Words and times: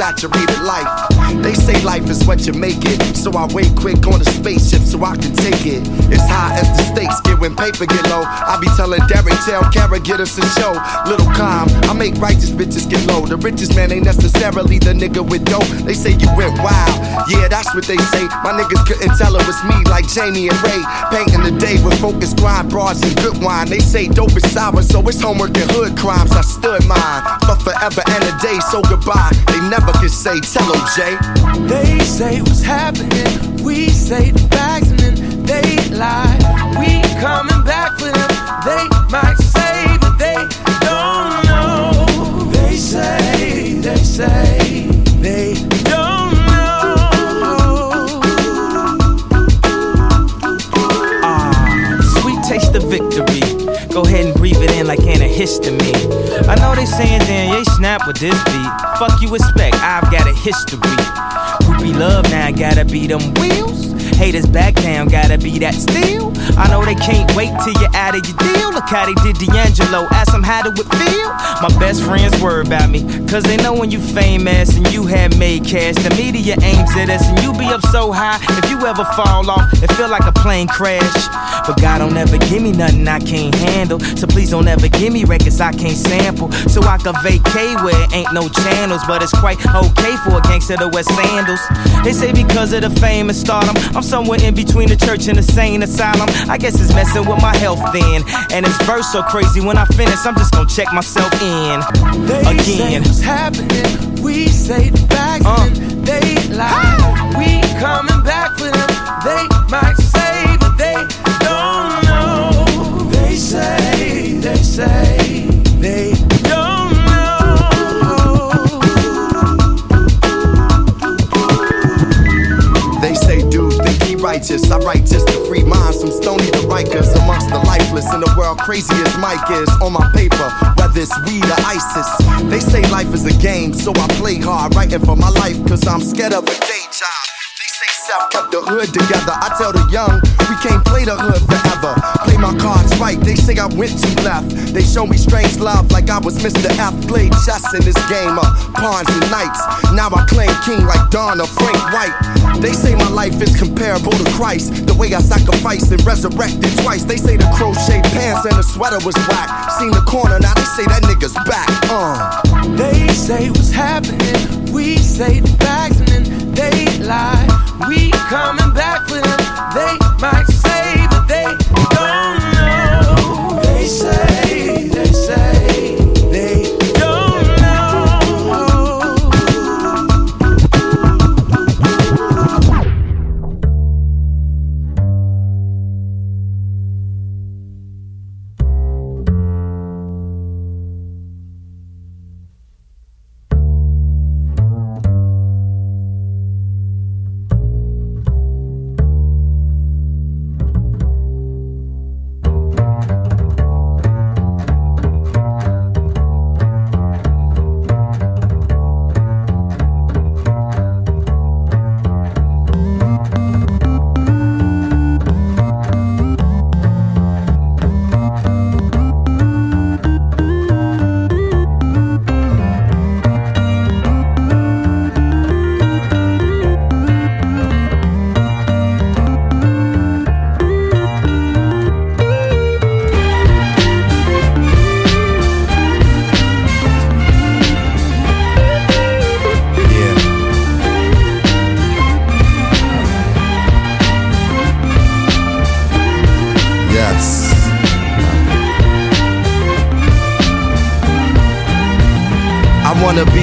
Saturated 0.00 0.62
life. 0.62 1.09
Life 1.84 2.08
is 2.08 2.24
what 2.26 2.46
you 2.46 2.52
make 2.52 2.84
it, 2.84 3.16
so 3.16 3.32
I 3.32 3.48
wait 3.52 3.74
quick 3.74 4.06
on 4.06 4.20
a 4.20 4.24
spaceship 4.24 4.82
so 4.82 5.02
I 5.04 5.16
can 5.16 5.34
take 5.34 5.66
it. 5.66 5.82
It's 6.12 6.24
high 6.28 6.56
as 6.56 6.68
the 6.76 6.84
stakes 6.94 7.20
get 7.22 7.40
when 7.40 7.56
paper 7.56 7.84
get 7.84 8.06
low. 8.08 8.22
I 8.24 8.56
be 8.60 8.68
telling 8.76 9.00
Derek, 9.08 9.34
tell 9.44 9.64
Kara, 9.72 9.98
get 9.98 10.20
us 10.20 10.38
a 10.38 10.46
show. 10.60 10.72
Little 11.08 11.26
calm, 11.34 11.68
I 11.90 11.92
make 11.92 12.14
righteous 12.16 12.50
bitches 12.50 12.88
get 12.88 13.04
low. 13.06 13.26
The 13.26 13.36
richest 13.36 13.74
man 13.74 13.92
ain't 13.92 14.04
necessarily 14.04 14.78
the 14.78 14.92
nigga 14.92 15.20
with 15.28 15.44
dope. 15.44 15.66
They 15.84 15.94
say 15.94 16.12
you 16.12 16.28
went 16.36 16.54
wild, 16.62 16.94
yeah, 17.28 17.48
that's 17.48 17.74
what 17.74 17.84
they 17.84 17.98
say. 17.98 18.24
My 18.46 18.54
niggas 18.54 18.86
couldn't 18.86 19.16
tell 19.18 19.34
it 19.34 19.44
was 19.46 19.58
me 19.66 19.76
like 19.90 20.06
Jamie 20.06 20.48
and 20.48 20.60
Ray. 20.62 20.82
Painting 21.10 21.42
the 21.42 21.54
day 21.58 21.82
with 21.82 21.98
focus, 22.00 22.34
grind, 22.34 22.70
broads, 22.70 23.02
and 23.02 23.16
good 23.16 23.42
wine. 23.42 23.68
They 23.68 23.80
say 23.80 24.06
dope 24.06 24.36
is 24.36 24.46
sour, 24.52 24.82
so 24.82 25.00
it's 25.08 25.20
homework 25.20 25.56
and 25.56 25.70
hood 25.70 25.96
crimes. 25.96 26.32
I 26.32 26.42
stood 26.42 26.86
mine 26.86 27.20
for 27.42 27.56
forever 27.66 28.02
and 28.06 28.22
a 28.24 28.34
day, 28.38 28.60
so 28.70 28.82
goodbye. 28.82 29.32
They 29.50 29.60
never 29.68 29.92
could 29.98 30.14
say, 30.14 30.38
tell 30.40 30.60
tell 30.60 30.76
'em, 30.76 30.84
Jay. 30.94 31.69
They 31.70 32.00
say 32.00 32.40
what's 32.42 32.62
happening. 32.62 33.62
We 33.62 33.88
say 33.90 34.32
the 34.32 34.40
facts 34.48 34.90
and 34.90 34.98
then 34.98 35.44
they 35.44 35.88
lie. 35.94 36.36
We 36.78 37.00
coming 37.20 37.62
back 37.64 37.96
for 37.98 38.10
them. 38.10 38.30
They 38.66 38.84
might 39.08 39.38
say, 39.38 39.96
but 40.00 40.18
they 40.18 40.34
don't 40.82 41.44
know. 41.46 42.50
They 42.50 42.76
say, 42.76 43.78
they 43.80 44.02
say, 44.02 44.88
they 45.20 45.54
don't 45.84 46.34
know. 46.50 48.20
Ah, 51.22 52.00
sweet 52.20 52.42
taste 52.48 52.74
of 52.74 52.82
victory. 52.90 53.40
Go 53.94 54.02
ahead 54.02 54.26
and 54.26 54.34
breathe 54.34 54.60
it 54.60 54.72
in 54.72 54.86
like 54.88 55.00
antihistamine. 55.00 56.48
I 56.48 56.56
know 56.56 56.74
they 56.74 56.86
saying, 56.86 57.20
damn, 57.20 57.54
they 57.54 57.64
snap 57.74 58.06
with 58.08 58.18
this 58.18 58.34
beat. 58.44 58.72
Fuck 58.98 59.22
you 59.22 59.32
expect, 59.34 59.76
I've 59.76 60.10
got 60.10 60.26
a 60.26 60.34
history. 60.34 60.80
Groupie 61.70 61.96
love 61.96 62.28
now 62.30 62.50
gotta 62.50 62.84
be 62.84 63.06
them 63.06 63.32
wheels. 63.34 63.89
Haters 64.20 64.46
back 64.46 64.74
down, 64.74 65.08
gotta 65.08 65.38
be 65.38 65.58
that 65.60 65.72
steel. 65.72 66.30
I 66.60 66.68
know 66.68 66.84
they 66.84 66.94
can't 66.94 67.34
wait 67.34 67.48
till 67.64 67.72
you're 67.80 67.96
out 67.96 68.12
of 68.14 68.20
your 68.20 68.36
deal. 68.36 68.68
Look 68.70 68.84
how 68.84 69.08
they 69.08 69.16
did 69.24 69.40
D'Angelo, 69.40 70.04
ask 70.12 70.30
them 70.30 70.42
how 70.42 70.60
do 70.60 70.68
it 70.76 70.88
feel. 70.92 71.28
My 71.64 71.72
best 71.80 72.04
friends 72.04 72.36
worry 72.42 72.66
about 72.66 72.90
me, 72.90 73.00
cause 73.26 73.42
they 73.44 73.56
know 73.56 73.72
when 73.72 73.90
you 73.90 73.98
famous 73.98 74.76
and 74.76 74.92
you 74.92 75.06
have 75.06 75.38
made 75.38 75.64
cash. 75.64 75.94
The 75.96 76.12
media 76.20 76.54
aims 76.60 76.92
at 77.00 77.08
us 77.08 77.24
and 77.24 77.40
you 77.40 77.54
be 77.54 77.64
up 77.72 77.80
so 77.88 78.12
high. 78.12 78.36
If 78.60 78.68
you 78.68 78.76
ever 78.84 79.04
fall 79.16 79.48
off, 79.48 79.72
it 79.82 79.90
feel 79.96 80.10
like 80.10 80.28
a 80.28 80.32
plane 80.32 80.68
crash. 80.68 81.24
But 81.66 81.80
God 81.80 81.98
don't 81.98 82.16
ever 82.16 82.36
give 82.36 82.60
me 82.60 82.72
nothing 82.72 83.08
I 83.08 83.20
can't 83.20 83.54
handle. 83.54 84.00
So 84.00 84.26
please 84.26 84.50
don't 84.50 84.68
ever 84.68 84.88
give 84.88 85.12
me 85.12 85.24
records 85.24 85.60
I 85.60 85.72
can't 85.72 85.96
sample. 85.96 86.52
So 86.68 86.82
I 86.82 86.98
can 86.98 87.14
vacate 87.22 87.80
where 87.80 87.96
it 88.04 88.12
ain't 88.12 88.32
no 88.32 88.48
channels. 88.48 89.00
But 89.06 89.22
it's 89.22 89.32
quite 89.38 89.56
okay 89.64 90.14
for 90.24 90.38
a 90.38 90.42
gangster 90.42 90.76
to 90.76 90.88
wear 90.88 91.04
sandals. 91.04 91.60
They 92.04 92.12
say 92.12 92.32
because 92.32 92.72
of 92.72 92.82
the 92.82 92.90
fame 93.00 93.28
and 93.28 93.36
stardom, 93.36 93.76
I'm 93.96 94.02
somewhere 94.10 94.42
in 94.42 94.54
between 94.54 94.88
the 94.88 94.96
church 94.96 95.28
and 95.28 95.38
the 95.38 95.42
sane 95.42 95.84
asylum. 95.84 96.28
I 96.50 96.58
guess 96.58 96.74
it's 96.80 96.92
messing 96.92 97.24
with 97.30 97.40
my 97.40 97.56
health 97.56 97.80
then. 97.92 98.24
And 98.52 98.66
it's 98.66 98.82
verse 98.84 99.06
so 99.12 99.22
crazy 99.22 99.60
when 99.60 99.78
I 99.78 99.84
finish, 99.86 100.26
I'm 100.26 100.34
just 100.34 100.52
gonna 100.52 100.68
check 100.68 100.92
myself 100.92 101.32
in. 101.40 101.80
They 102.26 102.40
again. 102.40 102.64
Say 102.64 102.98
what's 102.98 103.20
happening, 103.20 104.22
we 104.22 104.48
say 104.48 104.90
the 104.90 104.98
facts, 105.06 105.46
uh. 105.46 105.70
they 106.02 106.34
lie. 106.48 106.98
We 107.38 107.60
coming 107.78 108.22
back 108.24 108.58
for 108.58 108.70
them, 108.70 108.90
they 109.22 109.46
might 109.70 109.96
say. 109.96 110.29
Righteous. 124.50 124.70
I 124.70 124.78
write 124.78 125.06
just 125.06 125.28
to 125.28 125.44
free 125.46 125.62
minds 125.62 126.00
from 126.00 126.10
stony 126.10 126.50
to 126.50 126.58
Rikers. 126.66 127.14
Amongst 127.22 127.48
the 127.50 127.58
lifeless 127.58 128.12
in 128.12 128.20
the 128.20 128.34
world, 128.38 128.58
crazy 128.58 128.94
as 128.94 129.16
Mike 129.18 129.50
is. 129.50 129.68
On 129.82 129.92
my 129.92 130.10
paper, 130.14 130.50
whether 130.76 131.00
it's 131.00 131.14
weed 131.26 131.44
or 131.44 131.60
ISIS. 131.66 132.50
They 132.50 132.60
say 132.60 132.82
life 132.90 133.12
is 133.14 133.26
a 133.26 133.36
game, 133.42 133.72
so 133.72 133.92
I 133.94 134.06
play 134.18 134.38
hard, 134.38 134.74
writing 134.74 135.00
for 135.00 135.16
my 135.16 135.30
life, 135.30 135.56
cause 135.66 135.86
I'm 135.86 136.00
scared 136.00 136.32
of 136.32 136.44
a 136.44 136.46
day 136.46 136.84
job. 136.90 137.39
Seth 138.10 138.30
kept 138.30 138.50
the 138.50 138.58
hood 138.58 138.90
together. 138.90 139.30
I 139.38 139.54
tell 139.54 139.70
the 139.70 139.86
young, 139.86 140.18
we 140.50 140.58
can't 140.66 140.82
play 140.82 141.06
the 141.06 141.14
hood 141.14 141.46
forever. 141.46 141.94
Play 142.26 142.34
my 142.42 142.50
cards 142.58 142.90
right, 142.98 143.14
they 143.22 143.38
say 143.38 143.54
I 143.54 143.70
went 143.78 143.94
too 144.02 144.10
left. 144.26 144.50
They 144.74 144.82
show 144.82 145.06
me 145.06 145.14
strange 145.14 145.62
love 145.62 145.86
like 145.94 146.10
I 146.10 146.18
was 146.18 146.34
Mr. 146.42 146.74
F. 146.74 146.90
Played 147.06 147.30
chess 147.46 147.62
in 147.70 147.86
this 147.86 147.94
game 148.10 148.34
of 148.34 148.50
pawns 148.74 149.06
and 149.06 149.30
knights. 149.30 149.62
Now 149.94 150.10
I 150.10 150.26
claim 150.26 150.50
king 150.66 150.82
like 150.90 151.06
Don 151.14 151.38
or 151.38 151.46
Frank 151.46 151.78
White. 151.94 152.10
They 152.58 152.74
say 152.74 152.98
my 152.98 153.06
life 153.14 153.38
is 153.38 153.54
comparable 153.54 154.10
to 154.10 154.26
Christ. 154.34 154.90
The 154.90 154.94
way 154.98 155.14
I 155.14 155.22
sacrificed 155.22 155.94
and 155.94 156.02
resurrected 156.02 156.74
twice. 156.82 157.06
They 157.06 157.16
say 157.16 157.38
the 157.38 157.46
crochet 157.54 158.02
pants 158.10 158.42
and 158.42 158.58
the 158.58 158.66
sweater 158.66 158.98
was 159.06 159.14
whack. 159.30 159.70
Seen 159.78 159.94
the 159.94 160.02
corner, 160.02 160.42
now 160.42 160.54
they 160.58 160.66
say 160.74 160.86
that 160.90 161.06
nigga's 161.06 161.38
back. 161.46 161.70
Uh. 161.86 162.42
They 162.74 163.06
say 163.14 163.50
what's 163.54 163.70
happening. 163.70 164.74
We 164.74 164.98
say 164.98 165.38
the 165.38 165.54
facts 165.62 166.02
and 166.02 166.26
then 166.26 166.54
they 166.58 166.98
lie. 167.06 167.69
We 167.88 168.10
coming 168.28 168.72
back 168.74 169.08
for 169.08 169.20
them. 169.20 169.40
They 169.74 169.96
might 170.20 170.46
say, 170.46 171.06
but 171.10 171.26
they 171.26 171.44
don't 171.90 172.40
know. 172.54 173.60
They 173.62 173.86
say, 173.86 174.29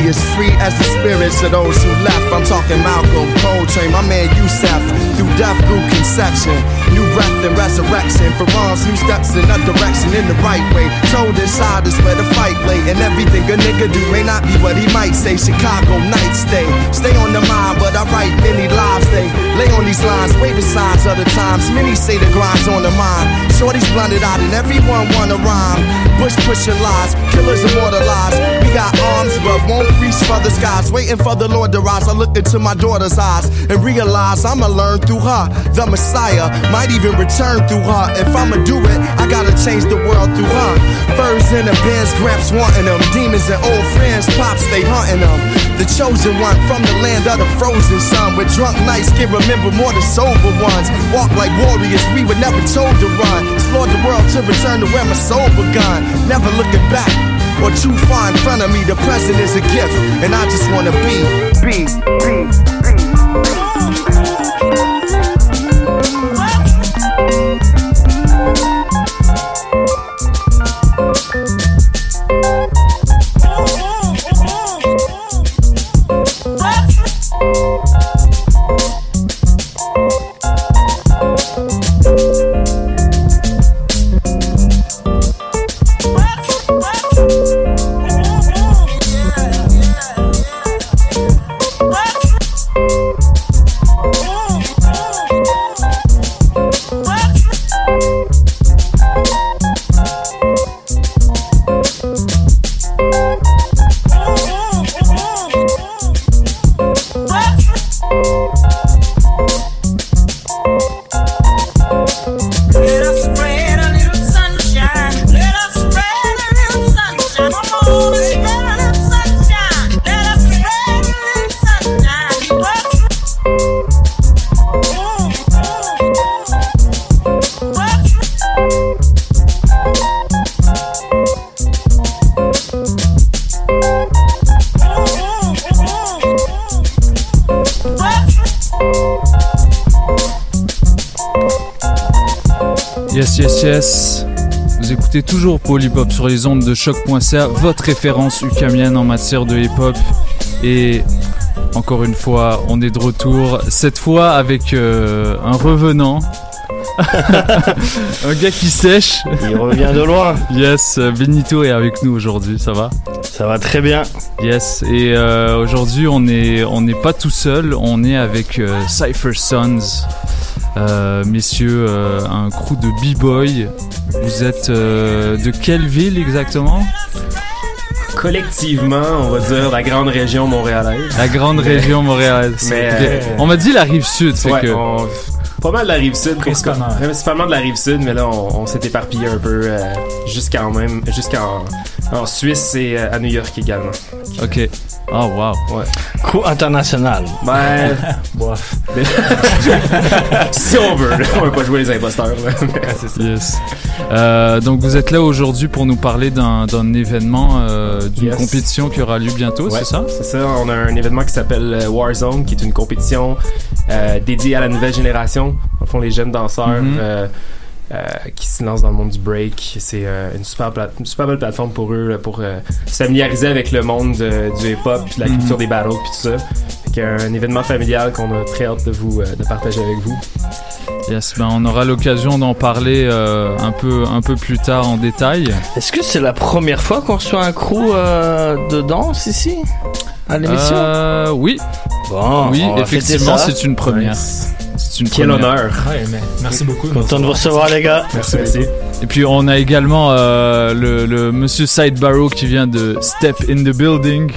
as 0.08 0.18
free 0.40 0.56
as 0.64 0.72
the 0.80 0.88
spirits 0.88 1.44
of 1.44 1.52
those 1.52 1.76
who 1.84 1.92
left. 2.00 2.32
I'm 2.32 2.44
talking 2.48 2.80
Malcolm, 2.80 3.28
Coltrane, 3.44 3.92
my 3.92 4.02
man 4.08 4.32
Yusef. 4.40 4.80
Through 5.20 5.30
death, 5.36 5.60
grew 5.68 5.84
conception, 5.92 6.56
new 6.96 7.04
breath 7.12 7.44
and 7.44 7.52
resurrection. 7.60 8.32
For 8.40 8.48
wrongs, 8.56 8.88
new 8.88 8.96
steps 8.96 9.36
in 9.36 9.44
a 9.44 9.58
direction 9.68 10.16
in 10.16 10.24
the 10.32 10.38
right 10.46 10.64
way. 10.72 10.88
Told 11.12 11.36
inside 11.36 11.84
is 11.86 11.98
where 12.08 12.16
the 12.16 12.24
fight 12.40 12.56
lay, 12.64 12.80
and 12.88 12.98
everything 13.04 13.44
a 13.52 13.58
nigga 13.60 13.92
do 13.92 14.02
may 14.10 14.24
not 14.24 14.48
be 14.48 14.56
what 14.64 14.80
he 14.80 14.88
might 14.96 15.14
say. 15.14 15.36
Chicago 15.36 16.00
night 16.00 16.34
stay, 16.34 16.66
stay 16.96 17.14
on 17.20 17.36
the 17.36 17.44
mind, 17.44 17.76
but 17.84 17.92
I 17.92 18.08
write 18.14 18.34
many 18.40 18.72
lives. 18.72 19.10
They 19.12 19.28
lay 19.60 19.68
on 19.76 19.84
these 19.84 20.02
lines, 20.06 20.32
wait 20.40 20.56
the 20.56 20.64
signs 20.64 21.04
of 21.04 21.20
the 21.20 21.28
times. 21.36 21.68
Many 21.76 22.00
say 22.00 22.16
the 22.16 22.30
grind's 22.32 22.68
on 22.72 22.82
the 22.82 22.94
mind. 22.96 23.28
Shorty's 23.60 23.86
blunted 23.92 24.24
out, 24.24 24.40
and 24.40 24.54
everyone 24.54 25.10
wanna 25.18 25.36
rhyme. 25.44 25.84
Bush 26.22 26.38
pushing 26.46 26.78
lies, 26.80 27.14
killers 27.34 27.66
immortalized. 27.66 28.38
We 28.62 28.70
got 28.74 28.94
arms, 29.18 29.34
but 29.42 29.60
won't 29.70 29.97
reach 30.02 30.18
for 30.26 30.40
the 30.42 30.50
skies. 30.50 30.92
Waiting 30.92 31.18
for 31.18 31.36
the 31.36 31.48
Lord 31.48 31.72
to 31.74 31.80
rise. 31.82 32.08
I 32.08 32.14
look 32.14 32.38
into 32.38 32.60
my 32.60 32.74
daughter's 32.74 33.18
eyes 33.18 33.46
and 33.70 33.84
realize 33.84 34.46
I'ma 34.46 34.68
learn 34.68 35.00
through 35.02 35.22
her. 35.22 35.44
The 35.74 35.86
Messiah 35.86 36.50
might 36.72 36.90
even 36.92 37.18
return 37.18 37.66
through 37.68 37.86
her. 37.86 38.06
If 38.18 38.30
I'ma 38.36 38.64
do 38.64 38.78
it, 38.78 39.00
I 39.20 39.28
gotta 39.30 39.54
change 39.64 39.86
the 39.86 39.98
world 40.08 40.30
through 40.36 40.50
her. 40.50 40.74
Furs 41.18 41.50
in 41.54 41.66
the 41.66 41.76
bins, 41.86 42.12
gramps 42.22 42.52
wanting 42.54 42.86
them. 42.86 43.02
Demons 43.14 43.46
and 43.50 43.62
old 43.66 43.86
friends, 43.98 44.26
pops, 44.38 44.66
they 44.70 44.86
hunting 44.86 45.22
them. 45.22 45.40
The 45.78 45.86
chosen 45.86 46.38
one 46.42 46.58
from 46.66 46.82
the 46.82 46.96
land 47.06 47.26
of 47.30 47.38
the 47.38 47.50
frozen 47.58 48.00
sun. 48.02 48.38
With 48.38 48.50
drunk 48.54 48.78
nights 48.86 49.10
can 49.14 49.30
remember 49.30 49.70
more 49.74 49.94
than 49.94 50.06
sober 50.06 50.54
ones. 50.62 50.88
Walk 51.14 51.30
like 51.38 51.54
warriors, 51.66 52.04
we 52.14 52.26
were 52.26 52.38
never 52.42 52.60
told 52.70 52.94
to 53.02 53.08
run. 53.18 53.42
Explore 53.54 53.88
the 53.88 54.02
world 54.06 54.26
to 54.34 54.42
return 54.46 54.82
to 54.82 54.88
where 54.94 55.06
my 55.06 55.18
soul 55.18 55.48
begun. 55.54 56.06
Never 56.28 56.50
looking 56.58 56.86
back 56.90 57.37
or 57.64 57.72
too 57.72 57.96
far 58.08 58.32
in 58.32 58.38
front 58.38 58.62
of 58.62 58.72
me. 58.72 58.84
The 58.84 58.96
present 59.08 59.40
is 59.40 59.56
a 59.56 59.62
gift, 59.62 59.94
and 60.24 60.34
I 60.34 60.46
just 60.46 60.70
wanna 60.72 60.92
be, 61.06 61.18
be, 61.62 61.86
be. 62.24 62.68
Let 63.34 63.47
toujours 145.48 145.96
Hop 145.96 146.12
sur 146.12 146.28
les 146.28 146.46
ondes 146.46 146.66
de 146.66 146.74
choc.ca, 146.74 147.48
votre 147.48 147.86
référence 147.86 148.42
ukamienne 148.42 148.98
en 148.98 149.06
matière 149.06 149.46
de 149.46 149.58
hip 149.58 149.80
hop. 149.80 149.96
Et 150.62 151.04
encore 151.74 152.04
une 152.04 152.16
fois, 152.16 152.66
on 152.68 152.82
est 152.82 152.90
de 152.90 153.00
retour. 153.00 153.62
Cette 153.70 153.98
fois 153.98 154.32
avec 154.32 154.74
euh, 154.74 155.38
un 155.46 155.54
revenant. 155.54 156.20
un 157.00 158.34
gars 158.42 158.52
qui 158.52 158.70
sèche. 158.70 159.20
Il 159.50 159.56
revient 159.56 159.92
de 159.96 160.04
loin. 160.04 160.36
Yes, 160.52 161.00
Benito 161.18 161.64
est 161.64 161.72
avec 161.72 162.04
nous 162.04 162.12
aujourd'hui, 162.12 162.60
ça 162.60 162.74
va? 162.74 162.90
Ça 163.22 163.48
va 163.48 163.58
très 163.58 163.80
bien. 163.80 164.04
Yes, 164.44 164.84
et 164.84 165.14
euh, 165.16 165.58
aujourd'hui 165.60 166.10
on 166.10 166.28
est 166.28 166.66
on 166.66 166.82
n'est 166.82 167.02
pas 167.02 167.14
tout 167.14 167.30
seul, 167.30 167.74
on 167.74 168.04
est 168.04 168.18
avec 168.18 168.60
euh, 168.60 168.78
Cypher 168.90 169.34
Sons. 169.34 170.06
Euh, 170.78 171.24
messieurs, 171.26 171.86
euh, 171.88 172.20
un 172.30 172.50
crew 172.50 172.76
de 172.76 172.90
b-boy. 173.02 173.68
Vous 174.24 174.44
êtes 174.44 174.70
euh, 174.70 175.38
de 175.38 175.52
quelle 175.52 175.88
ville 175.88 176.18
exactement? 176.18 176.84
Collectivement, 178.16 179.02
on 179.22 179.30
va 179.30 179.40
dire 179.40 179.70
la 179.72 179.84
grande 179.84 180.08
région 180.08 180.48
montréalaise. 180.48 181.16
La 181.18 181.28
grande 181.28 181.60
région 181.60 182.02
montréalaise. 182.02 182.68
Mais, 182.70 182.90
euh, 182.92 183.22
On 183.38 183.46
m'a 183.46 183.58
dit 183.58 183.72
la 183.72 183.84
rive 183.84 184.06
sud, 184.06 184.36
c'est 184.36 184.52
Ouais, 184.52 184.62
que. 184.62 184.68
on- 184.74 185.08
pas 185.62 185.72
mal 185.72 185.84
de 185.84 185.88
la 185.88 185.96
rive 185.96 186.14
sud, 186.16 186.38
Principalement. 186.38 186.86
principalement, 186.86 187.06
principalement 187.08 187.46
de 187.48 187.52
la 187.52 187.58
rive 187.58 187.76
sud, 187.76 188.02
mais 188.04 188.14
là 188.14 188.28
on, 188.28 188.62
on 188.62 188.66
s'est 188.68 188.80
éparpillé 188.84 189.28
un 189.28 189.38
peu 189.38 189.62
euh, 189.64 189.78
jusqu'en 190.28 190.70
même 190.72 191.02
jusqu'en 191.16 191.66
en 192.12 192.26
Suisse 192.28 192.76
et 192.76 192.96
euh, 192.98 193.12
à 193.12 193.18
New 193.20 193.30
York 193.30 193.52
également. 193.58 193.92
Ok. 194.42 194.60
Oh 195.12 195.26
wow. 195.36 195.54
Ouais. 195.78 195.86
Coup 196.24 196.42
international. 196.46 197.26
Ben, 197.44 197.96
Bof. 198.36 198.76
si 200.52 200.78
on 200.78 200.96
veut, 200.96 201.12
on 201.40 201.46
veut 201.46 201.52
pas 201.52 201.64
jouer 201.64 201.80
les 201.80 201.92
imposteurs. 201.92 202.34
ça. 202.40 203.24
Yes. 203.24 203.58
Euh, 204.12 204.60
donc 204.62 204.80
vous 204.80 204.96
êtes 204.98 205.12
là 205.12 205.22
aujourd'hui 205.22 205.68
pour 205.68 205.86
nous 205.86 205.96
parler 205.96 206.32
d'un 206.32 206.94
événement, 206.94 207.60
euh, 207.62 208.08
d'une 208.10 208.28
Yes. 208.28 208.36
compétition 208.36 208.90
qui 208.90 209.02
aura 209.02 209.20
lieu 209.20 209.32
bientôt, 209.34 209.70
Ouais, 209.70 209.80
c'est 209.80 209.86
ça? 209.86 210.04
C'est 210.08 210.24
ça. 210.24 210.40
On 210.64 210.70
a 210.70 210.74
un 210.74 210.96
événement 210.96 211.24
qui 211.24 211.34
s'appelle 211.34 211.74
euh, 211.82 211.88
Warzone, 211.90 212.46
qui 212.46 212.56
est 212.56 212.64
une 212.64 212.74
compétition 212.74 213.38
euh, 213.90 214.20
dédiée 214.20 214.56
à 214.56 214.60
la 214.62 214.68
nouvelle 214.70 214.94
génération. 214.94 215.56
En 215.82 215.86
fond, 215.86 216.00
les 216.00 216.12
jeunes 216.12 216.32
danseurs 216.32 216.70
euh, 216.70 217.28
qui 218.36 218.46
se 218.48 218.64
lancent 218.66 218.82
dans 218.82 218.90
le 218.90 218.96
monde 218.96 219.10
du 219.12 219.20
break. 219.20 219.78
C'est 219.80 220.04
euh, 220.06 220.30
une 220.36 220.44
super 220.44 220.72
plate- 220.74 220.92
une 221.00 221.06
super 221.06 221.26
belle 221.26 221.38
plateforme 221.40 221.72
pour 221.72 221.94
eux, 221.94 222.10
là, 222.10 222.18
pour 222.18 222.40
euh, 222.42 222.60
se 222.86 223.04
familiariser 223.04 223.48
avec 223.48 223.72
le 223.72 223.82
monde 223.82 224.12
du 224.14 224.72
hip-hop, 224.74 225.04
puis 225.06 225.16
de 225.16 225.22
la 225.22 225.28
Mhm. 225.30 225.38
culture 225.40 225.58
des 225.58 225.68
battles, 225.68 225.90
puis 225.90 225.98
tout 226.22 226.30
ça. 226.30 226.38
Un 227.04 227.34
événement 227.34 227.64
familial 227.64 228.12
qu'on 228.12 228.32
a 228.40 228.44
très 228.46 228.66
hâte 228.66 228.84
de 228.86 228.92
vous 228.92 229.22
euh, 229.22 229.26
de 229.36 229.44
partager 229.44 229.82
avec 229.84 229.98
vous. 230.04 230.18
Yes, 231.10 231.36
ben 231.38 231.48
on 231.52 231.64
aura 231.66 231.86
l'occasion 231.86 232.38
d'en 232.38 232.54
parler 232.54 233.08
euh, 233.10 233.58
un 233.60 233.72
peu 233.72 234.04
un 234.12 234.22
peu 234.22 234.36
plus 234.36 234.58
tard 234.58 234.90
en 234.90 234.98
détail. 234.98 235.54
Est-ce 235.76 235.92
que 235.92 236.04
c'est 236.04 236.20
la 236.20 236.34
première 236.34 236.82
fois 236.82 237.02
qu'on 237.02 237.16
reçoit 237.16 237.46
un 237.46 237.54
crew 237.54 237.92
euh, 237.94 238.56
de 238.70 238.82
danse 238.82 239.26
ici? 239.28 239.56
À 240.28 240.38
l'émission? 240.38 240.76
Euh, 240.76 241.30
oui. 241.32 241.58
Bon, 242.10 242.50
oui, 242.52 242.64
effectivement, 242.78 243.38
c'est 243.38 243.64
une 243.64 243.76
première. 243.76 244.16
C'est 244.16 245.00
une 245.00 245.10
Quel 245.10 245.30
première. 245.30 245.50
honneur. 245.50 245.72
Ouais, 245.88 246.04
mais 246.12 246.20
merci 246.42 246.64
beaucoup. 246.66 246.88
Content 246.90 247.20
de 247.20 247.26
vous 247.26 247.32
recevoir, 247.32 247.70
les 247.70 247.82
gars. 247.82 248.04
Merci, 248.14 248.36
merci. 248.38 248.60
Et 249.02 249.08
puis 249.08 249.24
on 249.26 249.48
a 249.48 249.58
également 249.58 250.12
euh, 250.12 250.74
le, 250.74 251.06
le 251.06 251.32
monsieur 251.32 251.66
Sidebarrow 251.66 252.30
qui 252.30 252.46
vient 252.48 252.68
de 252.68 252.98
Step 253.02 253.38
in 253.50 253.58
the 253.64 253.76
Building. 253.76 254.32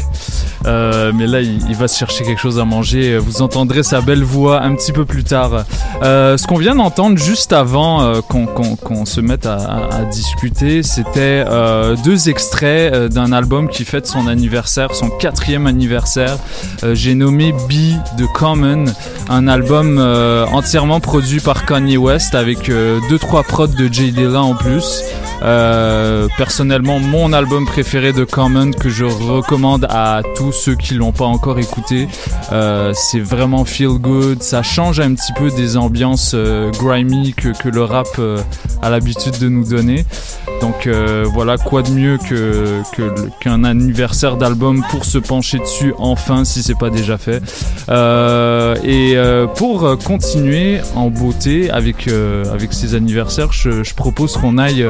Euh, 0.67 1.12
mais 1.14 1.26
là, 1.26 1.40
il, 1.40 1.75
va 1.75 1.88
se 1.88 1.99
chercher 1.99 2.25
quelque 2.25 2.40
chose 2.40 2.59
à 2.59 2.64
manger. 2.64 3.17
Vous 3.19 3.43
entendrez 3.43 3.83
sa 3.83 4.00
belle 4.00 4.23
voix 4.23 4.62
un 4.62 4.75
petit 4.75 4.93
peu 4.93 5.05
plus 5.05 5.25
tard. 5.25 5.64
Euh, 6.02 6.37
ce 6.37 6.47
qu'on 6.47 6.59
vient 6.59 6.75
d'entendre 6.75 7.17
juste 7.19 7.52
avant 7.52 8.02
euh, 8.02 8.21
qu'on 8.21 9.05
se 9.05 9.21
mette 9.21 9.47
à, 9.47 10.05
discuter, 10.11 10.83
c'était 10.83 11.45
deux 12.05 12.29
extraits 12.29 12.95
d'un 13.12 13.33
album 13.33 13.69
qui 13.69 13.85
fête 13.85 14.07
son 14.07 14.26
anniversaire, 14.26 14.95
son 14.95 15.09
quatrième 15.09 15.67
anniversaire. 15.67 16.37
J'ai 16.93 17.14
nommé 17.14 17.52
Be 17.52 17.97
the 18.19 18.26
Common, 18.35 18.87
un 19.29 19.49
album 19.49 19.99
entièrement 20.52 21.00
produit 21.00 21.40
par 21.40 21.64
Kanye 21.64 21.97
West 21.97 22.35
avec 22.35 22.69
deux 22.69 23.19
trois 23.19 23.43
prods 23.43 23.69
de 23.69 23.93
Jay 23.93 24.11
Dilla 24.11 24.43
en 24.43 24.55
plus. 24.55 25.02
Personnellement, 26.37 26.99
mon 26.99 27.33
album 27.33 27.67
préféré 27.67 28.12
de 28.12 28.25
Common 28.25 28.73
que 28.73 28.88
je 28.88 29.05
recommande 29.05 29.87
à 29.88 30.23
tous 30.37 30.50
ceux 30.52 30.75
qui 30.75 30.95
l'ont 30.95 31.12
pas 31.12 31.25
encore 31.25 31.59
écouté. 31.59 32.09
Euh, 32.52 32.92
c'est 32.95 33.21
vraiment 33.21 33.64
feel 33.64 33.99
good. 33.99 34.42
Ça 34.42 34.62
change 34.62 35.00
un 35.00 35.14
petit 35.14 35.33
peu 35.33 35.50
des 35.50 35.76
ambiances 35.76 36.33
euh, 36.35 36.71
grimy 36.73 37.35
que, 37.35 37.49
que 37.49 37.69
le 37.69 37.83
rap 37.85 38.09
euh, 38.19 38.38
a 38.83 38.90
l'habitude 38.90 39.38
de 39.38 39.49
nous 39.49 39.64
donner. 39.64 40.04
Donc 40.61 40.88
voilà, 41.33 41.57
quoi 41.57 41.83
de 41.83 41.90
mieux 41.90 42.19
que 42.19 42.83
qu'un 43.40 43.64
anniversaire 43.64 44.37
d'album 44.37 44.85
pour 44.90 45.07
se 45.07 45.16
pencher 45.16 45.59
dessus 45.59 45.95
enfin 45.99 46.45
si 46.45 46.62
c'est 46.62 46.78
pas 46.78 46.90
déjà 46.90 47.16
fait. 47.16 47.40
Et 48.85 49.16
pour 49.57 49.97
continuer 50.04 50.80
en 50.95 51.09
beauté 51.09 51.71
avec 51.71 52.09
avec 52.52 52.75
ces 52.75 52.95
anniversaires, 52.95 53.52
je, 53.52 53.83
je 53.83 53.95
propose 53.95 54.37
qu'on 54.37 54.59
aille 54.59 54.87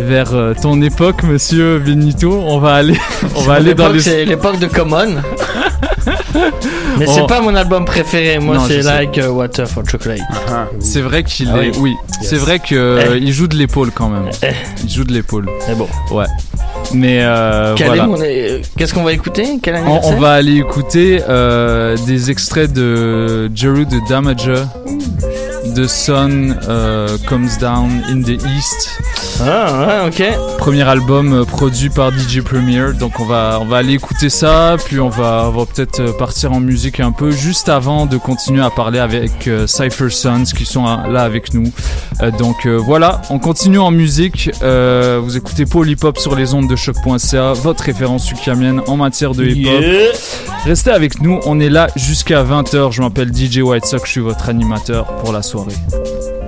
vers 0.00 0.32
ton 0.60 0.82
époque, 0.82 1.22
Monsieur 1.22 1.78
Benito. 1.78 2.32
On 2.32 2.58
va 2.58 2.74
aller, 2.74 2.98
on 3.36 3.42
va 3.42 3.54
aller 3.54 3.74
dans 3.74 3.90
les. 3.90 4.00
C'est 4.00 4.24
l'époque 4.24 4.58
de 4.58 4.66
Common. 4.74 5.16
Mais 6.98 7.06
c'est 7.06 7.26
pas 7.26 7.40
mon 7.40 7.54
album 7.54 7.84
préféré. 7.84 8.38
Moi, 8.38 8.56
c'est 8.66 8.82
like 8.82 9.16
uh, 9.16 9.26
Water 9.28 9.66
for 9.68 9.82
Chocolate. 9.88 10.20
C'est 10.80 11.00
vrai 11.00 11.22
qu'il 11.24 11.50
Ah 11.52 11.62
est. 11.62 11.76
oui. 11.76 11.90
Oui, 11.90 11.96
c'est 12.22 12.36
vrai 12.36 12.58
que 12.58 12.74
euh, 12.74 13.18
il 13.18 13.32
joue 13.32 13.46
de 13.48 13.56
l'épaule 13.56 13.90
quand 13.90 14.08
même. 14.08 14.30
Eh. 14.42 14.48
Il 14.84 14.90
joue 14.90 15.04
de 15.04 15.12
l'épaule. 15.12 15.48
C'est 15.66 15.76
bon. 15.76 15.88
Ouais. 16.10 16.26
Mais 16.92 17.20
euh, 17.22 17.74
voilà. 17.84 18.06
euh, 18.06 18.60
Qu'est-ce 18.76 18.92
qu'on 18.94 19.02
va 19.04 19.12
écouter? 19.12 19.58
Quel 19.62 19.76
On, 19.86 20.16
va 20.18 20.32
aller 20.32 20.56
écouter 20.56 21.20
euh, 21.28 21.96
des 22.06 22.30
extraits 22.30 22.72
de 22.72 23.50
Jeru 23.54 23.86
de 23.86 23.98
Damager. 24.08 24.64
The 25.74 25.86
Sun 25.86 26.58
euh, 26.68 27.16
Comes 27.28 27.58
Down 27.60 28.02
in 28.08 28.22
the 28.22 28.42
East. 28.56 29.00
Ah 29.40 30.04
ouais, 30.04 30.08
ok. 30.08 30.58
Premier 30.58 30.82
album 30.82 31.32
euh, 31.32 31.44
produit 31.44 31.90
par 31.90 32.10
DJ 32.12 32.40
Premier. 32.40 32.92
Donc 32.98 33.20
on 33.20 33.24
va 33.24 33.58
on 33.60 33.64
va 33.64 33.78
aller 33.78 33.94
écouter 33.94 34.28
ça, 34.28 34.76
puis 34.84 35.00
on 35.00 35.08
va 35.08 35.50
on 35.52 35.58
va 35.58 35.66
peut-être 35.66 36.00
euh, 36.00 36.12
partir 36.12 36.52
en 36.52 36.60
musique 36.60 37.00
un 37.00 37.12
peu 37.12 37.30
juste 37.30 37.68
avant 37.68 38.06
de 38.06 38.16
continuer 38.16 38.62
à 38.62 38.70
parler 38.70 38.98
avec 38.98 39.46
euh, 39.48 39.66
Cypher 39.66 40.10
Sons 40.10 40.44
qui 40.56 40.64
sont 40.64 40.84
là 40.84 41.22
avec 41.22 41.54
nous. 41.54 41.72
Euh, 42.22 42.30
donc 42.30 42.66
voilà, 42.66 43.22
on 43.30 43.38
continue 43.38 43.78
en 43.78 43.90
musique. 43.90 44.50
Vous 44.60 45.36
écoutez 45.36 45.64
Hop 46.02 46.18
sur 46.18 46.34
les 46.34 46.54
ondes 46.54 46.68
de 46.68 46.76
choc.ca, 46.76 47.52
votre 47.52 47.84
référence 47.84 48.30
ukamienne 48.30 48.80
en 48.86 48.96
matière 48.96 49.34
de 49.34 49.44
hip 49.44 49.66
hop. 49.66 49.80
Yeah. 49.80 50.12
Restez 50.64 50.90
avec 50.90 51.20
nous, 51.20 51.40
on 51.44 51.60
est 51.60 51.68
là 51.68 51.88
jusqu'à 51.96 52.42
20h. 52.42 52.92
Je 52.92 53.02
m'appelle 53.02 53.34
DJ 53.34 53.58
White 53.58 53.86
Sox, 53.86 54.02
je 54.04 54.10
suis 54.10 54.20
votre 54.20 54.48
animateur 54.48 55.06
pour 55.18 55.32
la 55.32 55.42
soirée. 55.42 55.59
soirée. 55.68 56.39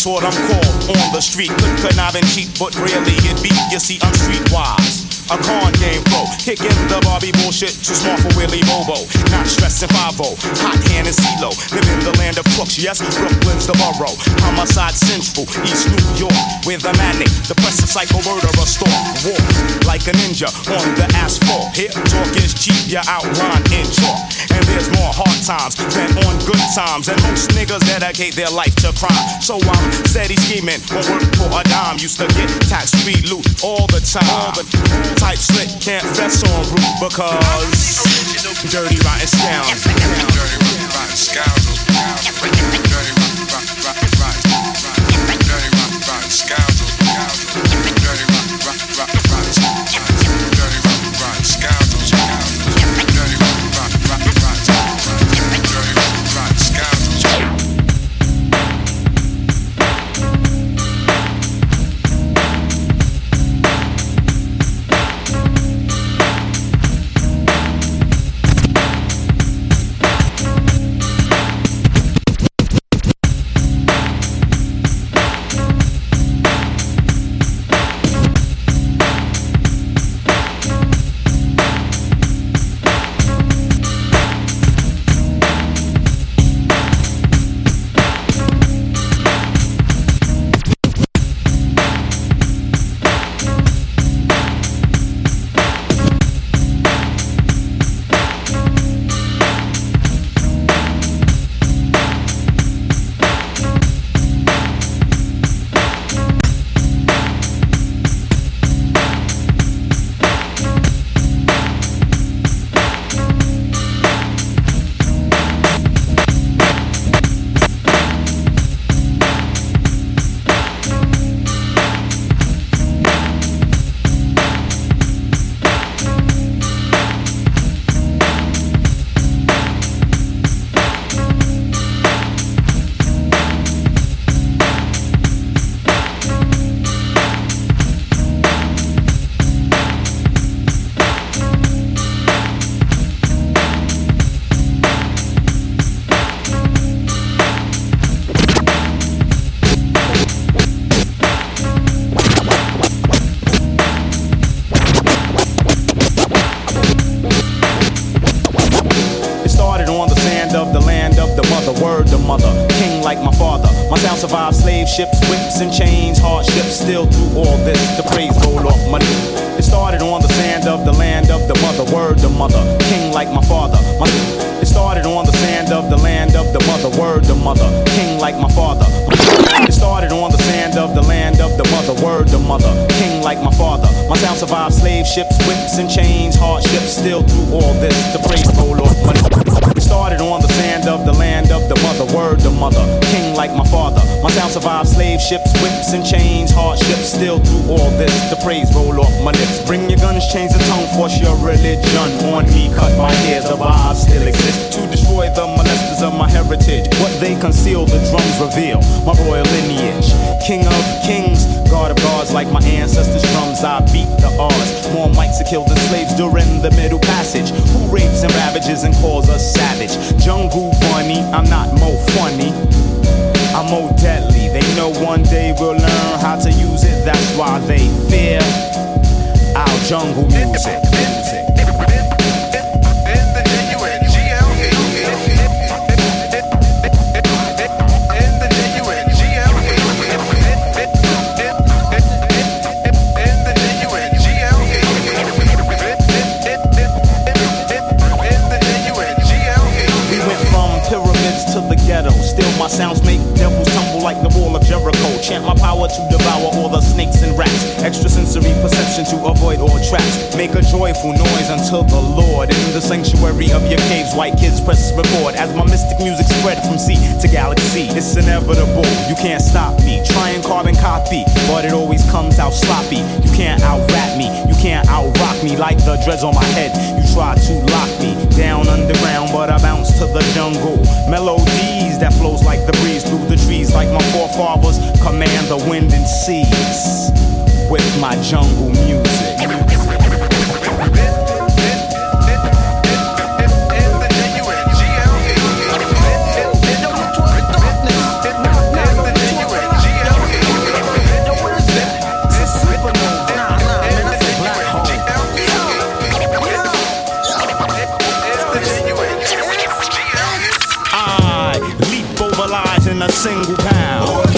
That's 0.00 0.06
what 0.06 0.24
I'm 0.24 0.48
called 0.48 0.96
on 0.96 1.12
the 1.12 1.20
street. 1.20 1.50
Good 1.50 1.78
conniving 1.78 2.24
cheap, 2.24 2.48
but 2.58 2.74
rarely 2.76 3.16
get 3.20 3.42
be. 3.42 3.50
You 3.70 3.78
see, 3.78 3.98
I'm 4.00 4.14
streetwise. 4.14 5.09
A 5.30 5.38
con 5.38 5.70
game 5.78 6.02
pro, 6.10 6.26
kicking 6.42 6.74
the 6.90 6.98
Barbie 7.06 7.30
bullshit, 7.38 7.70
too 7.86 7.94
smart 7.94 8.18
for 8.18 8.34
Willie 8.34 8.66
Bobo. 8.66 8.98
Not 9.30 9.46
stressing 9.46 9.86
5 9.86 10.18
Hot 10.18 10.74
hand 10.90 11.06
in 11.06 11.14
CeeLo. 11.14 11.54
Live 11.70 11.86
in 11.86 12.02
the 12.02 12.10
land 12.18 12.34
of 12.42 12.44
crooks, 12.58 12.74
yes, 12.74 12.98
Brooklyn's 12.98 13.70
the 13.70 13.78
borough. 13.78 14.18
Homicide 14.42 14.98
central, 14.98 15.46
East 15.62 15.86
New 15.86 16.26
York, 16.26 16.34
where 16.66 16.82
the 16.82 16.90
manic, 16.98 17.30
depressive 17.46 17.86
psycho 17.86 18.18
murderer 18.26 18.66
stalk. 18.66 18.90
Walk 19.22 19.38
like 19.86 20.02
a 20.10 20.14
ninja 20.18 20.50
on 20.66 20.82
the 20.98 21.06
asphalt. 21.14 21.78
Here, 21.78 21.94
talk 22.10 22.34
is 22.34 22.50
cheap, 22.50 22.90
you 22.90 22.98
outline 23.06 23.62
in 23.70 23.86
chalk. 23.86 24.18
And 24.50 24.66
there's 24.66 24.90
more 24.98 25.14
hard 25.14 25.38
times 25.46 25.78
than 25.94 26.10
on 26.26 26.42
good 26.42 26.64
times. 26.74 27.06
And 27.06 27.22
most 27.22 27.54
niggas 27.54 27.86
dedicate 27.86 28.34
their 28.34 28.50
life 28.50 28.74
to 28.82 28.90
crime. 28.98 29.14
So 29.38 29.62
I'm 29.62 29.86
steady 30.10 30.34
scheming, 30.42 30.82
won't 30.90 31.06
work 31.06 31.22
for 31.38 31.54
a 31.54 31.62
dime. 31.70 32.02
Used 32.02 32.18
to 32.18 32.26
get 32.34 32.50
tax 32.66 32.90
free 33.06 33.22
loot 33.30 33.46
all 33.62 33.86
the 33.94 34.02
time. 34.02 34.26
All 34.26 34.50
the 34.58 34.66
type 35.20 35.36
slick 35.36 35.68
can't 35.82 36.06
fess 36.16 36.42
on 36.48 36.64
route 36.64 36.96
because 37.04 38.00
dirty 38.72 38.96
rotten 39.04 39.28
sounds. 39.28 39.84
Dirty 39.84 40.24
rotten. 40.32 40.56
Dirty 41.28 41.44
rotten, 42.48 42.80
rotten, 42.88 43.19
heritage. 206.50 206.86
What 206.98 207.12
they 207.20 207.38
conceal, 207.38 207.86
the 207.86 207.98
drums 208.10 208.36
reveal. 208.40 208.80
My 209.06 209.14
royal 209.24 209.46
lineage, 209.54 210.10
king 210.42 210.66
of 210.66 210.82
kings, 211.06 211.46
god 211.70 211.90
of 211.90 211.96
gods, 211.98 212.32
like 212.32 212.50
my 212.50 212.62
ancestors' 212.62 213.22
drums. 213.32 213.62
I 213.62 213.80
beat 213.92 214.10
the 214.18 214.34
odds. 214.38 214.70
More 214.92 215.08
mics 215.08 215.38
to 215.38 215.44
kill 215.44 215.64
the 215.64 215.76
slaves 215.88 216.14
during 216.14 216.62
the 216.62 216.70
Middle 216.72 216.98
Passage. 216.98 217.50
Who 217.50 217.94
rapes 217.94 218.22
and 218.22 218.32
ravages 218.34 218.84
and 218.84 218.94
calls 218.96 219.28
us 219.28 219.54
savage? 219.54 219.94
Jungle 220.22 220.72
bunny, 220.90 221.20
I'm 221.32 221.48
not 221.48 221.78
more 221.78 221.98
funny. 222.18 222.50
I'm 223.54 223.66
more 223.66 223.90
deadly. 223.98 224.48
They 224.48 224.66
know 224.74 224.90
one 225.04 225.22
day 225.22 225.54
we'll 225.58 225.78
learn 225.78 226.18
how 226.20 226.36
to 226.38 226.50
use 226.50 226.84
it. 226.84 227.04
That's 227.04 227.36
why 227.36 227.58
they 227.60 227.86
fear 228.10 228.40
our 229.54 229.78
jungle 229.86 230.26
music. 230.28 230.78
We 230.90 231.39
power 255.80 255.88
to 255.88 256.16
devour 256.16 256.50
all 256.60 256.68
the 256.68 256.80
snakes 256.80 257.22
and 257.22 257.36
rats. 257.38 257.82
Extrasensory 257.82 258.52
perception 258.60 259.04
to 259.06 259.24
avoid 259.24 259.60
all 259.60 259.78
traps. 259.88 260.36
Make 260.36 260.54
a 260.54 260.62
joyful 260.62 261.12
noise 261.12 261.48
until 261.48 261.84
the 261.84 262.00
Lord. 262.00 262.50
In 262.50 262.72
the 262.72 262.80
sanctuary 262.80 263.52
of 263.52 263.64
your 263.64 263.80
caves, 263.88 264.14
white 264.14 264.36
kids 264.36 264.60
press 264.60 264.92
record. 264.92 265.34
As 265.34 265.54
my 265.56 265.64
mystic 265.64 265.98
music 266.00 266.26
spread 266.26 266.60
from 266.66 266.78
sea 266.78 267.00
to 267.20 267.28
galaxy. 267.28 267.88
It's 267.96 268.16
inevitable, 268.16 268.86
you 269.08 269.16
can't 269.16 269.42
stop 269.42 269.78
me. 269.80 270.02
Try 270.04 270.30
and 270.30 270.44
carbon 270.44 270.76
copy, 270.76 271.24
but 271.48 271.64
it 271.64 271.72
always 271.72 272.04
comes 272.10 272.38
out 272.38 272.52
sloppy. 272.52 273.00
You 273.24 273.32
can't 273.32 273.62
out 273.62 273.80
rap 273.90 274.18
me, 274.18 274.28
you 274.48 274.56
can't 274.60 274.88
out 274.88 275.16
rock 275.18 275.42
me 275.42 275.56
like 275.56 275.78
the 275.78 275.96
dreads 276.04 276.24
on 276.24 276.34
my 276.34 276.44
head. 276.56 276.72
You 276.96 277.04
try 277.14 277.34
to 277.34 277.52
lock 277.72 277.90
me 278.00 278.12
down 278.36 278.68
underground, 278.68 279.30
but 279.32 279.48
I 279.50 279.58
bounce 279.58 279.92
to 279.98 280.06
the 280.06 280.20
jungle. 280.34 280.76
Melodies 281.80 281.98
that 282.00 282.12
flows 282.12 282.44
like 282.44 282.66
the 282.66 282.72
breeze 282.82 283.04
through 283.04 283.26
the 283.26 283.36
trees, 283.36 283.72
like 283.72 283.88
my 283.88 284.02
forefathers 284.12 284.78
command 285.00 285.46
the 285.48 285.56
wind 285.68 285.92
and 285.94 286.06
seas 286.06 287.10
with 287.70 288.00
my 288.00 288.20
jungle 288.22 288.68
music. 288.68 289.09
Single 313.20 313.56
pound. 313.68 314.32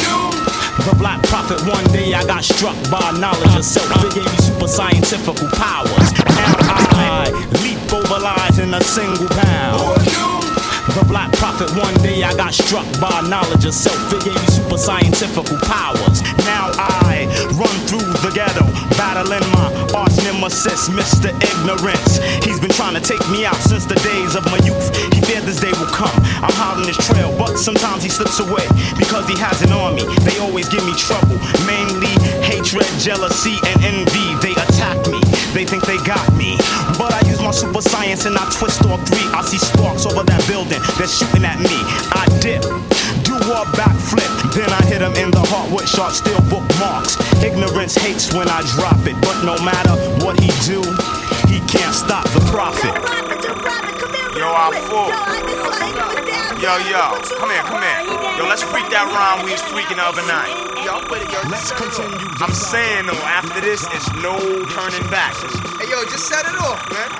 The 0.82 0.96
black 0.98 1.22
prophet, 1.30 1.62
one 1.70 1.84
day 1.94 2.14
I 2.14 2.26
got 2.26 2.42
struck 2.42 2.74
by 2.90 3.12
knowledge 3.16 3.54
of 3.54 3.64
self. 3.64 3.86
It 4.02 4.12
gave 4.12 4.24
me 4.24 4.38
super 4.42 4.66
scientific 4.66 5.38
powers. 5.54 6.10
Now 6.34 6.58
I 6.98 7.30
leap 7.62 7.78
over 7.94 8.18
lies 8.18 8.58
in 8.58 8.74
a 8.74 8.82
single 8.82 9.28
pound. 9.38 10.02
The 10.98 11.04
black 11.06 11.30
prophet, 11.38 11.70
one 11.78 11.94
day 12.02 12.24
I 12.24 12.34
got 12.34 12.54
struck 12.54 12.84
by 12.98 13.22
knowledge 13.30 13.64
of 13.64 13.72
self. 13.72 14.12
It 14.14 14.24
gave 14.24 14.34
me 14.34 14.46
super 14.50 14.76
scientific 14.76 15.46
powers. 15.62 16.18
Run 17.62 17.78
through 17.86 18.10
the 18.26 18.32
ghetto, 18.34 18.66
battling 18.98 19.46
my 19.54 19.70
arch 19.94 20.18
nemesis, 20.26 20.90
Mr. 20.90 21.30
Ignorance. 21.30 22.18
He's 22.42 22.58
been 22.58 22.74
trying 22.74 22.98
to 22.98 23.00
take 23.00 23.22
me 23.30 23.46
out 23.46 23.54
since 23.62 23.86
the 23.86 23.94
days 24.02 24.34
of 24.34 24.42
my 24.50 24.58
youth. 24.66 24.90
He 25.14 25.22
feared 25.22 25.46
this 25.46 25.60
day 25.62 25.70
will 25.78 25.86
come. 25.94 26.10
I'm 26.42 26.50
hot 26.58 26.82
his 26.82 26.98
trail, 26.98 27.30
but 27.38 27.54
sometimes 27.54 28.02
he 28.02 28.10
slips 28.10 28.40
away 28.42 28.66
because 28.98 29.28
he 29.30 29.38
has 29.38 29.62
an 29.62 29.70
army. 29.70 30.02
They 30.26 30.42
always 30.42 30.66
give 30.74 30.82
me 30.82 30.90
trouble, 30.98 31.38
mainly 31.62 32.10
hatred, 32.42 32.90
jealousy, 32.98 33.54
and 33.62 33.78
envy. 33.86 34.26
They 34.42 34.58
attack 34.58 34.98
me. 35.06 35.22
They 35.54 35.62
think 35.62 35.86
they 35.86 36.02
got 36.02 36.26
me. 36.34 36.58
But 36.98 37.14
I 37.14 37.22
use 37.30 37.38
my 37.38 37.54
super 37.54 37.82
science 37.82 38.26
and 38.26 38.34
I 38.34 38.42
twist 38.50 38.82
all 38.90 38.98
three. 39.06 39.28
I 39.30 39.46
see 39.46 39.62
sparks 39.62 40.02
over 40.02 40.26
that 40.26 40.42
building. 40.50 40.82
They're 40.98 41.06
shooting 41.06 41.46
at 41.46 41.62
me. 41.62 41.78
I 42.10 42.26
dip. 42.42 42.66
Do 43.42 43.50
a 43.50 43.66
backflip. 43.74 44.30
Then 44.54 44.70
I 44.70 44.82
hit 44.86 45.02
him 45.02 45.10
in 45.18 45.34
the 45.34 45.42
heart 45.42 45.66
with 45.74 45.88
sharp 45.88 46.14
steel 46.14 46.38
bookmarks. 46.46 47.18
Ignorance 47.42 47.98
hates 47.98 48.30
when 48.30 48.46
I 48.46 48.62
drop 48.78 49.02
it. 49.02 49.18
But 49.18 49.42
no 49.42 49.58
matter 49.66 49.98
what 50.22 50.38
he 50.38 50.46
do, 50.62 50.78
he 51.50 51.58
can't 51.66 51.90
stop 51.90 52.22
the 52.30 52.42
profit. 52.54 52.94
Yo, 54.38 54.46
I'm 54.46 54.78
full. 54.86 55.10
Yo, 56.62 56.70
yo, 56.86 57.18
come 57.42 57.50
here, 57.50 57.66
come 57.66 57.82
here. 57.82 58.00
Yo, 58.38 58.46
let's 58.46 58.62
freak 58.62 58.86
that 58.94 59.10
rhyme 59.10 59.42
we 59.42 59.50
was 59.50 59.64
freaking 59.74 59.98
the 59.98 60.06
other 60.06 60.22
night. 60.30 60.46
Yo, 60.86 61.02
let's 61.50 61.74
continue. 61.74 62.14
I'm 62.38 62.54
saying 62.54 63.10
though, 63.10 63.26
after 63.26 63.58
this, 63.58 63.82
it's 63.90 64.06
no 64.22 64.38
turning 64.70 65.02
back. 65.10 65.34
Hey, 65.82 65.90
yo, 65.90 66.06
just 66.06 66.30
set 66.30 66.46
it 66.46 66.54
off, 66.62 66.78
man. 66.94 67.10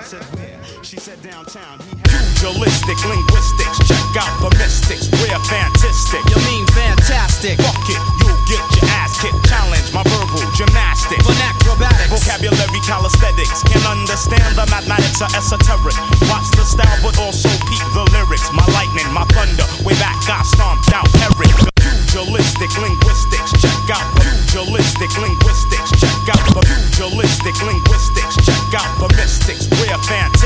She 0.87 1.03
said 1.03 1.19
downtown. 1.23 1.83
Pugilistic 2.07 2.99
linguistics, 3.11 3.79
check 3.91 4.02
out 4.17 4.33
the 4.41 4.51
mystics. 4.59 5.09
We're 5.21 5.41
fantastic. 5.49 6.21
You 6.29 6.39
mean 6.45 6.65
fantastic? 6.73 7.57
Fuck 7.61 7.87
it, 7.89 8.01
you'll 8.21 8.41
get 8.45 8.61
your 8.77 8.89
ass 9.01 9.17
kicked. 9.21 9.41
Challenge 9.49 9.89
my 9.93 10.05
verbal 10.05 10.45
gymnastics. 10.53 11.25
Acrobatics. 11.25 12.11
Vocabulary 12.13 12.83
calisthenics. 12.85 13.63
Can 13.69 13.83
understand 13.89 14.57
the 14.57 14.67
mathematics 14.69 15.23
are 15.23 15.33
esoteric. 15.33 15.97
Watch 16.29 16.49
the 16.57 16.65
style, 16.65 16.99
but 17.01 17.17
also 17.19 17.49
peep 17.69 17.85
the 17.97 18.05
lyrics. 18.13 18.49
My 18.53 18.67
lightning, 18.77 19.09
my 19.13 19.25
thunder. 19.33 19.65
Way 19.85 19.97
back, 19.97 20.19
I 20.29 20.43
stomped 20.45 20.93
out 20.93 21.09
Eric. 21.25 21.53
Pugilistic 21.81 22.71
linguistics, 22.77 23.51
check 23.57 23.89
out 23.89 24.05
the 24.15 24.21
pugilistic 24.53 25.11
linguistics. 25.17 25.91
Check 25.97 26.29
out 26.29 26.45
the 26.53 26.61
pugilistic 26.61 27.57
linguistics. 27.65 28.37
Check 28.45 28.77
out 28.77 28.93
the 29.01 29.09
mystics. 29.17 29.65
We're 29.81 29.97
fantastic. 30.05 30.42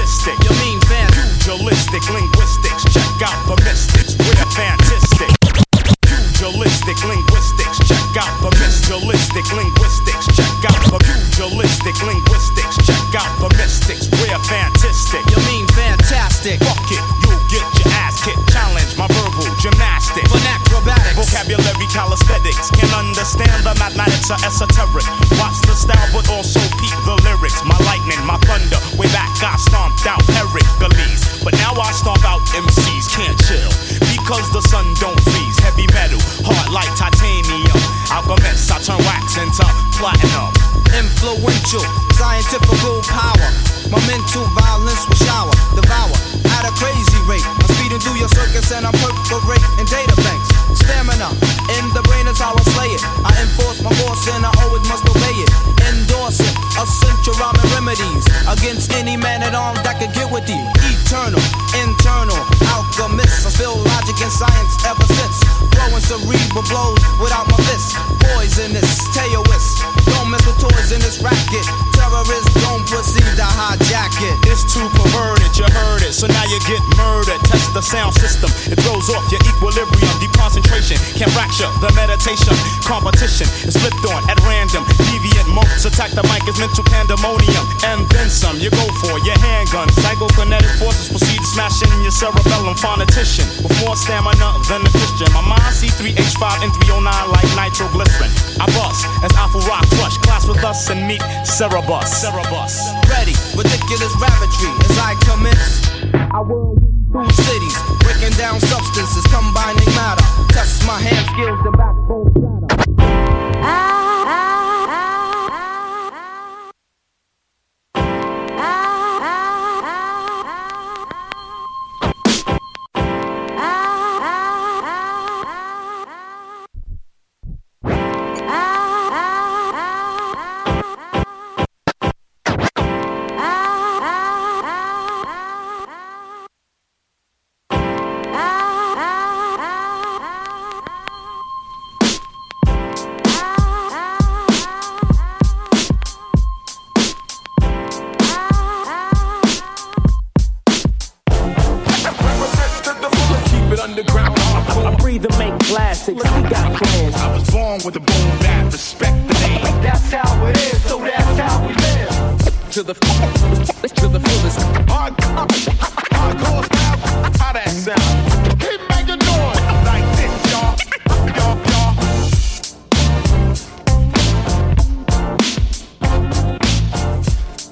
Then 88.27 88.35
some, 88.35 88.59
you 88.59 88.71
go 88.71 88.87
for 88.99 89.19
your 89.23 89.39
handgun. 89.39 89.89
Psychokinetic 90.03 90.79
forces 90.79 91.09
proceed 91.09 91.39
to 91.39 91.47
smash 91.55 91.79
in 91.83 92.03
your 92.03 92.11
cerebellum. 92.11 92.75
Phonetician 92.75 93.47
more 93.87 93.95
stamina 93.95 94.59
than 94.69 94.83
a 94.83 94.91
Christian. 94.91 95.31
My 95.33 95.43
mind 95.47 95.71
C3H5 95.71 96.67
and 96.67 96.73
309 96.83 97.07
like 97.31 97.47
nitroglycerin. 97.55 98.31
I 98.59 98.67
bust 98.75 99.07
as 99.23 99.33
Alpha 99.39 99.63
Rock 99.71 99.87
crush. 99.95 100.19
Class 100.19 100.49
with 100.49 100.63
us 100.65 100.91
and 100.91 101.07
meet 101.07 101.23
Cerebus. 101.47 102.11
Cerebus. 102.11 102.75
Ready, 103.07 103.35
ridiculous 103.55 104.13
rabbitry 104.19 104.73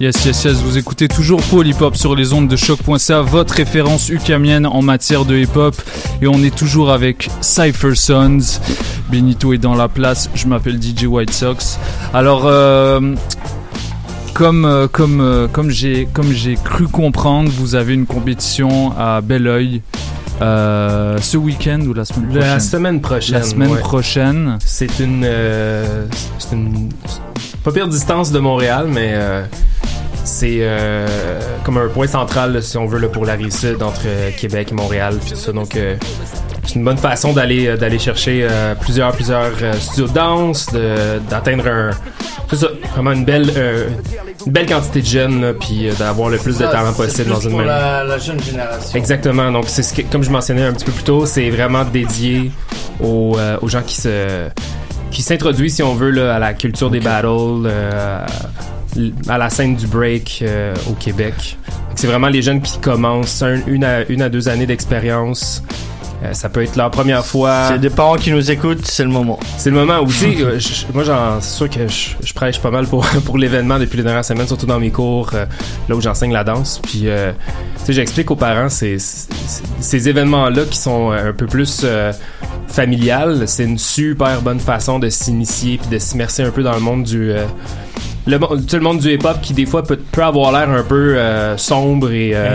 Yes, 0.05 0.23
yes, 0.27 0.45
yes, 0.45 0.57
vous 0.59 0.77
écoutez 0.77 1.09
toujours 1.09 1.41
Paul 1.41 1.67
Hip 1.67 1.81
Hop 1.81 1.97
sur 1.97 2.15
les 2.15 2.35
ondes 2.35 2.47
de 2.47 2.57
choc.ca, 2.57 3.23
votre 3.23 3.55
référence 3.55 4.11
ukamienne 4.11 4.67
en 4.67 4.83
matière 4.83 5.25
de 5.25 5.35
hip 5.35 5.57
hop. 5.57 5.75
Et 6.21 6.27
on 6.27 6.43
est 6.43 6.55
toujours 6.55 6.91
avec 6.91 7.31
Cypher 7.41 7.95
Sons. 7.95 8.61
Benito 9.11 9.55
est 9.55 9.59
dans 9.59 9.75
la 9.75 9.89
place, 9.89 10.29
je 10.35 10.47
m'appelle 10.47 10.79
DJ 10.79 11.05
White 11.05 11.33
Sox. 11.33 11.79
Alors, 12.13 12.43
euh, 12.45 13.15
comme, 14.35 14.67
euh, 14.67 14.89
comme, 14.89 15.23
euh, 15.23 15.49
comme 15.49 15.71
j'ai 15.71 16.07
comme 16.13 16.33
j'ai 16.35 16.57
cru 16.57 16.87
comprendre, 16.87 17.51
vous 17.51 17.75
avez 17.75 17.95
une 17.95 18.05
compétition 18.05 18.93
à 18.99 19.23
Belleuil 19.23 19.81
euh, 20.43 21.17
ce 21.23 21.39
week-end 21.39 21.81
ou 21.81 21.95
la 21.95 22.05
semaine 22.05 22.29
prochaine? 22.29 22.51
La 22.51 22.61
semaine 22.61 23.01
prochaine. 23.01 23.35
La 23.37 23.43
semaine 23.43 23.71
ouais. 23.71 23.81
prochaine. 23.81 24.59
C'est 24.63 24.99
une, 25.01 25.23
euh, 25.25 26.05
c'est 26.39 26.53
une 26.53 26.91
pas 27.65 27.73
pire 27.73 27.89
distance 27.89 28.31
de 28.31 28.39
Montréal, 28.39 28.89
mais 28.91 29.13
euh, 29.15 29.43
c'est 30.25 30.59
euh, 30.61 31.07
comme 31.65 31.77
un 31.79 31.89
point 31.89 32.07
central, 32.07 32.63
si 32.63 32.77
on 32.77 32.87
veut, 32.87 32.99
là, 32.99 33.09
pour 33.09 33.25
la 33.25 33.35
rive 33.35 33.53
sud 33.53 33.83
entre 33.83 34.03
euh, 34.07 34.31
Québec 34.37 34.69
et 34.71 34.75
Montréal. 34.75 35.19
Puis 35.21 35.31
tout 35.33 35.37
ça, 35.37 35.53
donc 35.53 35.77
euh, 35.77 35.97
c'est 36.65 36.77
une 36.77 36.85
bonne 36.85 36.99
façon 36.99 37.33
d'aller 37.33 37.77
d'aller 37.77 37.99
chercher 37.99 38.47
plusieurs 38.81 39.13
plusieurs 39.13 39.53
studios 39.79 40.09
de 40.09 40.13
danse, 40.15 40.69
d'atteindre 41.29 41.67
un 41.69 41.91
c'est 42.51 42.57
ça, 42.57 42.69
vraiment 42.95 43.13
une 43.13 43.25
belle 43.25 43.51
une 44.47 44.53
belle 44.53 44.67
quantité 44.67 45.01
de 45.01 45.07
jeunes, 45.07 45.41
là, 45.41 45.53
puis 45.55 45.89
d'avoir 45.99 46.29
le 46.29 46.39
plus 46.39 46.59
de 46.59 46.65
Ça, 46.65 46.69
talent 46.71 46.93
possible 46.93 47.31
dans 47.31 47.41
une 47.41 47.51
pour 47.51 47.59
même. 47.61 47.69
la, 47.69 48.05
la 48.05 48.19
jeune 48.19 48.41
génération. 48.43 48.99
Exactement. 48.99 49.51
Donc, 49.51 49.65
c'est 49.69 49.83
ce 49.83 49.95
que, 49.95 50.03
comme 50.03 50.23
je 50.23 50.31
mentionnais 50.31 50.65
un 50.65 50.73
petit 50.73 50.85
peu 50.85 50.93
plus 50.93 51.05
tôt, 51.05 51.27
c'est 51.27 51.49
vraiment 51.51 51.85
dédié 51.85 52.51
aux, 53.03 53.37
euh, 53.39 53.57
aux 53.63 53.69
gens 53.69 53.83
qui 53.83 53.97
se 53.97 54.49
qui 55.15 55.23
s'introduisent, 55.23 55.77
si 55.77 55.83
on 55.83 55.95
veut, 55.95 56.11
là, 56.11 56.35
à 56.35 56.39
la 56.39 56.53
culture 56.53 56.91
des 56.91 57.01
battles, 57.01 57.29
euh, 57.67 58.27
à 59.29 59.39
la 59.39 59.49
scène 59.49 59.77
du 59.77 59.87
break 59.87 60.41
euh, 60.43 60.75
au 60.91 60.93
Québec. 60.93 61.57
C'est 61.95 62.07
vraiment 62.09 62.29
les 62.29 62.43
jeunes 62.43 62.61
qui 62.61 62.79
commencent 62.79 63.41
un- 63.43 63.65
une, 63.67 63.85
à, 63.85 64.05
une 64.09 64.21
à 64.23 64.29
deux 64.29 64.49
années 64.49 64.67
d'expérience. 64.67 65.63
Euh, 66.25 66.33
ça 66.33 66.49
peut 66.49 66.63
être 66.63 66.77
leur 66.77 66.91
première 66.91 67.25
fois. 67.27 67.69
C'est 67.69 67.79
des 67.79 67.91
parents 67.91 68.17
qui 68.17 68.31
nous 68.31 68.51
écoutent, 68.51 68.87
c'est 68.87 69.03
le 69.05 69.11
moment. 69.11 69.39
C'est 69.59 69.69
le 69.71 69.77
moment 69.77 70.01
où, 70.01 70.07
tu 70.07 70.15
sais, 70.15 70.87
moi, 70.95 71.05
j'en- 71.05 71.41
c'est 71.41 71.55
sûr 71.57 71.69
que 71.69 71.87
je, 71.87 72.11
je 72.23 72.33
prêche 72.33 72.59
pas 72.61 72.71
mal 72.71 72.87
pour, 72.87 73.05
pour 73.27 73.37
l'événement 73.37 73.79
depuis 73.79 73.99
les 73.99 74.05
dernières 74.05 74.25
semaines, 74.25 74.47
surtout 74.47 74.67
dans 74.67 74.81
mes 74.81 74.91
cours, 74.91 75.31
euh, 75.35 75.45
là 75.89 75.95
où 75.97 76.01
j'enseigne 76.01 76.33
la 76.33 76.45
danse. 76.45 76.81
Puis, 76.83 77.03
euh, 77.09 77.33
tu 77.79 77.85
sais, 77.87 77.93
j'explique 77.93 78.31
aux 78.31 78.37
parents 78.37 78.69
ces, 78.71 78.97
ces, 78.99 80.09
événements-là 80.09 80.63
qui 80.71 80.79
sont 80.79 81.11
un 81.11 81.33
peu 81.33 81.47
plus 81.47 81.83
euh, 81.85 82.13
familiales. 82.69 83.47
C'est 83.47 83.65
une 83.65 83.79
super 83.79 84.41
bonne 84.41 84.61
façon 84.61 84.99
de 84.99 85.09
s'initier 85.11 85.79
puis 85.79 85.89
de 85.91 85.99
s'immerser 85.99 86.43
un 86.43 86.51
peu 86.51 86.63
dans 86.63 86.75
le 86.75 86.81
monde 86.81 87.03
du. 87.05 87.33
euh, 87.33 87.45
le, 88.27 88.39
le 88.39 88.81
monde 88.81 88.99
du 88.99 89.13
hip-hop 89.13 89.41
qui 89.43 89.53
des 89.53 89.67
fois 89.67 89.83
peut, 89.83 89.97
peut 89.97 90.23
avoir 90.23 90.51
l'air 90.53 90.71
un 90.71 90.83
peu 90.83 91.17
euh, 91.17 91.57
sombre 91.59 92.11
et 92.11 92.35
euh, 92.35 92.55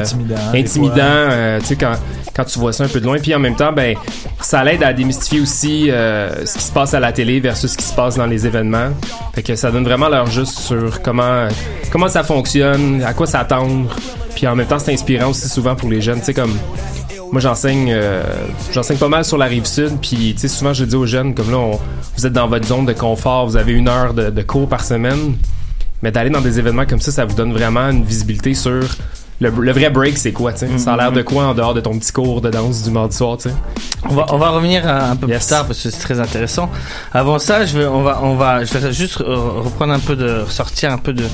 Intimidant, 0.56 0.96
euh, 1.00 1.60
tu 1.60 1.66
sais 1.68 1.76
quand, 1.76 1.94
quand 2.36 2.44
tu 2.46 2.58
vois 2.60 2.74
ça 2.74 2.86
un 2.86 2.88
peu 2.88 3.00
de 3.00 3.06
loin. 3.06 3.18
Puis 3.20 3.36
en 3.36 3.40
même 3.40 3.56
temps 3.56 3.72
ben 3.72 3.96
ça 4.42 4.64
l'aide 4.64 4.82
à 4.84 4.94
démystifier 4.94 5.42
aussi 5.42 5.88
ce 5.90 6.58
qui 6.58 6.64
se 6.64 6.72
passe 6.72 6.94
à 6.94 7.00
la 7.00 7.12
télé 7.12 7.40
versus 7.40 7.72
ce 7.72 7.78
qui 7.78 7.84
se 7.86 7.94
passe 7.94 8.16
dans 8.16 8.26
les 8.26 8.48
événements. 8.48 8.90
Fait 9.36 9.44
que 9.44 9.56
ça 9.56 9.70
donne 9.72 9.84
vraiment 9.84 10.10
leur 10.10 10.26
juste 10.28 10.58
sur 10.60 11.02
comment 11.02 11.48
comment 11.92 12.08
ça 12.08 12.24
fonctionne 12.24 13.04
à 13.04 13.14
quoi 13.14 13.28
s'attendre. 13.28 13.94
Puis 14.36 14.48
en 14.48 14.56
même 14.56 14.68
temps 14.68 14.80
c'est 14.80 14.94
inspirant 14.94 15.30
aussi 15.30 15.48
souvent 15.50 15.76
pour 15.76 15.90
les 15.90 16.02
jeunes. 16.02 16.20
Tu 16.20 16.26
sais 16.26 16.34
comme 16.34 16.54
moi 17.32 17.42
j'enseigne 17.42 17.92
euh, 17.94 18.24
j'enseigne 18.74 18.98
pas 18.98 19.08
mal 19.10 19.24
sur 19.24 19.38
la 19.38 19.46
rive 19.46 19.66
sud. 19.66 19.98
Puis 20.02 20.34
tu 20.34 20.40
sais 20.40 20.48
souvent 20.48 20.74
je 20.74 20.86
dis 20.86 20.96
aux 20.96 21.06
jeunes 21.06 21.36
comme 21.36 21.52
là 21.52 21.58
on- 21.58 21.80
vous 22.18 22.26
êtes 22.26 22.34
dans 22.34 22.48
votre 22.48 22.66
zone 22.68 22.86
de 22.86 22.92
confort 22.94 23.46
vous 23.48 23.56
avez 23.56 23.72
une 23.74 23.88
heure 23.88 24.14
de, 24.14 24.30
de 24.30 24.42
cours 24.42 24.68
par 24.68 24.84
semaine 24.84 25.36
mais 26.02 26.12
d'aller 26.12 26.30
dans 26.30 26.42
des 26.42 26.60
événements 26.60 26.86
comme 26.86 27.02
ça 27.02 27.12
ça 27.12 27.26
vous 27.26 27.36
donne 27.36 27.54
vraiment 27.54 27.90
une 27.90 28.04
visibilité 28.04 28.54
sur 28.54 28.84
le, 29.42 29.50
le 29.50 29.72
vrai 29.72 29.90
break 29.90 30.18
c'est 30.18 30.32
quoi 30.34 30.52
tu 30.54 30.60
sais? 30.68 30.78
Ça 30.78 30.94
a 30.94 30.98
l'air 30.98 31.12
de 31.12 31.22
quoi 31.22 31.46
en 31.46 31.54
dehors 31.54 31.74
de 31.74 31.82
ton 31.82 31.98
petit 31.98 32.12
cours 32.12 32.42
de 32.42 32.50
danse 32.50 32.84
du 32.84 32.92
mardi 32.92 33.16
soir 33.16 33.38
tu 33.38 33.50
sais? 33.50 33.56
On 34.10 34.14
va, 34.16 34.26
on 34.30 34.38
va 34.38 34.50
revenir 34.50 34.88
un 34.88 35.16
peu 35.16 35.28
plus 35.28 35.46
tard 35.48 35.66
parce 35.66 35.82
que 35.84 35.90
c'est 35.90 36.00
très 36.00 36.20
intéressant. 36.22 36.70
Avant 37.14 37.38
ça, 37.38 37.66
je 37.66 37.78
vais, 37.78 37.86
on 37.86 38.02
va, 38.02 38.22
on 38.24 38.36
va, 38.36 38.64
je 38.64 38.78
vais 38.78 38.94
juste 38.94 39.18
reprendre 39.18 39.92
un 39.94 40.00
peu 40.00 40.16
de, 40.16 40.42
ressortir 40.44 40.92
un 40.94 40.98
peu 40.98 41.12
de, 41.12 41.26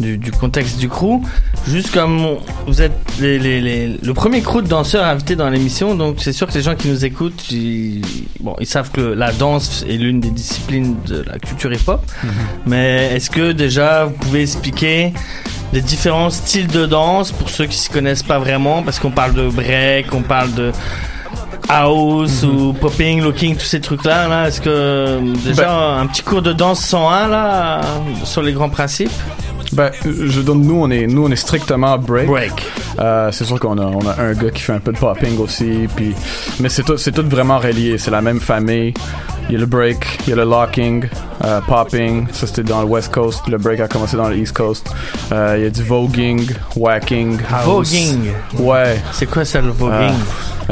du, 0.00 0.18
du 0.18 0.32
contexte 0.32 0.78
du 0.78 0.88
crew. 0.88 1.20
Juste 1.68 1.92
comme 1.92 2.20
on- 2.24 2.38
vous 2.66 2.82
êtes 2.82 2.92
les, 3.20 3.38
les, 3.38 3.60
les- 3.60 3.98
le 4.02 4.14
premier 4.14 4.40
crew 4.42 4.62
de 4.62 4.66
danseurs 4.68 5.04
invités 5.04 5.36
dans 5.36 5.48
l'émission, 5.48 5.94
donc 5.94 6.16
c'est 6.18 6.32
sûr 6.32 6.48
que 6.48 6.54
les 6.54 6.62
gens 6.62 6.74
qui 6.74 6.88
nous 6.88 7.04
écoutent, 7.04 7.50
ils, 7.52 8.02
bon, 8.40 8.56
ils 8.58 8.66
savent 8.66 8.90
que 8.90 9.00
la 9.00 9.30
danse 9.32 9.84
est 9.88 9.96
l'une 9.96 10.18
des 10.20 10.30
disciplines 10.30 10.96
de 11.06 11.22
la 11.22 11.38
culture 11.38 11.72
hip-hop. 11.72 12.00
Mais 12.66 13.12
est-ce 13.14 13.30
que 13.30 13.52
déjà 13.52 14.06
vous 14.06 14.12
pouvez 14.14 14.42
expliquer 14.42 15.12
les 15.72 15.80
différents 15.80 16.30
styles 16.30 16.66
de 16.66 16.86
danse 16.86 17.32
pour 17.32 17.50
ceux 17.50 17.66
qui 17.66 17.76
s'y 17.76 17.90
connaissent 17.90 18.22
pas 18.22 18.38
vraiment 18.38 18.82
parce 18.82 18.98
qu'on 18.98 19.10
parle 19.10 19.34
de 19.34 19.48
break, 19.48 20.12
on 20.14 20.22
parle 20.22 20.52
de 20.54 20.72
house 21.68 22.42
ou 22.42 22.72
popping, 22.72 23.22
looking, 23.22 23.56
tous 23.56 23.66
ces 23.66 23.80
trucs 23.80 24.04
là 24.04 24.28
là, 24.28 24.48
est-ce 24.48 24.60
que 24.60 24.68
euh, 24.70 25.20
déjà 25.44 25.98
un 25.98 26.06
petit 26.06 26.22
cours 26.22 26.42
de 26.42 26.52
danse 26.52 26.80
101 26.80 27.28
là 27.28 27.80
sur 28.24 28.42
les 28.42 28.52
grands 28.52 28.70
principes? 28.70 29.12
Ben, 29.72 29.90
je 30.04 30.40
donne 30.40 30.62
nous 30.62 30.80
on 30.80 30.90
est 30.90 31.06
nous 31.06 31.26
on 31.26 31.30
est 31.30 31.36
strictement 31.36 31.98
break. 31.98 32.26
Break. 32.26 32.52
Euh, 32.98 33.30
c'est 33.32 33.44
sûr 33.44 33.60
qu'on 33.60 33.76
a 33.78 33.84
on 33.84 34.06
a 34.06 34.18
un 34.20 34.32
gars 34.32 34.50
qui 34.50 34.62
fait 34.62 34.72
un 34.72 34.80
peu 34.80 34.92
de 34.92 34.98
popping 34.98 35.38
aussi, 35.38 35.86
puis 35.94 36.14
mais 36.58 36.70
c'est 36.70 36.82
tout 36.82 36.96
c'est 36.96 37.12
tout 37.12 37.28
vraiment 37.28 37.58
relié. 37.58 37.98
C'est 37.98 38.10
la 38.10 38.22
même 38.22 38.40
famille. 38.40 38.94
Il 39.48 39.52
y 39.52 39.56
a 39.56 39.60
le 39.60 39.66
break, 39.66 40.06
il 40.26 40.30
y 40.30 40.32
a 40.32 40.36
le 40.36 40.44
locking, 40.44 41.06
euh, 41.44 41.60
popping. 41.62 42.26
Ça 42.32 42.46
c'était 42.46 42.62
dans 42.62 42.80
le 42.82 42.86
West 42.86 43.12
Coast. 43.12 43.46
Le 43.48 43.58
break 43.58 43.80
a 43.80 43.88
commencé 43.88 44.16
dans 44.16 44.28
le 44.28 44.36
East 44.36 44.52
Coast. 44.56 44.88
Euh, 45.32 45.54
il 45.58 45.64
y 45.64 45.66
a 45.66 45.70
du 45.70 45.82
voguing, 45.82 46.46
whacking, 46.76 47.38
house. 47.50 47.64
Voguing? 47.92 48.32
Ouais. 48.58 49.00
C'est 49.12 49.26
quoi 49.26 49.44
ça 49.44 49.60
le 49.60 49.70
voguing? 49.70 50.14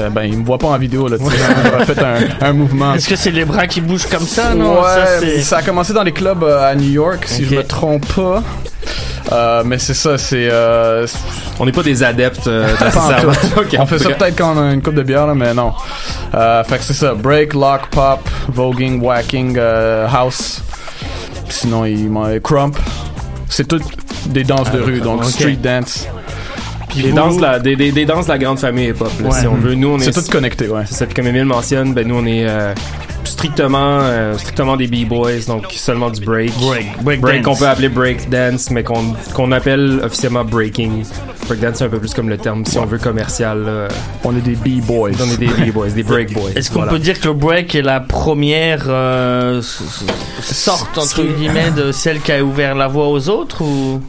Euh, 0.01 0.11
ben 0.11 0.25
il 0.25 0.39
me 0.39 0.45
voit 0.45 0.59
pas 0.59 0.67
en 0.69 0.77
vidéo 0.79 1.09
là. 1.09 1.17
tu 1.19 1.25
sais. 1.25 1.95
Fait 1.95 2.03
un, 2.03 2.49
un 2.49 2.53
mouvement. 2.53 2.95
Est-ce 2.95 3.09
que 3.09 3.17
c'est 3.17 3.31
les 3.31 3.45
bras 3.47 3.67
qui 3.67 3.81
bougent 3.81 4.07
comme 4.07 4.27
ça 4.27 4.55
non? 4.55 4.83
Ouais, 4.83 5.41
ça, 5.41 5.59
a 5.59 5.63
commencé 5.63 5.93
dans 5.95 6.03
les 6.03 6.13
clubs 6.13 6.43
euh, 6.43 6.71
à 6.71 6.75
New 6.75 6.91
York, 6.91 7.25
si 7.27 7.43
Ok. 7.45 7.49
je 7.51 7.57
me 7.57 7.63
trompe 7.65 8.07
pas. 8.15 8.43
Euh, 9.33 9.63
mais 9.65 9.79
c'est 9.79 9.95
ça, 9.95 10.19
c'est. 10.19 10.49
Euh, 10.51 11.07
on 11.59 11.67
n'est 11.67 11.73
pas 11.73 11.83
des 11.83 12.03
adeptes 12.03 12.47
euh, 12.47 12.67
Pas 12.77 12.85
en 12.85 13.09
nécessairement. 13.09 13.33
tout. 13.33 13.61
Ok, 13.61 13.77
on 13.79 13.87
fait 13.87 13.99
ça 13.99 14.11
peut-être 14.11 14.37
quand 14.39 14.55
on 14.57 14.69
a 14.69 14.73
une 14.73 14.83
coupe 14.83 14.95
de 14.95 15.03
bière, 15.03 15.27
là, 15.27 15.35
mais 15.35 15.53
non. 15.53 15.73
Euh, 16.35 16.63
fait 16.65 16.79
que 16.79 16.85
c'est 16.85 16.95
ça, 16.95 17.15
break, 17.15 17.55
lock, 17.55 17.89
pop, 17.91 18.21
voguing, 18.49 19.01
whacking, 19.03 19.59
house. 19.59 20.63
Sinon, 21.49 21.85
il 21.85 22.09
m'en 22.11 22.27
crump. 22.41 22.77
C'est 23.49 23.67
toutes 23.67 23.85
des 24.27 24.45
danses 24.45 24.71
de 24.73 24.81
Ah, 24.83 24.85
rue, 24.85 25.01
donc 25.01 25.25
street 25.25 25.59
dance. 25.63 26.07
Des 26.95 27.13
danses, 27.13 27.37
de 27.37 27.43
la, 27.43 27.59
des, 27.59 27.77
des, 27.77 27.93
des 27.93 28.05
danses 28.07 28.27
de 28.27 28.33
la 28.33 28.39
grande 28.39 28.59
famille 28.59 28.89
hip-hop, 28.89 29.11
Ouais. 29.23 29.31
si 29.41 29.47
on 29.47 29.55
veut. 29.55 29.75
Nous, 29.75 29.89
on 29.89 29.99
est. 29.99 30.11
C'est 30.11 30.23
tout 30.23 30.31
connecté, 30.31 30.67
ouais. 30.69 30.83
C'est 30.87 30.95
ça. 30.95 31.07
Puis 31.07 31.15
comme 31.15 31.27
Emile 31.27 31.45
mentionne, 31.45 31.93
ben, 31.93 32.07
nous, 32.09 32.17
on 32.17 32.27
est 32.27 32.47
strictement, 33.37 33.99
euh, 34.01 34.39
strictement 34.39 34.77
des 34.79 34.87
B-boys, 34.87 35.45
donc 35.47 35.67
seulement 35.73 36.09
du 36.11 36.25
break. 36.25 36.53
Break, 37.03 37.21
break 37.21 37.43
qu'on 37.43 37.51
dance. 37.51 37.59
peut 37.59 37.69
appeler 37.69 37.89
break 37.91 38.31
dance, 38.31 38.71
mais 38.71 38.83
qu'on 38.83 39.15
qu'on 39.35 39.53
appelle 39.53 40.01
officiellement 40.03 40.45
breaking. 40.45 41.05
Break 41.47 41.61
dance, 41.61 41.77
c'est 41.77 41.85
un 41.85 41.89
peu 41.91 41.99
plus 41.99 42.15
comme 42.15 42.29
le 42.31 42.39
terme, 42.39 42.65
si 42.65 42.79
on 42.79 42.87
veut, 42.87 42.99
commercial. 42.99 43.63
là. 43.65 43.89
On 44.25 44.35
est 44.37 44.41
des 44.41 44.55
B-boys. 44.57 45.11
On 45.21 45.31
est 45.33 45.37
des 45.37 45.47
B-boys, 45.49 45.91
des 45.91 46.03
break 46.03 46.33
boys. 46.35 46.51
Est-ce 46.57 46.71
qu'on 46.71 46.77
Voilà. 46.81 46.93
peut 46.93 46.99
dire 46.99 47.21
que 47.21 47.29
le 47.29 47.35
break 47.35 47.75
est 47.75 47.83
la 47.83 48.01
première 48.01 48.85
euh, 48.89 49.61
sorte 50.41 50.97
entre 50.97 51.23
guillemets 51.23 51.71
de 51.73 51.93
celle 51.93 52.21
qui 52.21 52.33
a 52.33 52.43
ouvert 52.43 52.75
la 52.75 52.89
voie 52.89 53.09
aux 53.09 53.29
autres 53.29 53.63
ou? 53.63 54.01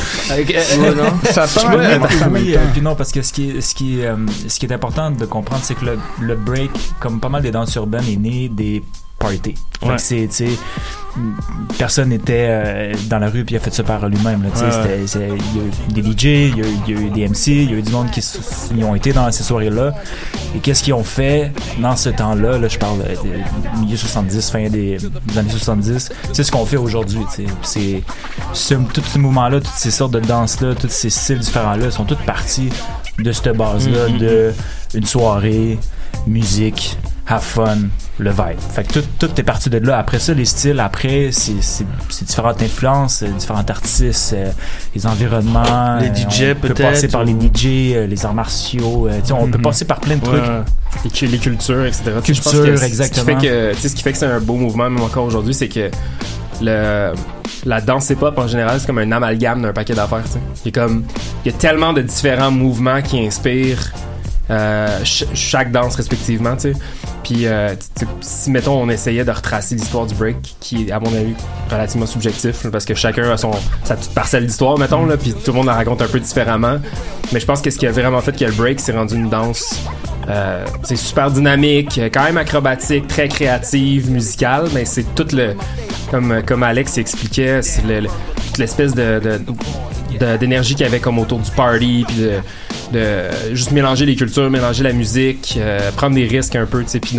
Ça 1.30 1.46
pas 1.46 1.76
mal 1.76 2.02
en 2.02 2.30
oui, 2.32 2.54
euh, 2.56 2.60
puis 2.72 2.82
non, 2.82 2.94
parce 2.94 3.12
que 3.12 3.22
ce 3.22 3.32
qui 3.32 3.50
est, 3.50 3.60
ce 3.60 3.74
qui 3.74 4.00
est, 4.00 4.06
euh, 4.06 4.16
ce 4.48 4.58
qui 4.58 4.66
est 4.66 4.72
important 4.72 5.10
de 5.10 5.24
comprendre, 5.26 5.62
c'est 5.64 5.74
que 5.74 5.84
le, 5.84 5.98
le 6.20 6.34
break, 6.36 6.70
comme 7.00 7.20
pas 7.20 7.28
mal 7.28 7.42
des 7.42 7.50
danses 7.50 7.74
urbaines, 7.74 8.08
est 8.08 8.16
né 8.16 8.48
des 8.48 8.82
Ouais. 9.82 9.98
c'est, 9.98 10.30
sais, 10.30 10.48
personne 11.78 12.10
n'était 12.10 12.46
euh, 12.48 12.94
dans 13.08 13.18
la 13.18 13.28
rue 13.28 13.44
puis 13.44 13.56
a 13.56 13.60
fait 13.60 13.72
ça 13.72 13.82
par 13.82 14.08
lui-même. 14.08 14.42
Ouais, 14.42 14.50
Il 14.54 15.20
y 15.20 15.60
a 15.60 15.98
eu 15.98 16.02
des 16.02 16.02
DJ, 16.02 16.24
il 16.24 16.56
y, 16.58 16.62
a 16.62 16.66
eu- 16.66 16.76
il 16.86 16.94
y 16.94 16.96
a 16.96 17.00
eu 17.00 17.10
des 17.10 17.24
MC, 17.28 17.48
il 17.48 17.70
y 17.70 17.74
a 17.74 17.78
eu 17.78 17.82
du 17.82 17.90
monde 17.92 18.10
qui 18.10 18.20
ils 18.76 18.84
ont 18.84 18.94
été 18.94 19.12
dans 19.12 19.30
ces 19.32 19.42
soirées-là. 19.42 19.92
Et 20.54 20.58
qu'est-ce 20.60 20.82
qu'ils 20.82 20.94
ont 20.94 21.04
fait 21.04 21.52
dans 21.80 21.96
ce 21.96 22.10
temps-là? 22.10 22.58
Là, 22.58 22.68
je 22.68 22.78
parle 22.78 23.00
euh, 23.02 23.14
des 23.22 23.80
milieu 23.80 23.96
70, 23.96 24.50
fin 24.50 24.68
des, 24.68 24.98
des 25.26 25.38
années 25.38 25.50
70. 25.50 26.10
C'est 26.32 26.44
ce 26.44 26.52
qu'on 26.52 26.64
fait 26.66 26.76
aujourd'hui. 26.76 27.20
C'est 27.62 28.02
ce, 28.52 28.74
tout 28.74 29.02
ce 29.02 29.18
mouvement-là, 29.18 29.60
toutes 29.60 29.74
ces 29.74 29.90
sortes 29.90 30.12
de 30.12 30.20
danses-là, 30.20 30.74
tous 30.74 30.88
ces 30.90 31.10
styles 31.10 31.38
différents-là 31.40 31.90
sont 31.90 32.04
toutes 32.04 32.24
parties 32.24 32.70
de 33.18 33.32
cette 33.32 33.56
base-là, 33.56 34.08
Mhm. 34.08 34.18
de 34.18 34.52
une 34.94 35.06
soirée, 35.06 35.78
musique, 36.26 36.96
have 37.30 37.42
fun, 37.42 37.78
le 38.18 38.30
vibe. 38.30 38.58
Fait 38.74 38.84
que 38.84 38.98
tout, 39.00 39.04
tout 39.18 39.30
est 39.40 39.42
parti 39.44 39.70
de 39.70 39.78
là. 39.78 39.98
Après 39.98 40.18
ça, 40.18 40.34
les 40.34 40.44
styles, 40.44 40.80
après, 40.80 41.30
c'est 41.32 41.54
différentes 42.24 42.60
influences, 42.62 43.22
euh, 43.22 43.28
différents 43.28 43.64
artistes, 43.68 44.32
euh, 44.36 44.50
les 44.94 45.06
environnements. 45.06 45.98
Les 46.00 46.08
euh, 46.08 46.14
DJ 46.14 46.42
on 46.56 46.60
peut 46.60 46.68
peut-être, 46.68 46.90
passer 46.90 47.08
par 47.08 47.24
les 47.24 47.32
DJ, 47.32 48.06
les 48.08 48.26
arts 48.26 48.34
martiaux. 48.34 49.08
euh, 49.08 49.20
on 49.32 49.46
peut 49.48 49.58
Mhm. 49.58 49.62
passer 49.64 49.84
par 49.84 50.00
plein 50.00 50.16
de 50.16 50.26
Ouais. 50.26 50.38
trucs. 50.38 51.04
Les, 51.04 51.10
cu- 51.10 51.26
les 51.26 51.38
cultures, 51.38 51.84
etc. 51.86 52.02
Je 52.06 52.10
pense 52.12 52.24
Culture, 52.24 52.64
que 52.64 52.84
exactement. 52.84 53.24
Ce 53.26 53.30
qui 53.30 53.46
fait 53.48 53.72
que, 53.74 53.88
ce 53.88 53.94
qui 53.94 54.02
fait 54.02 54.12
que 54.12 54.18
c'est 54.18 54.26
un 54.26 54.40
beau 54.40 54.54
mouvement, 54.56 54.90
même 54.90 55.02
encore 55.02 55.24
aujourd'hui, 55.24 55.54
c'est 55.54 55.68
que 55.68 55.88
le, 56.60 57.12
la 57.64 57.80
danse 57.80 58.10
hip-hop 58.10 58.36
en 58.38 58.48
général, 58.48 58.80
c'est 58.80 58.86
comme 58.86 58.98
un 58.98 59.12
amalgame 59.12 59.62
d'un 59.62 59.72
paquet 59.72 59.94
d'affaires. 59.94 60.24
Il 60.64 60.74
y 60.74 60.78
a 60.78 60.82
comme, 60.82 61.04
il 61.44 61.52
y 61.52 61.54
a 61.54 61.56
tellement 61.58 61.92
de 61.92 62.02
différents 62.02 62.50
mouvements 62.50 63.00
qui 63.02 63.24
inspirent 63.24 63.92
euh, 64.50 64.98
ch- 65.04 65.26
chaque 65.34 65.70
danse 65.70 65.94
respectivement, 65.94 66.56
tu 66.56 66.72
sais. 66.72 66.78
Puis, 67.30 67.46
euh, 67.46 67.74
si 68.20 68.50
mettons 68.50 68.74
on 68.82 68.88
essayait 68.88 69.24
de 69.24 69.30
retracer 69.30 69.76
l'histoire 69.76 70.04
du 70.04 70.16
break, 70.16 70.36
qui 70.58 70.88
est 70.88 70.90
à 70.90 70.98
mon 70.98 71.14
avis 71.14 71.34
relativement 71.70 72.06
subjectif, 72.06 72.66
parce 72.72 72.84
que 72.84 72.94
chacun 72.94 73.30
a 73.30 73.36
son 73.36 73.52
sa 73.84 73.94
petite 73.94 74.14
parcelle 74.14 74.46
d'histoire, 74.46 74.76
mettons, 74.78 75.06
là, 75.06 75.16
puis 75.16 75.32
tout 75.32 75.52
le 75.52 75.58
monde 75.58 75.66
la 75.66 75.74
raconte 75.74 76.02
un 76.02 76.08
peu 76.08 76.18
différemment. 76.18 76.78
Mais 77.32 77.38
je 77.38 77.46
pense 77.46 77.60
que 77.62 77.70
ce 77.70 77.78
qui 77.78 77.86
a 77.86 77.92
vraiment 77.92 78.20
fait 78.20 78.36
que 78.36 78.44
le 78.44 78.50
break 78.50 78.80
s'est 78.80 78.90
rendu 78.92 79.14
une 79.14 79.28
danse 79.28 79.78
euh, 80.28 80.64
c'est 80.82 80.96
super 80.96 81.30
dynamique, 81.30 82.00
quand 82.12 82.22
même 82.24 82.36
acrobatique, 82.36 83.06
très 83.08 83.26
créative, 83.28 84.10
musicale, 84.10 84.66
mais 84.74 84.84
c'est 84.84 85.14
tout 85.14 85.26
le 85.32 85.54
comme 86.10 86.42
comme 86.44 86.62
Alex 86.64 86.98
expliquait, 86.98 87.62
c'est 87.62 87.84
le- 87.86 88.06
toute 88.46 88.58
l'espèce 88.58 88.92
de- 88.94 89.40
d'énergie 90.38 90.74
qu'il 90.74 90.84
y 90.84 90.88
avait 90.88 91.00
comme 91.00 91.18
autour 91.18 91.38
du 91.38 91.50
party, 91.52 92.04
puis 92.06 92.16
de, 92.16 92.32
de 92.92 93.54
juste 93.54 93.72
mélanger 93.72 94.06
les 94.06 94.16
cultures, 94.16 94.50
mélanger 94.50 94.82
la 94.82 94.92
musique, 94.92 95.56
euh, 95.58 95.90
prendre 95.92 96.14
des 96.14 96.26
risques 96.26 96.56
un 96.56 96.66
peu, 96.66 96.82
tu 96.82 96.90
sais, 96.90 97.00
puis 97.00 97.16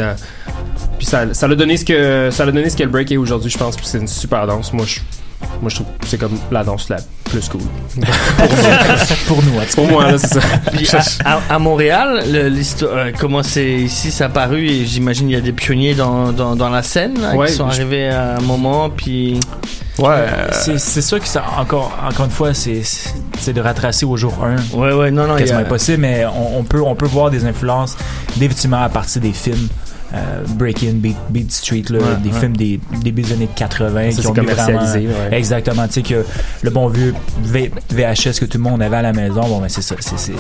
ça, 1.06 1.34
ça 1.34 1.48
l'a 1.48 1.56
donné 1.56 1.78
ce 1.78 1.86
que 1.86 2.30
ça 2.32 2.46
l'a 2.46 2.52
donné 2.52 2.70
ce 2.70 2.78
que 2.78 2.84
le 2.84 2.90
break 2.90 3.12
est 3.12 3.18
aujourd'hui, 3.18 3.50
je 3.50 3.58
pense, 3.58 3.76
puis 3.76 3.86
c'est 3.86 3.98
une 3.98 4.08
super 4.08 4.46
danse. 4.48 4.74
Moi, 4.74 4.86
je 4.86 5.00
moi, 5.62 5.70
je 5.70 5.76
trouve 5.76 5.88
que 6.00 6.08
c'est 6.08 6.18
comme 6.18 6.38
la 6.52 6.64
danse 6.64 6.90
la 6.90 6.98
plus 7.26 7.48
cool. 7.50 7.62
Pour 9.28 9.42
nous, 9.44 9.52
Pour 9.76 9.88
moi, 9.88 10.12
là, 10.12 10.18
c'est 10.18 10.28
ça. 10.34 10.40
Puis 10.74 10.88
à, 11.24 11.36
à- 11.38 11.56
à 11.56 11.60
Montréal, 11.60 12.24
le- 12.32 12.52
euh, 12.84 13.12
comment 13.18 13.44
c'est 13.44 13.70
ici, 13.74 14.12
ça 14.12 14.26
a 14.26 14.30
paru 14.30 14.68
et 14.68 14.86
j'imagine 14.86 15.30
il 15.30 15.34
y 15.34 15.36
a 15.38 15.42
des 15.42 15.54
pionniers 15.54 15.94
dans, 15.96 16.32
dans, 16.32 16.56
dans 16.56 16.70
la 16.70 16.84
scène 16.84 17.20
là, 17.22 17.36
Ouais, 17.36 17.48
qui 17.48 17.54
sont 17.54 17.70
je- 17.70 17.76
arrivés 17.82 18.10
à 18.10 18.38
un 18.38 18.42
moment, 18.42 18.90
puis. 18.90 19.40
Ouais. 20.00 20.26
C'est, 20.52 20.80
c'est 20.80 21.02
sûr 21.02 21.20
que 21.20 21.28
ça, 21.28 21.44
encore, 21.60 21.92
encore 22.04 22.26
une 22.26 22.32
fois, 22.32 22.54
c'est, 22.54 22.82
de 23.54 23.62
retracer 23.62 24.06
au 24.06 24.18
jour 24.18 24.34
1. 24.44 24.78
Ouais, 24.78 24.94
ouais, 24.94 25.12
non, 25.12 25.28
non, 25.28 25.36
il 25.36 25.42
y 25.42 25.44
Quasiment 25.44 25.60
a- 25.60 25.64
impossible, 25.64 26.00
mais 26.00 26.26
on, 26.26 26.60
on 26.60 26.64
peut, 26.64 26.82
on 26.82 26.96
peut 26.96 27.06
voir 27.06 27.30
des 27.30 27.46
influences, 27.46 27.96
définitivement 28.38 28.82
à 28.82 28.90
partir 28.90 29.22
des 29.22 29.34
films. 29.34 29.68
Euh, 30.14 30.44
Breaking, 30.56 30.96
Beat, 30.96 31.16
Beat 31.30 31.52
Street, 31.54 31.84
là, 31.90 32.00
Ouais, 32.00 32.06
des 32.22 32.30
ouais. 32.32 32.40
films 32.42 32.58
des 32.58 32.80
début 33.02 33.22
des 33.22 33.32
années 33.32 33.48
80 33.56 34.12
Ça, 34.12 34.22
qui 34.22 34.28
ont 34.28 34.34
commercialisé, 34.34 35.06
vraiment- 35.08 35.30
ouais. 35.30 35.38
Exactement, 35.38 35.88
tu 35.88 35.94
sais 35.94 36.02
que 36.02 36.26
le 36.64 36.70
bon 36.70 36.88
vieux 36.90 37.14
V- 37.44 37.72
VHS 37.92 38.40
que 38.42 38.46
tout 38.46 38.58
le 38.58 38.64
monde 38.64 38.82
avait 38.82 38.98
à 38.98 39.02
la 39.04 39.14
maison, 39.14 39.42
bon 39.48 39.60
ben 39.62 39.70
c'est 39.70 39.82
ça, 39.82 39.96
c'est, 40.00 40.34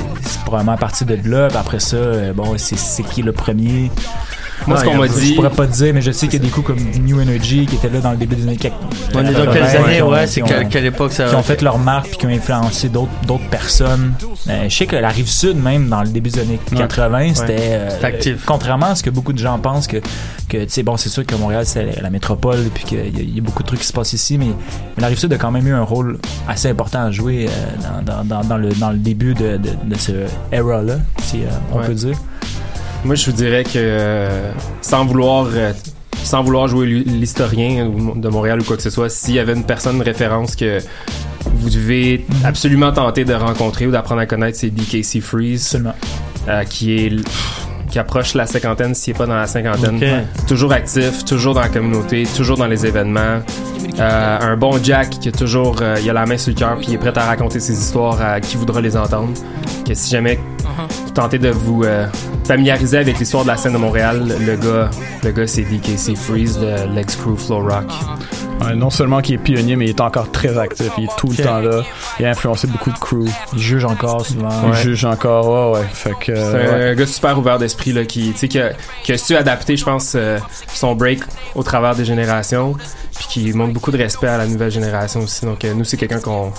probablement 0.43 0.73
à 0.73 0.77
partir 0.77 1.07
de 1.07 1.17
là. 1.23 1.47
Puis 1.47 1.57
après 1.57 1.79
ça, 1.79 1.95
euh, 1.95 2.33
bon 2.33 2.57
c'est, 2.57 2.77
c'est 2.77 3.03
qui 3.03 3.21
le 3.21 3.31
premier? 3.31 3.89
Moi, 4.67 4.77
ce 4.77 4.83
qu'on 4.85 4.95
m'a 4.95 5.07
dit- 5.07 5.29
je 5.29 5.35
pourrais 5.35 5.49
pas 5.49 5.65
te 5.67 5.73
dire, 5.73 5.93
mais 5.93 6.01
je 6.01 6.11
sais 6.11 6.27
qu'il 6.27 6.39
y 6.39 6.41
a 6.41 6.45
des 6.45 6.51
coups 6.51 6.67
comme 6.67 6.79
New 7.03 7.19
Energy 7.21 7.65
qui 7.65 7.75
étaient 7.75 7.89
là 7.89 7.99
dans 7.99 8.11
le 8.11 8.17
début 8.17 8.35
des 8.35 8.43
années 8.43 8.57
80. 8.57 8.77
On 9.15 9.19
est 9.25 9.33
dans 9.33 9.51
quelles 9.51 9.63
années, 9.77 10.01
ouais, 10.01 10.27
c'est 10.27 10.41
quelle- 10.41 10.67
quelle 10.67 10.85
époque 10.85 11.13
ça- 11.13 11.27
Qui 11.29 11.35
ont 11.35 11.43
fait 11.43 11.61
leur 11.61 11.77
marque 11.79 12.09
puis 12.09 12.17
qui 12.17 12.25
ont 12.27 12.29
influencé 12.29 12.89
d'autres 12.89 13.11
d'autres 13.27 13.47
personnes. 13.49 14.13
Euh, 14.49 14.65
je 14.69 14.75
sais 14.75 14.85
que 14.85 14.95
la 14.95 15.09
rive 15.09 15.27
sud 15.27 15.57
même 15.61 15.87
dans 15.89 16.01
le 16.01 16.09
début 16.09 16.29
des 16.29 16.39
années 16.39 16.59
80, 16.75 17.33
c'était 17.35 17.57
euh, 17.59 17.89
C'était 17.91 18.05
actif. 18.05 18.43
contrairement 18.45 18.87
à 18.87 18.95
ce 18.95 19.03
que 19.03 19.09
beaucoup 19.09 19.33
de 19.33 19.37
gens 19.37 19.57
pensent 19.59 19.87
que 19.87 19.97
que 20.49 20.57
tu 20.63 20.69
sais 20.69 20.83
bon 20.83 20.97
c'est 20.97 21.09
sûr 21.09 21.25
que 21.25 21.35
Montréal 21.35 21.63
c'est 21.65 21.85
la, 21.95 22.01
la 22.01 22.09
métropole 22.09 22.57
puis 22.73 22.83
qu'il 22.83 22.97
y, 22.97 23.01
a- 23.01 23.05
il 23.05 23.35
y 23.35 23.39
a 23.39 23.41
beaucoup 23.41 23.61
de 23.63 23.67
trucs 23.67 23.79
qui 23.79 23.85
se 23.87 23.93
passent 23.93 24.13
ici 24.13 24.37
mais, 24.37 24.47
mais 24.47 25.01
la 25.01 25.07
rive 25.07 25.17
sud 25.19 25.31
a 25.31 25.37
quand 25.37 25.51
même 25.51 25.65
eu 25.67 25.73
un 25.73 25.83
rôle 25.83 26.17
assez 26.47 26.69
important 26.69 27.03
à 27.03 27.11
jouer 27.11 27.47
euh, 27.47 28.01
dans, 28.03 28.13
dans, 28.17 28.23
dans, 28.23 28.43
dans 28.47 28.57
le 28.57 28.69
dans 28.73 28.89
le 28.91 28.97
début 28.97 29.33
de, 29.33 29.57
de, 29.57 29.69
de 29.85 29.95
ce 29.97 30.11
era 30.51 30.81
là 30.81 30.95
si 31.23 31.37
euh, 31.43 31.45
on 31.73 31.77
Ouais. 31.79 31.85
peut 31.87 31.93
dire. 31.93 32.17
Moi, 33.03 33.15
je 33.15 33.25
vous 33.25 33.31
dirais 33.35 33.63
que 33.63 33.71
euh, 33.77 34.51
sans 34.81 35.05
vouloir 35.05 35.47
euh, 35.53 35.73
sans 36.23 36.43
vouloir 36.43 36.67
jouer 36.67 36.85
l'hi- 36.85 37.03
l'historien 37.03 37.89
de 38.15 38.29
Montréal 38.29 38.61
ou 38.61 38.63
quoi 38.63 38.77
que 38.77 38.83
ce 38.83 38.91
soit, 38.91 39.09
s'il 39.09 39.33
y 39.35 39.39
avait 39.39 39.53
une 39.53 39.63
personne 39.63 39.97
de 39.97 40.03
référence 40.03 40.55
que 40.55 40.77
vous 41.55 41.69
devez 41.71 42.25
absolument 42.45 42.91
tenter 42.91 43.25
de 43.25 43.33
rencontrer 43.33 43.87
ou 43.87 43.91
d'apprendre 43.91 44.21
à 44.21 44.27
connaître, 44.27 44.57
c'est 44.59 44.69
DKC 44.69 45.19
Freeze, 45.19 45.81
euh, 46.47 46.63
qui 46.65 46.93
est 46.93 47.11
qui 47.89 47.99
approche 47.99 48.35
la 48.35 48.45
cinquantaine 48.45 48.95
s'il 48.95 49.13
n'est 49.13 49.17
pas 49.17 49.25
dans 49.25 49.35
la 49.35 49.47
cinquantaine. 49.47 49.99
Toujours 50.47 50.71
actif, 50.71 51.25
toujours 51.25 51.55
dans 51.55 51.59
la 51.61 51.67
communauté, 51.69 52.23
toujours 52.37 52.55
dans 52.55 52.67
les 52.67 52.85
événements. 52.85 53.39
Euh, 53.99 54.37
un 54.39 54.55
bon 54.55 54.81
Jack 54.81 55.09
qui 55.19 55.27
a 55.27 55.31
toujours 55.33 55.77
euh, 55.81 55.97
il 56.01 56.09
a 56.09 56.13
la 56.13 56.25
main 56.25 56.37
sur 56.37 56.53
le 56.53 56.57
cœur 56.57 56.77
puis 56.77 56.85
il 56.89 56.93
est 56.93 56.97
prêt 56.97 57.11
à 57.17 57.25
raconter 57.25 57.59
ses 57.59 57.73
histoires 57.77 58.21
à 58.21 58.39
qui 58.39 58.55
voudra 58.55 58.79
les 58.79 58.95
entendre. 58.95 59.33
Que 59.85 59.93
si 59.93 60.09
jamais 60.11 60.39
vous 61.05 61.11
tentez 61.11 61.39
de 61.39 61.49
vous 61.49 61.83
euh, 61.83 62.07
familiariser 62.45 62.97
avec 62.97 63.19
l'histoire 63.19 63.43
de 63.43 63.49
la 63.49 63.57
scène 63.57 63.73
de 63.73 63.77
Montréal, 63.77 64.23
le 64.39 64.55
gars, 64.55 64.89
le 65.23 65.31
gars 65.31 65.47
c'est 65.47 65.63
DKC 65.63 66.15
Freeze 66.15 66.59
de 66.59 66.93
Lex 66.93 67.15
Crew 67.15 67.35
Flow 67.37 67.59
Rock. 67.59 67.91
Ouais, 68.61 68.75
non 68.75 68.89
seulement 68.89 69.21
qu'il 69.21 69.35
est 69.35 69.39
pionnier, 69.39 69.75
mais 69.75 69.85
il 69.85 69.89
est 69.89 70.01
encore 70.01 70.31
très 70.31 70.57
actif. 70.57 70.91
Il 70.97 71.05
est 71.05 71.17
tout 71.17 71.27
le 71.27 71.43
temps 71.43 71.59
là. 71.59 71.81
Il 72.19 72.25
a 72.25 72.29
influencé 72.29 72.67
beaucoup 72.67 72.91
de 72.91 72.97
crew. 72.97 73.25
Il 73.53 73.59
juge 73.59 73.85
encore 73.85 74.25
souvent. 74.25 74.49
Il 74.67 74.73
juge 74.75 75.05
encore, 75.05 75.73
ouais, 75.73 75.79
ouais. 75.79 75.87
Fait 75.91 76.13
que. 76.19 76.35
C'est 76.35 76.35
euh, 76.35 76.91
un 76.91 76.95
gars 76.95 77.07
super 77.07 77.37
ouvert 77.39 77.57
d'esprit 77.57 77.91
là, 77.91 78.05
qui, 78.05 78.31
tu 78.33 78.37
sais, 78.37 78.47
qui, 78.47 78.59
a, 78.59 78.71
qui 79.03 79.13
a 79.13 79.17
su 79.17 79.35
adapter, 79.35 79.77
je 79.77 79.85
pense, 79.85 80.13
euh, 80.15 80.37
son 80.67 80.93
break 80.95 81.21
au 81.55 81.63
travers 81.63 81.95
des 81.95 82.05
générations, 82.05 82.75
puis 83.15 83.27
qui 83.29 83.53
montre 83.53 83.73
beaucoup 83.73 83.91
de 83.91 83.97
respect 83.97 84.27
à 84.27 84.37
la 84.37 84.47
nouvelle 84.47 84.71
génération 84.71 85.21
aussi. 85.21 85.45
Donc 85.45 85.63
euh, 85.65 85.73
nous, 85.73 85.83
c'est 85.83 85.97
quelqu'un 85.97 86.19
qu'on 86.19 86.51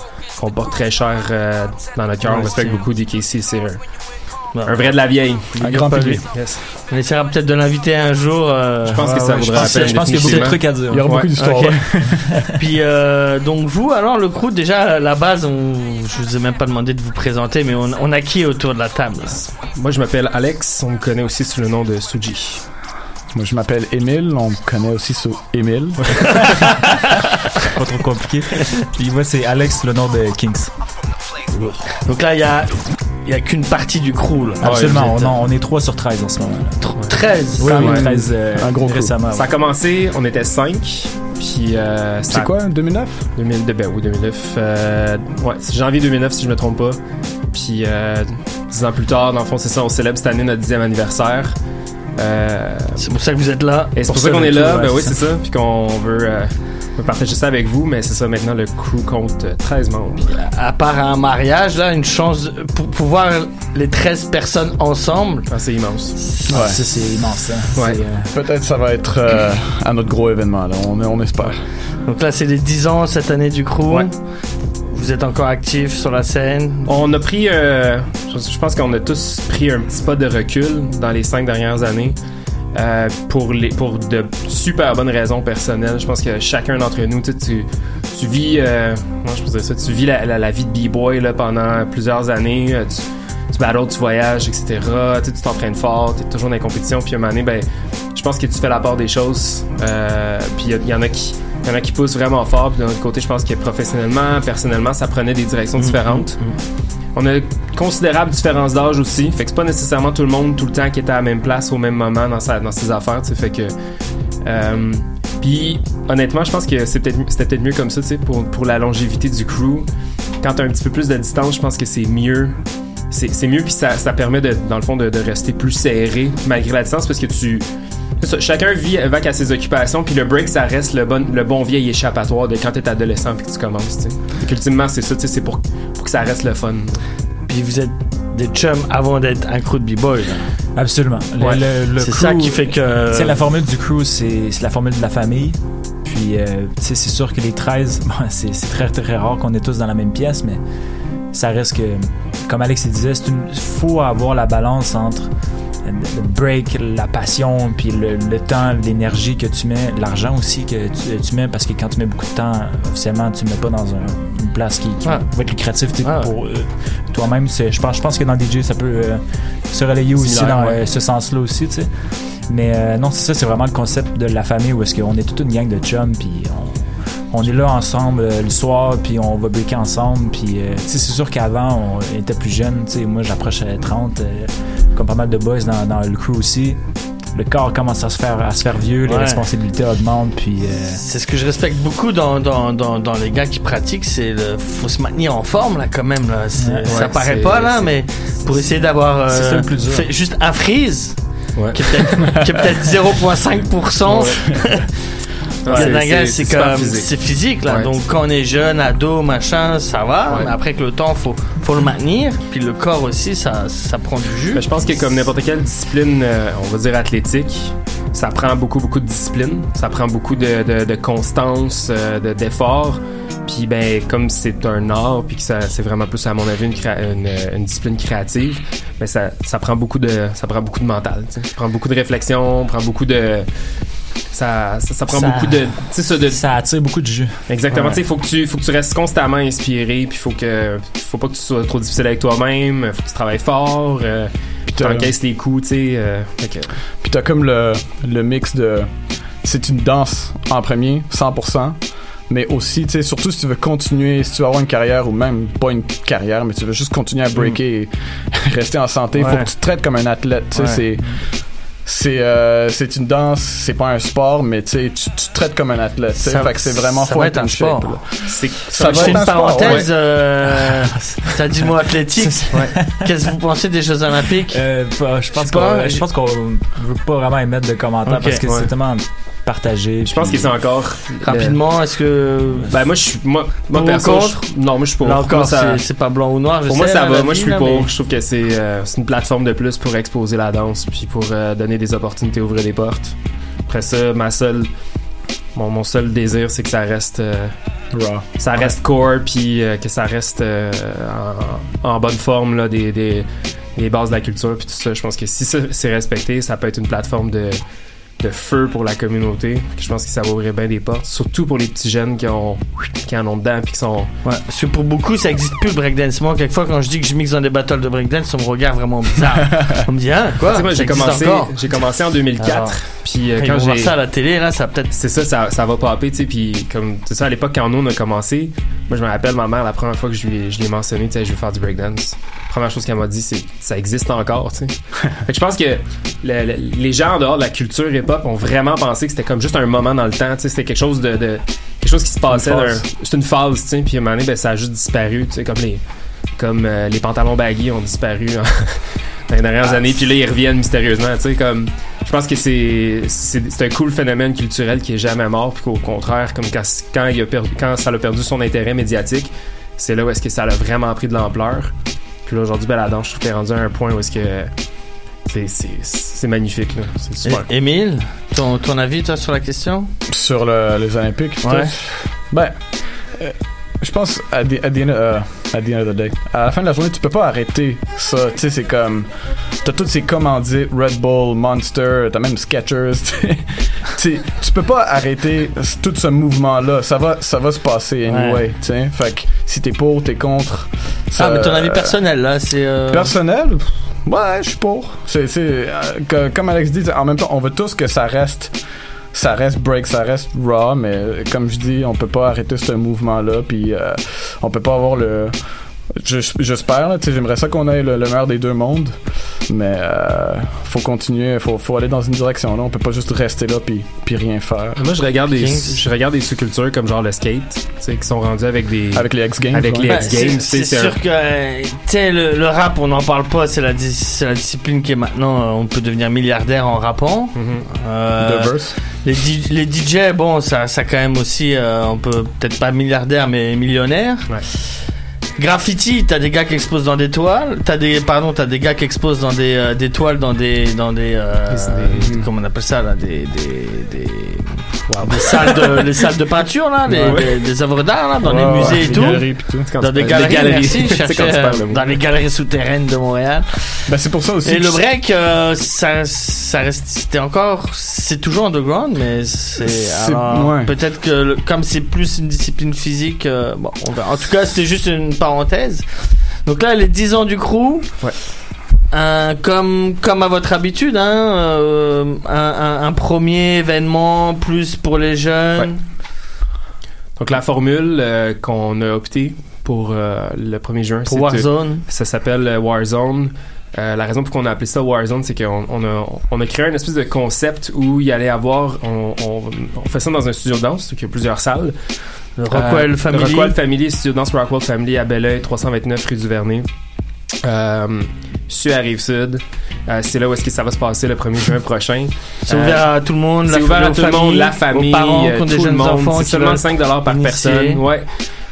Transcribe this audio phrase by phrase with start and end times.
[0.51, 1.65] porte très cher euh,
[1.97, 2.33] dans notre cœur.
[2.33, 3.41] Ouais, On respecte beaucoup DKC.
[3.41, 5.35] C'est un, un vrai de la vieille.
[5.65, 6.19] Un grand public.
[6.35, 6.59] Yes.
[6.91, 8.49] On essaiera peut-être de l'inviter un jour.
[8.49, 10.35] euh, Je pense que ça je vaudrait la peine, Je pense qu'il y a beaucoup
[10.39, 10.89] de trucs à dire.
[10.93, 11.63] Il y aura beaucoup d'histoires, Ok.
[11.65, 12.41] ouais.
[12.59, 15.73] Puis euh, donc vous, alors le crew, déjà à la base, on,
[16.07, 18.75] je vous ai même pas demandé de vous présenter, mais on, on a qui autour
[18.75, 19.17] de la table?
[19.77, 20.83] Moi, je m'appelle Alex.
[20.85, 22.59] On me connaît aussi sous le nom de Suji.
[23.35, 24.33] Moi, je m'appelle Émile.
[24.37, 25.89] On me connaît aussi sous Émile.
[27.77, 28.41] pas trop compliqué.
[28.97, 30.53] Puis moi c'est Alex le nom de Kings.
[32.07, 32.65] Donc là, il y a,
[33.25, 34.47] il y a qu'une partie du crew.
[34.49, 34.53] Là.
[34.63, 36.57] Absolument, êtes, on, on est 3 sur 13 en ce moment.
[36.57, 37.07] là.
[37.09, 38.01] 13 Oui, oui, Ouais.
[38.01, 38.93] 13 euh, Un gros coup.
[38.93, 39.31] récemment.
[39.31, 40.75] Ça a commencé, on était 5.
[41.35, 41.75] Puis.
[41.75, 44.35] euh, ça- C'est quoi, 2009 2000, de, ben oui, 2009.
[44.57, 46.91] euh, ouais, c'est janvier 2009 si je me trompe pas.
[47.51, 48.23] Puis euh,
[48.69, 50.81] dix ans plus tard, dans le fond, c'est ça, on célèbre cette année notre dixième
[50.81, 51.53] anniversaire.
[52.19, 53.89] Euh, c'est pour ça que vous êtes là.
[53.95, 55.27] Et c'est pour, Pour ça ça, qu'on est là, ouais, ben oui, c'est ça.
[55.41, 56.41] Puis qu'on veut, euh,
[56.93, 59.89] on veut partager ça avec vous, mais c'est ça, maintenant le crew compte euh, 13
[59.89, 60.15] membres.
[60.57, 63.31] À part un mariage, là, une chance pour pouvoir
[63.75, 65.41] les 13 personnes ensemble.
[65.51, 66.13] Ah, c'est immense.
[66.53, 67.51] Ah, ça c'est immense.
[67.51, 67.81] hein.
[67.81, 67.97] Ouais.
[67.99, 69.51] Euh, Peut-être ça va être euh,
[69.83, 70.75] à notre gros événement, là.
[70.87, 71.53] On, on espère.
[72.05, 74.01] Donc là, c'est les 10 ans cette année du crew.
[74.95, 76.85] Vous êtes encore actif sur la scène.
[76.87, 77.97] On a pris, euh,
[78.37, 81.83] je pense qu'on a tous pris un petit pas de recul dans les cinq dernières
[81.83, 82.13] années.
[82.79, 85.99] euh, pour les pour de super bonnes raisons personnelles.
[85.99, 87.65] Je pense que chacun d'entre nous, tu, tu,
[88.19, 90.71] tu vis, euh, comment je peux dire ça, tu vis la, la, la vie de
[90.71, 92.73] b-boy pendant plusieurs années.
[92.73, 93.01] euh, Tu,
[93.51, 94.79] tu battles, tu voyages, etc.
[95.23, 96.99] Tu t'entraînes fort, tu es toujours dans les compétitions.
[97.03, 97.61] Puis à un moment donné, ben,
[98.15, 99.63] je pense que tu fais la part des choses.
[100.57, 102.71] Puis il y, en a qui il y en a qui poussent vraiment fort.
[102.71, 106.39] Puis d'un autre côté, je pense que professionnellement, personnellement, ça prenait des directions différentes.
[107.15, 107.39] On a
[107.75, 109.31] considérable différence d'âge aussi.
[109.31, 111.21] Fait que c'est pas nécessairement tout le monde tout le temps qui était à la
[111.21, 113.21] même place au même moment dans, ses affaires.
[113.21, 113.35] tu sais.
[113.35, 113.67] Fait que.
[114.47, 114.91] Euh,
[115.41, 118.65] puis honnêtement, je pense que c'est peut-être c'était peut-être mieux comme ça, tu pour, pour
[118.65, 119.85] la longévité du crew.
[120.41, 122.49] Quand t'as un petit peu plus de distance, je pense que c'est mieux.
[123.09, 126.31] C'est mieux, puis ça, ça permet, de, dans le fond, de, de rester plus serré
[126.47, 127.59] malgré la distance parce que tu.
[128.25, 131.25] C'est ça, chacun vit avec à ses occupations, puis le break, ça reste le bon,
[131.31, 133.97] le bon vieil échappatoire de quand t'es adolescent puis que tu commences.
[133.97, 134.09] tu sais.
[134.39, 135.59] Fait qu'ultimement, c'est ça, c'est pour,
[135.93, 136.73] pour que ça reste le fun.
[137.47, 137.89] Puis vous êtes
[138.37, 140.23] des chums avant d'être un crew de b-boy.
[140.77, 141.19] Absolument.
[141.37, 141.55] Le- Ouais.
[141.55, 143.11] le- le C'est crew- ça qui fait que.
[143.13, 145.51] Sais, la formule du crew, c'est c'est la formule de la famille.
[146.03, 149.63] Puis, euh, c'est sûr que les 13, bon, c'est c'est très, très rare qu'on est
[149.63, 150.57] tous dans la même pièce, mais
[151.31, 151.83] ça reste que,
[152.47, 155.62] comme Alex il disait, il faut avoir la balance entre le
[156.35, 161.17] break, la passion, puis le, le temps, l'énergie que tu mets, l'argent aussi que tu,
[161.21, 162.53] tu mets, parce que quand tu mets beaucoup de temps,
[162.85, 165.17] officiellement, tu ne mets pas dans un- une place qui, qui Ouais.
[165.35, 166.21] va être lucrative Ouais.
[166.21, 166.53] pour euh,
[167.13, 167.47] toi-même.
[167.49, 169.17] Je pense, je pense que dans DJ, ça peut euh,
[169.65, 170.69] se relayer aussi dans ouais.
[170.81, 171.87] euh, ce sens-là aussi, tu sais.
[172.51, 175.23] Mais non, c'est ça, c'est vraiment le concept de la famille où est-ce qu'on est
[175.23, 176.43] toute une gang de chums, puis
[177.33, 180.73] on, on est là ensemble euh, le soir, puis on va breaker ensemble, puis euh,
[180.77, 184.45] c'est sûr qu'avant, on était plus jeune, moi j'approche à 30, euh,
[184.95, 186.75] comme pas mal de boys dans, dans le crew aussi.
[187.35, 190.59] Le corps commence à se faire, à se faire vieux, les responsabilités augmentent, puis...
[190.65, 194.05] euh, C'est ce que je respecte beaucoup dans, dans, dans, dans les gars qui pratiquent,
[194.05, 196.43] c'est le faut se maintenir en forme là quand même là.
[196.43, 196.49] Ouais.
[196.85, 198.05] ça Ouais, paraît pas là, mais
[198.45, 199.61] pour essayer d'avoir euh,
[200.09, 201.15] juste un freeze
[201.57, 201.71] Ouais.
[201.73, 204.25] qui est peut-être qui est peut-être 0.5%.
[205.65, 207.03] Ouais, C'est comme physique.
[207.05, 207.77] c'est physique là.
[207.77, 207.83] Ouais.
[207.83, 210.35] Donc quand on est jeune, ado, machin, ça va.
[210.37, 210.45] Ouais.
[210.45, 212.33] Mais après que le temps, faut faut le maintenir.
[212.51, 214.53] Puis le corps aussi, ça ça prend du jus.
[214.53, 217.73] Ben, je pense que comme n'importe quelle discipline, euh, on va dire athlétique,
[218.11, 219.61] ça prend beaucoup, beaucoup de discipline.
[219.75, 222.99] Ça prend beaucoup de, de, de constance, euh, de- d'effort.
[223.47, 226.65] Puis ben comme c'est un art, puis que ça, c'est vraiment plus à mon avis
[226.65, 228.59] une, créa- une, une discipline créative,
[228.99, 231.25] ben ça, ça prend beaucoup de ça prend beaucoup de mental.
[231.29, 233.39] Ça prend beaucoup de réflexion, prend beaucoup de
[234.31, 237.07] ça, ça, ça prend Ça- beaucoup de tu sais ça de ça attire beaucoup de
[237.07, 237.27] jus.
[237.49, 237.87] Exactement.
[237.89, 237.93] Ouais.
[237.93, 240.77] Tu sais, faut que tu faut que tu restes constamment inspiré, puis faut que
[241.09, 244.27] faut pas que tu sois trop difficile avec toi-même, faut que tu travailles fort, euh,
[244.65, 245.93] puis tu t'as- encaisses les coups, tu sais.
[245.95, 246.59] euh, que-
[247.01, 247.73] Puis t'as comme le,
[248.07, 248.81] le mix de.
[249.43, 251.73] C'est une danse en premier, 100%.
[252.29, 255.07] Mais aussi, tu sais, surtout si tu veux continuer, si tu veux avoir une carrière
[255.07, 257.89] ou même pas une carrière, mais tu veux juste continuer à breaker et
[258.55, 260.45] rester en santé, il faut que tu te traites comme un athlète.
[260.49, 260.67] Tu sais, Ouais.
[260.69, 260.97] c'est.
[261.85, 265.33] C'est euh, c'est une danse, c'est pas un sport, mais tu sais, tu tu te
[265.33, 266.13] traites comme un athlète.
[266.13, 266.31] tu sais.
[266.31, 267.99] Ça- Fait que c'est vraiment ça faut va être un sport.
[268.27, 269.89] c'est Ça Ça va être une un parenthèse.
[269.89, 269.95] ouais.
[269.95, 270.85] euh,
[271.35, 272.29] T'as dit le mot athlétique.
[273.05, 274.55] Qu'est-ce que vous pensez des Jeux Olympiques?
[274.55, 278.19] Euh, pas- je pense pas, qu'on je pense qu'on veut pas vraiment émettre de commentaires
[278.21, 278.59] parce que ouais.
[278.61, 278.95] c'est tellement
[279.45, 280.05] partagé.
[280.05, 280.89] Je pense que c'est encore
[281.23, 284.41] Rapidement, est-ce que Ben moi je suis moi moi Pour ou perso, contre?
[284.55, 285.07] je- non moi je suis pour.
[285.07, 287.33] là Moi, encore, ça- c'est- pas blanc ou noir je pour moi ça va, moi
[287.33, 287.67] je suis là, pour.
[287.81, 290.85] mais- Je trouve que c'est euh, c'est une plateforme de plus pour exposer la danse
[290.85, 293.15] puis pour euh, donner des opportunités, ouvrir des portes.
[293.59, 294.63] Après ça, ma seule
[295.55, 297.47] mon, mon seul désir c'est que ça reste euh,
[297.93, 298.19] Raw.
[298.39, 300.71] ça reste core puis euh, que ça reste euh,
[301.83, 303.23] en, en bonne forme là des, des,
[303.77, 306.57] des bases de la culture puis tout ça je pense que si c'est respecté ça
[306.57, 307.49] peut être une plateforme de
[308.21, 311.45] de feu pour la communauté je pense que ça va ouvrir bien des portes surtout
[311.45, 312.57] pour les petits jeunes qui ont
[313.07, 315.69] qui en ont dedans puis qui sont Ouais, parce que pour beaucoup, ça existe plus
[315.71, 316.21] le breakdance.
[316.21, 318.43] Moi, quelquefois, quand je dis que je mixe dans des battles de breakdance, on me
[318.43, 319.37] regarde vraiment bizarre.
[319.87, 320.59] on me dit, hein, quoi?
[320.61, 321.25] Moi, j'ai commencé
[321.57, 322.71] j'ai commencé en 2004 Alors,
[323.03, 324.87] puis euh, Quand, j'ai ça à la télé, là, ça peut-être.
[324.91, 327.67] c'est ça, ça, ça va popper, tu sais, puis comme, c'est ça, à l'époque, quand
[327.69, 328.49] nous, on a commencé,
[328.89, 331.07] moi, je me rappelle, ma mère, la première fois que je lui, je l'ai mentionné,
[331.07, 332.15] tu sais, je veux faire du breakdance,
[332.47, 334.67] la première chose qu'elle m'a dit, c'est ça existe encore, tu sais.
[335.33, 335.63] je pense que
[336.23, 339.23] le- le- les gens, en dehors de la culture hip-hop, ont vraiment pensé que c'était
[339.23, 341.39] comme juste un moment dans le temps, c'était quelque chose de, de-
[341.79, 342.51] quelque chose qui se passait,
[343.03, 345.25] c'est une phase, tu sais, puis à un moment donné, ben, ça a juste disparu,
[345.27, 345.77] tu sais, comme les,
[346.37, 348.27] comme euh, les pantalons baggy ont disparu
[349.29, 351.67] dans les dernières années, puis là, ils reviennent mystérieusement, tu sais, comme,
[352.05, 355.73] je pense que c'est, c'est, un cool phénomène culturel qui est jamais mort, puis qu'au
[355.73, 359.31] contraire, comme quand, quand, il a perdu, quand ça a perdu son intérêt médiatique,
[359.77, 361.73] c'est là où est-ce que ça a vraiment pris de l'ampleur.
[362.25, 363.99] Puis là, aujourd'hui, ben, la danse, je trouve qu'elle est rendue à un point où
[363.99, 364.45] est-ce que
[365.47, 366.83] c'est, magnifique, là.
[366.99, 367.45] C'est super.
[367.49, 367.99] É- Émile,
[368.35, 369.85] ton, ton avis, toi, sur la question?
[370.11, 371.37] Sur le- les Olympiques.
[371.45, 371.63] Ouais.
[372.31, 372.49] Ben,
[373.21, 373.31] euh,
[373.81, 375.19] je pense, à the, at the end, euh,
[375.53, 377.27] at the end of the day, à la fin de la journée, tu peux pas
[377.27, 378.29] arrêter ça.
[378.31, 379.03] Tu sais, c'est comme.
[379.65, 382.91] T'as toutes ces commandites, Red Bull, Monster, t'as même Skechers.
[383.97, 385.49] tu peux pas arrêter
[385.81, 386.81] tout ce mouvement-là.
[386.83, 388.31] Ça va, ça va se passer anyway.
[388.33, 388.47] Ouais.
[388.61, 388.89] tu sais.
[388.93, 390.67] Fait que si t'es pour, t'es contre.
[391.09, 392.65] ça- Ah, mais ton avis personnel, là, c'est.
[392.65, 393.57] euh, Personnel,
[394.07, 394.91] ouais, je suis pour.
[395.05, 398.65] C'est, euh, comme Alex dit, en même temps, on veut tous que ça reste,
[399.13, 402.73] ça reste break, ça reste raw, mais comme je dis, on peut pas arrêter ce
[402.73, 403.93] mouvement-là, puis euh,
[404.41, 405.29] on peut pas avoir le.
[406.05, 408.89] Je- J'espère, là, tu sais, j'aimerais ça qu'on ait le, le meilleur des deux mondes,
[409.53, 412.63] mais euh, faut continuer, faut, faut aller dans une direction là.
[412.63, 414.73] On peut pas juste rester là puis, puis rien faire.
[414.83, 418.07] Moi, je regarde des, je regarde des sous-cultures comme genre le skate, tu sais, qui
[418.07, 418.95] sont rendus avec des.
[418.97, 419.55] Avec les X Games.
[419.55, 422.47] Avec les Ben, X Games, c'est sais, c'est sûr que euh, tu sais le, le
[422.47, 425.65] rap on n'en parle pas c'est la c'est la discipline qui est maintenant euh, on
[425.65, 427.29] peut devenir milliardaire en rappant
[428.43, 428.75] The verse.
[429.05, 429.13] les,
[429.51, 433.55] les DJ bon ça ça quand même aussi euh, on peut peut-être pas milliardaire mais
[433.55, 434.17] millionnaire
[435.39, 438.75] Graffiti, t'as des gars qui exposent dans des toiles, t'as des, pardon, t'as des gars
[438.75, 441.55] qui exposent dans des, euh, des toiles, dans des, dans des, euh,
[442.23, 444.07] comment on appelle ça là, des, des, des,
[445.09, 447.23] des salles de, les salles de peinture là, des, Ouais.
[447.35, 449.35] des, des œuvres d'art là, dans Ouais, les ouais, musées et tout, galeries
[449.81, 450.83] dans des galeries, merci,
[451.17, 453.43] parles dans les galeries souterraines de Montréal.
[453.89, 458.19] Ben, c'est pour ça aussi Et le break, euh, ça, ça reste, c'était encore, c'est
[458.21, 459.65] toujours underground, mais c'est,
[460.13, 460.65] ouais.
[460.65, 464.11] peut-être que le- comme c'est plus une discipline physique, euh, bon, on.
[464.13, 465.81] En tout cas, c'était juste une parenthèse.
[466.45, 467.81] Donc là, les 10 ans du crew.
[469.41, 475.15] Comme comme à votre habitude, hein, euh, un, un- un premier événement plus pour les
[475.15, 475.77] jeunes.
[477.19, 479.33] Donc la formule euh, qu'on a opté
[479.63, 481.79] pour euh, le 1er juin, Pour c'est, Warzone.
[481.87, 483.29] ça s'appelle Warzone.
[483.79, 486.45] Euh, la raison pour qu'on a appelé ça Warzone, c'est qu'on on a, on a
[486.45, 489.15] créé un espèce de concept où il allait avoir, on,
[489.89, 491.73] fait ça dans un studio de danse, donc il y a plusieurs salles.
[492.37, 493.23] Le Rockwell Family.
[493.23, 496.63] Le Rockwell Family, studio de danse Rockwell Family à Belleuil, 329 rue du Vernet.
[497.45, 498.01] Euh,
[498.47, 499.39] sur la rive sud.
[499.89, 502.07] Euh, c'est là où est-ce que ça va se passer le 1er juin prochain.
[502.43, 504.89] C'est ouvert à tout le monde, la ouvert à aux tout le monde, la famille,
[504.89, 505.87] aux parents qui ont euh, des jeunes monde.
[505.89, 507.77] enfants C'est seulement veulent 5 dollars par personne.
[507.77, 508.03] Ouais.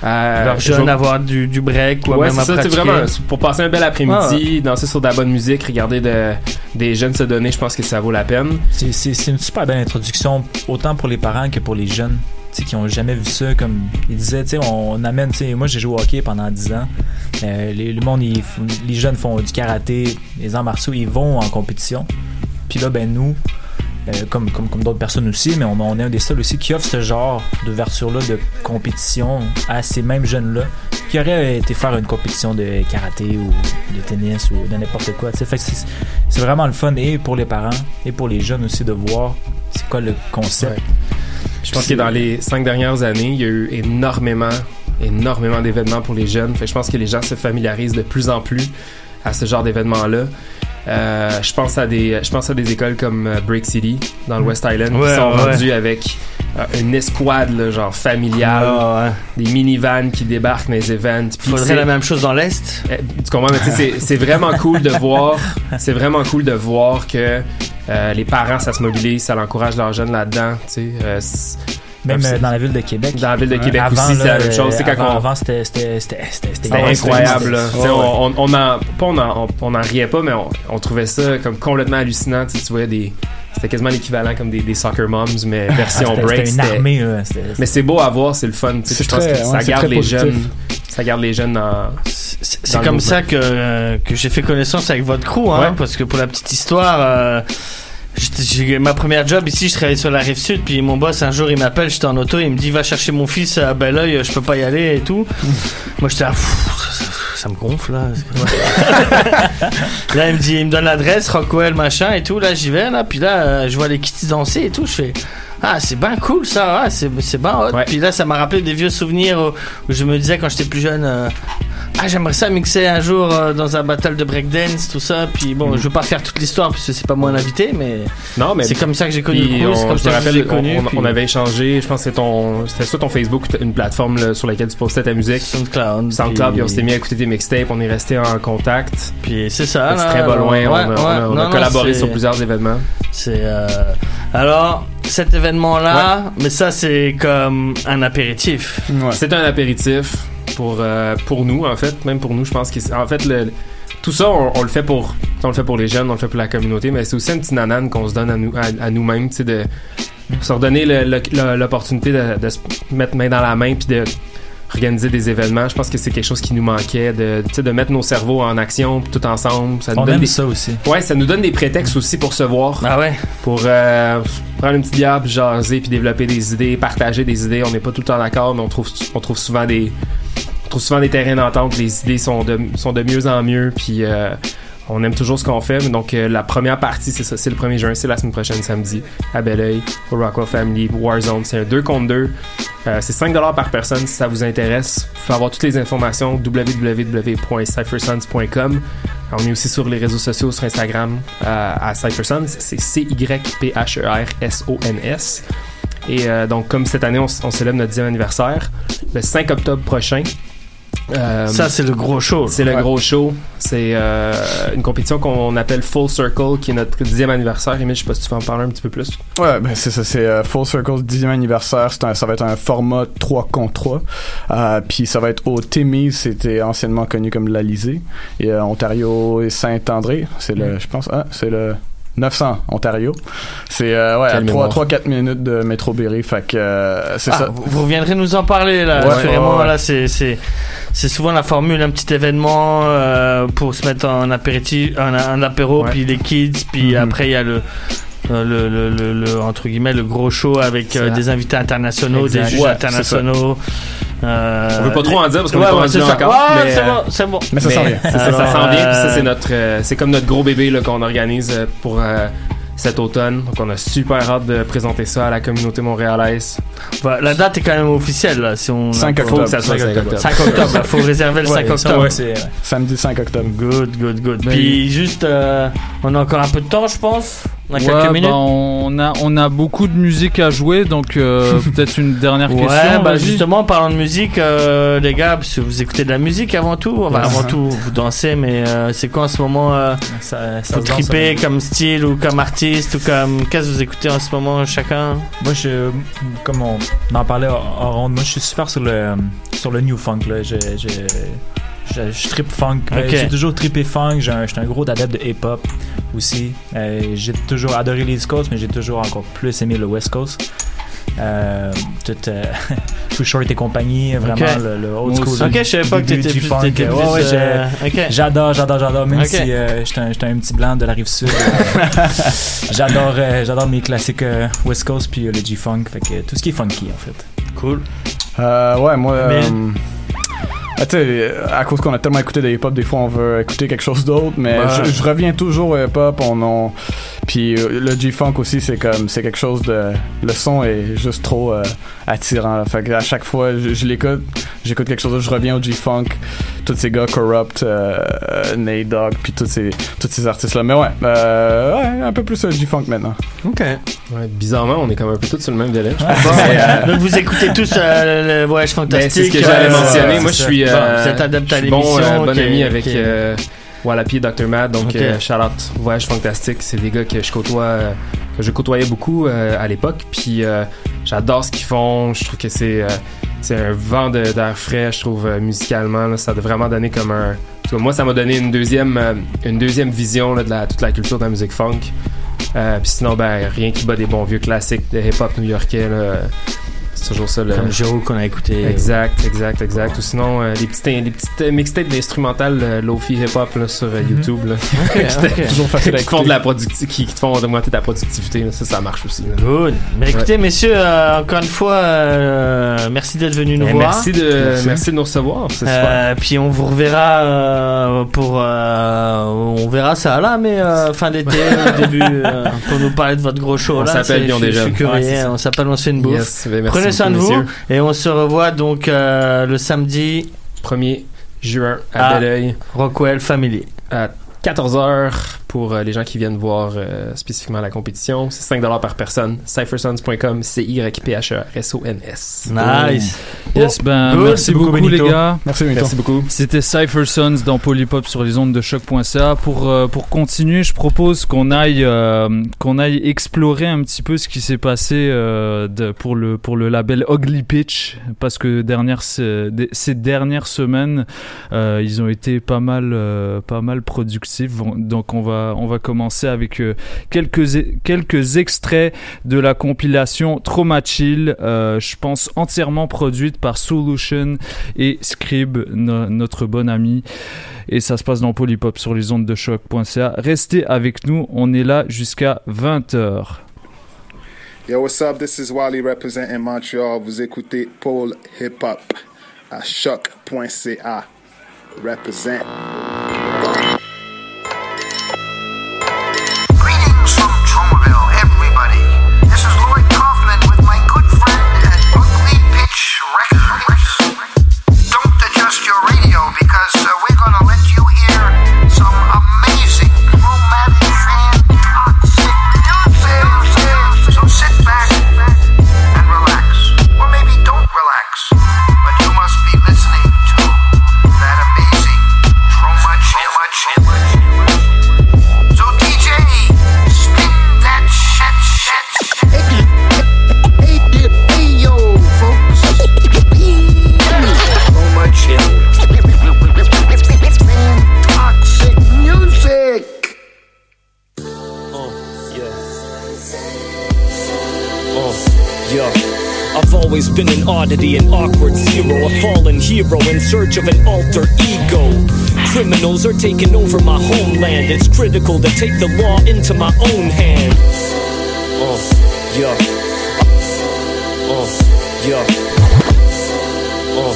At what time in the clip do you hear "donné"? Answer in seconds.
376.70-376.90, 378.14-378.38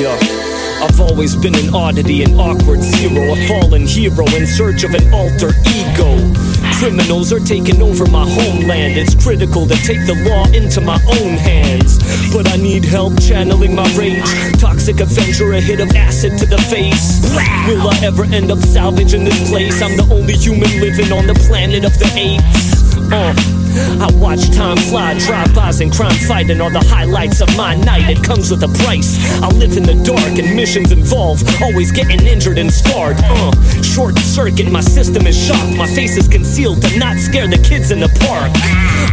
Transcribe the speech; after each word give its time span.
yeah. 0.00 0.45
I've 0.86 1.00
always 1.00 1.34
been 1.34 1.54
an 1.56 1.74
oddity, 1.74 2.22
an 2.22 2.38
awkward 2.38 2.80
zero, 2.80 3.32
a 3.32 3.36
fallen 3.48 3.86
hero 3.86 4.24
in 4.36 4.46
search 4.46 4.84
of 4.84 4.94
an 4.94 5.12
alter 5.12 5.50
ego. 5.74 6.32
Criminals 6.78 7.32
are 7.32 7.40
taking 7.40 7.82
over 7.82 8.06
my 8.06 8.22
homeland. 8.22 8.96
It's 8.96 9.14
critical 9.14 9.66
to 9.66 9.74
take 9.82 10.06
the 10.06 10.14
law 10.30 10.46
into 10.54 10.80
my 10.80 11.02
own 11.18 11.34
hands. 11.42 11.98
But 12.32 12.48
I 12.52 12.56
need 12.56 12.84
help 12.84 13.20
channeling 13.20 13.74
my 13.74 13.88
rage. 13.96 14.22
Toxic 14.60 15.00
Avenger, 15.00 15.54
a 15.54 15.60
hit 15.60 15.80
of 15.80 15.90
acid 15.96 16.38
to 16.38 16.46
the 16.46 16.58
face. 16.58 17.20
Will 17.66 17.88
I 17.88 17.98
ever 18.04 18.22
end 18.22 18.52
up 18.52 18.58
salvaging 18.58 19.24
this 19.24 19.50
place? 19.50 19.82
I'm 19.82 19.96
the 19.96 20.06
only 20.14 20.34
human 20.34 20.70
living 20.80 21.10
on 21.10 21.26
the 21.26 21.34
planet 21.48 21.84
of 21.84 21.98
the 21.98 22.10
apes. 22.14 22.94
Uh, 23.10 23.34
I 23.76 24.10
watch 24.16 24.50
time 24.50 24.76
fly, 24.76 25.18
drive-bys 25.18 25.80
and 25.80 25.92
crime 25.92 26.16
fighting 26.26 26.60
are 26.60 26.70
the 26.70 26.84
highlights 26.84 27.40
of 27.40 27.54
my 27.56 27.74
night. 27.74 28.08
It 28.08 28.22
comes 28.24 28.50
with 28.50 28.62
a 28.62 28.68
price. 28.84 29.16
I 29.42 29.48
live 29.48 29.76
in 29.76 29.82
the 29.84 29.94
dark 30.04 30.38
and 30.38 30.56
missions 30.56 30.92
involve 30.92 31.42
always 31.62 31.92
getting 31.92 32.24
injured 32.26 32.58
and 32.58 32.72
scarred. 32.72 33.16
Uh, 33.20 33.52
short 33.82 34.18
circuit, 34.18 34.70
my 34.70 34.80
system 34.80 35.26
is 35.26 35.36
shocked. 35.36 35.76
My 35.76 35.86
face 35.86 36.16
is 36.16 36.28
concealed 36.28 36.82
to 36.82 36.98
not 36.98 37.16
scare 37.18 37.48
the 37.48 37.58
kids 37.58 37.90
in 37.90 38.00
the 38.00 38.08
park. 38.24 38.52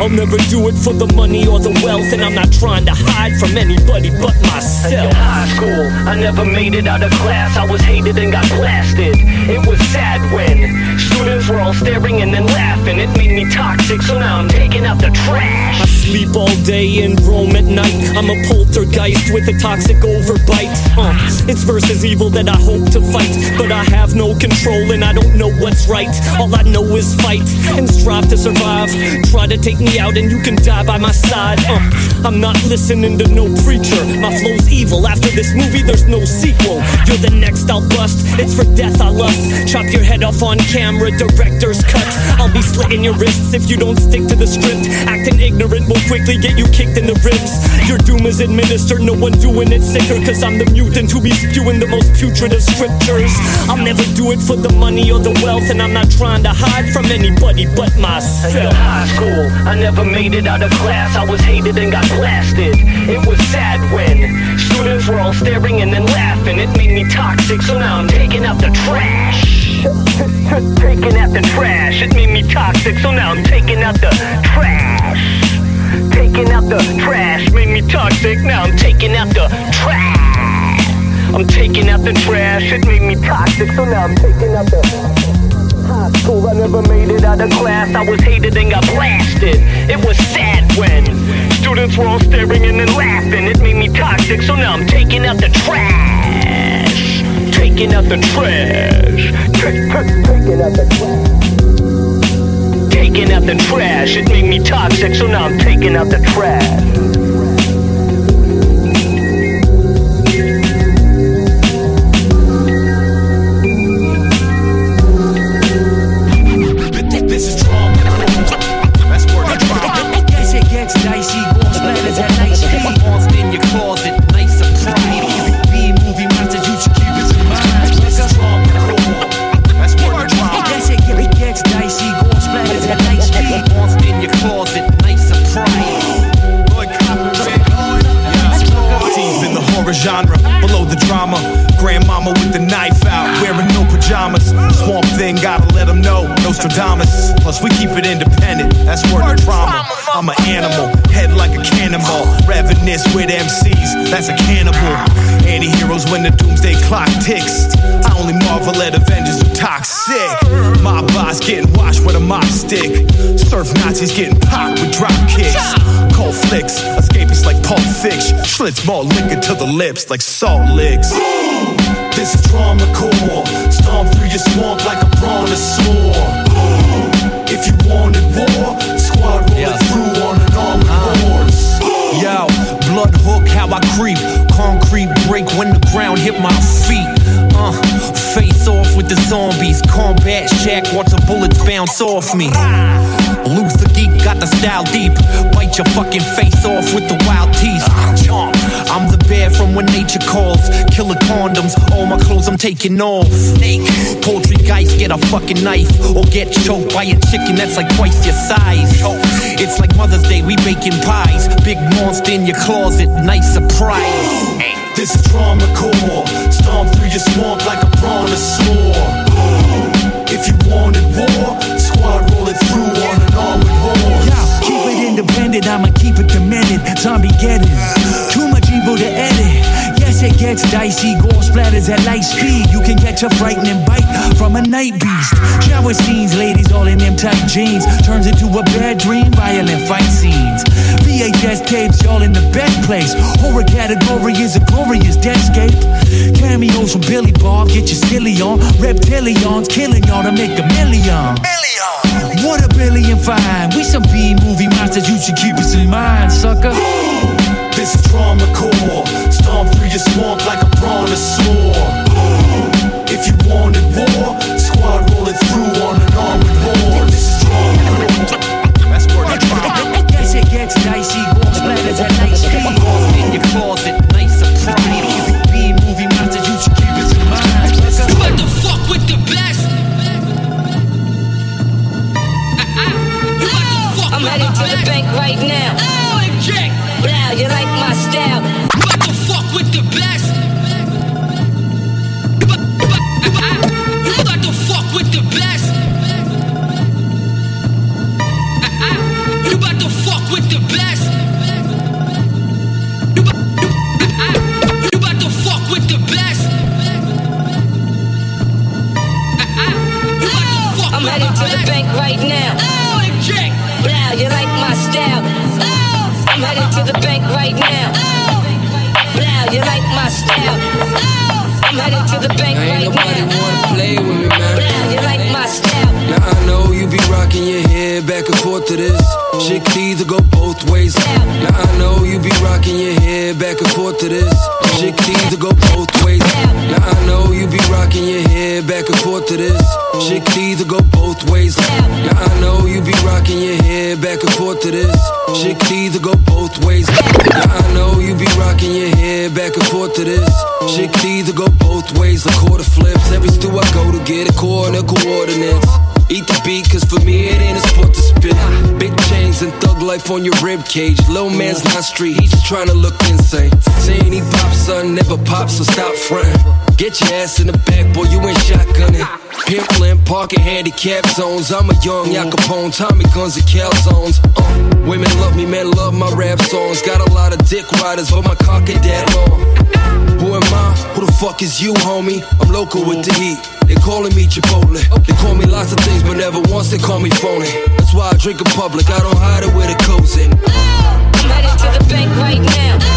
I'll 0.01 0.09
never 0.09 0.37
do 0.49 0.67
it 0.67 0.75
for 0.75 0.93
the 0.93 1.07
money 1.13 1.47
or 1.47 1.59
the 1.59 1.73
wealth, 1.83 2.13
and 2.13 2.23
I'm 2.23 2.33
not 2.33 2.51
trying 2.51 2.85
to 2.85 2.93
hide 2.95 3.35
from 3.39 3.57
anybody 3.57 4.09
but 4.21 4.35
myself. 4.47 5.11
In 5.11 5.15
high 5.15 5.47
school, 5.55 5.83
I 6.07 6.15
never 6.15 6.45
made 6.45 6.73
it 6.73 6.87
out 6.87 7.03
of 7.03 7.11
class. 7.23 7.57
I 7.57 7.65
was 7.69 7.81
hated 7.81 8.17
and 8.17 8.31
got 8.31 8.47
blasted. 8.49 9.15
It 9.49 9.67
was 9.67 9.79
sad 9.91 10.19
when 10.31 10.71
students 10.97 11.49
were 11.49 11.59
all 11.59 11.73
staring 11.73 12.21
and 12.21 12.33
then 12.33 12.45
laughing. 12.47 12.99
It 12.99 13.09
made 13.17 13.31
me 13.31 13.49
toxic, 13.51 14.01
so 14.01 14.19
now 14.19 14.39
I'm 14.39 14.47
taking 14.53 14.85
out 14.85 14.99
the 14.99 15.09
trash. 15.25 15.81
I 15.81 15.85
sleep 15.85 16.35
all 16.35 16.53
day 16.63 17.03
and 17.03 17.19
roam 17.21 17.55
at 17.55 17.65
night. 17.65 17.97
I'm 18.15 18.29
a 18.29 18.37
poltergeist 18.47 19.33
with 19.33 19.49
a 19.49 19.57
toxic 19.57 19.97
overbite. 19.97 20.77
Uh, 20.95 21.13
it's 21.49 21.63
versus 21.63 22.05
evil 22.05 22.29
that 22.31 22.47
I 22.47 22.55
hope 22.55 22.85
to 22.91 23.01
fight, 23.01 23.33
but 23.57 23.71
I 23.71 23.83
have 23.95 24.13
no 24.13 24.37
control 24.37 24.91
and 24.91 25.03
I 25.03 25.13
don't 25.13 25.35
know 25.35 25.51
what's 25.57 25.89
right. 25.89 26.13
All 26.39 26.53
I 26.53 26.61
know 26.63 26.83
is 26.95 27.15
fight 27.21 27.43
and 27.77 27.89
strive 27.89 28.29
to 28.29 28.37
survive. 28.37 28.89
Try 29.31 29.47
to 29.47 29.57
take 29.57 29.79
me 29.79 29.97
out 29.99 30.15
and 30.17 30.29
you 30.29 30.39
can 30.41 30.55
die 30.55 30.85
by 30.85 30.97
my 30.97 31.11
side. 31.11 31.59
Uh, 31.67 31.81
I'm 32.23 32.39
not 32.39 32.55
listening 32.65 33.17
to 33.17 33.27
no 33.27 33.45
preacher. 33.65 33.99
My 34.21 34.31
flow's 34.39 34.71
evil. 34.71 35.07
After 35.07 35.29
this 35.29 35.53
movie, 35.55 35.81
there's 35.81 36.05
no 36.05 36.23
sequel. 36.25 36.77
You're 37.07 37.23
the 37.25 37.33
next 37.33 37.69
I'll 37.69 37.87
bust. 37.89 38.21
It's 38.39 38.53
for 38.53 38.65
death 38.75 39.01
I 39.01 39.09
lust. 39.09 39.67
Chop 39.67 39.85
your 39.91 40.03
head 40.03 40.23
off 40.23 40.43
on 40.43 40.59
camera, 40.59 41.11
director's 41.11 41.83
cut. 41.83 42.07
I'll 42.39 42.53
be 42.53 42.61
slitting 42.61 43.03
your 43.03 43.15
wrists 43.15 43.53
if 43.53 43.69
you 43.69 43.77
don't 43.77 43.97
stick 43.97 44.27
to 44.27 44.35
the 44.35 44.42
script. 44.47 44.89
Acting 45.07 45.39
ignorant 45.39 45.87
will 45.87 46.01
quickly 46.07 46.37
get 46.37 46.57
you 46.57 46.65
kicked 46.69 46.97
in 46.97 47.05
the 47.07 47.17
ribs. 47.23 47.53
Your 47.87 47.97
doom 47.97 48.25
is 48.25 48.39
administered, 48.39 49.01
no 49.01 49.13
one 49.13 49.33
doing 49.33 49.71
it 49.71 49.81
sicker. 49.81 50.19
Cause 50.25 50.43
I'm 50.43 50.57
the 50.57 50.69
mutant 50.71 51.11
who 51.11 51.21
be 51.21 51.31
spewing 51.31 51.79
the 51.79 51.87
most 51.87 52.13
putrid 52.19 52.53
of 52.53 52.61
scriptures. 52.61 53.33
I'll 53.69 53.81
never 53.81 54.03
do 54.15 54.31
it 54.31 54.41
for 54.41 54.55
the 54.55 54.71
money 54.73 55.11
or 55.11 55.19
the 55.19 55.33
wealth, 55.43 55.69
and 55.69 55.81
I'm 55.81 55.93
not 55.93 56.09
trying 56.11 56.43
to 56.43 56.53
hide 56.53 56.91
from 56.93 57.05
anybody 57.05 57.65
but 57.75 57.95
myself. 57.97 58.73
High 58.73 59.07
school, 59.07 59.47
I 59.67 59.75
never 59.75 60.05
made 60.05 60.33
it 60.33 60.47
out 60.47 60.61
of 60.61 60.71
class. 60.83 61.15
I 61.15 61.25
was 61.25 61.41
hated 61.41 61.77
and 61.77 61.91
got 61.91 62.07
blasted. 62.17 62.75
It 63.09 63.25
was 63.27 63.39
sad 63.49 63.79
when 63.93 64.52
students 64.83 65.07
were 65.07 65.19
all 65.19 65.33
staring 65.33 65.81
and 65.81 65.93
then 65.93 66.05
laughing. 66.07 66.59
It 66.59 66.67
made 66.75 66.91
me 66.91 67.09
toxic, 67.09 67.61
so 67.61 67.79
now 67.79 67.99
I'm 67.99 68.07
taking 68.09 68.43
out 68.43 68.57
the 68.59 68.67
trash. 68.83 69.81
Taking 70.75 71.15
out 71.17 71.31
the 71.31 71.41
trash. 71.55 72.01
It 72.01 72.13
made 72.13 72.29
me 72.29 72.43
toxic, 72.43 72.97
so 72.99 73.11
now 73.11 73.31
I'm 73.31 73.43
taking 73.43 73.81
out 73.81 73.95
the 73.95 74.11
trash. 74.43 75.23
Taking 76.11 76.51
out 76.51 76.67
the 76.67 76.79
trash 77.01 77.49
made 77.51 77.69
me 77.69 77.81
toxic. 77.89 78.39
Now 78.39 78.63
I'm 78.63 78.77
taking 78.77 79.15
out 79.15 79.29
the 79.29 79.47
trash. 79.71 80.87
I'm 81.33 81.47
taking 81.47 81.89
out 81.89 82.01
the 82.01 82.13
trash. 82.13 82.63
It 82.71 82.85
made 82.85 83.03
me 83.03 83.15
toxic, 83.15 83.71
so 83.71 83.85
now 83.85 84.03
I'm 84.03 84.15
taking 84.15 84.53
out 84.53 84.65
the 84.65 84.83
school. 86.23 86.47
I 86.47 86.53
never 86.53 86.81
made 86.83 87.09
it 87.09 87.23
out 87.23 87.41
of 87.41 87.49
class. 87.51 87.93
I 87.95 88.03
was 88.09 88.19
hated 88.21 88.55
and 88.57 88.71
got 88.71 88.83
blasted. 88.87 89.57
It 89.89 90.03
was 90.05 90.17
sad 90.17 90.63
when 90.77 91.03
students 91.63 91.95
were 91.95 92.05
all 92.05 92.19
staring 92.19 92.65
and 92.65 92.77
then 92.77 92.93
laughing. 92.97 93.45
It 93.45 93.59
made 93.61 93.77
me 93.77 93.87
toxic, 93.87 94.41
so 94.41 94.53
now 94.53 94.73
I'm 94.73 94.85
taking 94.85 95.25
out 95.25 95.37
the 95.37 95.47
trash. 95.47 97.21
Taking 97.55 97.93
out 97.93 98.03
the 98.03 98.17
trash. 98.33 99.31
Taking 99.61 100.61
out 100.61 100.73
the 100.73 100.85
trash. 100.91 101.31
Taking 102.91 103.31
out 103.31 103.43
the 103.43 103.55
trash. 103.69 104.17
It 104.17 104.27
made 104.27 104.49
me 104.49 104.59
toxic, 104.59 105.15
so 105.15 105.25
now 105.25 105.45
I'm 105.45 105.57
taking 105.57 105.95
out 105.95 106.09
the 106.09 106.19
trash. 106.33 107.32
Nostradamus. 146.63 147.33
Plus, 147.41 147.61
we 147.61 147.69
keep 147.71 147.89
it 147.91 148.05
independent. 148.05 148.73
That's 148.85 149.03
word 149.11 149.27
of 149.27 149.43
trauma. 149.43 149.83
I'm 150.13 150.29
an 150.29 150.39
animal, 150.47 150.87
head 151.11 151.33
like 151.33 151.51
a 151.51 151.63
cannonball. 151.63 152.23
Ravenous 152.47 153.03
with 153.13 153.29
MCs, 153.29 154.09
that's 154.09 154.29
a 154.29 154.35
cannibal. 154.47 154.95
Anti 155.43 155.67
heroes 155.67 156.09
when 156.09 156.23
the 156.23 156.31
doomsday 156.31 156.75
clock 156.87 157.09
ticks. 157.21 157.75
I 157.75 158.15
only 158.17 158.33
marvel 158.33 158.81
at 158.81 158.95
Avengers 158.95 159.41
who 159.41 159.53
toxic. 159.55 160.15
My 160.81 161.01
boss 161.13 161.39
getting 161.39 161.71
washed 161.73 162.05
with 162.05 162.15
a 162.15 162.19
mop 162.19 162.45
stick. 162.45 163.09
Surf 163.37 163.73
Nazis 163.83 164.15
getting 164.15 164.39
popped 164.39 164.79
with 164.79 164.93
drop 164.93 165.11
kicks. 165.27 165.73
Cold 166.15 166.35
flicks, 166.35 166.79
escapists 166.79 167.45
like 167.45 167.61
Pulp 167.63 167.83
Fiction. 167.99 168.37
Schlitz 168.39 168.87
more 168.87 169.03
liquor 169.03 169.41
to 169.41 169.53
the 169.55 169.65
lips 169.65 170.09
like 170.09 170.21
salt 170.21 170.69
licks. 170.71 171.11
This 172.15 172.35
is 172.35 172.41
trauma 172.49 172.85
core. 172.93 173.45
Stomp 173.71 174.09
through 174.13 174.27
your 174.27 174.39
swamp 174.39 174.85
like 174.85 175.01
a 175.01 175.09
brontosaur. 175.17 176.13
If 177.49 177.67
you 177.67 177.73
wanted 177.89 178.23
war, 178.35 178.79
squad 178.97 179.49
rolling 179.49 179.77
through 179.89 180.21
on 180.21 180.41
an 180.41 180.53
armored 180.53 181.17
horse. 181.21 181.79
Yo, 182.21 182.47
blood 182.93 183.13
hook, 183.25 183.47
how 183.47 183.67
I 183.67 183.81
creep. 183.97 184.17
Concrete 184.51 185.09
break 185.27 185.47
when 185.57 185.73
the 185.73 185.89
ground 185.91 186.19
hit 186.19 186.39
my 186.39 186.53
feet. 186.87 187.09
Uh, 187.55 187.71
face 188.33 188.67
off 188.67 188.95
with 188.95 189.09
the 189.09 189.15
zombies. 189.27 189.81
Combat 189.81 190.49
shack, 190.49 190.83
watch 190.93 191.07
the 191.07 191.21
bullets 191.27 191.63
bounce 191.65 191.99
off 192.01 192.35
me. 192.35 192.51
Luther 193.47 193.89
Geek 193.93 194.23
got 194.23 194.39
the 194.39 194.47
style 194.47 194.83
deep. 194.85 195.13
Bite 195.53 195.77
your 195.77 195.85
fucking 195.91 196.23
face 196.35 196.65
off 196.65 196.93
with 196.93 197.07
the 197.09 197.17
wild 197.27 197.53
teeth. 197.53 197.83
Chomp. 198.23 198.55
I'm 198.89 199.09
the 199.11 199.17
bear 199.27 199.49
from 199.49 199.75
when 199.75 199.85
nature 199.87 200.19
calls. 200.19 200.69
Killer 200.91 201.19
condoms, 201.27 201.75
all 201.91 202.05
my 202.05 202.17
clothes 202.19 202.47
I'm 202.47 202.57
taking 202.57 202.99
off. 203.01 203.27
Snake. 203.31 203.83
Poultry 204.21 204.57
guys 204.57 204.93
get 204.95 205.11
a 205.11 205.17
fucking 205.27 205.63
knife 205.63 205.91
or 206.15 206.23
get 206.25 206.51
choked 206.51 206.93
by 206.93 207.03
a 207.03 207.19
chicken 207.31 207.55
that's 207.55 207.75
like 207.77 207.89
twice 207.95 208.25
your 208.25 208.35
size. 208.35 208.91
It's 209.59 209.79
like 209.79 209.95
Mother's 209.97 210.23
Day, 210.23 210.41
we 210.41 210.55
baking 210.57 210.99
pies. 211.03 211.47
Big 211.63 211.77
monster 211.95 212.31
in 212.31 212.45
your 212.45 212.57
closet, 212.57 213.09
nice 213.23 213.53
surprise. 213.53 214.73
This 214.95 215.15
is 215.15 215.23
trauma 215.31 215.65
core. 215.75 216.27
Stomp 216.51 216.93
through 216.95 217.09
your 217.09 217.19
swamp 217.19 217.65
like 217.65 217.81
a 217.81 217.89
brontosaur. 217.97 218.93
If 220.29 220.47
you 220.47 220.55
wanted 220.69 221.03
war, 221.17 221.59
squad 221.79 222.29
rolling 222.31 222.55
through 222.55 222.93
on 223.09 223.22
an 223.33 223.39
armored 223.39 223.77
horse. 223.81 224.25
Yeah, 224.29 224.59
keep 224.61 224.83
it 224.85 224.99
independent, 225.09 225.67
I'ma 225.67 225.89
keep 225.95 226.17
it 226.19 226.29
demented. 226.29 226.81
Zombie 226.97 227.33
getting 227.41 227.69
too 228.29 228.47
much 228.47 228.69
evil 228.69 228.97
to 228.97 229.05
edit. 229.05 229.63
Yes, 229.99 230.21
it 230.21 230.37
gets 230.37 230.63
dicey. 230.71 231.15
Gore 231.21 231.41
splatters 231.41 231.89
at 231.89 232.03
light 232.05 232.21
speed. 232.23 232.69
You 232.69 232.81
can 232.81 232.97
catch 232.97 233.23
a 233.23 233.29
frightening 233.35 233.83
bite 233.85 234.05
from 234.37 234.55
a 234.55 234.61
night 234.61 234.93
beast. 234.99 235.33
Shower 235.65 235.93
scenes, 235.93 236.35
ladies 236.37 236.71
all 236.71 236.87
in 236.87 236.97
them 236.97 237.15
tight 237.15 237.47
jeans. 237.47 237.85
Turns 238.05 238.27
into 238.27 238.47
a 238.57 238.63
bad 238.77 238.97
dream, 238.99 239.31
violent 239.31 239.87
fight 239.87 240.09
scenes. 240.09 240.63
VHS 241.03 241.65
tapes, 241.67 242.03
y'all 242.03 242.21
in 242.21 242.33
the 242.33 242.45
best 242.53 242.81
place. 242.85 243.13
Horror 243.41 243.63
category 243.63 244.33
is 244.33 244.55
a 244.55 244.61
glorious 244.65 245.17
deathscape. 245.17 245.77
Cameos 246.35 246.91
from 246.93 247.01
Billy 247.01 247.31
Bob, 247.33 247.67
get 247.67 247.89
your 247.89 247.99
silly 248.09 248.35
on. 248.41 248.59
Reptilians 248.77 249.69
killing 249.69 250.03
y'all 250.03 250.23
to 250.23 250.31
make 250.31 250.57
a 250.59 250.65
million. 250.73 251.72
What 252.43 252.59
a 252.63 252.67
billion 252.75 253.17
fine. 253.17 253.69
We 253.75 253.83
some 253.83 254.03
B 254.03 254.35
movie 254.43 254.67
monsters, 254.67 255.09
you 255.09 255.17
should 255.17 255.37
keep 255.37 255.55
us 255.55 255.75
in 255.75 255.89
mind, 255.89 256.29
sucker. 256.31 256.73
This 257.71 257.95
is 257.95 258.01
trauma 258.11 258.45
core. 258.53 259.07
Stomp 259.31 259.73
through 259.73 259.87
your 259.87 260.03
swamp 260.11 260.45
like 260.45 260.61
a 260.61 260.69
brontosaur. 260.75 261.73
If 263.07 263.27
you 263.27 263.35
wanted 263.49 263.83
war, 263.95 264.35
cage. 360.73 360.97
Little 361.07 361.29
man's 361.29 361.63
not 361.65 361.83
street, 361.83 362.19
he's 362.19 362.31
just 362.31 362.47
trying 362.47 362.67
to 362.67 362.73
look 362.73 362.95
insane. 363.07 363.51
Saying 363.85 364.11
he 364.11 364.21
pops, 364.21 364.57
son, 364.57 364.95
never 364.95 365.17
pops, 365.19 365.57
so 365.57 365.63
stop 365.63 365.93
frontin'. 365.93 366.33
Get 366.77 366.99
your 366.99 367.13
ass 367.13 367.39
in 367.39 367.45
the 367.45 367.57
back, 367.69 367.93
boy, 367.93 368.09
you 368.09 368.19
ain't 368.21 368.37
shotgunning. 368.39 369.05
Pimpling, 369.45 369.92
parking 370.13 370.41
handicap 370.41 371.03
zones. 371.07 371.51
I'm 371.51 371.67
a 371.71 371.73
young 371.81 372.15
Al 372.15 372.29
Capone, 372.29 372.69
Tommy 372.69 373.03
guns 373.15 373.35
and 373.35 373.47
calzones. 373.47 374.21
Uh, 374.37 374.87
women 374.87 375.09
love 375.17 375.35
me, 375.35 375.43
men 375.43 375.71
love 375.71 375.95
my 375.95 376.07
rap 376.13 376.39
songs. 376.39 376.83
Got 376.83 377.01
a 377.01 377.11
lot 377.13 377.33
of 377.33 377.43
dick 377.49 377.65
riders, 377.81 378.11
but 378.11 378.21
my 378.21 378.35
cock 378.35 378.69
ain't 378.69 378.83
that 378.83 379.09
long. 379.17 379.41
Who 380.21 380.35
am 380.35 380.45
I? 380.53 380.69
Who 380.93 381.07
the 381.07 381.11
fuck 381.13 381.41
is 381.41 381.59
you, 381.59 381.73
homie? 381.81 382.21
I'm 382.39 382.53
local 382.53 382.85
with 382.85 383.03
the 383.03 383.13
heat. 383.17 383.41
They 383.65 383.73
calling 383.81 384.13
me 384.13 384.27
Chipotle. 384.27 384.77
They 385.03 385.13
call 385.13 385.33
me 385.33 385.45
lots 385.47 385.71
of 385.71 385.79
things, 385.79 386.03
but 386.03 386.17
never 386.17 386.39
once 386.53 386.69
they 386.69 386.77
call 386.77 386.99
me 386.99 387.09
phony. 387.09 387.49
That's 387.77 387.95
why 387.95 388.11
I 388.13 388.17
drink 388.17 388.39
in 388.39 388.45
public. 388.53 388.91
I 388.91 388.99
don't 388.99 389.17
hide 389.17 389.41
it 389.41 389.79
code's 389.81 390.15
in. 390.17 390.31
I'm 390.31 391.25
headed 391.25 391.57
to 391.57 391.67
the 391.73 391.85
bank 391.89 392.11
right 392.21 392.39
now. 392.39 392.92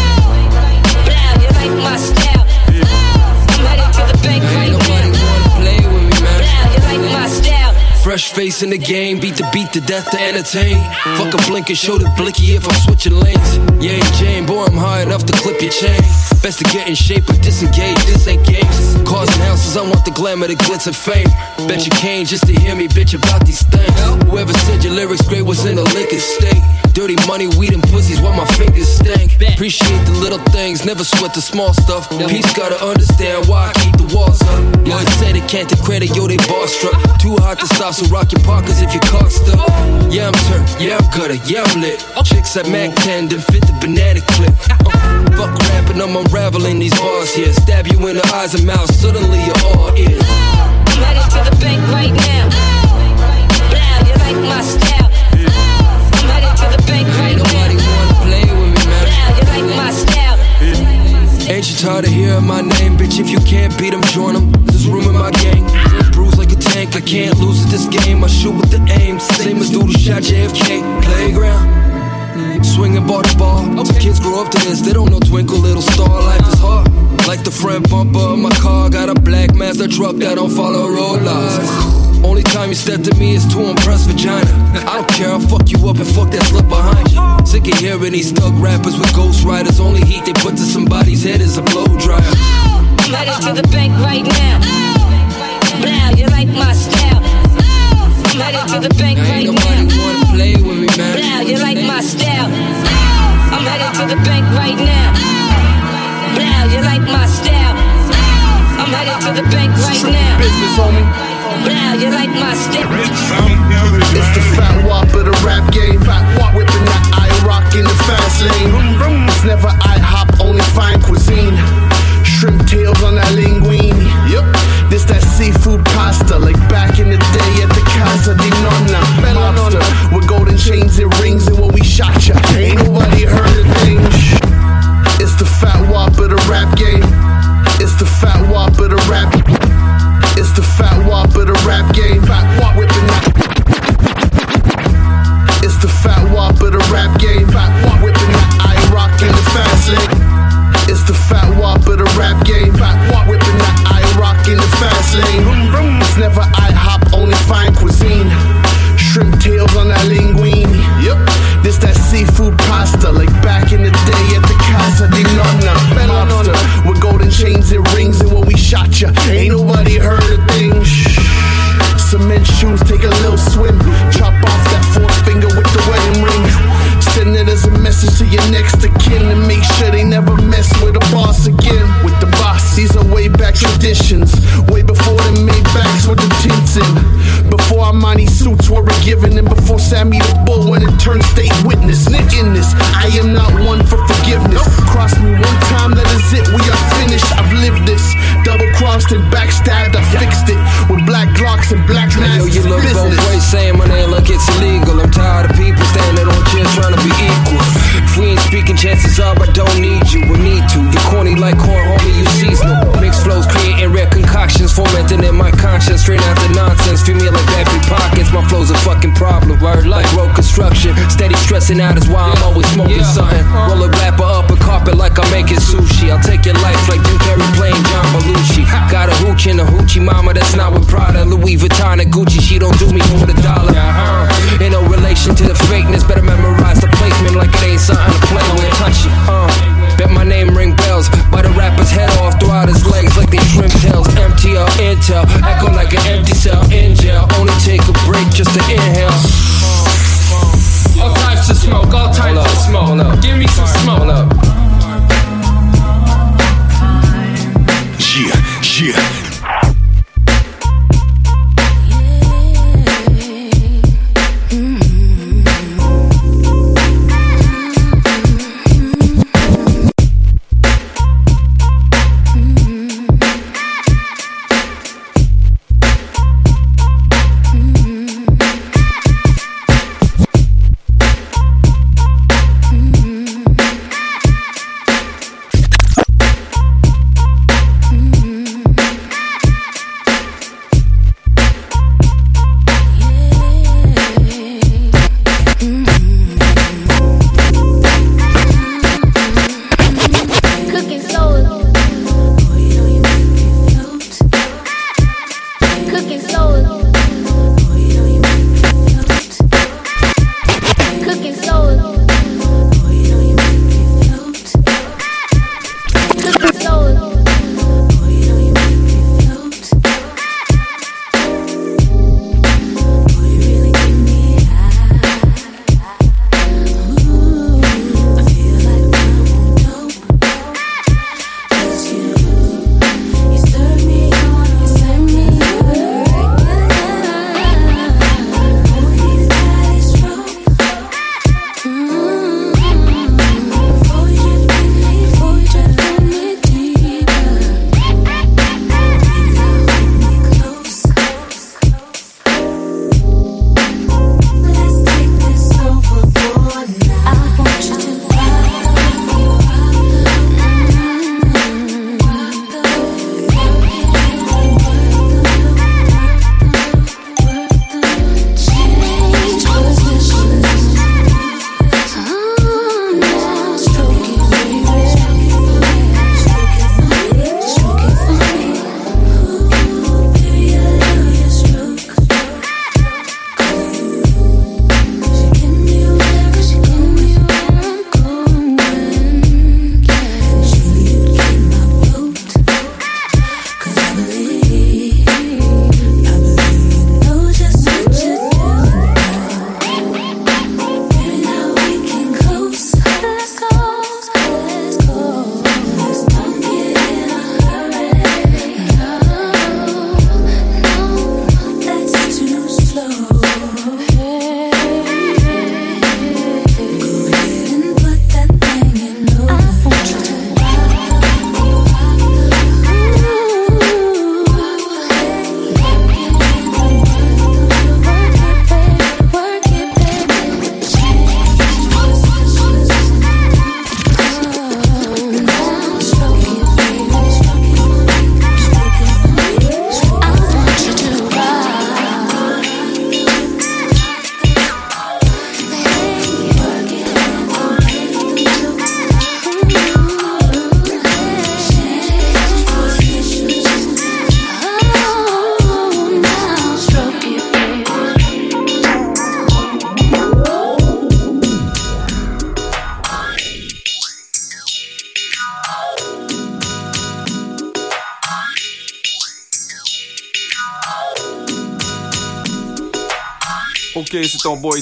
Fresh 8.17 8.33
face 8.33 8.63
in 8.63 8.71
the 8.71 8.79
game, 8.79 9.19
beat 9.19 9.35
the 9.35 9.47
beat 9.53 9.71
to 9.73 9.79
death 9.79 10.09
to 10.09 10.19
entertain. 10.19 10.81
Fuck 11.21 11.35
a 11.35 11.37
blink 11.45 11.69
and 11.69 11.77
show 11.77 11.99
the 11.99 12.09
blicky 12.17 12.57
if 12.57 12.67
I'm 12.67 12.73
switching 12.81 13.13
lanes. 13.13 13.57
Yeah, 13.77 14.01
Jane, 14.17 14.47
boy, 14.47 14.65
I'm 14.65 14.73
high 14.73 15.03
enough 15.03 15.23
to 15.27 15.33
clip 15.33 15.61
your 15.61 15.69
chain. 15.69 16.01
Best 16.41 16.57
to 16.57 16.63
get 16.73 16.89
in 16.89 16.95
shape, 16.95 17.27
but 17.27 17.39
disengage, 17.43 18.01
this 18.09 18.27
ain't 18.27 18.43
games. 18.43 18.97
Cars 19.05 19.29
and 19.29 19.43
houses, 19.45 19.77
I 19.77 19.83
want 19.83 20.03
the 20.03 20.09
glamour, 20.09 20.47
the 20.47 20.55
glitz 20.55 20.87
and 20.87 20.95
fame. 20.95 21.29
Bet 21.69 21.85
you 21.85 21.91
came 21.91 22.25
just 22.25 22.47
to 22.47 22.53
hear 22.53 22.75
me 22.75 22.87
bitch 22.87 23.13
about 23.13 23.45
these 23.45 23.61
things. 23.61 23.93
Whoever 24.25 24.53
said 24.65 24.83
your 24.83 24.93
lyrics 24.93 25.21
great 25.21 25.43
was 25.43 25.67
in 25.67 25.77
a 25.77 25.83
liquor 25.83 26.17
state. 26.17 26.86
Dirty 26.97 27.15
money, 27.27 27.45
weed 27.45 27.73
and 27.73 27.83
pussies 27.93 28.19
while 28.19 28.33
my 28.33 28.43
fingers 28.57 28.89
stink. 28.89 29.29
Appreciate 29.53 30.03
the 30.09 30.13
little 30.13 30.39
things, 30.49 30.83
never 30.83 31.03
sweat 31.03 31.31
the 31.31 31.41
small 31.41 31.71
stuff. 31.71 32.09
Peace 32.09 32.51
gotta 32.57 32.83
understand 32.83 33.45
why 33.45 33.69
I 33.69 33.73
keep 33.77 33.95
the 34.01 34.09
walls 34.17 34.41
up. 34.41 34.57
Lloyd 34.81 35.07
said 35.21 35.35
it 35.37 35.47
can't 35.47 35.69
take 35.69 35.83
credit, 35.83 36.15
yo, 36.15 36.25
they 36.25 36.37
boss 36.49 36.73
struck. 36.73 36.97
Too 37.21 37.37
hot 37.37 37.59
to 37.59 37.67
stop, 37.67 37.93
so 37.93 38.07
rock 38.07 38.31
your 38.31 38.41
pockets 38.41 38.81
if 38.81 38.91
your 38.97 39.05
car 39.13 39.29
stuck. 39.29 39.61
Yeah, 40.09 40.25
I'm 40.25 40.37
turned, 40.49 40.65
yeah, 40.81 40.97
I'm 40.97 41.05
gutter, 41.13 41.37
yeah, 41.45 41.69
I'm 41.69 41.81
lit. 41.81 42.01
Chicks 42.25 42.57
at 42.57 42.67
Mac 42.67 42.95
10, 43.05 43.27
then 43.29 43.41
fit 43.41 43.61
the 43.61 43.77
banana 43.77 44.21
clip. 44.33 44.57
Uh, 44.65 45.37
fuck 45.37 45.53
rapping, 45.69 46.01
I'm 46.01 46.17
unraveling 46.17 46.79
these 46.79 46.97
bars 46.97 47.31
here. 47.31 47.53
Stab 47.53 47.85
you 47.85 48.01
in 48.09 48.17
the 48.17 48.25
eyes 48.33 48.55
and 48.55 48.65
mouth, 48.65 48.89
suddenly 48.89 49.37
you're 49.45 49.61
all 49.69 49.93
ears. 49.93 50.17
I'm 50.25 50.97
headed 51.05 51.29
to 51.29 51.45
the 51.45 51.55
bank 51.61 51.77
right 51.93 52.15
now. 52.25 52.49
Wow, 53.69 54.01
you 54.01 54.15
like 54.17 54.41
my 54.49 54.61
style? 54.65 54.96
Ain't 61.49 61.69
you 61.71 61.77
tired 61.77 62.03
of 62.03 62.11
hearing 62.11 62.45
my 62.45 62.59
name, 62.59 62.97
bitch? 62.97 63.19
If 63.19 63.29
you 63.29 63.39
can't 63.39 63.75
beat 63.79 63.93
'em, 63.93 64.03
join 64.11 64.35
'em. 64.35 64.51
There's 64.65 64.85
room 64.85 65.05
in 65.05 65.13
my 65.13 65.31
gang. 65.31 65.63
Bruise 66.11 66.37
like 66.37 66.51
a 66.51 66.57
tank, 66.57 66.93
I 66.95 66.99
can't 66.99 67.39
lose 67.39 67.63
at 67.63 67.71
this 67.71 67.85
game. 67.85 68.21
I 68.21 68.27
shoot 68.27 68.51
with 68.51 68.69
the 68.69 68.81
aim, 69.01 69.17
same 69.19 69.57
as 69.61 69.69
dude 69.69 69.83
who 69.83 69.93
shot 69.93 70.23
JFK. 70.23 70.83
Playground. 71.01 72.65
Swinging 72.65 73.07
ball 73.07 73.21
to 73.21 73.37
ball. 73.37 73.63
Some 73.85 73.97
kids 73.97 74.19
grow 74.19 74.41
up 74.41 74.51
to 74.51 74.59
this, 74.67 74.81
they 74.81 74.91
don't 74.91 75.09
know 75.09 75.19
Twinkle 75.19 75.59
Little 75.59 75.81
Star. 75.81 76.21
Life 76.21 76.53
is 76.53 76.59
hard. 76.59 76.91
Like 77.27 77.45
the 77.45 77.51
front 77.51 77.89
bumper 77.89 78.19
of 78.19 78.39
my 78.39 78.49
car, 78.49 78.89
got 78.89 79.07
a 79.07 79.15
black 79.15 79.55
Mazda 79.55 79.87
truck 79.87 80.17
that 80.17 80.35
don't 80.35 80.51
follow 80.51 80.89
road 80.89 81.21
laws. 81.21 81.96
Only 82.23 82.43
time 82.43 82.69
you 82.69 82.75
step 82.75 83.01
to 83.03 83.13
me 83.15 83.35
is 83.35 83.45
to 83.53 83.69
impress 83.69 84.05
vagina. 84.05 84.49
I 84.87 84.97
don't 84.97 85.09
care, 85.09 85.31
I'll 85.31 85.39
fuck 85.39 85.69
you 85.69 85.77
up 85.89 85.97
and 85.97 86.07
fuck 86.07 86.31
that 86.31 86.43
slip 86.45 86.67
behind 86.67 87.11
you. 87.11 87.21
Sick 87.45 87.67
of 87.67 87.79
hearing 87.79 88.11
these 88.11 88.31
thug 88.31 88.53
rappers 88.59 88.97
with 88.97 89.13
ghost 89.15 89.43
riders. 89.45 89.79
Only 89.79 90.01
heat 90.01 90.25
they 90.25 90.33
put 90.33 90.57
to 90.57 90.65
somebody's 90.65 91.23
head 91.23 91.41
is 91.41 91.57
a 91.57 91.63
blow 91.63 91.85
dryer. 91.97 92.19
Oh, 92.21 92.83
I'm 93.05 93.13
headed 93.13 93.39
to 93.47 93.61
the 93.61 93.67
bank 93.69 93.93
right 94.03 94.25
now. 94.25 94.59
Wow, 95.81 96.09
you 96.17 96.25
like 96.27 96.49
my 96.49 96.73
style? 96.73 97.21
I'm 97.21 98.39
headed 98.41 98.65
to 98.73 98.77
the 98.81 98.93
bank 98.97 99.19
right 99.19 99.45
now. 99.45 99.87
Wanna 99.87 100.25
play 100.33 100.53
with 100.57 100.77
me, 100.77 100.89
man? 100.97 101.21
Wow, 101.21 101.41
you 101.47 101.57
like 101.61 101.79
my 101.85 102.01
style? 102.01 102.49
I'm 103.53 103.63
headed 103.63 103.93
to 104.01 104.05
the 104.09 104.19
bank 104.25 104.45
right 104.57 104.77
now. 104.77 105.13
Wow, 106.35 106.65
you 106.69 106.81
like 106.81 107.05
my 107.05 107.25
style? 107.29 107.77
I'm 108.81 108.91
headed 108.91 109.19
to 109.25 109.31
the 109.41 109.45
bank 109.49 109.71
right 109.85 110.03
now. 110.11 110.37
Business, 110.37 110.77
homie. 110.77 111.36
Wow, 111.65 111.93
you 111.97 112.09
like 112.11 112.29
my 112.29 112.53
style? 112.53 112.85
It's 114.13 114.31
the 114.35 114.43
fat 114.55 114.85
wop 114.85 115.09
of 115.15 115.25
the 115.25 115.35
rap 115.45 115.71
game. 115.73 115.99
Fat 116.01 116.23
wop 116.37 116.53
whipping 116.53 116.85
that 116.85 117.03
I 117.13 117.27
rock 117.45 117.73
in 117.73 117.83
the 117.83 117.97
fast 118.05 118.41
lane. 118.41 118.73
It's 119.27 119.43
never 119.43 119.67
I 119.67 119.97
hop, 119.97 120.39
only 120.39 120.63
fine 120.77 121.01
cuisine. 121.01 121.57
Shrimp 122.23 122.67
tails 122.67 123.01
on 123.03 123.15
that 123.15 123.31
linguine. 123.33 123.97
Yep. 124.29 124.45
This 124.89 125.03
that 125.05 125.21
seafood 125.21 125.83
pasta, 125.97 126.37
like 126.37 126.57
back 126.69 126.99
in 126.99 127.09
the 127.09 127.17
day 127.17 127.53
at 127.63 127.69
the 127.73 127.83
Casa 127.97 128.35
di 128.35 128.49
Nonna. 128.63 129.01
Mobster 129.35 129.83
with 130.15 130.27
golden 130.27 130.57
chains 130.57 130.99
and 130.99 131.11
rings 131.19 131.49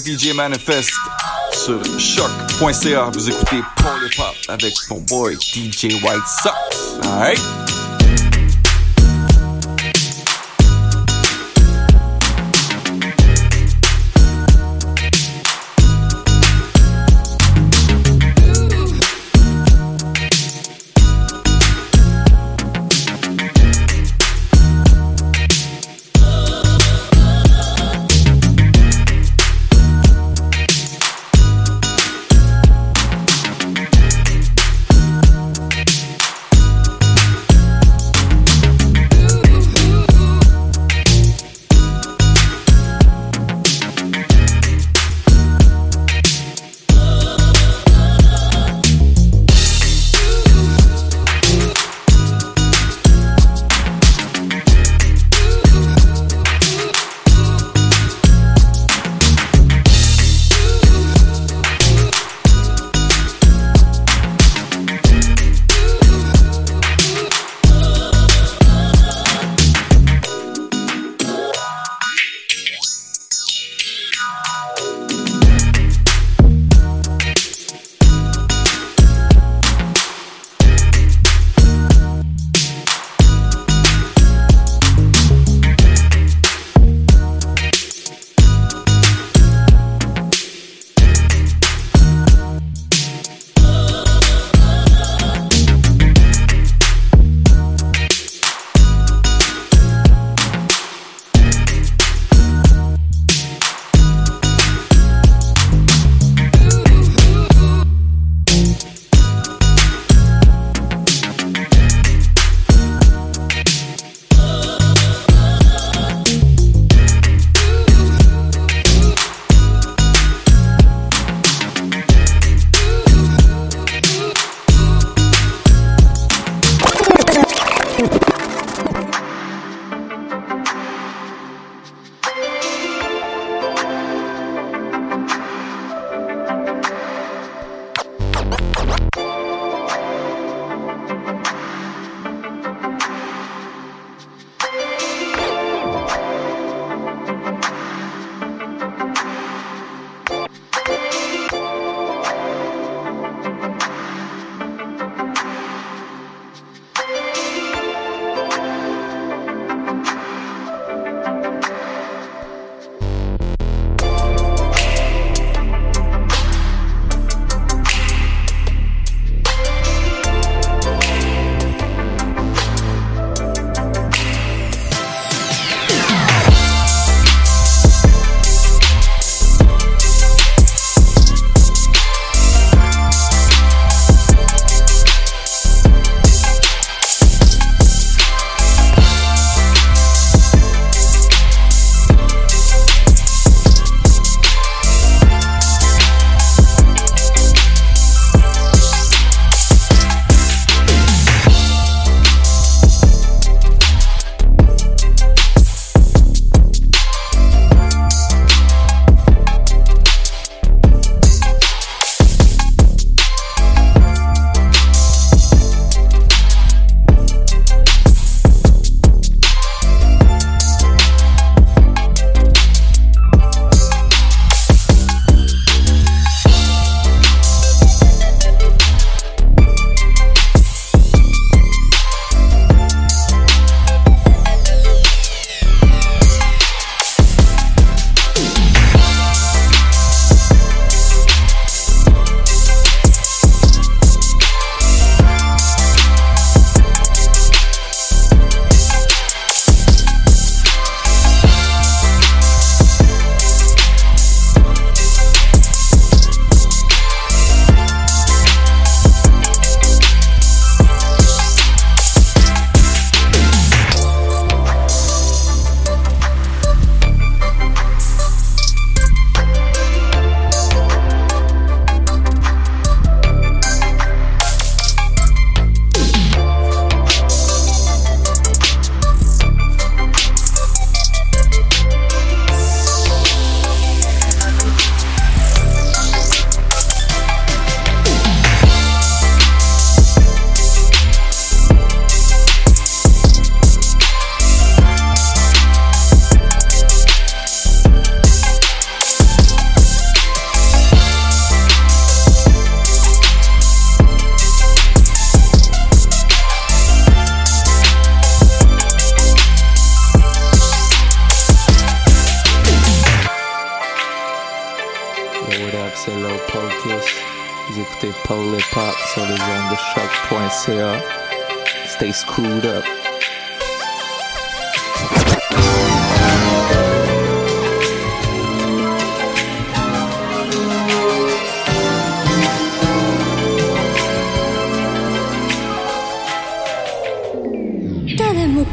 DJ 0.06 0.34
Manifest 0.36 0.92
sur 1.52 1.84
choc.ca. 2.00 3.10
Vous 3.12 3.28
écoutez 3.28 3.62
Paul 3.78 4.06
Hip 4.06 4.20
Hop 4.20 4.36
avec 4.50 4.74
mon 4.92 5.00
boy 5.00 5.36
DJ 5.36 5.86
White 6.04 6.28
Sox. 6.44 7.00
Alright? 7.04 7.65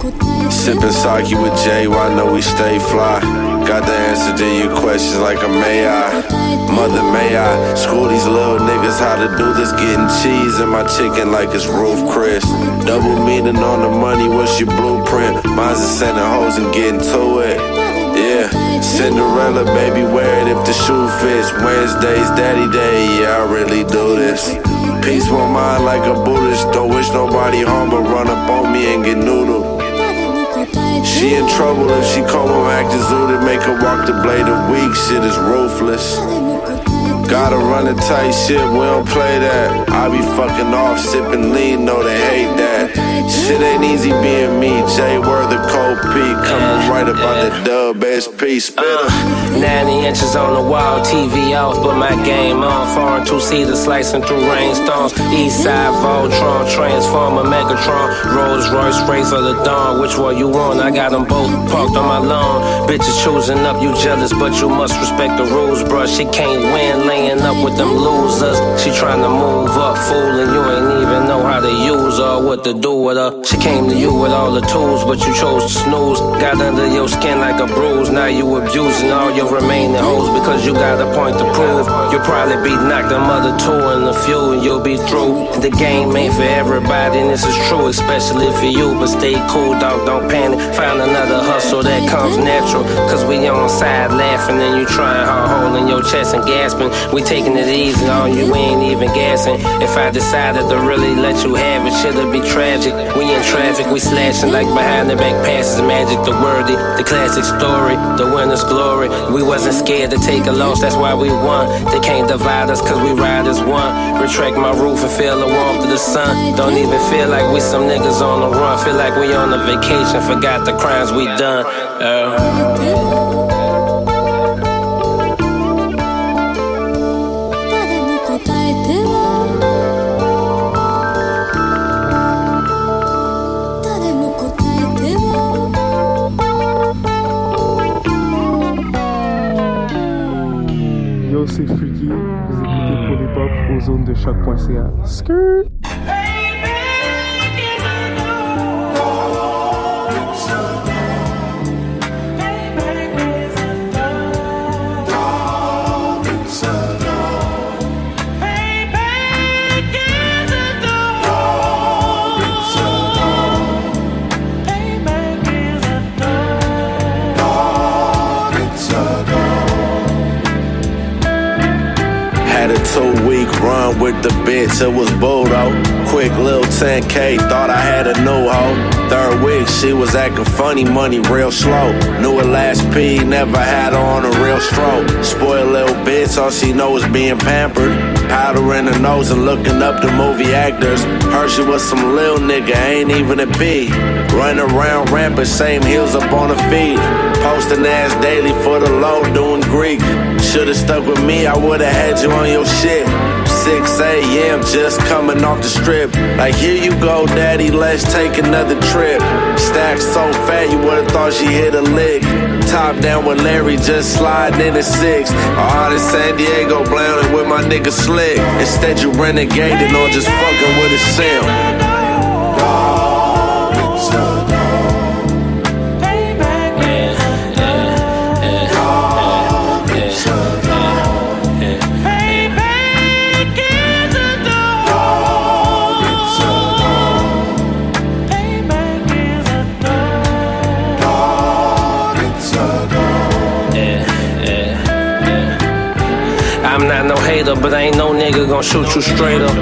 Sipping 0.02 0.90
sake 0.90 1.30
with 1.38 1.54
Jay, 1.62 1.86
I 1.86 2.12
know 2.12 2.34
we 2.34 2.42
stay 2.42 2.80
fly. 2.80 3.20
Got 3.62 3.86
the 3.86 3.94
answer 3.94 4.36
to 4.36 4.46
your 4.58 4.74
questions 4.80 5.18
like 5.18 5.38
a 5.38 5.46
may 5.46 5.86
I. 5.86 6.10
Mother, 6.74 7.02
may 7.14 7.36
I 7.36 7.74
school 7.74 8.08
these 8.08 8.26
little 8.26 8.58
niggas 8.58 8.98
how 8.98 9.14
to 9.14 9.30
do 9.38 9.54
this? 9.54 9.70
Getting 9.70 10.10
cheese 10.18 10.58
in 10.58 10.70
my 10.70 10.82
chicken 10.98 11.30
like 11.30 11.54
it's 11.54 11.66
roof 11.66 12.10
Chris. 12.10 12.42
Double 12.82 13.14
meaning 13.24 13.58
on 13.58 13.82
the 13.82 13.90
money, 13.90 14.26
what's 14.26 14.58
your 14.58 14.74
blueprint? 14.74 15.44
Mine's 15.54 15.78
a 15.78 15.86
sending 15.86 16.18
hoes 16.18 16.58
and 16.58 16.74
getting 16.74 16.98
to 16.98 17.38
it. 17.38 17.58
Yeah, 18.18 18.50
Cinderella, 18.80 19.64
baby, 19.66 20.02
wear 20.02 20.42
it 20.42 20.48
if 20.48 20.66
the 20.66 20.72
shoe 20.72 21.06
fits. 21.22 21.52
Wednesday's 21.62 22.26
daddy 22.34 22.66
day, 22.72 23.22
yeah, 23.22 23.38
I 23.38 23.46
really 23.46 23.84
do 23.84 24.16
this. 24.16 24.50
Peaceful 25.06 25.46
mind 25.46 25.84
like 25.84 26.02
a 26.02 26.14
Buddhist, 26.14 26.72
don't 26.72 26.90
wish 26.90 27.08
nobody 27.10 27.62
harm, 27.62 27.90
but 27.90 28.02
run 28.02 28.26
up 28.26 28.50
on 28.50 28.72
me 28.72 28.94
and 28.94 29.04
get 29.04 29.18
noodled. 29.18 29.71
She 31.22 31.36
in 31.36 31.46
trouble 31.50 31.88
if 31.90 32.04
she 32.12 32.20
call 32.22 32.48
come 32.48 32.48
home 32.48 32.66
acting 32.66 32.98
zooted, 32.98 33.44
make 33.44 33.62
her 33.62 33.80
walk 33.80 34.08
the 34.08 34.12
blade 34.24 34.48
of 34.48 34.58
weak, 34.72 34.92
shit 35.06 35.22
is 35.22 35.38
ruthless. 35.38 36.16
Gotta 37.30 37.58
run 37.58 37.86
a 37.86 37.94
tight 37.94 38.32
shit, 38.32 38.58
we 38.58 38.78
don't 38.78 39.06
play 39.06 39.38
that. 39.38 39.88
I 39.88 40.08
be 40.08 40.18
fucking 40.18 40.74
off, 40.74 40.98
sipping 40.98 41.52
lean, 41.52 41.84
know 41.84 42.02
they 42.02 42.18
hate 42.18 42.56
that. 42.56 43.01
Shit 43.32 43.60
ain't 43.60 43.84
easy 43.84 44.12
being 44.22 44.60
me, 44.60 44.80
Jay 44.94 45.16
the 45.16 45.60
cold 45.72 45.98
P, 46.12 46.20
coming 46.46 46.90
right 46.90 47.08
about 47.08 47.36
the 47.42 47.50
dub 47.64 48.04
SP 48.04 48.60
spitter. 48.60 49.08
Uh, 49.08 49.58
90 49.58 50.06
inches 50.06 50.36
on 50.36 50.54
the 50.54 50.70
wall, 50.70 51.00
TV 51.00 51.54
off, 51.56 51.76
but 51.82 51.96
my 51.96 52.14
game 52.24 52.62
on. 52.62 52.94
Foreign 52.94 53.24
two 53.26 53.40
seater 53.40 53.76
slicing 53.76 54.22
through 54.22 54.48
rainstorms. 54.50 55.12
East 55.32 55.62
side 55.62 55.94
Voltron, 56.02 56.70
Transformer, 56.74 57.42
Megatron, 57.42 58.34
Rolls 58.34 58.70
Royce, 58.70 59.00
Race 59.08 59.22
Razor 59.22 59.40
the 59.40 59.62
Dawn. 59.62 60.00
Which 60.00 60.16
one 60.18 60.36
you 60.36 60.48
want? 60.48 60.80
I 60.80 60.90
got 60.90 61.10
them 61.10 61.24
both 61.24 61.50
parked 61.70 61.96
on 61.96 62.06
my 62.06 62.18
lawn. 62.18 62.88
Bitches 62.88 63.22
choosing 63.24 63.58
up, 63.58 63.80
you 63.82 63.94
jealous, 63.94 64.32
but 64.32 64.52
you 64.60 64.68
must 64.68 64.98
respect 64.98 65.36
the 65.36 65.44
rules, 65.44 65.82
bruh. 65.82 66.08
She 66.08 66.24
can't 66.24 66.62
win, 66.62 67.06
laying 67.06 67.40
up 67.40 67.62
with 67.64 67.76
them 67.76 67.92
losers. 67.94 68.58
She 68.82 68.90
trying 68.90 69.22
to 69.22 69.28
move 69.28 69.70
up, 69.70 69.96
fool, 69.98 70.40
and 70.40 70.50
you 70.52 70.62
ain't 70.74 71.02
even 71.02 71.28
know 71.28 71.42
how 71.42 71.60
to 71.60 71.70
use 71.70 72.18
her 72.18 72.44
what 72.44 72.64
to 72.64 72.74
do 72.74 73.01
with 73.02 73.16
her. 73.16 73.42
She 73.44 73.56
came 73.58 73.88
to 73.88 73.96
you 73.96 74.14
with 74.14 74.30
all 74.30 74.52
the 74.52 74.60
tools, 74.62 75.04
but 75.04 75.18
you 75.26 75.34
chose 75.34 75.64
to 75.64 75.72
snooze. 75.84 76.20
Got 76.38 76.60
under 76.60 76.86
your 76.86 77.08
skin 77.08 77.38
like 77.40 77.60
a 77.60 77.66
bruise. 77.66 78.10
Now 78.10 78.26
you 78.26 78.46
abusing 78.56 79.10
all 79.10 79.34
your 79.34 79.50
remaining 79.50 79.96
hoes 79.96 80.30
because 80.38 80.64
you 80.64 80.72
got 80.72 81.00
a 81.02 81.08
point 81.16 81.36
to 81.38 81.46
prove. 81.52 81.86
You'll 82.12 82.22
probably 82.22 82.62
be 82.62 82.74
knocked 82.76 83.12
a 83.12 83.18
mother 83.18 83.52
two 83.58 83.82
in 83.98 84.04
the 84.04 84.14
few 84.24 84.52
and 84.52 84.62
you'll 84.62 84.80
be 84.80 84.96
through. 84.96 85.50
The 85.60 85.70
game 85.70 86.16
ain't 86.16 86.34
for 86.34 86.42
everybody, 86.42 87.18
and 87.18 87.30
this 87.30 87.44
is 87.44 87.56
true, 87.68 87.86
especially 87.88 88.50
for 88.52 88.66
you. 88.66 88.94
But 88.94 89.08
stay 89.08 89.34
cool, 89.50 89.74
dog, 89.78 90.06
don't 90.06 90.28
panic. 90.30 90.60
Find 90.74 91.00
another 91.00 91.42
hustle 91.42 91.82
that 91.82 92.08
comes 92.08 92.36
natural. 92.38 92.84
Cause 93.10 93.24
we 93.24 93.48
on 93.48 93.68
side 93.68 94.12
laughing 94.12 94.60
and 94.60 94.78
you 94.78 94.86
trying 94.86 95.26
hard, 95.26 95.50
holding 95.50 95.88
your 95.88 96.02
chest 96.02 96.34
and 96.34 96.44
gasping. 96.44 96.90
We 97.12 97.22
taking 97.22 97.56
it 97.56 97.68
easy 97.68 98.06
on 98.06 98.36
you, 98.36 98.52
we 98.52 98.58
ain't 98.58 98.82
even 98.82 99.08
gassing. 99.08 99.58
If 99.82 99.96
I 99.96 100.10
decided 100.10 100.68
to 100.68 100.78
really 100.78 101.14
let 101.14 101.44
you 101.44 101.54
have 101.54 101.86
it, 101.86 101.94
shit'll 102.00 102.30
be 102.30 102.40
tragic. 102.40 102.91
We 103.16 103.32
in 103.32 103.42
traffic, 103.42 103.86
we 103.86 103.98
slashing 103.98 104.50
like 104.50 104.66
behind 104.66 105.08
the 105.08 105.16
back 105.16 105.44
passes, 105.44 105.80
magic, 105.82 106.18
the 106.24 106.32
worthy, 106.32 106.76
the 106.96 107.04
classic 107.04 107.44
story, 107.44 107.96
the 108.16 108.26
winner's 108.34 108.64
glory. 108.64 109.08
We 109.32 109.42
wasn't 109.42 109.74
scared 109.74 110.10
to 110.10 110.18
take 110.18 110.46
a 110.46 110.52
loss, 110.52 110.80
that's 110.80 110.96
why 110.96 111.14
we 111.14 111.28
won. 111.28 111.68
They 111.92 112.00
can't 112.00 112.28
divide 112.28 112.70
us 112.70 112.80
cause 112.80 113.00
we 113.00 113.12
ride 113.12 113.46
as 113.46 113.60
one. 113.60 114.20
Retract 114.20 114.56
my 114.56 114.72
roof 114.72 115.02
and 115.02 115.12
feel 115.12 115.38
the 115.38 115.46
warmth 115.46 115.84
of 115.84 115.90
the 115.90 115.98
sun. 115.98 116.56
Don't 116.56 116.76
even 116.76 117.00
feel 117.10 117.28
like 117.28 117.52
we 117.52 117.60
some 117.60 117.82
niggas 117.82 118.20
on 118.20 118.40
the 118.40 118.50
run. 118.58 118.78
Feel 118.84 118.96
like 118.96 119.16
we 119.16 119.32
on 119.32 119.52
a 119.52 119.58
vacation, 119.64 120.20
forgot 120.22 120.64
the 120.64 120.76
crimes 120.76 121.12
we 121.12 121.24
done. 121.24 121.64
Uh. 122.02 123.01
Zones 143.82 144.06
de 144.06 144.14
choc.ca. 144.14 145.06
Skirt! 145.06 145.71
Run 173.62 174.00
with 174.00 174.20
the 174.22 174.30
bitch, 174.44 174.82
it 174.82 174.92
was 174.92 175.08
Budo. 175.22 175.70
Quick 176.08 176.32
little 176.32 176.64
10K, 176.64 177.38
thought 177.48 177.70
I 177.70 177.80
had 177.80 178.06
a 178.06 178.14
new 178.24 178.48
hoe. 178.50 179.08
Third 179.08 179.42
week, 179.44 179.66
she 179.68 179.92
was 179.92 180.14
acting 180.14 180.44
funny, 180.44 180.84
money 180.84 181.20
real 181.20 181.52
slow. 181.52 181.92
Knew 182.20 182.38
her 182.38 182.44
last 182.44 182.82
P, 182.92 183.22
never 183.24 183.58
had 183.58 183.92
her 183.92 183.98
on 183.98 184.24
a 184.24 184.32
real 184.42 184.60
stroke. 184.60 185.08
Spoiled 185.24 185.72
little 185.72 185.96
bitch, 186.04 186.36
all 186.36 186.50
she 186.50 186.72
know 186.72 186.96
is 186.96 187.06
being 187.08 187.38
pampered. 187.38 187.92
Powder 188.28 188.74
in 188.74 188.86
her 188.86 188.98
nose 188.98 189.30
and 189.30 189.44
looking 189.44 189.82
up 189.82 190.02
the 190.02 190.10
movie 190.12 190.52
actors. 190.54 191.02
Heard 191.32 191.50
she 191.50 191.62
was 191.62 191.82
some 191.82 192.14
lil 192.14 192.38
nigga, 192.38 192.74
ain't 192.74 193.10
even 193.10 193.40
a 193.40 193.46
B. 193.58 193.88
Running 194.36 194.64
around 194.70 195.10
rampant, 195.10 195.46
same 195.46 195.82
heels 195.82 196.14
up 196.14 196.32
on 196.32 196.48
her 196.48 196.70
feet. 196.70 196.98
Posting 197.42 197.84
ass 197.86 198.14
daily 198.22 198.52
for 198.62 198.78
the 198.78 198.90
low, 198.90 199.22
doing 199.34 199.62
Greek. 199.62 200.00
Should've 200.40 200.76
stuck 200.76 201.06
with 201.06 201.22
me, 201.24 201.46
I 201.46 201.56
would've 201.56 201.86
had 201.86 202.20
you 202.20 202.30
on 202.30 202.48
your 202.48 202.66
shit. 202.66 203.06
6 203.64 204.00
a.m. 204.00 204.60
just 204.62 204.98
coming 205.02 205.44
off 205.44 205.62
the 205.62 205.68
strip. 205.68 206.12
Like, 206.36 206.56
here 206.56 206.82
you 206.82 206.90
go, 206.98 207.26
daddy, 207.26 207.70
let's 207.70 208.02
take 208.12 208.36
another 208.38 208.74
trip. 208.90 209.20
Stack 209.56 209.98
so 209.98 210.32
fat, 210.46 210.68
you 210.68 210.78
would've 210.78 211.06
thought 211.12 211.32
she 211.32 211.46
hit 211.46 211.74
a 211.76 211.80
lick. 211.80 212.22
Top 212.66 212.98
down 213.00 213.24
with 213.24 213.40
Larry, 213.40 213.76
just 213.76 214.16
sliding 214.16 214.60
in 214.66 214.74
the 214.74 214.82
six. 214.82 215.30
All 215.56 215.92
in 215.92 215.98
San 216.00 216.36
Diego, 216.36 216.84
blowing 216.84 217.32
with 217.32 217.46
my 217.46 217.62
nigga 217.62 217.92
Slick. 217.92 218.38
Instead, 218.58 219.00
you 219.00 219.12
renegading 219.12 219.94
or 219.94 220.08
just 220.10 220.26
fucking 220.26 220.76
with 220.82 220.92
a 220.92 221.02
sim. 221.14 221.44
I'm 222.64 223.21
but 247.72 247.80
ain't 247.80 247.96
no 247.96 248.12
nigga 248.12 248.46
gonna 248.46 248.62
shoot 248.62 248.94
you 248.94 249.00
straight 249.00 249.40
up. 249.40 249.54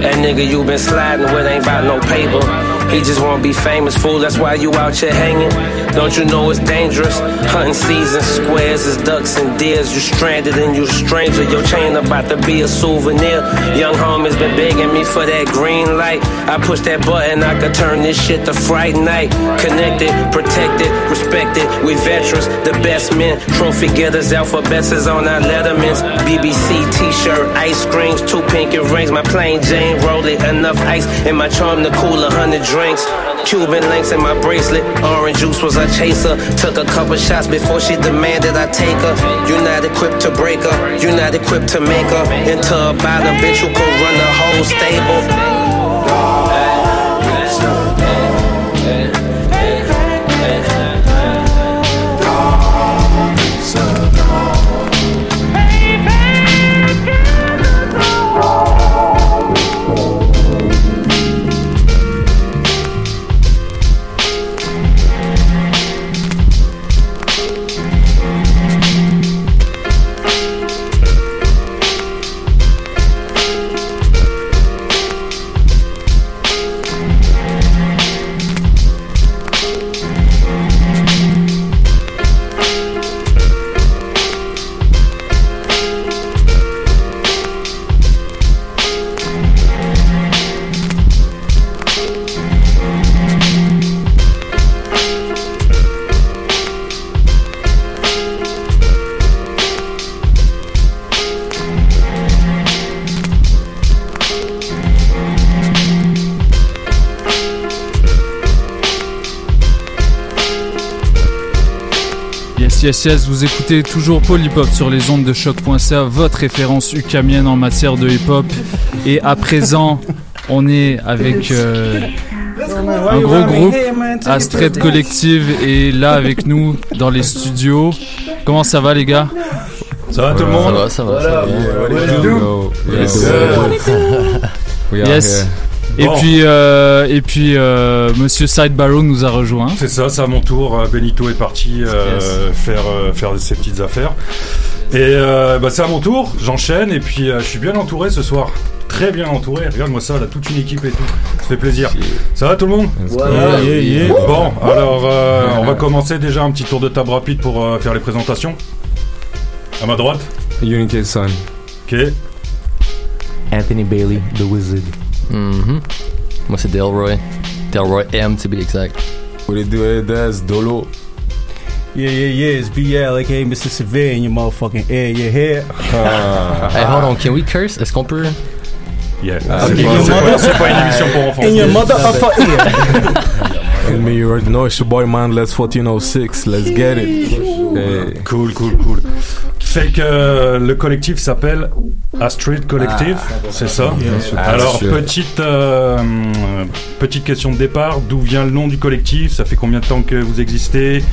That 0.00 0.14
nigga 0.24 0.46
you 0.48 0.62
been 0.62 0.78
sliding 0.78 1.26
with 1.34 1.44
ain't 1.44 1.64
about 1.64 1.82
no 1.82 1.98
paper. 2.06 2.77
He 2.90 3.00
just 3.00 3.20
wanna 3.20 3.42
be 3.42 3.52
famous, 3.52 3.96
fool. 3.96 4.18
That's 4.18 4.38
why 4.38 4.54
you 4.54 4.72
out 4.74 4.96
here 4.96 5.12
hanging. 5.12 5.50
Don't 5.92 6.16
you 6.16 6.24
know 6.24 6.50
it's 6.50 6.60
dangerous? 6.60 7.18
Hunting 7.52 7.74
season, 7.74 8.22
squares 8.22 8.86
is 8.86 8.96
ducks 8.98 9.36
and 9.36 9.58
deers. 9.58 9.92
You 9.92 10.00
stranded 10.00 10.56
and 10.56 10.74
you 10.74 10.86
stranger. 10.86 11.42
Your 11.44 11.62
chain 11.64 11.96
about 11.96 12.28
to 12.28 12.36
be 12.46 12.62
a 12.62 12.68
souvenir. 12.68 13.40
Young 13.76 13.94
homie's 13.94 14.36
been 14.36 14.56
begging 14.56 14.92
me 14.92 15.04
for 15.04 15.26
that 15.26 15.46
green 15.48 15.98
light. 15.98 16.24
I 16.48 16.56
push 16.58 16.80
that 16.80 17.04
button, 17.04 17.42
I 17.42 17.58
could 17.60 17.74
turn 17.74 18.00
this 18.00 18.16
shit 18.16 18.44
to 18.46 18.54
Fright 18.54 18.94
Night. 18.94 19.30
Connected, 19.60 20.10
protected, 20.32 20.88
respected. 21.10 21.66
We 21.84 21.94
veterans, 21.94 22.46
the 22.64 22.72
best 22.82 23.14
men. 23.16 23.38
Trophy 23.58 23.88
getters, 23.88 24.32
alphabets 24.32 24.92
is 24.92 25.06
on 25.06 25.28
our 25.28 25.40
lettermans. 25.40 26.00
BBC 26.24 26.68
t-shirt, 26.96 27.48
ice 27.56 27.84
creams, 27.86 28.22
two 28.22 28.42
pinky 28.48 28.78
rings. 28.78 29.10
My 29.10 29.22
plain 29.22 29.60
Jane 29.62 30.00
roll 30.06 30.24
it, 30.24 30.42
enough 30.44 30.78
ice 30.88 31.06
in 31.26 31.36
my 31.36 31.48
charm 31.48 31.82
to 31.82 31.90
cool 31.90 32.22
a 32.24 32.30
hundred 32.30 32.62
drinks. 32.78 33.04
Cuban 33.44 33.82
links 33.90 34.12
in 34.12 34.20
my 34.22 34.38
bracelet, 34.40 34.84
orange 35.02 35.38
juice 35.38 35.60
was 35.62 35.74
a 35.76 35.86
chaser. 35.98 36.36
Took 36.56 36.76
a 36.78 36.84
couple 36.84 37.16
shots 37.16 37.48
before 37.48 37.80
she 37.80 37.96
demanded 37.96 38.54
I 38.54 38.70
take 38.70 38.98
her. 39.06 39.14
You're 39.48 39.62
not 39.62 39.84
equipped 39.84 40.20
to 40.22 40.30
break 40.30 40.60
her, 40.60 40.96
you're 41.02 41.16
not 41.16 41.34
equipped 41.34 41.68
to 41.74 41.80
make 41.80 42.06
her 42.06 42.24
into 42.52 42.74
a 42.74 42.94
bottom 42.94 43.34
bitch 43.42 43.58
who 43.62 43.68
could 43.74 43.94
run 44.02 44.14
the 44.22 44.30
whole 44.38 44.64
stable. 44.64 45.57
Yes, 112.88 113.04
yes, 113.04 113.28
vous 113.28 113.44
écoutez 113.44 113.82
toujours 113.82 114.22
Hop 114.22 114.72
sur 114.72 114.88
les 114.88 115.10
ondes 115.10 115.22
de 115.22 115.34
choc.ca, 115.34 116.04
votre 116.04 116.38
référence 116.38 116.94
ukamienne 116.94 117.46
en 117.46 117.54
matière 117.54 117.98
de 117.98 118.08
hip 118.08 118.26
hop. 118.30 118.46
Et 119.04 119.20
à 119.20 119.36
présent, 119.36 120.00
on 120.48 120.66
est 120.66 120.98
avec 121.04 121.50
euh, 121.50 122.00
un 123.10 123.20
gros 123.20 123.42
groupe, 123.42 123.74
Astrid 124.24 124.78
Collective, 124.78 125.62
et 125.62 125.92
là 125.92 126.12
avec 126.14 126.46
nous 126.46 126.76
dans 126.98 127.10
les 127.10 127.24
studios. 127.24 127.90
Comment 128.46 128.64
ça 128.64 128.80
va, 128.80 128.94
les 128.94 129.04
gars? 129.04 129.28
Ça 130.10 130.22
va 130.22 130.32
tout 130.32 130.46
le 130.46 130.50
monde? 130.52 130.88
Ça 130.88 131.04
va, 131.04 131.20
ça 131.20 131.20
va, 131.20 131.20
ça 131.20 131.28
va. 131.30 131.46
Yes. 134.94 135.46
Here. 135.98 136.04
Et 136.04 136.06
Bon. 136.06 136.16
puis, 136.18 136.38
euh, 136.42 137.06
et 137.08 137.20
puis 137.20 137.56
euh, 137.56 138.12
Monsieur 138.16 138.46
Sidebarrow 138.46 139.02
nous 139.02 139.24
a 139.24 139.30
rejoint. 139.30 139.68
C'est 139.76 139.88
ça, 139.88 140.08
c'est 140.08 140.22
à 140.22 140.26
mon 140.26 140.40
tour. 140.40 140.78
Euh, 140.78 140.86
Benito 140.86 141.28
est 141.28 141.34
parti 141.38 141.82
euh, 141.84 142.52
faire, 142.52 142.82
euh, 142.88 143.12
faire 143.12 143.32
ses 143.38 143.54
petites 143.56 143.80
affaires. 143.80 144.12
Et 144.92 144.96
euh, 145.00 145.58
bah, 145.58 145.68
c'est 145.70 145.82
à 145.82 145.86
mon 145.88 145.98
tour, 146.00 146.32
j'enchaîne 146.40 146.90
et 146.92 147.00
puis 147.00 147.30
euh, 147.30 147.40
je 147.40 147.44
suis 147.44 147.58
bien 147.58 147.74
entouré 147.74 148.10
ce 148.10 148.22
soir. 148.22 148.50
Très 148.88 149.12
bien 149.12 149.28
entouré, 149.28 149.68
regarde-moi 149.68 150.00
ça, 150.00 150.18
là, 150.18 150.26
toute 150.26 150.48
une 150.48 150.56
équipe 150.56 150.82
et 150.84 150.90
tout. 150.90 151.02
Ça 151.42 151.44
fait 151.48 151.56
plaisir. 151.58 151.90
Ça 152.34 152.48
va 152.48 152.56
tout 152.56 152.64
le 152.64 152.70
monde 152.74 152.88
Voilà. 153.08 153.60
Yeah, 153.60 153.80
yeah, 153.80 154.04
yeah. 154.06 154.14
Bon, 154.26 154.50
alors 154.62 155.02
euh, 155.04 155.46
on 155.58 155.64
va 155.64 155.74
commencer 155.74 156.18
déjà 156.18 156.42
un 156.42 156.50
petit 156.52 156.64
tour 156.64 156.80
de 156.80 156.88
table 156.88 157.10
rapide 157.10 157.40
pour 157.40 157.62
euh, 157.62 157.78
faire 157.80 157.92
les 157.92 158.00
présentations. 158.00 158.54
À 159.82 159.86
ma 159.86 159.94
droite. 159.96 160.20
Unity 160.62 161.04
Sun. 161.04 161.28
Ok. 161.86 161.98
Anthony 163.52 163.84
Bailey, 163.84 164.20
The 164.36 164.42
Wizard. 164.50 164.80
Mhm. 165.30 165.80
Moi, 166.48 166.58
c'est 166.58 166.70
Delroy. 166.70 167.18
Delroy 167.72 168.04
M, 168.12 168.36
to 168.36 168.48
be 168.48 168.54
exact. 168.60 168.96
What 169.46 169.56
it 169.58 169.70
do, 169.70 169.84
eh, 169.84 170.02
that's 170.02 170.40
Dolo. 170.40 170.86
Yeah, 171.94 172.10
yeah, 172.10 172.28
yeah. 172.28 172.58
It's 172.60 172.68
BL, 172.68 173.16
aka 173.18 173.44
Mr. 173.44 173.68
Severe 173.68 174.12
in 174.12 174.22
your 174.22 174.32
motherfucking 174.32 174.88
ear. 174.90 175.08
You 175.10 175.30
hear? 175.30 175.62
Hey, 176.70 176.84
hold 176.84 177.04
on, 177.04 177.16
can 177.16 177.32
we 177.32 177.42
curse? 177.42 177.76
Est-ce 177.78 177.92
qu'on 177.92 178.04
peut? 178.04 178.26
Yeah. 179.22 179.40
Ah, 179.50 179.66
ok. 179.66 179.76
c'est 180.38 180.58
pas- 180.58 180.70
une 180.70 180.76
émission 180.86 181.06
pour 181.12 181.28
enfants. 181.28 181.42
In 181.42 181.54
your 181.56 181.68
motherfucker 181.68 182.38
ear. 182.38 183.14
And 183.94 184.04
me, 184.04 184.12
you 184.14 184.28
already 184.30 184.48
know 184.50 184.66
it's 184.66 184.78
your 184.78 184.86
boy 184.88 185.06
Mindless 185.06 185.50
1406. 185.58 186.46
Let's 186.46 186.68
get 186.70 186.98
it. 186.98 187.08
Hey. 187.32 188.20
Cool, 188.22 188.52
cool, 188.52 188.76
cool. 188.84 188.98
Fait 189.68 189.88
que 189.92 190.00
euh, 190.00 190.58
le 190.58 190.74
collectif 190.76 191.18
s'appelle 191.18 191.68
Astrid 192.20 192.66
Collective, 192.66 193.18
Ah, 193.20 193.34
c'est 193.50 193.68
ça. 193.68 193.92
Alors 194.34 194.74
Astrid. 194.76 194.90
petite 194.90 195.40
euh, 195.40 195.98
euh, 195.98 196.64
petite 196.98 197.22
question 197.24 197.52
de 197.52 197.56
départ, 197.58 198.00
d'où 198.00 198.18
vient 198.18 198.44
le 198.46 198.50
nom 198.50 198.66
du 198.66 198.78
collectif? 198.78 199.30
Ça 199.34 199.44
fait 199.44 199.56
combien 199.56 199.80
de 199.80 199.84
temps 199.84 200.00
que 200.00 200.14
vous 200.16 200.40
existez? 200.40 201.04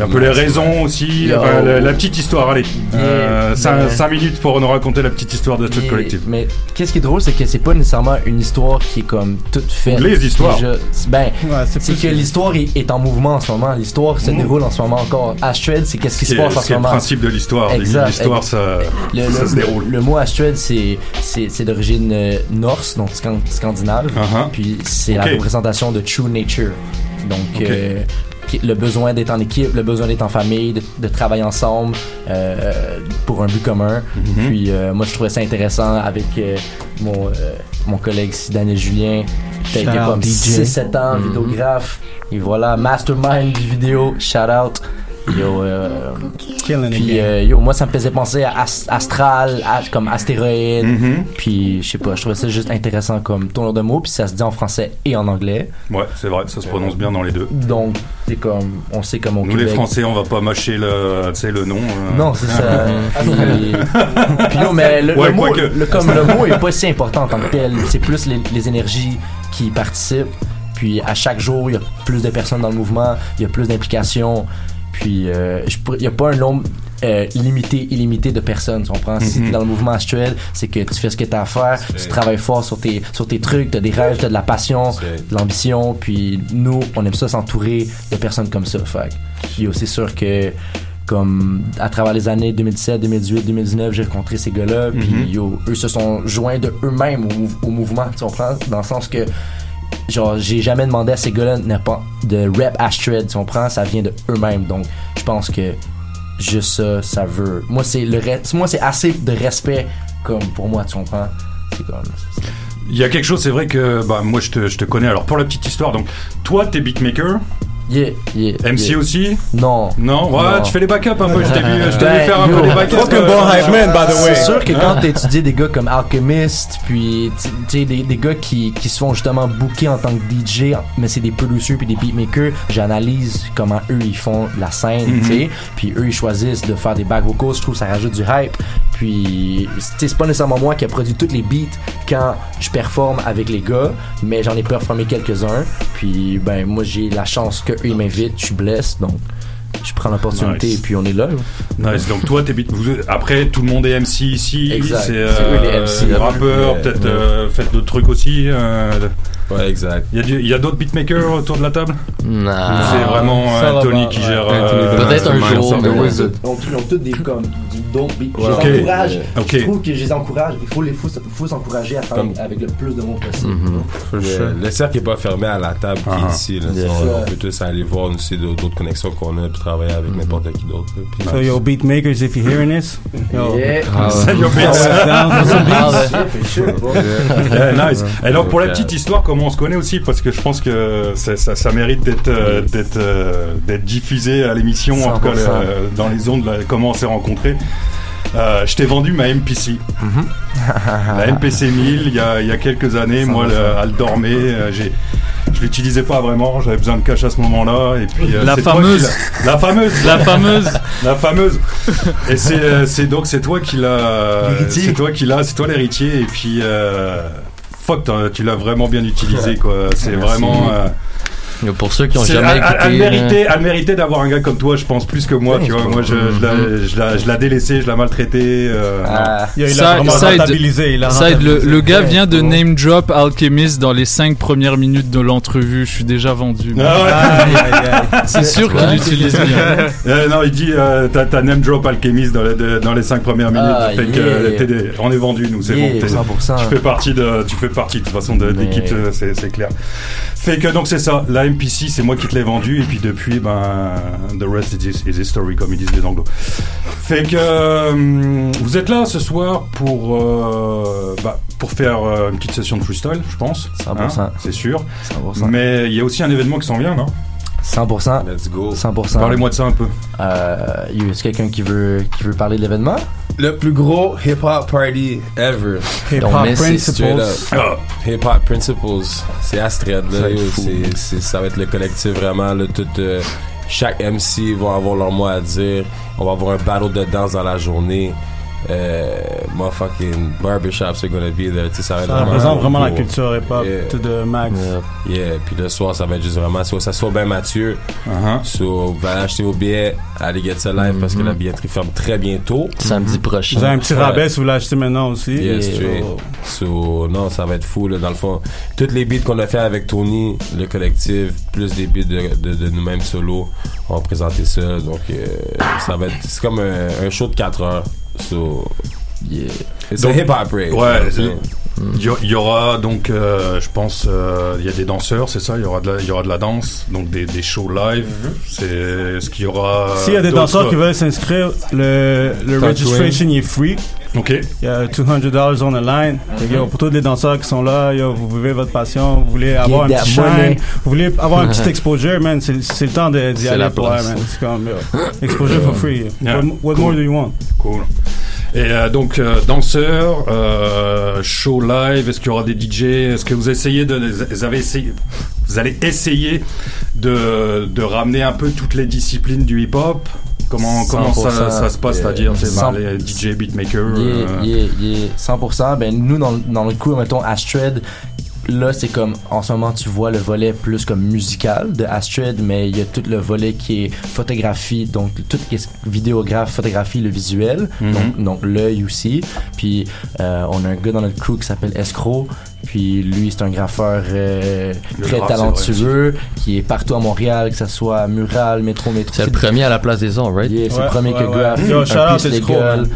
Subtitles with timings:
[0.00, 2.50] Un peu les raisons aussi, enfin, la, la petite histoire.
[2.50, 2.64] Allez,
[2.94, 6.20] euh, Yeah, 5 mais- minutes pour nous raconter la petite histoire d'Astrid Mais- Collective.
[6.26, 9.36] Mais qu'est-ce qui est drôle, c'est que c'est pas nécessairement une histoire qui est comme
[9.52, 10.00] toute faite.
[10.00, 10.56] Les histoires.
[10.56, 10.72] Déjà.
[11.08, 11.30] Ben,
[11.66, 13.74] c'est c'est que l'histoire est, est en mouvement en ce moment.
[13.74, 15.36] L'histoire se déroule en ce moment encore.
[15.40, 16.88] Astrid, c'est qu'est-ce qui se C'est- passe en c'est ce le moment?
[16.90, 17.70] principe de l'histoire?
[17.80, 18.06] Exact.
[18.08, 18.78] L'histoire, ça-
[19.14, 19.84] le, ça le- se déroule.
[19.88, 24.06] Le mot Astrid, c'est c'est c'est d'origine euh, norse, donc scan- scandinave.
[24.08, 24.48] Uh-huh.
[24.52, 26.72] Puis c'est la représentation de true nature.
[27.28, 28.02] Donc euh,
[28.62, 31.96] le besoin d'être en équipe, le besoin d'être en famille, de, de travailler ensemble
[32.30, 34.02] euh, pour un but commun.
[34.16, 34.46] Mhm.
[34.46, 36.56] Puis euh, moi je trouvais ça intéressant avec euh,
[37.00, 37.32] mon euh,
[37.88, 39.24] mon collègue Daniel Julien
[39.72, 40.60] qui a été comme DJ.
[40.60, 41.24] 6-7 ans, Mhm.
[41.26, 41.98] vidéographe.
[42.32, 44.80] Et voilà, mastermind du vidéo, shout out.
[45.36, 46.12] Yo, euh,
[46.90, 50.84] puis euh, yo, moi ça me faisait penser à As- Astral, à- comme astéroïde.
[50.86, 51.24] Mhm.
[51.36, 54.00] Puis je sais pas, je trouvais ça juste intéressant comme tourneur de mots.
[54.00, 55.68] Puis ça se dit en français et en anglais.
[55.90, 57.48] Ouais, c'est vrai, ça se prononce bien dans les deux.
[57.50, 57.96] Donc
[58.28, 61.40] c'est comme, on sait comme au Nous les Français, on va pas mâcher le, tu
[61.40, 61.76] sais, le nom.
[61.76, 62.16] euh.
[62.16, 62.86] Non, c'est ça.
[63.20, 63.32] puis,
[64.50, 67.24] puis yo, mais le, Ouais, le mot, le- comme le mot est pas si important
[67.24, 67.72] en tant que tel.
[67.88, 69.18] C'est plus les, les énergies
[69.52, 70.26] qui participent.
[70.74, 73.44] Puis à chaque jour, il y a plus de personnes dans le mouvement, il y
[73.46, 74.44] a plus d'implications.
[75.00, 75.60] Puis euh,
[75.96, 76.64] il y a pas un nombre
[77.04, 78.82] euh, limité, illimité de personnes.
[78.84, 79.20] Tu comprends?
[79.20, 79.46] Si Mhm.
[79.46, 82.08] t'es dans le mouvement actuel, c'est que tu fais ce que t'as à faire, tu
[82.08, 85.34] travailles fort sur tes, sur tes trucs, t'as des rêves, t'as de la passion, de
[85.34, 85.92] l'ambition.
[85.94, 88.78] Puis nous, on aime ça s'entourer de personnes comme ça.
[88.84, 89.10] Fait
[89.58, 90.52] yo, c'est sûr que
[91.04, 95.74] comme à travers les années 2017, 2018, 2019, j'ai rencontré ces gars-là, puis yo, eux
[95.76, 98.56] se sont joints de eux-mêmes au, au mouvement, tu comprends?
[98.68, 99.18] Dans le sens que
[100.08, 103.68] genre, j'ai jamais demandé à ces gars-là de rap Astrid, tu comprends?
[103.68, 104.64] Ça vient de eux-mêmes.
[104.64, 105.72] Donc, je pense que
[106.38, 107.64] juste ça, ça veut.
[107.68, 108.54] Moi, c'est le reste.
[108.54, 109.86] Moi, c'est assez de respect
[110.24, 111.28] comme pour moi, tu comprends?
[111.72, 111.84] C'est.
[112.88, 115.08] Il y a quelque chose, c'est vrai que bah, moi je te, je te connais.
[115.08, 116.06] Alors pour la petite histoire, donc
[116.44, 117.40] toi t'es beatmaker.
[117.88, 118.56] Yeah, yeah.
[118.72, 118.98] MC yeah.
[118.98, 119.90] aussi Non.
[119.96, 120.62] Non, ouais, Non.
[120.64, 121.44] tu fais les backups un peu.
[121.44, 122.96] Je t'ai vu, je t'ai Ben, vu faire un yo, peu les backups.
[123.12, 128.02] euh, C'est sûr que quand t'as étudié des gars comme Alchemist, puis tu sais, des,
[128.02, 131.30] des gars qui, qui se font justement booker en tant que DJ, mais c'est des
[131.30, 135.20] producers puis des beatmakers, j'analyse comment eux ils font la scène, Mhm.
[135.20, 137.86] tu sais, puis eux ils choisissent de faire des back vocals, je trouve que ça
[137.86, 138.56] rajoute du hype.
[138.92, 141.76] Puis, tu sais, c'est pas nécessairement moi qui a produit tous les beats
[142.08, 143.92] quand je performe avec les gars,
[144.22, 145.64] mais j'en ai performé quelques-uns.
[145.94, 149.18] Puis, ben, moi, j'ai la chance qu'eux ils m'invitent, je suis blessé, donc
[149.84, 150.78] je prends l'opportunité Nice.
[150.78, 151.28] et puis on est là.
[151.78, 152.08] Nice.
[152.08, 154.72] Donc toi, vous- après tout le monde est MC ici.
[154.82, 156.14] C'est C'est eux les MC.
[156.18, 157.10] rappeurs, peut-être Ouais.
[157.10, 158.48] euh, faites d'autres trucs aussi.
[158.48, 158.90] euh,
[159.50, 160.06] Ouais, exact.
[160.12, 161.94] Il y a, a d'autres beatmakers autour de la table
[162.24, 162.50] Non.
[162.90, 164.24] C'est vraiment euh, Tony qui Ouais.
[164.26, 164.46] gère.
[164.50, 165.88] Euh, Peut-être un jour, mais.
[166.42, 168.36] Donc, ils ont tous des comme du dope beat.
[168.36, 168.44] Ouais.
[168.46, 168.64] Je Ok.
[168.64, 169.18] les encourage.
[169.38, 169.46] Ok.
[169.52, 170.54] Je trouve que je les encourage.
[170.62, 173.54] Il faut les faut, faut s'encourager à faire Comme- avec le plus de monde possible.
[174.12, 176.26] Le, le cercle est pas fermé à la table qui Ah.
[176.28, 176.60] est ici.
[176.60, 176.66] Là.
[176.74, 176.88] Yeah.
[176.90, 180.18] On, on peut tous aller voir aussi d'autres connexions qu'on a puis travailler avec Mm-hmm.
[180.18, 180.92] n'importe qui d'autre.
[181.30, 182.98] So, yo, beat makers, if you're hearing this,
[183.32, 183.82] yo, Yeah.
[183.96, 184.86] Ah, Send your beats.
[185.08, 185.42] Ah,
[187.90, 188.04] nice.
[188.26, 190.60] Et donc pour la petite histoire, comment on se connaît aussi, parce que je pense
[190.60, 195.28] que ça, ça, ça mérite d'être euh, d'être euh, d'être diffusé à l'émission, en tout
[195.28, 195.38] cas 100%.
[195.38, 196.44] euh, dans les ondes.
[196.46, 197.56] là, comment on s'est rencontrés.
[198.34, 199.76] Euh, je t'ai vendu ma MPC,
[201.16, 203.24] la MPC 1000 il y a, il y a quelques années.
[203.24, 204.72] Moi, le- elle dormait.
[204.72, 204.92] j'ai
[205.54, 207.96] je l'utilisais pas vraiment, j'avais besoin de cash à ce moment-là.
[208.02, 209.08] Et puis euh, La fameuse.
[209.46, 210.68] la fameuse, La fameuse.
[211.04, 211.60] la fameuse.
[212.28, 214.82] Et c'est euh, donc c'est toi qui l'as, L'héritier.
[214.82, 216.20] c'est toi qui l'as, c'est toi l'héritier.
[216.20, 217.22] Et puis euh,
[217.86, 219.88] fuck, tu l'as vraiment bien utilisé quoi.
[219.94, 220.70] C'est vraiment.
[220.72, 220.88] euh,
[221.78, 222.74] Pour ceux qui ont jamais elle, écouté.
[222.80, 225.58] elle euh, méritait, elle méritait d'avoir un gars comme toi, je pense, plus que moi.
[225.64, 228.40] Tu vois, moi, je, je l'ai- je l'ai- je l'ai délaissé, je l'ai maltraité.
[228.42, 229.48] euh, Ah.
[229.56, 230.94] Il a Side- vraiment side- rentabilisé.
[230.94, 235.10] Il a Side, le, gars vient de name drop Alchemist dans les 5 premières minutes
[235.10, 235.86] de l'entrevue.
[235.86, 236.74] Je suis déjà vendu.
[236.78, 237.12] Ah ouais.
[237.56, 238.22] Aïe.
[238.26, 239.46] C'est sûr qu'il utilise bien.
[240.06, 243.22] Euh, non, il dit euh, t'as name drop Alchemist dans les, de- dans les 5
[243.22, 243.68] premières minutes.
[243.68, 244.58] Ah, fait que yeah.
[244.58, 246.00] t'es des- on est vendu nous, c'est Yeah, bon.
[246.00, 246.56] t'es- 100%.
[246.58, 249.68] Tu fais partie de, tu fais partie de toute façon de, l'équipe, c'est clair.
[250.46, 253.00] Fait que donc c'est ça, la MPC c'est moi qui te l'ai vendu et puis
[253.00, 253.94] depuis ben
[254.38, 256.22] the rest is, is history comme ils disent les anglos.
[257.02, 262.36] Fait que euh, vous êtes là ce soir pour euh, bah, pour faire euh, une
[262.36, 263.68] petite session de freestyle, je pense.
[263.80, 264.30] 100%.
[264.38, 264.84] c'est sûr.
[265.34, 265.48] 100%.
[265.48, 267.06] Mais il y a aussi un événement qui s'en vient, non?
[267.66, 268.24] 100%.
[268.26, 268.72] Let's go.
[268.74, 269.18] 100%.
[269.18, 269.86] Parlez-moi de ça un peu.
[270.20, 272.96] Euh, y a quelqu'un qui veut, qui veut parler de l'événement?
[273.38, 275.80] Le plus gros hip-hop party ever.
[276.10, 277.54] Hip Don't Hop miss it, Straight Principles.
[277.58, 277.78] up.
[278.06, 279.04] Hip-hop Principles.
[279.42, 280.04] C'est Astrid.
[280.10, 282.54] Ça Là, c'est- c'est- ça va être le collectif vraiment.
[282.54, 283.20] Là, tout, euh,
[283.68, 285.84] chaque MC va avoir leur mot à dire.
[286.18, 288.14] On va avoir un battle de danse dans la journée.
[288.68, 289.14] Euh,
[289.54, 291.68] motherfucking barbershops are gonna be there.
[291.70, 293.84] Tu sais, ça va être Ça représente vraiment la culture hip hop Yeah.
[293.88, 294.54] to the max.
[295.08, 296.64] Yeah, puis le soir, ça va être juste vraiment.
[296.64, 297.76] So, ça soit bien Mathieu.
[298.08, 298.42] Uh-huh.
[298.44, 301.88] So, vous allez acheter vos billets, allez get ça live parce que la billetterie ferme
[301.94, 302.68] très bientôt.
[302.78, 303.58] Samedi prochain.
[303.58, 305.34] Vous avez un petit rabais si vous l'achetez maintenant aussi.
[305.34, 305.68] Yes,
[306.02, 306.16] oh.
[306.44, 308.40] So, non, ça va être fou, là, dans le fond.
[308.76, 312.54] Toutes les beats qu'on a fait avec Tony, le collectif, plus des beats de, de,
[312.54, 313.48] de nous-mêmes solo,
[313.88, 314.60] on va présenter ça.
[314.80, 315.24] Donc, euh,
[315.84, 317.84] ça va être, c'est comme un, un show de 4 heures.
[318.18, 318.70] So,
[319.30, 319.48] Yeah.
[319.90, 320.74] a hip-hop rave.
[320.74, 321.00] Ouais,
[321.96, 324.86] Il y, a- il y aura donc, euh, je pense, euh, il y a des
[324.86, 325.56] danseurs, c'est ça?
[325.58, 327.68] Il y aura de la, il y aura de la danse, donc des, des shows
[327.70, 328.06] live.
[328.48, 329.88] C'est ce qu'il y aura.
[329.98, 333.76] S'il y a des danseurs qui veulent s'inscrire, le, le registration il est free.
[334.16, 334.32] Ok.
[334.62, 336.18] Il y a 200 dollars on the line.
[336.38, 339.16] Fait que, yo, pour tous les danseurs qui sont là, yo, vous vivez votre passion,
[339.20, 340.46] vous voulez avoir un petit money.
[340.54, 342.40] shine, vous voulez avoir un petit exposure, man.
[342.40, 344.02] C'est c'est le temps d'y C'est aller pour man.
[344.26, 346.06] C'est comme, yo, exposure for free.
[346.22, 346.36] Yeah.
[346.38, 346.84] What, what Cool.
[346.84, 347.32] more do you want?
[347.58, 347.82] Cool.
[348.56, 352.08] Et euh, donc euh, danseurs, euh, show live.
[352.08, 354.94] Est-ce qu'il y aura des DJ Est-ce que vous essayez de, vous avez essayé,
[355.46, 356.42] vous allez essayer
[356.94, 360.08] de, de ramener un peu toutes les disciplines du hip-hop?
[360.48, 364.66] Comment, comment ça, 100%, ça se passe, c'est-à-dire c'est 100 les DJ, beatmakers Yeah, yeah,
[364.80, 365.76] yeah, 100%.
[365.76, 367.82] Ben, nous, dans, dans le coup, mettons, Astrid,
[368.48, 372.36] là, c'est comme, en ce moment, tu vois le volet plus comme musical de Astrid,
[372.42, 375.68] mais il y a tout le volet qui est photographie, donc tout ce qui est
[375.86, 377.92] vidéographe, photographie, le visuel, Mhm.
[377.92, 379.20] donc, donc l'œil aussi.
[379.56, 379.84] Puis,
[380.20, 382.26] euh, on a un gars dans notre crew qui s'appelle Escroc,
[382.64, 387.56] puis lui, c'est un graffeur euh, très graphe, talentueux, qui est partout à Montréal, que
[387.56, 389.14] ce soit Mural, Métro, Métro.
[389.14, 390.50] C'est le premier à la place des arts, right?
[390.50, 391.36] Yeah, c'est Ouais, le premier ouais, que ouais.
[391.36, 391.68] graphe.
[391.68, 391.82] Yo, un
[392.16, 392.86] Escroc, légal.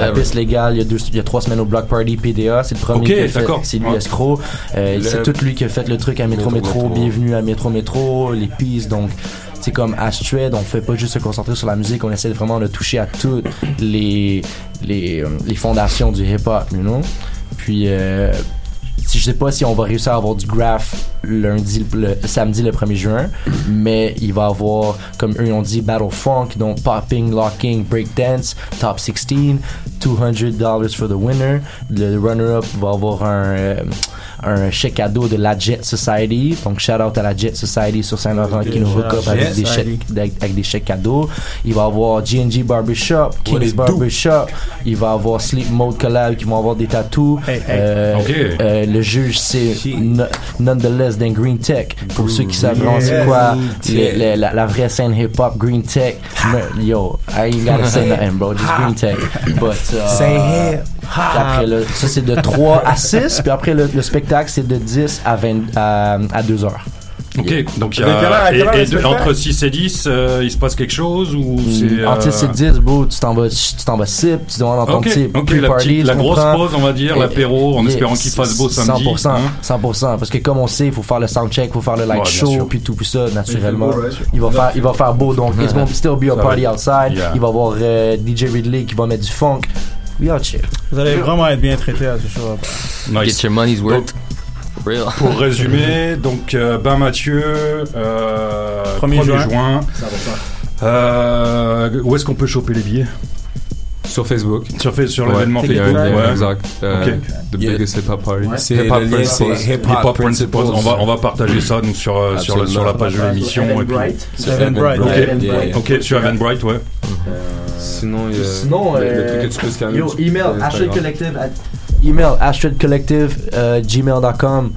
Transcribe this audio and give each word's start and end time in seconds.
Un 0.00 0.12
piste 0.12 0.34
légal. 0.34 0.74
Il 0.74 0.78
y, 0.78 0.80
a 0.80 0.84
deux, 0.84 0.96
il 1.08 1.16
y 1.16 1.20
a 1.20 1.22
trois 1.22 1.40
semaines 1.40 1.60
au 1.60 1.64
Block 1.64 1.86
Party 1.86 2.16
PDA. 2.16 2.62
C'est 2.64 2.74
le 2.74 2.80
premier 2.80 3.00
Ok, 3.00 3.06
qui 3.06 3.12
a 3.20 3.28
fait. 3.28 3.40
d'accord. 3.40 3.60
C'est 3.62 3.78
lui, 3.78 3.88
Ouais. 3.88 3.96
escroc. 3.96 4.40
Euh, 4.76 4.99
Le- 5.02 5.08
C'est 5.08 5.22
tout 5.22 5.44
lui 5.44 5.54
qui 5.54 5.64
a 5.64 5.68
fait 5.68 5.88
le 5.88 5.96
truc 5.96 6.20
à 6.20 6.26
Métro, 6.26 6.50
Métro. 6.50 6.88
Bienvenue 6.88 7.34
à 7.34 7.42
Métro, 7.42 7.70
Métro. 7.70 8.32
Les 8.32 8.46
pistes. 8.46 8.88
Donc, 8.88 9.10
c'est 9.60 9.72
comme 9.72 9.94
Astrid, 9.98 10.54
on 10.54 10.58
fait 10.60 10.80
pas 10.80 10.94
juste 10.94 11.14
se 11.14 11.18
concentrer 11.18 11.54
sur 11.54 11.66
la 11.66 11.76
musique, 11.76 12.02
on 12.04 12.10
essaie 12.10 12.30
vraiment 12.30 12.58
de 12.60 12.66
toucher 12.66 12.98
à 12.98 13.06
toutes 13.06 13.44
les, 13.78 14.40
les, 14.82 15.20
euh, 15.22 15.28
les 15.46 15.54
fondations 15.54 16.12
du 16.12 16.24
hip-hop, 16.24 16.64
you 16.72 16.80
know? 16.80 17.00
Puis, 17.58 17.84
euh, 17.88 18.32
je 19.12 19.18
sais 19.18 19.34
pas 19.34 19.52
si 19.52 19.66
on 19.66 19.74
va 19.74 19.84
réussir 19.84 20.12
à 20.12 20.16
avoir 20.16 20.34
du 20.34 20.46
graph 20.46 20.94
lundi, 21.24 21.84
le, 21.92 22.16
samedi 22.24 22.62
le 22.62 22.70
1er 22.70 22.94
juin, 22.94 23.26
mais 23.68 24.14
il 24.22 24.32
va 24.32 24.46
avoir, 24.46 24.96
comme 25.18 25.34
eux 25.38 25.52
ont 25.52 25.60
dit, 25.60 25.82
Battle 25.82 26.08
Funk, 26.10 26.50
donc 26.56 26.80
Popping, 26.82 27.30
Locking, 27.30 27.84
Breakdance, 27.84 28.56
Top 28.80 28.98
16, 28.98 29.56
$200 30.00 30.94
for 30.96 31.06
the 31.08 31.12
winner. 31.12 31.60
Le 31.90 32.16
runner-up 32.18 32.64
va 32.80 32.90
avoir 32.90 33.24
un, 33.24 33.44
euh, 33.44 33.82
un 34.42 34.70
chèque 34.70 34.94
cadeau 34.94 35.28
de 35.28 35.36
la 35.36 35.58
Jet 35.58 35.84
Society, 35.84 36.56
donc 36.64 36.80
shout 36.80 36.92
out 36.92 37.16
à 37.18 37.22
la 37.22 37.36
Jet 37.36 37.56
Society 37.56 38.02
sur 38.02 38.18
Saint-Laurent 38.18 38.60
qui 38.60 38.80
nous 38.80 38.88
hook 38.88 39.12
up 39.12 39.26
avec 39.28 39.54
des, 39.54 39.64
chèques, 39.64 39.98
avec, 40.16 40.54
des 40.54 40.62
chèques 40.62 40.84
cadeaux. 40.86 41.28
Il 41.64 41.74
va 41.74 41.84
avoir 41.84 42.24
G&G 42.24 42.62
Barbershop, 42.62 43.30
King's? 43.44 43.74
Barbershop. 43.74 44.46
Il 44.86 44.96
va 44.96 45.12
avoir 45.12 45.40
Sleep 45.40 45.70
Mode 45.70 45.98
Collab 45.98 46.36
qui 46.36 46.44
vont 46.44 46.58
avoir 46.58 46.74
des 46.76 46.86
tattoos. 46.86 47.38
Euh, 47.48 48.16
euh, 48.60 48.86
le 48.86 49.02
juge, 49.02 49.38
c'est 49.38 49.74
no- 49.98 50.24
Nonetheless 50.58 51.18
d'un 51.18 51.32
Green 51.32 51.58
Tech. 51.58 51.88
Pour 52.14 52.30
ceux 52.30 52.44
qui 52.44 52.56
savent 52.56 52.78
vraiment 52.78 53.00
c'est 53.00 53.24
quoi 53.24 53.56
Yeah. 53.88 54.36
la, 54.36 54.52
la 54.52 54.66
vraie 54.66 54.88
scène 54.88 55.14
hip-hop, 55.14 55.56
Green 55.58 55.82
Tech. 55.82 56.16
Yo, 56.80 57.18
I 57.28 57.46
ain't 57.48 57.64
gotta 57.64 57.86
say 57.86 58.06
nothing, 58.08 58.32
bro. 58.38 58.54
Just 58.54 58.72
Green 58.78 58.94
Tech. 58.94 59.16
But, 59.58 59.76
uh, 59.94 60.08
Say 60.08 60.34
hip 60.38 60.80
Après, 61.16 61.66
le- 61.66 61.84
ça, 61.94 62.06
c'est 62.08 62.24
de 62.24 62.34
3 62.34 62.82
à 62.86 62.96
6. 62.96 63.40
Puis 63.42 63.50
après, 63.50 63.74
le, 63.74 63.88
le 63.94 64.02
spectacle, 64.02 64.50
c'est 64.52 64.66
de 64.66 64.76
10 64.76 65.22
à, 65.24 65.36
20, 65.36 65.48
à, 65.76 66.18
à 66.32 66.42
2 66.42 66.64
heures. 66.64 66.84
Ok, 67.38 67.78
donc 67.78 67.96
il 67.96 68.00
y 68.00 68.04
a. 68.04 68.52
et- 68.52 68.82
et 68.82 68.86
de- 68.86 69.04
entre 69.04 69.32
6 69.32 69.62
et 69.62 69.70
10, 69.70 70.04
euh, 70.08 70.40
il 70.42 70.50
se 70.50 70.56
passe 70.58 70.74
quelque 70.74 70.92
chose 70.92 71.32
ou 71.32 71.58
c'est. 71.70 72.04
Entre 72.04 72.26
euh, 72.26 72.30
6 72.32 72.44
et 72.44 72.48
10, 72.72 72.80
bro, 72.80 73.06
tu 73.06 73.20
t'en 73.20 73.34
vas, 73.34 73.48
tu 73.48 73.84
t'en 73.86 73.96
vas 73.96 74.06
sip, 74.06 74.40
tu 74.48 74.58
demandes 74.58 74.78
dans 74.78 74.86
ton 74.86 74.98
Ok, 74.98 75.04
petit 75.04 75.26
ok, 75.32 75.50
la, 75.52 75.60
pre-party, 75.60 75.88
petite- 75.88 76.06
la 76.06 76.14
grosse 76.16 76.40
pause, 76.40 76.70
on 76.76 76.80
va 76.80 76.92
dire, 76.92 77.14
Et- 77.16 77.20
l'apéro, 77.20 77.78
en 77.78 77.82
yeah, 77.82 77.90
espérant 77.90 78.14
qu'il 78.14 78.32
fasse 78.32 78.58
beau 78.58 78.68
samedi. 78.68 79.04
100%, 79.04 79.30
hein. 79.30 79.38
100%, 79.62 80.18
parce 80.18 80.28
que 80.28 80.38
comme 80.38 80.58
on 80.58 80.66
sait, 80.66 80.86
il 80.86 80.92
faut 80.92 81.04
faire 81.04 81.20
le 81.20 81.28
soundcheck, 81.28 81.66
il 81.70 81.72
faut 81.72 81.80
faire 81.80 81.96
le 81.96 82.04
light 82.04 82.18
Ouais, 82.18 82.24
show, 82.24 82.46
sûr. 82.48 82.66
puis 82.68 82.80
tout, 82.80 82.94
puis 82.96 83.06
ça, 83.06 83.26
naturellement. 83.32 83.90
Il 83.92 84.00
beau? 84.00 84.08
Il 84.34 84.40
va 84.40 84.50
faire, 84.50 84.70
il 84.74 84.82
va 84.82 84.92
faire 84.92 85.14
beau, 85.14 85.32
donc 85.32 85.54
it's 85.62 85.72
gonna 85.72 85.86
still 85.86 86.16
be 86.20 86.30
a 86.32 86.36
party 86.36 86.66
outside. 86.66 87.12
Yeah. 87.16 87.30
Il 87.36 87.40
va 87.40 87.46
y 87.46 87.50
avoir 87.50 87.74
euh, 87.80 88.16
DJ 88.16 88.46
Ridley 88.52 88.82
qui 88.82 88.96
va 88.96 89.06
mettre 89.06 89.22
du 89.24 89.30
funk. 89.30 89.60
We 90.20 90.30
out 90.30 90.42
chill. 90.44 90.60
Vous 90.92 90.98
allez 90.98 91.16
vraiment 91.16 91.46
être 91.48 91.60
bien 91.60 91.76
traité 91.76 92.06
à 92.06 92.18
ce 92.18 92.28
show. 92.28 92.58
Nice. 93.10 93.36
Get 93.40 93.46
your 93.46 93.52
money's 93.52 93.80
worth. 93.80 94.12
For 94.82 94.90
real. 94.92 95.06
Pour 95.16 95.38
résumer, 95.38 96.16
donc 96.16 96.54
euh, 96.54 96.78
Ben 96.78 96.96
Mathieu, 96.98 97.42
euh, 97.96 98.98
1er 99.00 99.20
1er 99.20 99.24
juin. 99.24 99.48
juin. 99.48 99.80
Euh, 100.82 102.00
où 102.04 102.16
est-ce 102.16 102.24
qu'on 102.24 102.34
peut 102.34 102.46
choper 102.46 102.74
les 102.74 102.80
billets? 102.82 103.06
Sur 104.10 104.26
Facebook. 104.26 104.64
Sur, 104.78 105.26
Ouais, 105.26 105.32
l'événement 105.32 105.60
Facebook. 105.62 105.96
ouais. 105.96 106.30
exact. 106.32 106.66
Euh, 106.82 107.04
Ok. 107.04 107.12
The 107.52 107.56
biggest 107.56 107.96
hip 107.96 108.08
hop 108.10 108.22
party. 108.22 108.46
C'est- 108.56 108.74
Hip 108.74 108.90
Hop 108.92 109.10
Principles. 109.10 109.72
Hip 109.72 109.86
Hop 110.04 110.16
Principles. 110.16 110.56
On 110.56 110.80
va, 110.80 110.96
on 111.00 111.06
va 111.06 111.16
partager 111.16 111.60
ça 111.60 111.80
nous, 111.82 111.94
sur, 111.94 112.16
euh, 112.16 112.38
sur, 112.38 112.56
la, 112.58 112.66
sur 112.66 112.84
la 112.84 112.94
page 112.94 113.14
de 113.14 113.22
l'émission. 113.22 113.64
et 113.80 113.84
puis- 113.84 113.96
Sur 114.36 114.52
Eventbrite. 114.52 115.00
Ok, 115.00 115.08
Eventbrite. 115.16 115.76
ok, 115.76 116.02
sur 116.02 116.18
Eventbrite, 116.18 116.64
ouais. 116.64 116.80
Sinon, 117.78 118.18
il 118.30 118.38
y 118.38 118.40
a 118.40 118.44
Sinon, 118.44 118.94
le, 118.94 119.00
euh, 119.02 119.38
truc 119.38 119.50
que 119.50 119.54
tu 119.54 119.60
peux 119.66 119.70
scanner. 119.72 119.98
Yo, 119.98 120.08
sur- 120.08 120.20
email. 120.20 120.44
Collective, 120.94 121.36
at- 121.38 122.06
email, 122.06 122.26
Astrid 122.40 122.78
Collective, 122.80 123.36
euh, 123.54 123.80
gmail.com. 123.80 124.72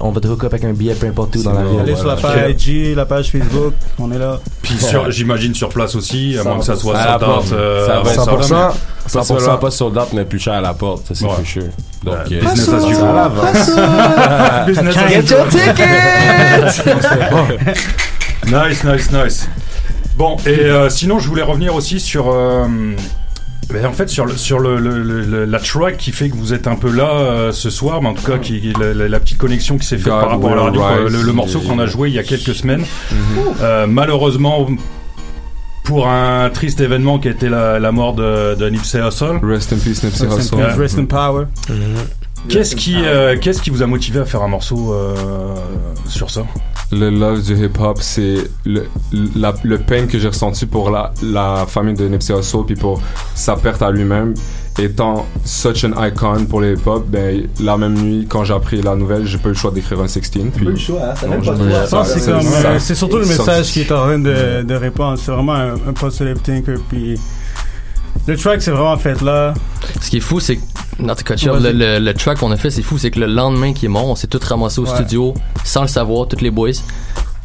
On 0.00 0.10
va 0.10 0.20
te 0.20 0.28
hook 0.28 0.44
up 0.44 0.52
avec 0.54 0.64
un 0.64 0.72
billet 0.72 0.94
peu 0.94 1.06
importe 1.06 1.34
où 1.36 1.42
dans 1.42 1.52
la 1.52 1.64
ville. 1.64 1.80
Allez 1.80 1.96
sur 1.96 2.06
la 2.06 2.16
page 2.16 2.50
IG, 2.66 2.94
la 2.94 3.04
page 3.06 3.30
Facebook, 3.32 3.74
on 3.98 4.12
est 4.12 4.18
là. 4.18 4.38
Puis 4.62 4.76
j'imagine 5.10 5.54
sur 5.54 5.68
place 5.70 5.94
aussi, 5.96 6.36
à 6.38 6.44
moins 6.44 6.58
que 6.58 6.64
ça 6.64 6.76
soit 6.76 7.02
sold 7.02 7.22
out, 7.22 7.44
euh, 7.52 7.86
ça 7.86 7.92
va 7.94 7.98
avant 8.00 8.10
être 8.10 8.44
ça. 8.44 8.54
100%. 8.54 8.54
Mais- 8.54 9.12
Pas 9.12 9.24
seulement 9.24 9.56
pas 9.56 9.70
sold 9.70 9.96
out, 9.96 10.08
mais 10.12 10.24
plus 10.24 10.38
cher 10.38 10.52
à 10.54 10.60
la 10.60 10.74
porte, 10.74 11.06
ça 11.08 11.14
c'est 11.14 11.24
Ouais. 11.24 11.34
plus 11.36 11.46
sûr. 11.46 11.62
Donc, 12.04 12.14
euh, 12.30 12.40
business 12.40 12.64
ça 12.66 12.76
as 12.76 12.86
usual. 12.86 13.30
Business 14.66 14.96
as 14.96 15.08
Get 15.08 15.34
your 15.34 15.48
ticket! 15.48 15.88
Nice, 18.46 18.82
nice, 18.84 19.10
nice. 19.12 19.48
Bon, 20.16 20.36
et 20.46 20.48
euh, 20.60 20.88
sinon, 20.88 21.18
je 21.18 21.28
voulais 21.28 21.42
revenir 21.42 21.74
aussi 21.74 22.00
sur. 22.00 22.32
Ben, 23.70 23.84
en 23.86 23.92
fait, 23.92 24.08
sur, 24.08 24.24
le, 24.26 24.36
sur 24.36 24.58
le, 24.58 24.78
le- 24.78 25.02
le- 25.02 25.20
le- 25.24 25.44
la 25.44 25.58
track 25.58 25.96
qui 25.98 26.12
fait 26.12 26.30
que 26.30 26.36
vous 26.36 26.54
êtes 26.54 26.66
un 26.66 26.76
peu 26.76 26.90
là 26.90 27.10
euh, 27.10 27.52
ce 27.52 27.68
soir, 27.70 28.00
mais 28.02 28.08
en 28.08 28.14
tout 28.14 28.24
cas, 28.24 28.38
qui, 28.38 28.72
la, 28.80 28.94
la- 28.94 29.08
la 29.08 29.20
petite 29.20 29.38
connexion 29.38 29.76
qui 29.78 29.86
s'est 29.86 29.98
faite 29.98 30.08
par 30.08 30.30
rapport 30.30 30.52
à 30.52 30.56
la 30.56 30.62
radio, 30.62 30.82
rise. 30.82 31.12
le, 31.12 31.22
le 31.22 31.32
morceau 31.32 31.60
qu'on 31.60 31.78
a 31.78 31.86
joué 31.86 32.08
il 32.08 32.14
y 32.14 32.18
a 32.18 32.22
quelques 32.22 32.54
semaines. 32.54 32.84
Mhm. 33.12 33.16
Euh, 33.62 33.86
malheureusement, 33.86 34.66
pour 35.84 36.08
un 36.08 36.50
triste 36.50 36.80
événement 36.80 37.18
qui 37.18 37.28
a 37.28 37.30
été 37.30 37.48
la, 37.48 37.78
la 37.78 37.92
mort 37.92 38.14
de, 38.14 38.54
de 38.54 38.68
Nipsey 38.68 39.00
Hussle. 39.00 39.38
Rest 39.42 39.72
in 39.72 39.76
peace, 39.78 40.02
Nipsey 40.02 40.26
Rest 40.28 40.52
in 40.54 40.58
Hussle. 40.58 40.78
Rest 40.80 40.98
in 40.98 41.04
power. 41.06 41.44
Qu'est-ce 42.48 42.76
qui, 42.76 42.96
euh, 42.98 43.36
qu'est-ce 43.40 43.60
qui 43.60 43.70
vous 43.70 43.82
a 43.82 43.86
motivé 43.86 44.20
à 44.20 44.24
faire 44.24 44.42
un 44.42 44.48
morceau 44.48 44.92
euh, 44.94 45.14
sur 46.06 46.30
ça? 46.30 46.42
Le 46.90 47.10
love 47.10 47.42
du 47.42 47.54
hip-hop, 47.66 47.98
c'est 48.00 48.36
le, 48.64 48.86
la- 49.36 49.54
le 49.62 49.78
pain 49.78 50.06
que 50.06 50.18
j'ai 50.18 50.28
ressenti 50.28 50.64
pour 50.64 50.90
la, 50.90 51.12
la 51.22 51.66
famille 51.68 51.94
de 51.94 52.08
Nipsey 52.08 52.34
Hussle, 52.38 52.64
puis 52.66 52.76
pour 52.76 53.00
sa 53.34 53.56
perte 53.56 53.82
à 53.82 53.90
lui-même. 53.90 54.32
Étant 54.78 55.26
such 55.44 55.84
an 55.84 55.90
icon 56.04 56.44
pour 56.48 56.60
le 56.60 56.74
hip-hop, 56.74 57.04
ben, 57.08 57.48
la 57.60 57.76
même 57.76 57.94
nuit, 57.94 58.26
quand 58.28 58.44
j'ai 58.44 58.54
appris 58.54 58.80
la 58.80 58.94
nouvelle, 58.94 59.26
j'ai 59.26 59.36
pas 59.38 59.48
eu 59.48 59.52
le 59.52 59.58
choix 59.58 59.70
d'écrire 59.72 60.00
un 60.00 60.06
16. 60.08 60.30
Puis, 60.30 60.40
pas 60.50 60.60
eu 60.60 60.64
le 60.64 60.76
choix, 60.76 61.00
hein, 61.02 61.14
Non, 61.26 61.40
pas 61.42 61.52
eu 61.52 61.64
le 61.64 61.70
choix. 61.70 61.86
Ça, 61.86 62.04
c'est 62.04 62.20
ça. 62.20 62.30
euh, 62.38 62.78
c'est 62.78 62.94
surtout 62.94 63.18
le 63.18 63.26
message 63.26 63.72
qui 63.72 63.80
est 63.80 63.92
en 63.92 63.96
train 64.04 64.18
de, 64.20 64.62
de 64.62 64.74
répondre. 64.74 65.18
C'est 65.18 65.32
vraiment 65.32 65.54
un, 65.54 65.74
un 65.74 66.34
thinker. 66.42 66.78
Puis 66.88 67.18
le 68.26 68.36
track, 68.36 68.60
c'est 68.62 68.70
vraiment 68.70 68.96
fait 68.96 69.20
là. 69.22 69.54
Ce 70.00 70.10
qui 70.10 70.18
est 70.18 70.20
fou, 70.20 70.40
c'est 70.40 70.56
que, 70.56 70.62
le, 71.00 71.72
le, 71.72 71.98
le 71.98 72.14
track 72.14 72.38
qu'on 72.38 72.50
a 72.52 72.56
fait, 72.56 72.70
c'est 72.70 72.82
fou, 72.82 72.98
c'est 72.98 73.10
que 73.10 73.20
le 73.20 73.26
lendemain 73.26 73.72
qu'il 73.72 73.86
est 73.86 73.88
mort, 73.92 74.06
on 74.06 74.16
s'est 74.16 74.26
tous 74.26 74.42
ramassés 74.44 74.80
au 74.80 74.84
Ouais. 74.86 74.94
studio, 74.94 75.34
sans 75.64 75.82
le 75.82 75.88
savoir, 75.88 76.26
tous 76.28 76.40
les 76.42 76.50
boys. 76.50 76.70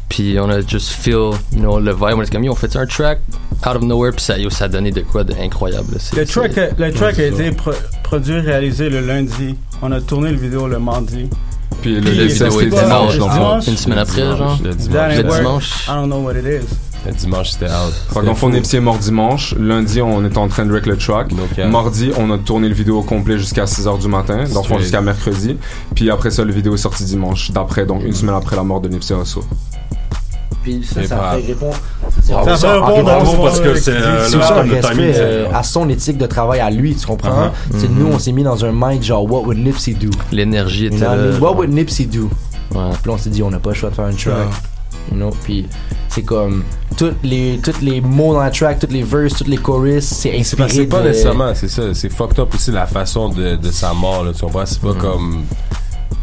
Puis 0.08 0.36
on 0.38 0.48
a 0.50 0.60
just 0.60 0.90
feel, 0.90 1.30
you 1.52 1.58
know, 1.60 1.80
le 1.80 1.92
vibe, 1.92 2.16
on 2.16 2.22
est 2.22 2.30
comme, 2.30 2.46
on 2.48 2.54
fait 2.54 2.76
un 2.76 2.86
track 2.86 3.20
out 3.66 3.76
of 3.76 3.82
nowhere, 3.82 4.12
puis 4.12 4.20
ça, 4.24 4.36
yo, 4.38 4.50
ça 4.50 4.66
a 4.66 4.68
donné 4.68 4.90
de 4.90 5.00
quoi 5.00 5.24
d'incroyable. 5.24 5.96
Le 6.16 6.24
track, 6.26 6.52
le 6.78 6.92
track 6.92 7.18
a 7.18 7.24
été 7.26 7.50
pro- 7.52 7.72
produit, 8.02 8.38
réalisé 8.40 8.90
le 8.90 9.00
lundi. 9.00 9.56
On 9.82 9.90
a 9.92 10.00
tourné 10.00 10.30
le 10.30 10.36
vidéo 10.36 10.68
le 10.68 10.78
mardi. 10.78 11.28
Puis 11.82 11.94
le- 11.96 12.00
Puis, 12.02 12.14
le 12.16 12.28
c'est 12.28 12.44
vidéo 12.48 12.60
est 12.60 12.66
dimanche, 12.66 13.12
dimanche? 13.14 13.66
Une 13.66 13.76
semaine 13.76 13.98
après, 13.98 14.22
genre. 14.22 14.58
Le 14.62 14.74
dimanche. 14.74 15.16
Le 15.16 15.22
dimanche. 15.22 15.70
I 15.88 15.90
don't 15.94 16.06
know 16.06 16.18
what 16.20 16.34
it 16.34 16.44
is. 16.44 16.66
Dimanche, 17.12 17.50
c'était 17.50 17.66
out. 17.66 18.34
Fond, 18.36 18.48
Nipsey 18.50 18.78
est 18.78 18.80
mort 18.80 18.98
dimanche. 18.98 19.54
Lundi, 19.58 20.00
on 20.02 20.24
était 20.24 20.38
en 20.38 20.48
train 20.48 20.64
de 20.66 20.72
rec 20.72 20.86
le 20.86 20.96
track. 20.96 21.28
yeah. 21.56 21.66
Mardi, 21.68 22.10
on 22.16 22.30
a 22.30 22.38
tourné 22.38 22.68
le 22.68 22.74
vidéo 22.74 22.98
au 22.98 23.02
complet 23.02 23.38
jusqu'à 23.38 23.64
6h 23.64 23.98
du 24.00 24.08
matin. 24.08 24.36
Dans 24.36 24.42
le 24.42 24.48
fond, 24.54 24.62
Straight. 24.62 24.80
jusqu'à 24.82 25.00
mercredi. 25.00 25.56
Puis 25.94 26.10
après 26.10 26.30
ça, 26.30 26.44
le 26.44 26.52
vidéo 26.52 26.74
est 26.74 26.78
sorti 26.78 27.04
dimanche 27.04 27.50
d'après, 27.50 27.86
donc 27.86 28.02
une 28.04 28.14
semaine 28.14 28.34
après 28.34 28.56
la 28.56 28.62
mort 28.64 28.80
de 28.80 28.88
Nipsey 28.88 29.14
Hussle. 29.14 29.40
Puis 30.62 30.82
ça, 30.82 31.04
ça 31.06 31.16
pas- 31.16 31.36
fait 31.36 31.46
répondre. 31.48 31.74
Bravo, 32.28 32.48
Ça 32.48 32.56
ça, 32.56 32.72
répondre 32.86 33.10
à- 33.10 33.42
parce 33.42 33.60
que 33.60 33.74
c'est, 33.74 33.90
euh, 33.90 34.26
c'est 34.26 34.36
le- 34.38 34.80
timing, 34.80 35.12
c'est- 35.12 35.20
euh, 35.20 35.46
à 35.52 35.62
son 35.62 35.88
éthique 35.90 36.16
de 36.16 36.24
travail 36.26 36.60
à 36.60 36.70
lui, 36.70 36.94
tu 36.96 37.06
comprends? 37.06 37.48
Uh-huh. 37.48 37.76
C'est 37.76 37.90
nous, 37.90 38.06
on 38.06 38.18
s'est 38.18 38.32
mis 38.32 38.44
dans 38.44 38.64
un 38.64 38.72
mind 38.72 39.02
genre, 39.02 39.30
what 39.30 39.42
would 39.42 39.58
Nipsey 39.58 39.92
do? 39.92 40.08
L'énergie 40.32 40.86
était 40.86 41.00
là. 41.00 41.16
What 41.38 41.56
would 41.56 41.70
Nipsey 41.70 42.06
do? 42.06 42.30
Ouais. 42.74 42.80
Puis 43.02 43.10
là, 43.10 43.12
on 43.12 43.18
s'est 43.18 43.28
dit, 43.28 43.42
on 43.42 43.50
n'a 43.50 43.58
pas 43.58 43.70
le 43.70 43.76
choix 43.76 43.90
de 43.90 43.94
faire 43.94 44.08
une 44.08 44.16
track. 44.16 44.34
You 45.10 45.16
know? 45.16 45.30
Puis 45.44 45.66
c'est 46.08 46.22
comme, 46.22 46.62
tous 46.96 47.12
les, 47.22 47.60
tous 47.62 47.80
les 47.80 48.00
mots 48.00 48.34
dans 48.34 48.40
la 48.40 48.50
track, 48.50 48.78
toutes 48.78 48.92
les 48.92 49.02
verses, 49.02 49.34
toutes 49.34 49.48
les 49.48 49.56
choruses, 49.58 50.04
c'est 50.04 50.30
C'est 50.30 50.38
inspiré 50.38 50.68
c'est 50.68 50.86
pas 50.86 51.00
de- 51.02 51.08
nécessairement, 51.08 51.54
c'est 51.54 51.68
ça. 51.68 51.92
C'est 51.94 52.08
fucked 52.10 52.38
up 52.38 52.54
aussi 52.54 52.70
la 52.70 52.86
façon 52.86 53.28
de, 53.28 53.56
de 53.56 53.70
sa 53.70 53.92
mort, 53.92 54.24
là, 54.24 54.32
tu 54.32 54.40
comprends? 54.40 54.64
C'est 54.66 54.80
pas 54.80 54.94
comme, 54.94 55.44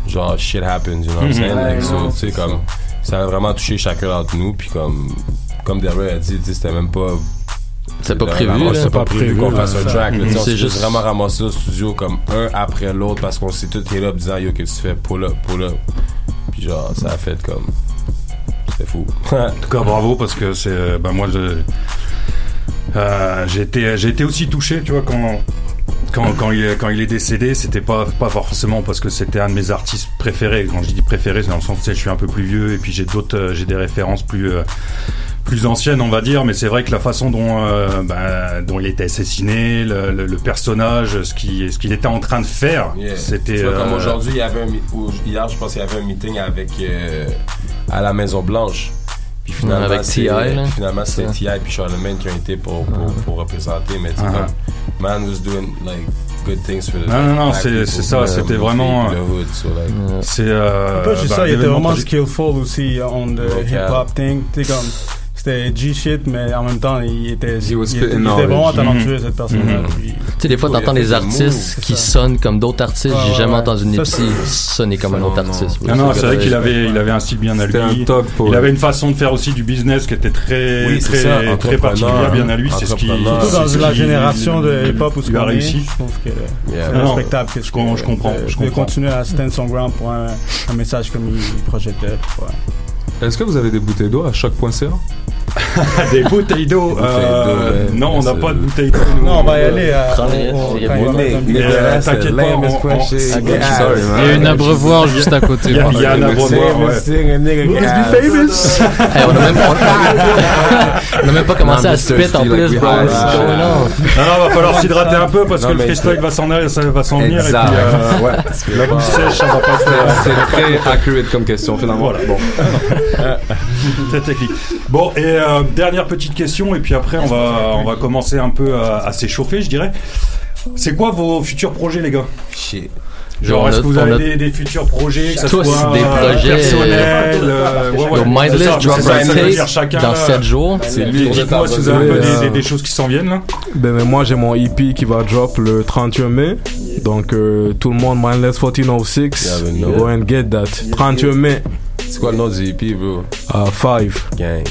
genre, 0.07 0.37
shit 0.37 0.63
happens, 0.63 1.03
you 1.03 1.11
know 1.11 1.15
what 1.15 1.21
I'm 1.23 1.27
Mhm. 1.29 1.33
saying? 1.33 1.55
Like, 1.55 1.83
so, 1.83 1.95
tu 2.07 2.11
sais, 2.11 2.27
c'est 2.27 2.31
comme, 2.31 2.59
ça 3.03 3.21
a 3.21 3.25
vraiment 3.25 3.53
touché 3.53 3.77
chacun 3.77 4.07
d'entre 4.07 4.35
nous, 4.35 4.53
puis 4.53 4.69
comme, 4.69 5.13
comme 5.65 5.81
Derry 5.81 6.09
a 6.09 6.17
dit, 6.17 6.39
c'était 6.43 6.71
même 6.71 6.89
pas. 6.89 7.11
C'était 8.01 8.15
pas 8.25 8.31
prévu, 8.31 8.63
là. 8.63 8.73
C'était 8.73 8.89
pas 8.89 9.05
prévu 9.05 9.35
qu'on 9.35 9.51
fasse 9.51 9.75
un 9.75 9.83
là. 9.83 9.91
track, 9.91 10.13
là, 10.13 10.17
Mhm. 10.25 10.27
On 10.27 10.39
C'est 10.39 10.51
s'est 10.51 10.57
juste 10.57 10.79
vraiment 10.79 11.01
ramassé 11.01 11.43
au 11.43 11.51
studio 11.51 11.93
comme 11.93 12.17
un 12.33 12.47
après 12.53 12.93
l'autre 12.93 13.21
parce 13.21 13.37
qu'on 13.37 13.49
s'est 13.51 13.67
tous 13.67 13.79
hit 13.91 14.03
up 14.03 14.15
disant, 14.15 14.37
yo, 14.37 14.51
qu'est-ce 14.53 14.77
que 14.81 14.87
tu 14.87 14.87
fais? 14.87 14.95
Pull 14.95 15.25
up, 15.25 15.33
pull 15.47 15.61
up. 15.63 15.75
Puis 16.51 16.63
genre, 16.63 16.91
ça 16.95 17.09
a 17.09 17.17
fait 17.17 17.39
comme. 17.43 17.65
C'était 18.71 18.89
fou. 18.89 19.05
En 19.31 19.49
tout 19.51 19.69
cas, 19.69 19.79
bravo 19.83 20.15
parce 20.15 20.33
que 20.33 20.53
c'est, 20.53 20.69
euh, 20.69 20.97
ben 20.97 21.11
moi, 21.11 21.27
euh, 22.95 23.45
j'ai 23.47 23.61
été, 23.61 23.97
j'ai 23.97 24.09
été 24.09 24.23
aussi 24.23 24.47
touché, 24.47 24.81
tu 24.83 24.91
vois, 24.91 25.01
quand 25.01 25.41
quand, 26.13 26.33
quand, 26.37 26.51
il, 26.51 26.65
est- 26.65 26.75
quand 26.77 26.89
il 26.89 26.99
est 26.99 27.05
décédé, 27.07 27.53
c'était 27.53 27.79
pas, 27.79 28.05
pas 28.19 28.27
forcément 28.27 28.81
parce 28.81 28.99
que 28.99 29.07
c'était 29.07 29.39
un 29.39 29.47
de 29.47 29.53
mes 29.53 29.71
artistes 29.71 30.09
préférés. 30.19 30.67
Quand 30.69 30.83
je 30.83 30.91
dis 30.91 31.01
préféré, 31.01 31.41
c'est 31.41 31.49
dans 31.49 31.55
le 31.55 31.61
sens 31.61 31.85
que 31.85 31.93
je 31.93 31.97
suis 31.97 32.09
un 32.09 32.17
peu 32.17 32.27
plus 32.27 32.43
vieux 32.43 32.73
et 32.73 32.77
puis 32.77 32.91
j'ai 32.91 33.05
d'autres, 33.05 33.37
euh, 33.37 33.53
j'ai 33.53 33.63
des 33.63 33.77
références 33.77 34.21
plus, 34.23 34.51
euh, 34.51 34.63
plus 35.51 35.65
anciennes, 35.65 35.99
on 36.01 36.09
va 36.09 36.21
dire. 36.21 36.45
Mais 36.45 36.53
c'est 36.53 36.67
vrai 36.67 36.83
que 36.85 36.91
la 36.91 36.99
façon 36.99 37.29
dont, 37.29 37.65
euh, 37.65 38.01
bah, 38.03 38.61
dont 38.61 38.79
il 38.79 38.85
était 38.85 39.03
assassiné, 39.03 39.83
le, 39.83 40.11
le- 40.11 40.25
le 40.25 40.37
personnage, 40.37 41.21
ce 41.23 41.33
qu'il, 41.33 41.71
ce 41.73 41.77
qu'il 41.77 41.91
était 41.91 42.07
en 42.07 42.19
train 42.21 42.39
de 42.39 42.45
faire, 42.45 42.93
Yeah. 42.97 43.17
c'était. 43.17 43.63
Vois, 43.63 43.73
comme 43.73 43.91
euh, 43.93 43.97
aujourd'hui, 43.97 44.31
il 44.33 44.37
y 44.37 44.41
avait 44.41 44.61
un 44.61 44.67
hier, 45.25 45.47
je 45.49 45.57
pense 45.57 45.73
qu'il 45.73 45.81
y 45.81 45.83
avait 45.83 45.97
un 45.99 46.05
meeting 46.05 46.37
avec 46.39 46.69
euh, 46.81 47.25
à 47.91 48.01
la 48.01 48.13
Maison 48.13 48.41
Blanche. 48.41 48.91
Puis 49.43 49.53
finalement, 49.53 49.85
Avec 49.87 50.03
c'est- 50.05 50.21
T.I., 50.27 50.65
finalement, 50.75 51.03
c'est. 51.03 51.25
T.I. 51.25 51.59
puis 51.63 51.71
Charlemagne 51.73 52.15
qui 52.17 52.29
ont 52.29 52.35
été 52.35 52.55
pour, 52.57 52.85
pour, 52.85 53.05
pour 53.25 53.35
représenter. 53.37 53.95
Mais 54.01 54.11
tu 54.11 54.17
sais, 54.17 54.23
Uh-huh. 54.23 54.31
comme, 54.31 54.45
man 55.01 55.23
was 55.27 55.39
doing 55.43 55.67
like 55.85 56.05
good 56.45 56.59
things 56.65 56.89
for 56.89 56.99
the 57.01 57.07
Non, 57.07 57.23
non, 57.23 57.35
non, 57.47 57.53
c'est, 57.53 57.85
ça, 57.85 58.25
c'était 58.27 58.53
vraiment. 58.55 59.09
the 59.11 59.15
hood, 59.15 59.47
so 59.51 59.67
like, 59.69 59.93
c'est. 60.21 60.43
Euh, 60.47 61.03
Pas 61.03 61.15
juste 61.15 61.29
bah, 61.29 61.35
ça, 61.37 61.47
il 61.47 61.55
était 61.55 61.65
vraiment 61.65 61.95
skillful 61.95 62.55
aussi 62.61 62.99
on 63.03 63.27
the 63.35 63.67
hip-hop 63.67 64.13
thing. 64.15 64.43
Tu 64.53 64.63
sais, 64.63 64.71
comme, 64.73 64.85
c'était 65.43 65.71
G-shit, 65.75 66.27
mais 66.27 66.53
en 66.53 66.63
même 66.63 66.79
temps, 66.79 67.01
il 67.01 67.31
était, 67.31 67.57
il, 67.57 67.71
il 67.71 68.03
était 68.03 68.15
vraiment 68.15 68.71
talentueux, 68.71 69.17
cette 69.17 69.35
personne-là. 69.35 69.79
Mhm. 69.79 69.87
puis- 69.97 70.09
Tu 70.13 70.15
sais, 70.43 70.47
des 70.47 70.57
fois, 70.57 70.69
il 70.71 70.75
a 70.75 70.79
t'entends 70.81 70.93
des 70.93 71.13
artistes 71.13 71.79
qui 71.81 71.95
sonnent 71.95 72.37
comme 72.37 72.59
d'autres 72.59 72.83
artistes. 72.83 73.15
J'ai 73.25 73.31
ouais, 73.31 73.37
jamais 73.37 73.53
ouais. 73.53 73.59
entendu 73.59 73.85
Nipsey 73.87 74.23
sonner 74.45 74.97
comme 74.97 75.15
un 75.15 75.21
autre 75.23 75.39
artiste. 75.39 75.79
Ah 75.89 75.95
non, 75.95 76.13
c'est 76.13 76.27
vrai 76.27 76.37
qu'il 76.37 76.53
avait, 76.53 76.85
il 76.89 76.97
avait 76.97 77.09
un 77.09 77.19
style 77.19 77.39
bien 77.39 77.57
à 77.57 77.65
lui. 77.65 77.73
C'était 77.73 77.83
un 77.83 78.05
top 78.05 78.27
il 78.47 78.53
avait 78.55 78.69
une 78.69 78.77
façon 78.77 79.09
de 79.09 79.15
faire 79.15 79.33
aussi 79.33 79.51
du 79.53 79.63
business 79.63 80.05
qui 80.05 80.13
était 80.13 80.29
très, 80.29 80.85
Oui, 80.87 80.99
très, 80.99 81.17
ça, 81.17 81.39
très 81.59 81.77
particulière, 81.77 82.31
bien 82.31 82.47
à 82.49 82.55
lui. 82.55 82.69
C'est 82.77 82.85
ce 82.85 82.93
qui. 82.95 83.07
Surtout 83.07 83.23
dans 83.75 83.81
la 83.81 83.93
génération 83.93 84.61
de 84.61 84.89
hip-hop 84.89 85.17
où 85.17 85.21
ce 85.23 85.29
lui 85.31 85.37
a 85.37 85.43
réussi. 85.43 85.81
je 85.83 85.95
trouve 85.95 86.11
que 86.23 86.29
c'est 86.69 86.91
Non, 86.93 86.99
non, 86.99 87.15
respectable. 87.15 87.49
je 87.63 87.71
com- 87.71 87.97
je 87.97 88.03
comprends, 88.03 88.33
de- 88.33 88.47
je 88.47 88.55
comprends. 88.55 88.83
continuer 88.83 89.09
à 89.09 89.23
stand 89.23 89.51
son 89.51 89.65
ground 89.65 89.91
pour 89.93 90.11
un, 90.11 90.27
message 90.75 91.09
comme 91.11 91.29
il 91.35 91.63
projetait. 91.63 92.17
Est-ce 93.21 93.37
que 93.37 93.43
vous 93.43 93.57
avez 93.57 93.69
des 93.71 93.79
bouteilles 93.79 94.09
d'eau 94.09 94.23
à 94.25 94.33
choc.ca 94.33 94.89
Des 96.11 96.23
bouteilles 96.23 96.65
d'eau. 96.67 96.97
euh, 97.01 97.71
ouais. 97.71 97.89
non, 97.93 98.13
on 98.15 98.21
n'a 98.23 98.33
pas 98.33 98.49
de 98.53 98.59
bouteilles 98.59 98.91
d'eau. 98.91 98.99
Non, 99.23 99.39
on 99.39 99.43
va 99.43 99.59
y 99.59 99.63
aller 99.63 99.91
à- 99.91 100.15
au- 100.53 100.77
Il 100.77 100.83
y 100.83 100.87
a 100.87 101.65
euh, 101.67 102.01
T'inquiète 102.01 102.35
pas, 102.35 102.43
on- 102.43 102.87
on-. 102.87 102.99
Il 103.11 104.27
y 104.27 104.29
a 104.31 104.33
une 104.33 104.47
abreuvoir 104.47 105.07
juste 105.07 105.31
à 105.33 105.39
côté. 105.41 105.69
Il 105.71 105.75
y 105.77 105.79
a, 106.05 106.13
un 106.13 106.21
abreuvoir, 106.21 106.77
on 109.27 109.35
a 109.35 109.39
même 109.39 109.55
on 111.23 111.29
a 111.29 111.31
même 111.31 111.43
pas 111.45 111.55
commencé 111.55 111.87
à 111.87 111.97
spit 111.97 112.35
en 112.35 112.43
plus, 112.43 112.75
bro. 112.77 112.87
On? 112.87 113.05
Non, 113.05 113.07
non, 114.17 114.43
va 114.47 114.49
falloir 114.53 114.75
s'hydrater 114.81 115.15
un 115.15 115.27
peu 115.27 115.45
parce 115.45 115.65
que 115.65 115.73
le 115.73 115.79
freestyle 115.79 116.19
va 116.21 116.31
s'en 116.31 116.49
aller, 116.51 116.69
ça 116.69 116.81
va 116.81 117.03
s'en 117.03 117.19
venir 117.19 117.39
et 117.39 117.43
puis 117.43 117.47
Exact. 117.47 117.71
euh, 117.73 118.19
ouais, 118.25 118.31
la 118.77 118.87
bouche 118.87 119.03
sèche, 119.03 119.33
ça 119.37 119.45
va 119.47 119.57
pas 119.57 119.77
se. 119.77 119.85
C'est 120.23 120.55
très 120.81 120.91
accurate 120.91 121.29
comme 121.31 121.43
question 121.43 121.77
finalement. 121.77 122.05
Voilà, 122.05 122.19
bon. 122.27 122.37
Très 124.09 124.21
technique. 124.21 124.51
Bon, 124.89 125.11
et 125.15 125.37
euh, 125.41 125.63
dernière 125.75 126.05
petite 126.07 126.33
question, 126.33 126.73
et 126.75 126.79
puis 126.79 126.93
après, 126.95 127.17
on 127.17 127.25
va, 127.25 127.75
on 127.77 127.83
va 127.83 127.95
commencer 127.95 128.37
un 128.37 128.49
peu 128.49 128.75
à, 128.75 128.97
à 129.05 129.11
s'échauffer, 129.11 129.61
je 129.61 129.69
dirais. 129.69 129.91
C'est 130.75 130.95
quoi 130.95 131.11
vos 131.11 131.41
futurs 131.43 131.71
projets, 131.71 132.01
les 132.01 132.11
gars? 132.11 132.25
Genre, 133.41 133.67
est-ce 133.69 133.77
que 133.81 133.87
vous 133.87 133.97
avez 133.97 134.17
des, 134.19 134.35
des 134.35 134.51
futurs 134.51 134.85
projets, 134.85 135.33
que 135.33 135.39
ça 135.41 135.49
tous 135.49 135.63
soit 135.63 135.91
des 135.93 135.99
projets, 136.01 136.49
personnels 136.57 137.39
euh, 137.41 137.91
ouais, 137.91 137.97
ouais, 138.11 138.19
Yo, 138.19 138.25
Mindless 138.25 138.59
c'est 138.59 138.65
ça, 138.65 138.77
drop 138.77 138.93
c'est 138.97 139.01
ça, 139.01 139.15
un 139.15 139.23
ça 139.25 139.33
veut 139.33 139.49
dire 139.49 139.57
tape 139.57 139.67
chacun, 139.67 139.99
dans 139.99 140.11
là. 140.11 140.15
7 140.15 140.43
jours. 140.43 140.79
C'est 140.83 141.05
lui, 141.05 141.27
dites-moi 141.31 141.67
si 141.67 141.77
vous 141.79 141.89
avez 141.89 142.05
un 142.11 142.13
peu 142.13 142.19
des, 142.19 142.39
des- 142.41 142.49
des 142.51 142.61
choses 142.61 142.83
qui 142.83 142.91
s'en 142.91 143.07
viennent, 143.07 143.29
là. 143.29 143.41
Ben, 143.73 143.97
ben, 143.97 144.03
moi, 144.05 144.23
j'ai 144.25 144.35
mon 144.35 144.53
EP 144.53 144.93
qui 144.93 145.05
va 145.05 145.23
drop 145.23 145.57
le 145.57 145.83
31 145.83 146.29
mai. 146.29 146.57
Donc, 147.03 147.33
euh, 147.33 147.73
tout 147.73 147.89
le 147.89 147.97
monde, 147.97 148.19
Mindless 148.21 148.61
1406, 148.61 149.63
Yeah, 149.63 149.71
know. 149.87 149.91
go 149.97 150.05
and 150.07 150.21
get 150.27 150.43
that. 150.51 150.67
31 150.95 151.33
mai, 151.33 151.63
C'est 152.11 152.19
quoi 152.19 152.31
le 152.31 152.37
nom 152.37 152.49
du 152.49 152.67
EP, 152.67 152.93
bro? 152.93 153.23
à 153.53 153.65
5. 153.71 154.11
Gang. 154.35 154.63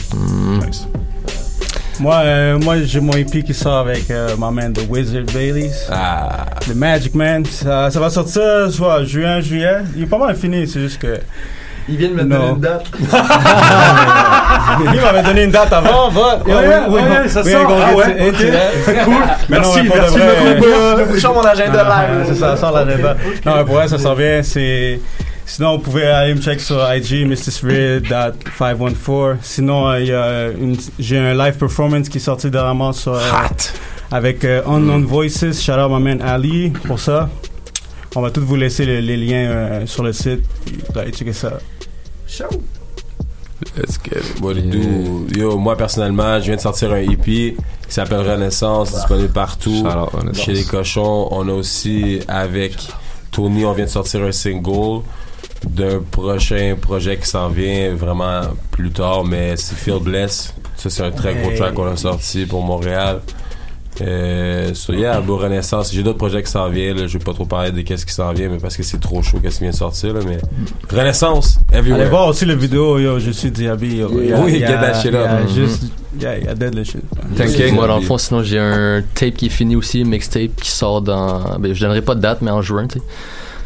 Moi, 1.98 2.14
euh, 2.16 2.58
moi 2.58 2.76
j'ai 2.84 3.00
mon 3.00 3.14
EP 3.14 3.42
qui 3.42 3.54
sort 3.54 3.78
avec 3.78 4.10
euh, 4.10 4.36
ma 4.36 4.50
man 4.50 4.74
The 4.74 4.82
Wizard 4.86 5.24
Baileys. 5.32 5.72
Ah. 5.90 6.44
The 6.60 6.74
Magic 6.74 7.14
Man. 7.14 7.46
Ça, 7.46 7.90
ça 7.90 7.98
va 7.98 8.10
sortir 8.10 8.70
soit 8.70 9.04
juin, 9.04 9.40
juillet. 9.40 9.78
Il 9.96 10.02
est 10.02 10.06
pas 10.06 10.18
mal 10.18 10.36
fini, 10.36 10.68
c'est 10.68 10.80
juste 10.80 10.98
que. 10.98 11.18
Il 11.88 11.96
vient 11.96 12.10
de 12.10 12.14
me 12.14 12.24
donner 12.24 12.48
une 12.50 12.60
date. 12.60 12.84
Il 14.94 15.00
m'avait 15.00 15.22
donné 15.22 15.44
une 15.44 15.50
date 15.50 15.72
avant, 15.72 16.10
va. 16.10 16.42
Ouais, 16.44 16.54
ouais, 16.54 16.88
ouais, 16.90 17.28
ça 17.28 17.42
sort. 17.42 17.72
Ah 17.72 17.96
ouais, 17.96 18.28
ok. 18.28 18.36
Cool. 19.04 19.14
Merci, 19.48 19.80
merci 19.82 20.14
de 20.14 20.20
euh, 20.20 21.04
bouchons 21.06 21.32
mon 21.32 21.40
agenda 21.40 21.84
live. 21.84 22.26
C'est 22.28 22.34
ça, 22.34 22.50
ça 22.50 22.56
sort 22.58 22.72
l'agenda. 22.72 23.16
Non, 23.46 23.56
mais 23.56 23.64
pour 23.64 23.76
vrai, 23.76 23.88
ça 23.88 23.98
s'en 23.98 24.12
vient. 24.14 24.42
C'est. 24.42 25.00
Sinon, 25.52 25.78
vous 25.78 25.82
pouvez 25.82 26.06
aller 26.06 26.32
me 26.34 26.40
check 26.40 26.60
sur 26.60 26.76
IG, 26.94 27.26
mrspirit.514. 27.26 29.38
Sinon, 29.42 29.88
euh, 29.88 30.00
il 30.00 30.06
y 30.06 30.12
a 30.12 30.48
une- 30.50 30.76
j'ai 30.98 31.18
un 31.18 31.34
live 31.34 31.56
performance 31.58 32.08
qui 32.08 32.18
est 32.18 32.20
sorti 32.20 32.48
dernièrement 32.50 32.92
sur. 32.92 33.14
euh, 33.14 33.20
avec 34.12 34.44
euh, 34.44 34.62
Unknown 34.66 35.04
Voices. 35.04 35.60
Shout 35.60 35.72
out 35.72 35.90
my 35.90 36.00
man 36.00 36.22
Ali 36.22 36.70
pour 36.70 37.00
ça. 37.00 37.28
On 38.14 38.20
va 38.22 38.30
tous 38.30 38.40
vous 38.42 38.54
laisser 38.56 38.86
les, 38.86 39.02
les 39.02 39.16
liens 39.16 39.50
euh, 39.50 39.86
sur 39.86 40.04
le 40.04 40.12
site. 40.12 40.42
allez 40.96 41.10
checker 41.12 41.32
ça. 41.32 41.58
Let's 43.76 43.98
get 44.02 44.20
it. 44.20 44.40
What 44.40 44.52
it 44.52 44.70
do? 44.70 45.26
Yo, 45.36 45.58
moi 45.58 45.76
personnellement, 45.76 46.38
je 46.38 46.44
viens 46.46 46.56
de 46.56 46.60
sortir 46.60 46.92
un 46.92 46.98
EP 47.00 47.56
qui 47.56 47.58
s'appelle 47.88 48.20
Renaissance, 48.20 48.94
disponible 48.94 49.32
partout. 49.32 49.82
Shout 49.82 49.86
out 49.98 50.10
Renaissance. 50.12 50.44
Chez 50.44 50.52
les 50.52 50.64
cochons. 50.64 51.26
On 51.32 51.48
a 51.48 51.52
aussi 51.52 52.20
avec 52.28 52.76
Tony, 53.32 53.64
on 53.64 53.72
vient 53.72 53.86
de 53.86 53.90
sortir 53.90 54.22
un 54.22 54.30
single 54.32 55.02
d'un 55.68 56.00
prochain 56.10 56.74
projet 56.80 57.16
qui 57.18 57.26
s'en 57.28 57.48
vient 57.48 57.94
vraiment 57.94 58.42
plus 58.70 58.90
tard, 58.90 59.24
mais 59.24 59.56
c'est 59.56 59.74
Feel 59.76 59.98
Bless. 60.00 60.54
Ça, 60.76 60.88
c'est 60.90 61.02
un 61.04 61.10
très 61.10 61.34
gros 61.34 61.50
track 61.56 61.74
qu'on 61.74 61.86
a 61.86 61.96
sorti 61.96 62.46
pour 62.46 62.62
Montréal. 62.62 63.20
Euh, 64.00 64.72
so 64.72 64.94
yeah, 64.94 65.20
beau 65.20 65.36
Renaissance. 65.36 65.92
J'ai 65.92 66.02
d'autres 66.02 66.16
projets 66.16 66.42
qui 66.42 66.50
s'en 66.50 66.68
viennent. 66.70 66.96
là. 67.00 67.06
Je 67.06 67.18
vais 67.18 67.24
pas 67.24 67.34
trop 67.34 67.44
parler 67.44 67.70
de 67.72 67.82
qu'est-ce 67.82 68.06
qui 68.06 68.14
s'en 68.14 68.32
vient, 68.32 68.48
mais 68.48 68.56
parce 68.58 68.76
que 68.76 68.82
c'est 68.82 69.00
trop 69.00 69.20
chaud 69.22 69.38
qu'est-ce 69.42 69.56
qui 69.58 69.64
vient 69.64 69.72
de 69.72 69.76
sortir. 69.76 70.14
Là, 70.14 70.20
mais 70.26 70.38
Renaissance, 70.90 71.58
everywhere. 71.72 72.00
Allez 72.00 72.08
voir 72.10 72.28
aussi 72.28 72.46
le 72.46 72.54
vidéo, 72.54 72.98
yo, 72.98 73.18
je 73.18 73.30
suis 73.30 73.50
Diaby. 73.50 73.96
Yo. 73.96 74.08
Oui, 74.10 74.30
il 74.48 74.56
y 74.58 74.64
a- 74.64 74.68
get 74.68 74.74
that 74.92 75.02
shit 75.02 75.12
up. 75.14 75.28
juste, 75.54 75.82
il 76.16 76.22
y 76.22 76.26
a, 76.26 76.38
il 76.38 76.44
y 76.44 76.48
a 76.48 76.54
dead 76.54 76.74
le 76.74 76.84
shit. 76.84 77.02
Thinking. 77.36 77.74
Moi, 77.74 77.86
dans 77.88 77.98
le 77.98 78.04
fond, 78.04 78.16
sinon, 78.16 78.42
j'ai 78.42 78.58
un 78.60 79.02
tape 79.14 79.34
qui 79.34 79.46
est 79.46 79.50
fini 79.50 79.76
aussi, 79.76 80.02
mixtape 80.04 80.56
qui 80.56 80.70
sort 80.70 81.02
dans. 81.02 81.58
Ben, 81.58 81.74
je 81.74 81.80
donnerai 81.82 82.00
pas 82.00 82.14
de 82.14 82.20
date, 82.20 82.38
mais 82.40 82.50
en 82.52 82.62
juin, 82.62 82.86
tu 82.86 83.00
sais. 83.00 83.04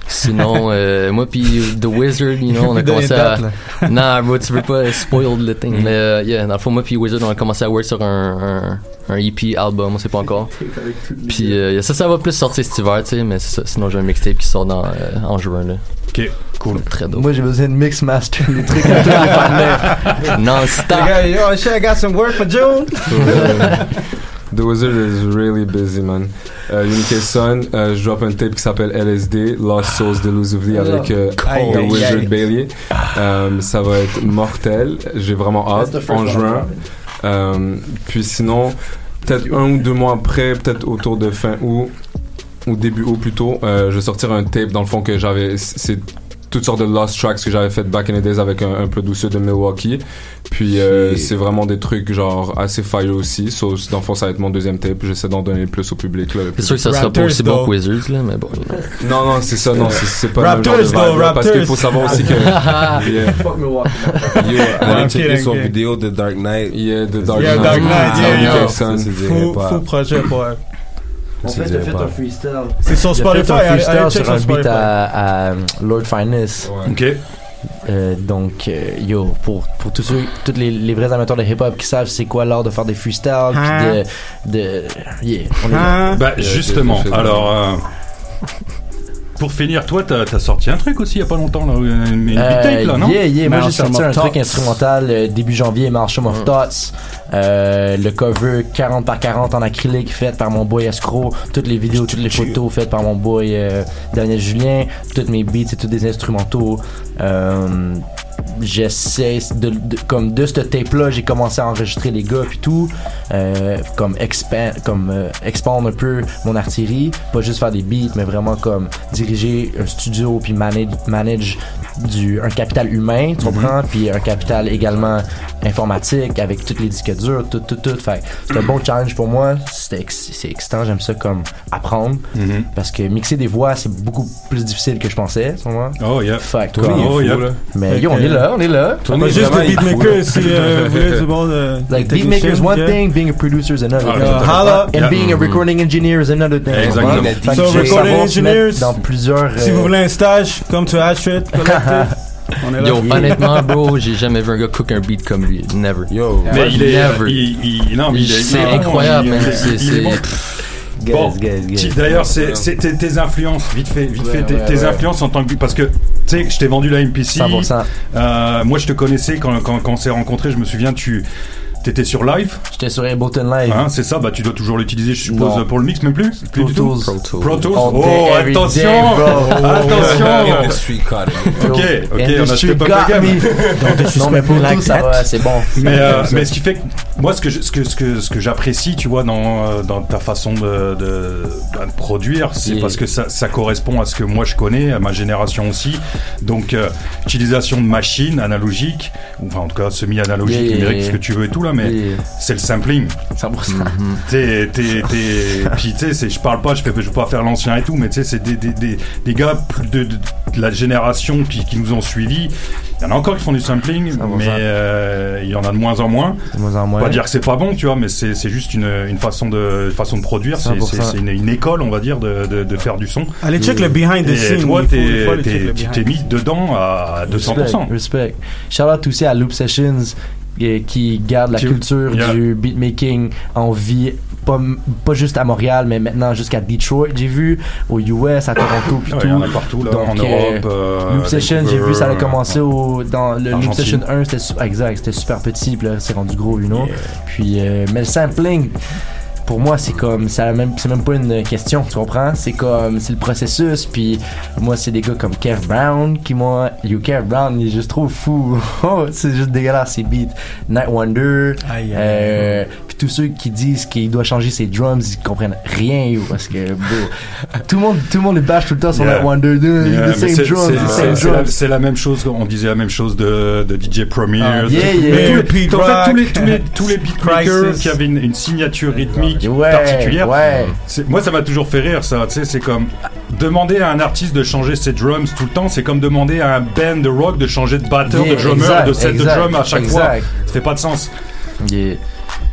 Sinon, 0.09 0.69
euh, 0.71 1.13
moi 1.13 1.27
puis 1.27 1.63
The 1.81 1.87
Wizard, 1.87 2.35
you 2.35 2.53
know, 2.53 2.71
on 2.71 2.77
a 2.77 2.83
commencé 2.83 3.13
à. 3.13 3.39
Non, 3.91 4.23
bro, 4.23 4.39
tu 4.39 4.53
veux 4.53 4.63
pas 4.63 4.91
spoil 4.93 5.39
le 5.39 5.55
thing. 5.55 5.83
Mais, 5.83 5.91
euh, 5.91 6.23
yeah, 6.23 6.47
dans 6.47 6.55
le 6.55 6.59
fond, 6.59 6.71
moi 6.71 6.83
puis 6.83 6.97
Wizard, 6.97 7.21
on 7.23 7.31
a 7.31 7.35
commencé 7.35 7.65
à 7.65 7.71
work 7.71 7.85
sur 7.85 8.03
un, 8.03 8.79
un, 9.09 9.15
un 9.15 9.17
EP 9.17 9.57
album, 9.57 9.95
on 9.95 9.99
sait 9.99 10.09
pas 10.09 10.19
encore. 10.19 10.49
Puis, 11.29 11.53
euh, 11.53 11.83
ça, 11.83 11.95
ça 11.95 12.09
va 12.09 12.19
plus 12.19 12.33
sortir 12.33 12.65
cet 12.65 12.79
hiver, 12.79 13.03
tu 13.03 13.11
sais, 13.11 13.25
mais 13.25 13.39
ça. 13.39 13.63
Sinon, 13.65 13.91
j'ai 13.91 13.99
un 13.99 14.03
mixtape 14.03 14.39
qui 14.39 14.47
sort 14.47 14.67
dans, 14.67 14.85
euh, 14.85 14.91
en 15.27 15.39
juin, 15.39 15.65
là. 15.65 15.75
Ok, 16.09 16.31
cool. 16.59 16.81
Très 16.83 17.09
dope. 17.09 17.21
Moi, 17.21 17.33
j'ai 17.33 17.43
besoin 17.43 17.69
de 17.69 17.75
mix 17.75 18.03
master, 18.03 18.47
les 18.51 18.65
trucs 18.65 18.87
à 18.87 19.03
tous 19.03 19.11
les. 19.11 20.37
Les 20.89 21.07
gars, 21.07 21.27
yo, 21.27 21.57
shit, 21.57 21.73
I 21.77 21.81
got 21.81 21.97
some 21.97 22.15
work 22.15 22.33
for 22.33 22.49
June. 22.49 22.87
The 24.55 24.61
Wizard 24.61 24.95
is 24.95 25.27
really 25.27 25.65
busy, 25.65 26.01
man. 26.01 26.29
Euh, 26.71 26.85
Unique 26.85 27.07
Son, 27.21 27.61
euh, 27.75 27.95
je 27.95 28.05
drop 28.05 28.23
un 28.23 28.33
tape 28.33 28.55
qui 28.55 28.63
s'appelle 28.63 28.91
LSD, 28.93 29.57
Lost 29.61 29.91
Souls 29.97 30.21
Delusively 30.23 30.79
avec 30.79 31.11
euh, 31.11 31.31
Aïe, 31.47 31.73
The 31.73 31.91
Wizard. 31.91 32.29
Bailey. 32.29 32.69
Euh, 33.19 33.61
ça 33.61 33.83
va 33.83 33.99
être 33.99 34.23
mortel. 34.25 34.99
J'ai 35.15 35.35
vraiment 35.35 35.69
hâte. 35.79 35.97
En 36.09 36.27
juin. 36.27 36.67
Euh, 37.25 37.77
puis 38.07 38.23
sinon, 38.23 38.73
peut-être 39.27 39.53
un 39.53 39.73
ou 39.73 39.79
deux 39.79 39.93
mois 39.95 40.13
après, 40.13 40.53
peut-être 40.55 40.87
autour 40.87 41.17
de 41.17 41.31
fin 41.31 41.57
août 41.63 41.91
ou 42.67 42.77
début 42.77 43.03
août 43.03 43.19
plutôt, 43.21 43.59
euh, 43.63 43.91
je 43.91 43.97
vais 43.97 44.01
sortir 44.03 44.33
un 44.33 44.45
tape 44.45 44.71
dans 44.71 44.81
le 44.81 44.87
fond 44.87 45.03
que 45.03 45.19
j'avais. 45.19 45.57
C'est 45.57 45.99
toutes 46.55 46.65
sortes 46.65 46.79
de 46.79 46.85
lost 46.85 47.19
tracks 47.19 47.43
que 47.45 47.51
j'avais 47.51 47.69
fait 47.69 47.83
back 47.83 48.09
in 48.11 48.21
the 48.21 48.23
days 48.23 48.39
avec 48.39 48.63
un, 48.63 48.75
un 48.75 48.87
producer 48.87 49.29
de 49.29 49.39
Milwaukee. 49.41 49.99
Puis 50.53 50.79
euh, 50.81 51.17
c'est 51.17 51.35
vraiment 51.35 51.67
des 51.67 51.81
trucs 51.81 52.13
genre 52.13 52.57
assez 52.57 52.85
fire 52.85 53.13
aussi. 53.17 53.51
So, 53.51 53.75
dans 53.91 53.99
le 53.99 54.03
fond, 54.05 54.15
ça 54.15 54.27
va 54.27 54.31
être 54.33 54.39
mon 54.39 54.51
deuxième 54.51 54.79
tape. 54.79 54.99
J'essaie 55.05 55.29
d'en 55.29 55.43
donner 55.43 55.67
plus 55.67 55.91
au 55.91 55.97
public. 55.97 56.33
Là, 56.37 56.43
C'est 56.57 56.63
sûr 56.63 56.77
que 56.77 56.81
ça 56.83 56.93
sera 56.93 57.11
pas 57.13 57.23
aussi 57.23 57.43
bon 57.43 57.57
though. 57.57 57.65
que 57.65 57.71
Wizards, 57.71 58.09
là, 58.09 58.21
mais 58.25 58.37
bon. 58.37 58.49
Non, 59.11 59.25
non, 59.27 59.39
c'est 59.41 59.57
ça, 59.57 59.75
non, 59.75 59.89
c'est- 59.91 60.29
pas 60.29 60.41
le 60.43 60.47
genre 60.47 60.55
Raptors, 60.57 60.77
de 60.79 60.83
though, 60.85 61.11
vibe, 61.13 61.21
là, 61.21 61.33
Parce 61.33 61.51
qu'il 61.51 61.67
faut 61.67 61.75
savoir 61.77 62.05
aussi 62.13 62.23
que. 62.23 62.33
yeah, 63.11 63.33
Fuck 63.33 63.59
Milwaukee. 63.59 63.91
Allez 64.81 65.09
checker 65.09 65.37
son 65.39 65.55
vidéo 65.55 65.97
de 65.97 66.09
Dark 66.11 66.37
Knight. 66.37 66.71
yeah, 66.73 67.07
The 67.07 67.25
Dark 67.25 67.41
Yeah, 67.43 67.55
Knight. 67.57 67.63
Dark 67.65 67.83
Knight, 67.83 68.13
Ah, 68.17 68.41
yeah, 68.41 68.69
fou 68.69 69.81
projet 69.81 70.21
pour 70.21 70.45
C'est 71.49 71.63
fait, 71.65 71.73
j'ai 71.73 71.81
fait 71.81 71.95
un 71.97 72.09
freestyle. 72.09 72.51
C'est 72.81 72.97
sur 72.97 73.15
Spotify. 73.17 73.47
fait 73.47 73.53
un 73.53 73.79
freestyle 73.79 74.11
sur 74.25 74.31
un 74.31 74.37
beat 74.39 74.67
à, 74.67 75.51
à 75.51 75.55
Lord 75.83 76.03
Finest. 76.05 76.71
Ok. 76.89 77.05
Euh, 77.89 78.15
donc, 78.19 78.69
euh, 78.69 78.91
yo, 79.01 79.35
pour, 79.43 79.67
pour 79.79 79.91
tous 79.93 80.03
ceux, 80.03 80.21
tous 80.45 80.53
les, 80.53 80.71
les 80.71 80.95
vrais 80.95 81.11
amateurs 81.13 81.37
de 81.37 81.43
hip-hop 81.43 81.77
qui 81.79 81.87
savent 81.87 82.09
c'est 82.09 82.27
quoi 82.27 82.45
l'art 82.45 82.63
de 82.63 82.69
faire 82.71 82.85
des 82.85 82.93
freestyles, 82.95 83.33
puis 83.53 83.61
Hein? 83.63 84.03
de, 84.47 84.51
de, 84.53 84.83
yeah, 85.23 85.43
on 85.65 85.69
est 85.69 85.73
là. 85.73 86.17
Bah, 86.17 86.33
justement, 86.37 87.03
alors. 87.13 87.79
Pour 89.39 89.53
finir, 89.53 89.85
toi, 89.85 90.03
t'as 90.03 90.23
as 90.23 90.39
sorti 90.39 90.71
un 90.71 90.77
truc 90.77 91.01
aussi 91.01 91.17
il 91.17 91.21
y 91.21 91.23
a 91.23 91.27
pas 91.27 91.37
longtemps, 91.37 91.67
là, 91.67 91.75
une, 91.75 92.07
une 92.15 92.25
beat 92.27 92.39
Euh, 92.39 92.63
tape, 92.63 92.87
là, 92.87 92.97
non? 92.99 93.09
Yeah, 93.09 93.27
yeah. 93.27 93.49
Moi, 93.49 93.61
j'ai 93.63 93.71
sorti 93.73 94.03
un 94.03 94.11
truc 94.11 94.37
instrumental 94.37 95.07
euh, 95.11 95.29
début 95.29 95.53
janvier, 95.53 95.91
Marsham 95.91 96.27
of 96.27 96.45
Thoughts. 96.45 96.93
Euh, 97.33 97.97
le 97.97 98.11
cover 98.11 98.65
40 98.73 99.05
par 99.05 99.19
40 99.19 99.55
en 99.55 99.63
acrylique 99.63 100.13
fait 100.13 100.37
par 100.37 100.51
mon 100.51 100.65
boy 100.65 100.85
Escrow. 100.85 101.33
Toutes 101.53 101.67
les 101.67 101.79
vidéos, 101.79 102.07
toutes 102.07 102.21
les 102.21 102.31
photos 102.31 102.73
faites 102.73 102.91
par 102.91 103.03
mon 103.03 103.15
boy 103.17 103.51
euh, 103.55 103.83
Daniel 104.15 104.39
Julien. 104.39 104.85
Toutes 105.15 105.29
mes 105.29 105.43
beats, 105.43 105.67
c'est 105.69 105.77
tous 105.77 105.89
des 105.89 106.07
instrumentaux. 106.09 106.79
Euh, 108.47 108.51
J'essaie 108.61 109.39
de, 109.55 109.71
de- 109.71 109.97
comme 110.07 110.33
de 110.33 110.47
ce 110.47 110.61
tape 110.61 110.93
là 110.95 111.11
j'ai 111.11 111.23
commencé 111.23 111.61
à 111.61 111.67
enregistrer 111.69 112.11
les 112.11 112.23
gars 112.23 112.43
puis 112.49 112.59
tout 112.59 112.89
euh, 113.33 113.79
comme 113.97 114.17
expand 114.21 114.73
comme 114.85 115.11
euh, 115.11 115.29
expand 115.45 115.85
un 115.87 115.93
peu 115.93 116.23
mon 116.45 116.55
artillerie 116.55 117.11
pas 117.33 117.41
juste 117.41 117.59
faire 117.59 117.73
des 117.73 117.83
beats 117.83 118.13
mais 118.15 118.23
vraiment 118.25 118.55
comme 118.57 118.89
diriger 119.13 119.73
un 119.81 119.87
studio 119.87 120.39
puis 120.43 120.53
manage 120.53 120.87
manage 121.09 121.59
du 122.09 122.41
un 122.41 122.49
capital 122.49 122.93
humain 122.93 123.35
tu 123.39 123.45
comprends? 123.47 123.83
Puis 123.91 124.09
un 124.11 124.21
capital 124.21 124.69
également 124.69 125.19
informatique 125.65 126.39
avec 126.39 126.65
tous 126.65 126.79
les 126.81 126.89
disques 126.89 127.15
durs 127.17 127.45
tout 127.51 127.61
tout 127.61 127.77
tout 127.77 127.97
fait 127.97 128.21
que 128.21 128.27
c'est 128.55 128.59
un 128.59 128.63
bon 128.63 128.81
challenge 128.85 129.15
pour 129.15 129.29
moi 129.29 129.55
ex- 129.93 130.31
c'est 130.33 130.51
excitant 130.51 130.85
j'aime 130.85 131.01
ça 131.01 131.15
comme 131.15 131.43
apprendre 131.73 132.17
Mhm. 132.35 132.65
parce 132.75 132.91
que 132.91 133.03
mixer 133.05 133.37
des 133.37 133.47
voix 133.47 133.75
c'est 133.77 133.91
beaucoup 133.91 134.29
plus 134.51 134.65
difficile 134.65 134.99
que 134.99 135.09
je 135.09 135.17
pensais 135.17 135.55
comprends? 135.63 135.91
Oh 136.05 136.21
yeah. 136.23 136.39
fait 136.39 136.73
comme- 136.75 136.85
fou, 136.85 137.21
Yeah. 137.21 137.37
là. 137.37 137.49
mais 137.75 138.01
yo 138.01 138.11
on 138.13 138.19
est 138.19 138.29
là 138.35 138.53
on 138.57 138.61
est 138.61 138.69
là 138.69 138.99
Tony 139.03 139.25
juste 139.31 139.41
vraiment, 139.41 139.59
le 139.59 139.65
il 139.65 139.71
est 139.73 139.75
fou, 139.77 139.85
beatmaker, 139.87 140.17
là. 140.17 140.23
si, 140.23 140.39
euh, 140.45 140.85
vous 140.87 140.91
voulez 140.93 141.21
du 141.21 141.27
bon, 141.27 141.49
euh, 141.51 141.79
like 141.91 142.09
technicien, 142.09 142.31
beatmaker 142.31 142.57
is 142.57 142.61
one 142.61 142.79
yeah. 142.79 142.87
thing 142.87 143.13
being 143.13 143.31
a 143.31 143.33
producer 143.33 143.75
is 143.75 143.83
another 143.83 144.07
Ah, 144.09 144.87
thing. 144.91 145.01
and 145.01 145.05
Yeah. 145.05 145.09
being 145.11 145.33
a 145.33 145.37
recording 145.37 145.81
engineer 145.81 146.21
is 146.21 146.31
another 146.31 146.59
thing 146.61 146.75
Exactement. 146.75 147.23
Fait 147.43 147.55
So, 147.55 147.71
recording 147.79 148.15
engineers, 148.17 148.81
dans 148.81 148.95
plusieurs 148.95 149.51
Si 149.59 149.71
euh, 149.71 149.75
vous 149.75 149.83
voulez 149.83 149.99
un 149.99 150.09
stage, 150.09 150.61
come 150.71 150.85
to 150.87 150.99
Astrid 150.99 151.45
Collective. 151.51 152.07
On 152.69 152.75
est 152.75 152.81
là. 152.83 152.89
Yo, 152.89 152.97
honnêtement, 153.11 153.63
bro, 153.63 153.99
j'ai 153.99 154.15
jamais 154.15 154.43
vu 154.43 154.51
un 154.53 154.59
gars 154.59 154.69
cook 154.69 154.93
un 154.93 155.01
beat 155.01 155.25
comme 155.25 155.47
lui. 155.47 155.65
Never. 155.75 156.03
Yo, 156.11 156.45
Mais 156.53 156.69
il 156.71 156.83
est. 156.83 156.93
Never. 156.93 157.31
Il, 157.33 157.59
il- 157.91 157.97
non, 157.97 158.13
mais 158.13 158.21
il 158.21 158.31
est. 158.31 158.35
C'est 158.43 158.59
il 158.59 158.61
est 158.61 158.67
bon, 158.67 158.75
incroyable, 158.77 159.29
man. 159.31 159.39
c'est- 159.51 159.79
bon. 161.13 161.33
D'ailleurs, 161.97 162.27
c'est 162.27 162.57
c'est 162.57 162.77
tes, 162.77 162.97
tes 162.97 163.19
influences, 163.19 163.65
vite 163.75 163.89
fait, 163.89 164.07
vite 164.07 164.27
fait, 164.27 164.39
Ouais, 164.39 164.45
tes, 164.45 164.55
ouais, 164.55 164.65
tes 164.65 164.77
ouais. 164.79 164.85
influences 164.85 165.23
en 165.23 165.29
tant 165.29 165.45
que 165.45 165.55
parce 165.55 165.75
que 165.75 165.83
tu 165.83 165.91
sais, 166.27 166.49
je 166.51 166.59
t'ai 166.59 166.67
vendu 166.67 166.89
la 166.89 167.05
MPC. 167.05 167.41
100%. 167.41 167.85
Euh, 168.17 168.65
moi, 168.65 168.79
je 168.79 168.87
te 168.87 168.93
connaissais 168.93 169.39
quand, 169.39 169.59
quand, 169.61 169.79
quand 169.81 169.93
on 169.93 169.97
s'est 169.97 170.11
rencontrés. 170.11 170.51
Je 170.51 170.57
me 170.57 170.65
souviens, 170.65 170.93
tu 170.93 171.25
t'étais 171.85 172.05
sur 172.05 172.25
live. 172.25 172.57
J'étais 172.73 172.89
sur 172.91 173.05
Ableton 173.05 173.45
Live. 173.45 173.73
Hein, 173.77 173.87
c'est 173.89 174.03
ça. 174.03 174.19
Bah, 174.19 174.31
tu 174.33 174.43
dois 174.43 174.53
toujours 174.53 174.77
l'utiliser, 174.79 175.15
je 175.15 175.23
suppose, 175.23 175.57
Non. 175.57 175.65
pour 175.65 175.79
le 175.79 175.85
mix, 175.85 176.03
même 176.03 176.13
plus. 176.13 176.31
Plus 176.53 176.63
Pro 176.63 176.69
du 176.71 176.75
tout. 176.75 177.01
Tools. 177.05 177.41
Pro 177.41 177.57
Tools. 177.57 177.73
Oh, 177.77 178.29
attention, 178.37 178.83
day, 178.83 178.91
attention. 179.65 180.27
Industry 180.63 180.99
cut. 180.99 181.31
Ok, 181.69 181.71
ok, 181.71 182.11
on 182.13 182.19
a 182.19 182.23
Industry 182.25 182.57
step 182.69 182.83
up 182.83 182.89
got 182.89 182.95
the 183.07 183.09
game. 183.09 183.23
me. 183.23 183.41
Non, 184.19 184.31
mais 184.31 184.43
pour 184.43 184.57
tout, 184.57 184.81
ça 184.81 185.03
va, 185.03 185.25
c'est 185.25 185.43
bon. 185.43 185.61
Mais, 185.79 185.99
euh, 185.99 186.23
mais 186.33 186.45
ce 186.45 186.53
qui 186.53 186.61
fait 186.61 186.75
que 186.75 186.81
moi, 187.21 187.33
ce 187.33 187.41
que 187.41 187.51
je- 187.51 187.61
ce 187.61 187.71
que 187.71 187.85
ce 187.85 187.95
que 187.97 188.21
ce 188.21 188.31
que 188.31 188.41
j'apprécie, 188.41 188.97
tu 188.97 189.09
vois, 189.09 189.23
dans 189.23 189.69
euh, 189.71 189.83
dans 189.83 190.03
ta 190.03 190.19
façon 190.19 190.53
de 190.55 190.95
de, 190.95 191.05
de 191.05 191.93
produire, 191.97 192.51
c'est 192.55 192.77
parce 192.81 192.97
que 192.97 193.07
ça 193.07 193.27
ça 193.29 193.49
correspond 193.49 194.01
à 194.01 194.05
ce 194.07 194.15
que 194.15 194.25
moi 194.25 194.45
je 194.45 194.55
connais, 194.57 194.93
à 194.93 194.99
ma 194.99 195.13
génération 195.13 195.69
aussi. 195.69 195.99
Donc 196.43 196.73
euh, 196.75 196.89
utilisation 197.25 197.81
de 197.81 197.87
machines 197.87 198.41
analogiques, 198.41 199.13
ou 199.41 199.47
enfin 199.49 199.61
en 199.61 199.69
tout 199.69 199.77
cas 199.77 199.91
semi-analogiques, 199.91 200.71
numériques, 200.73 201.05
ce 201.05 201.11
que 201.11 201.17
tu 201.17 201.33
veux 201.33 201.45
et 201.45 201.49
tout 201.49 201.63
là, 201.63 201.73
mais 201.75 201.93
c'est 202.41 202.55
le 202.55 202.59
sampling. 202.59 203.07
100%. 203.37 203.73
T'es, 204.31 204.69
t'es, 204.73 205.03
t'es, 205.09 205.69
puis 205.77 205.93
tu 205.93 205.99
sais, 205.99 206.15
c'est- 206.15 206.31
je 206.31 206.41
parle 206.41 206.61
pas, 206.63 206.75
je 206.75 206.83
je 206.85 206.91
veux 206.91 207.11
pas 207.13 207.27
faire 207.27 207.43
l'ancien 207.43 207.77
et 207.77 207.83
tout, 207.83 207.97
mais 207.97 208.09
tu 208.09 208.15
sais, 208.15 208.25
c'est 208.25 208.43
des, 208.43 208.57
des, 208.57 208.73
des, 208.73 208.97
des 209.25 209.35
gars 209.35 209.59
de, 209.93 210.05
de, 210.05 210.17
de 210.55 210.61
la 210.61 210.71
génération 210.71 211.43
qui, 211.45 211.65
qui 211.65 211.79
nous 211.79 211.93
ont 211.93 212.01
suivis. 212.01 212.49
Il 213.01 213.03
y 213.03 213.07
en 213.07 213.11
a 213.11 213.15
encore 213.15 213.37
qui 213.37 213.43
font 213.43 213.53
du 213.53 213.61
sampling, 213.61 214.15
mais 214.39 214.47
euh, 214.49 215.41
il 215.43 215.51
y 215.51 215.55
en 215.57 215.63
a 215.63 215.73
de 215.73 215.77
moins 215.77 215.99
en 216.01 216.09
moins. 216.09 216.37
De 216.55 216.61
moins 216.61 216.77
en 216.77 216.87
moins. 216.87 217.01
Pas 217.01 217.09
dire 217.09 217.25
que 217.25 217.31
c'est 217.31 217.45
pas 217.45 217.57
bon, 217.57 217.75
tu 217.75 217.87
vois, 217.87 217.97
mais 217.97 218.09
c'est, 218.09 218.35
c'est 218.35 218.49
juste 218.49 218.73
une, 218.73 218.89
une 219.09 219.19
façon 219.19 219.49
de, 219.49 219.91
façon 219.95 220.17
de 220.17 220.23
produire. 220.23 220.59
C'est, 220.59 220.71
100%. 220.71 220.87
c'est, 220.91 221.03
c'est 221.03 221.19
une, 221.19 221.29
une 221.29 221.49
école, 221.49 221.83
on 221.83 221.91
va 221.91 222.01
dire, 222.01 222.19
de, 222.19 222.47
de, 222.47 222.65
de 222.65 222.77
faire 222.77 222.97
du 222.97 223.07
son. 223.09 223.27
Allez, 223.43 223.59
check 223.59 223.81
le 223.81 223.89
behind 223.89 224.25
the 224.27 224.31
Et 224.31 224.37
scene, 224.37 224.61
toi, 224.63 224.83
t'es, 224.89 225.27
tu 225.75 225.87
t'es 225.89 226.05
mis 226.05 226.23
dedans 226.31 226.75
à 226.77 227.27
200%. 227.31 227.57
Respect, 227.57 227.93
respect. 227.93 228.35
Shout 228.71 228.85
out 228.85 229.07
aussi 229.07 229.27
à 229.27 229.35
Loop 229.35 229.53
Sessions 229.53 229.97
qui 230.57 231.19
garde 231.27 231.53
la 231.53 231.59
culture 231.59 232.15
Yeah. 232.15 232.33
du 232.35 232.55
beatmaking 232.55 233.31
en 233.55 233.71
vie, 233.73 234.13
pas, 234.45 234.61
pas 235.05 235.15
juste 235.15 235.37
à 235.39 235.45
Montréal, 235.45 235.87
mais 235.89 235.99
maintenant 235.99 236.35
jusqu'à 236.35 236.61
Detroit, 236.61 237.09
j'ai 237.15 237.27
vu, 237.27 237.59
aux 237.89 237.99
US, 237.99 238.49
à 238.49 238.55
Toronto, 238.55 239.01
puis 239.03 239.15
Ouais, 239.15 239.21
tout. 239.21 239.43
a 239.43 239.49
partout, 239.53 239.83
là, 239.83 239.91
en 239.97 240.15
Europe, 240.15 240.67
euh, 240.67 241.15
Loop 241.17 241.27
Sessions, 241.27 241.65
j'ai 241.69 241.79
vu, 241.79 241.95
ça 241.95 242.11
a 242.11 242.15
commencé 242.15 242.61
au, 242.61 243.03
dans 243.05 243.35
le 243.35 243.51
Loop. 243.53 243.73
Session 243.75 244.01
1, 244.07 244.25
c'était 244.25 244.39
su- 244.39 244.55
exact, 244.61 244.99
c'était 244.99 245.13
super 245.13 245.41
petit, 245.41 245.77
puis 245.77 245.89
là, 245.89 245.95
c'est 245.99 246.13
rendu 246.13 246.37
gros, 246.37 246.61
you 246.61 246.67
know. 246.69 246.87
Puis, 247.27 247.57
euh, 247.59 247.87
mais 247.95 248.01
le 248.01 248.07
sampling, 248.07 248.69
pour 249.47 249.61
moi, 249.61 249.77
c'est 249.79 249.93
comme, 249.93 250.29
ça 250.29 250.53
même, 250.53 250.73
c'est 250.77 250.89
même 250.89 251.03
pas 251.03 251.15
une 251.15 251.43
question, 251.43 251.83
tu 251.83 251.95
comprends? 251.95 252.33
C'est 252.35 252.53
comme, 252.53 252.99
c'est 252.99 253.13
le 253.13 253.19
processus, 253.19 253.87
puis 253.87 254.19
moi, 254.61 254.77
c'est 254.77 254.91
des 254.91 255.01
gars 255.01 255.15
comme 255.15 255.37
Kev 255.37 255.67
Brown 255.67 256.19
qui, 256.19 256.35
moi, 256.35 256.71
yo, 256.83 256.99
Kev 256.99 257.25
Brown, 257.25 257.61
il 257.61 257.69
est 257.69 257.71
juste 257.71 257.91
trop 257.91 258.09
fou. 258.09 258.59
Oh, 258.83 259.07
c'est 259.11 259.33
juste 259.33 259.51
dégueulasse, 259.51 259.95
ses 259.95 260.03
beats. 260.03 260.35
Night 260.69 260.89
Wonder, 260.89 261.55
Aïe, 261.71 261.85
aïe, 261.85 261.95
euh, 261.95 262.65
puis 262.97 263.07
tous 263.07 263.13
ceux 263.13 263.27
qui 263.29 263.51
disent 263.51 263.87
qu'il 263.87 264.11
doit 264.11 264.25
changer 264.25 264.51
ses 264.51 264.67
drums, 264.67 265.15
ils 265.15 265.23
comprennent 265.23 265.57
rien, 265.65 266.07
yo, 266.07 266.21
parce 266.29 266.49
que, 266.49 266.73
bro, 266.73 266.87
tout 267.69 267.77
le 267.77 267.83
monde, 267.83 267.97
tout 268.11 268.19
le 268.19 268.23
monde 268.23 268.37
les 268.37 268.43
bâche 268.43 268.67
tout 268.67 268.75
le 268.75 268.81
temps 268.81 268.93
sur 268.93 269.05
Yeah. 269.05 269.15
Night 269.15 269.25
Wonder, 269.25 269.59
dude, 269.59 269.93
Yeah, 269.93 270.13
the 270.13 270.17
same 270.17 270.29
c'est- 270.31 270.45
drums, 270.49 270.67
c'est- 270.73 270.85
the 270.85 270.89
same 271.17 271.31
la- 271.33 271.37
drums. 271.39 271.51
C'est 271.51 271.69
la 271.69 271.79
même 271.79 271.97
chose, 271.97 272.25
on 272.27 272.45
disait 272.47 272.69
la 272.69 272.75
même 272.75 272.91
chose 272.91 273.17
de, 273.17 273.65
de 273.69 273.77
DJ 273.77 274.05
Premier. 274.09 274.43
Ah, 274.43 274.63
yeah, 274.69 274.93
tous 274.93 274.99
yeah. 275.01 275.37
les- 275.37 275.43
Pete 275.43 275.75
en 275.75 275.81
fait, 275.81 276.11
tous 276.11 276.17
les, 276.17 276.23
Rock, 276.25 276.33
tous 276.35 276.45
les, 276.45 276.61
tous 276.75 276.89
les 276.89 276.97
beatmakers 276.99 277.75
qui 277.75 277.89
avaient 277.89 278.05
une, 278.07 278.19
une 278.19 278.35
signature 278.35 278.95
rythmique 278.95 279.47
Ouais, 279.51 279.71
particulière. 279.71 280.29
ouais. 280.29 280.67
Moi, 281.09 281.21
ça 281.23 281.31
m'a 281.31 281.43
toujours 281.43 281.69
fait 281.69 281.81
rire, 281.81 282.03
ça. 282.05 282.25
Tu 282.29 282.35
sais, 282.35 282.45
c'est 282.45 282.61
comme 282.61 282.87
demander 283.39 283.79
à 283.81 283.91
un 283.91 284.01
artiste 284.01 284.35
de 284.35 284.43
changer 284.43 284.77
ses 284.77 284.93
drums 284.93 285.33
tout 285.37 285.45
le 285.45 285.51
temps, 285.51 285.69
c'est 285.69 285.83
comme 285.83 286.01
demander 286.01 286.41
à 286.41 286.57
un 286.57 286.61
band 286.61 286.97
de 287.03 287.09
rock 287.09 287.39
de 287.39 287.47
changer 287.47 287.79
de 287.79 287.89
batteur, 287.89 288.25
Yeah, 288.27 288.37
de 288.37 288.41
drummer, 288.41 288.63
exact, 288.65 288.89
de 288.89 288.93
set 288.93 289.11
exact, 289.15 289.35
de 289.37 289.41
drum 289.41 289.55
à 289.55 289.65
chaque 289.65 289.85
fois. 289.87 290.13
Ça 290.47 290.53
fait 290.53 290.61
pas 290.61 290.75
de 290.75 290.79
sens. 290.79 291.11
Yeah. 291.71 291.97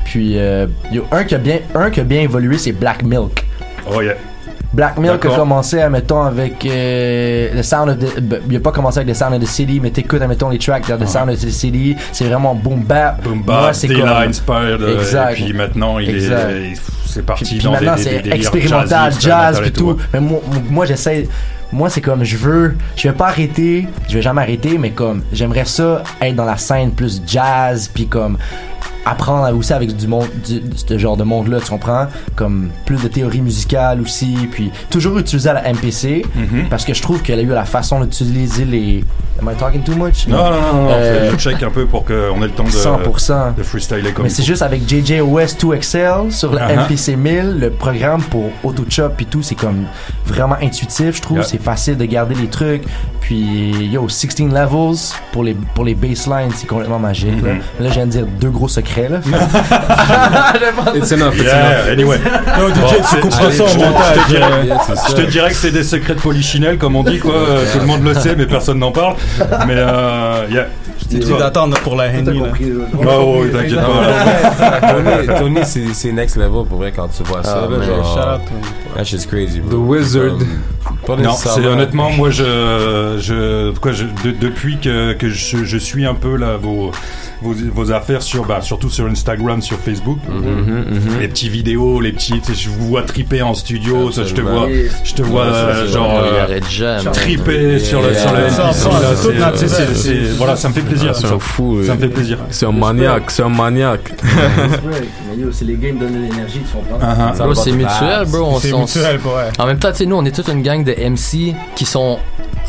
Puis, 0.05 0.37
euh, 0.37 0.67
yo, 0.91 1.05
un 1.11 1.23
qui 1.23 1.35
a 1.35 1.37
bien, 1.37 1.59
un 1.75 1.89
qui 1.89 1.99
a 1.99 2.03
bien 2.03 2.21
évolué, 2.21 2.57
c'est 2.57 2.71
Black 2.73 3.03
Milk. 3.03 3.45
Oh 3.89 4.01
yeah. 4.01 4.13
Black 4.73 4.97
Milk 4.97 5.25
a 5.25 5.29
commencé, 5.35 5.81
admettons, 5.81 6.21
avec 6.23 6.65
euh, 6.65 7.49
le 7.53 7.61
Sound 7.61 7.89
of 7.89 7.99
the... 7.99 8.21
ben, 8.21 8.39
Il 8.49 8.55
a 8.55 8.59
pas 8.61 8.71
commencé 8.71 8.99
avec 8.99 9.09
le 9.09 9.13
Sound 9.13 9.33
of 9.33 9.41
the 9.41 9.45
City, 9.47 9.79
mais 9.81 9.89
t'écoutes, 9.91 10.21
admettons, 10.21 10.49
les 10.49 10.57
tracks 10.59 10.87
de 10.89 10.95
The 10.95 11.07
Sound 11.07 11.29
of 11.29 11.39
the 11.39 11.49
City. 11.49 11.95
C'est 12.13 12.23
vraiment 12.25 12.55
boom 12.55 12.81
bap. 12.83 13.21
Boom 13.21 13.41
bap, 13.41 13.75
c'est 13.75 13.89
comme- 13.89 14.07
inspired. 14.07 14.81
euh, 14.81 14.97
Exact. 14.99 15.31
Et 15.39 15.43
puis 15.43 15.53
maintenant, 15.53 15.99
il 15.99 16.09
Exact. 16.09 16.49
est, 16.51 16.73
c'est 17.05 17.25
parti 17.25 17.43
Puis, 17.43 17.55
puis 17.55 17.63
dans 17.65 17.71
maintenant, 17.71 17.95
c'est 17.97 18.25
expérimental, 18.27 19.13
jazz, 19.19 19.57
et 19.59 19.61
puis 19.63 19.71
tout. 19.73 19.97
Mais 20.13 20.21
moi, 20.21 20.39
moi 20.69 20.85
j'essaie. 20.85 21.27
Moi, 21.73 21.89
c'est 21.89 22.01
comme 22.01 22.23
je 22.23 22.35
veux. 22.37 22.75
Je 22.95 23.07
vais 23.09 23.13
pas 23.13 23.27
arrêter. 23.27 23.87
Je 24.07 24.15
vais 24.15 24.21
jamais 24.21 24.41
arrêter, 24.41 24.77
mais 24.77 24.91
comme 24.91 25.21
j'aimerais 25.33 25.65
ça 25.65 26.03
être 26.21 26.35
dans 26.35 26.45
la 26.45 26.57
scène 26.57 26.91
plus 26.91 27.21
jazz, 27.27 27.89
puis 27.93 28.07
comme 28.07 28.37
apprendre 29.05 29.55
aussi 29.57 29.73
avec 29.73 29.95
du 29.95 30.07
monde, 30.07 30.27
du, 30.45 30.61
ce 30.75 30.97
genre 30.97 31.17
de 31.17 31.23
monde-là, 31.23 31.59
tu 31.63 31.69
comprends? 31.69 32.07
Comme 32.35 32.69
plus 32.85 33.01
de 33.01 33.07
théorie 33.07 33.41
musicale 33.41 34.01
aussi, 34.01 34.35
puis 34.51 34.71
toujours 34.89 35.17
utiliser 35.17 35.51
la 35.53 35.63
MPC, 35.73 36.23
Mhm. 36.35 36.69
parce 36.69 36.85
que 36.85 36.93
je 36.93 37.01
trouve 37.01 37.21
qu'elle 37.21 37.39
a 37.39 37.41
eu 37.43 37.47
la 37.47 37.65
façon 37.65 37.99
d'utiliser 38.01 38.65
les. 38.65 39.03
Am 39.41 39.49
I 39.51 39.55
talking 39.57 39.81
too 39.81 39.95
much? 39.95 40.27
Non, 40.27 40.37
non, 40.37 40.51
non, 40.51 40.73
non, 40.83 40.87
Euh, 40.91 41.31
je 41.31 41.37
check 41.37 41.63
un 41.63 41.71
peu 41.71 41.85
pour 41.87 42.05
qu'on 42.05 42.13
ait 42.13 42.45
le 42.45 42.49
temps 42.51 42.63
de, 42.63 42.69
100%. 42.69 43.53
de 43.57 43.63
freestyler 43.63 44.11
comme 44.11 44.23
Mais 44.25 44.29
c'est 44.29 44.43
juste 44.43 44.61
avec 44.61 44.87
JJOS 44.87 45.55
2XL 45.57 46.31
sur 46.31 46.51
le 46.51 46.59
Uh-huh. 46.59 46.83
MPC 46.85 47.15
1000, 47.15 47.57
le 47.59 47.71
programme 47.71 48.21
pour 48.21 48.51
AutoChop 48.63 49.13
et 49.19 49.25
tout, 49.25 49.41
c'est 49.41 49.55
comme 49.55 49.85
vraiment 50.27 50.57
intuitif, 50.61 51.15
je 51.17 51.21
trouve. 51.21 51.37
Yeah. 51.37 51.47
C'est 51.47 51.61
facile 51.61 51.97
de 51.97 52.05
garder 52.05 52.35
les 52.35 52.47
trucs. 52.47 52.83
Puis, 53.21 53.87
yo, 53.91 54.07
16 54.09 54.39
levels 54.51 54.97
pour 55.31 55.43
les, 55.43 55.55
pour 55.73 55.85
les 55.85 55.95
basslines, 55.95 56.51
c'est 56.53 56.67
complètement 56.67 56.99
magique. 56.99 57.41
là. 57.41 57.53
Mhm. 57.53 57.59
Là, 57.79 57.89
je 57.89 57.93
viens 57.93 58.05
de 58.05 58.11
dire 58.11 58.25
deux 58.39 58.49
gros 58.49 58.67
secrets. 58.71 59.09
Là. 59.09 59.19
It's 60.95 61.11
enough, 61.11 61.33
it's 61.35 61.43
Yeah, 61.43 61.81
enough. 61.83 61.89
anyway. 61.91 62.17
Yo, 62.59 62.69
DJ, 62.69 62.97
tu 62.97 63.03
c'est- 63.05 63.19
couperas 63.19 63.51
ça 63.51 63.63
te- 63.65 63.77
montage, 63.77 64.15
Je 64.15 64.21
te 64.21 64.27
dirais, 64.29 64.51
euh, 64.51 64.95
je 65.09 65.13
te 65.13 65.21
dirais 65.31 65.49
que 65.49 65.55
c'est 65.55 65.71
des 65.71 65.83
secrets 65.83 66.15
de 66.15 66.19
polichinelle, 66.19 66.77
comme 66.77 66.95
on 66.95 67.03
dit, 67.03 67.19
quoi. 67.19 67.33
Euh, 67.33 67.65
Tout 67.71 67.79
le 67.79 67.85
monde 67.85 68.03
le 68.03 68.13
sait, 68.13 68.35
mais 68.35 68.45
personne 68.45 68.79
n'en 68.79 68.91
parle. 68.91 69.15
Mais, 69.67 69.75
euh, 69.77 70.45
yeah. 70.49 70.65
T'es 71.09 71.17
obligé 71.17 71.37
d'attendre 71.37 71.77
pour 71.79 71.95
la 71.97 72.05
Henny. 72.07 72.39
là. 72.39 72.45
Oh, 73.19 73.41
oui, 73.41 73.51
t'inquiète 73.51 73.79
pas. 73.81 74.93
Tony, 74.93 75.27
Tony 75.39 75.59
c'est 75.65 75.93
c'est 75.93 76.11
next 76.13 76.37
level 76.37 76.65
pour 76.69 76.77
vrai 76.77 76.93
quand 76.95 77.09
tu 77.09 77.23
vois 77.23 77.43
ça. 77.43 77.67
Ah. 78.15 78.39
That 78.95 79.03
shit's 79.03 79.25
crazy, 79.25 79.59
bro. 79.59 79.77
The 79.77 79.81
Wizard. 79.89 80.37
Non, 81.19 81.33
c'est 81.33 81.65
honnêtement, 81.65 82.11
moi, 82.11 82.29
je, 82.29 83.17
je, 83.19 83.71
quoi, 83.79 83.91
je 83.91 84.03
de- 84.05 84.31
depuis 84.39 84.77
que, 84.77 85.13
que 85.13 85.27
je, 85.29 85.65
je 85.65 85.77
suis 85.77 86.05
un 86.05 86.13
peu 86.13 86.37
là 86.37 86.55
vos, 86.61 86.91
vos, 87.41 87.53
vos 87.73 87.91
affaires 87.91 88.21
sur, 88.21 88.45
bah, 88.45 88.59
surtout 88.61 88.89
sur 88.89 89.05
Instagram, 89.05 89.61
sur 89.61 89.77
Facebook, 89.77 90.19
Mhm, 90.27 91.19
les 91.19 91.27
petits 91.27 91.49
vidéos, 91.49 91.99
les 92.01 92.11
petits, 92.11 92.41
je 92.53 92.69
vous 92.69 92.87
vois 92.87 93.03
triper 93.03 93.41
en 93.41 93.53
studio, 93.53 94.11
ça, 94.11 94.23
je 94.25 94.33
te 94.33 94.41
vois, 94.41 94.67
je 95.03 95.13
te 95.13 95.21
vois 95.21 95.45
Ouais, 95.45 95.51
ça, 95.51 95.57
euh, 95.57 95.87
genre 95.87 96.23
euh, 96.23 97.11
triper 97.11 97.79
sur 97.79 98.01
le, 98.01 98.13
sur 98.13 98.29
voilà, 100.37 100.55
ça 100.55 100.69
me 100.69 100.73
fait 100.73 100.81
plaisir. 100.81 101.11
Ah, 101.11 101.17
c'est 101.19 101.27
ça. 101.27 101.33
un 101.33 101.39
fou. 101.39 101.83
Ça 101.85 101.95
me 101.95 101.99
fait 101.99 102.09
plaisir. 102.09 102.37
C'est 102.49 102.65
un 102.65 102.71
maniaque, 102.71 103.31
c'est 103.31 103.43
un 103.43 103.49
maniaque. 103.49 104.11
C'est 105.53 105.65
les 105.65 105.75
games 105.75 105.97
donnent 105.97 106.21
l'énergie, 106.21 106.59
tu 106.59 106.77
comprends? 106.77 106.99
Uh-huh. 106.99 107.37
Bro, 107.37 107.55
c'est 107.55 107.71
mutuel, 107.71 108.25
bro. 108.27 108.43
On 108.43 108.59
C'est 108.59 108.73
mutuel. 108.73 109.19
En 109.57 109.65
même 109.65 109.79
temps, 109.79 109.91
tu 109.91 109.97
sais, 109.99 110.05
nous, 110.05 110.15
on 110.15 110.25
est 110.25 110.35
toute 110.35 110.47
une 110.49 110.61
gang 110.61 110.83
de 110.83 110.91
MC 110.91 111.55
qui 111.75 111.85
sont 111.85 112.19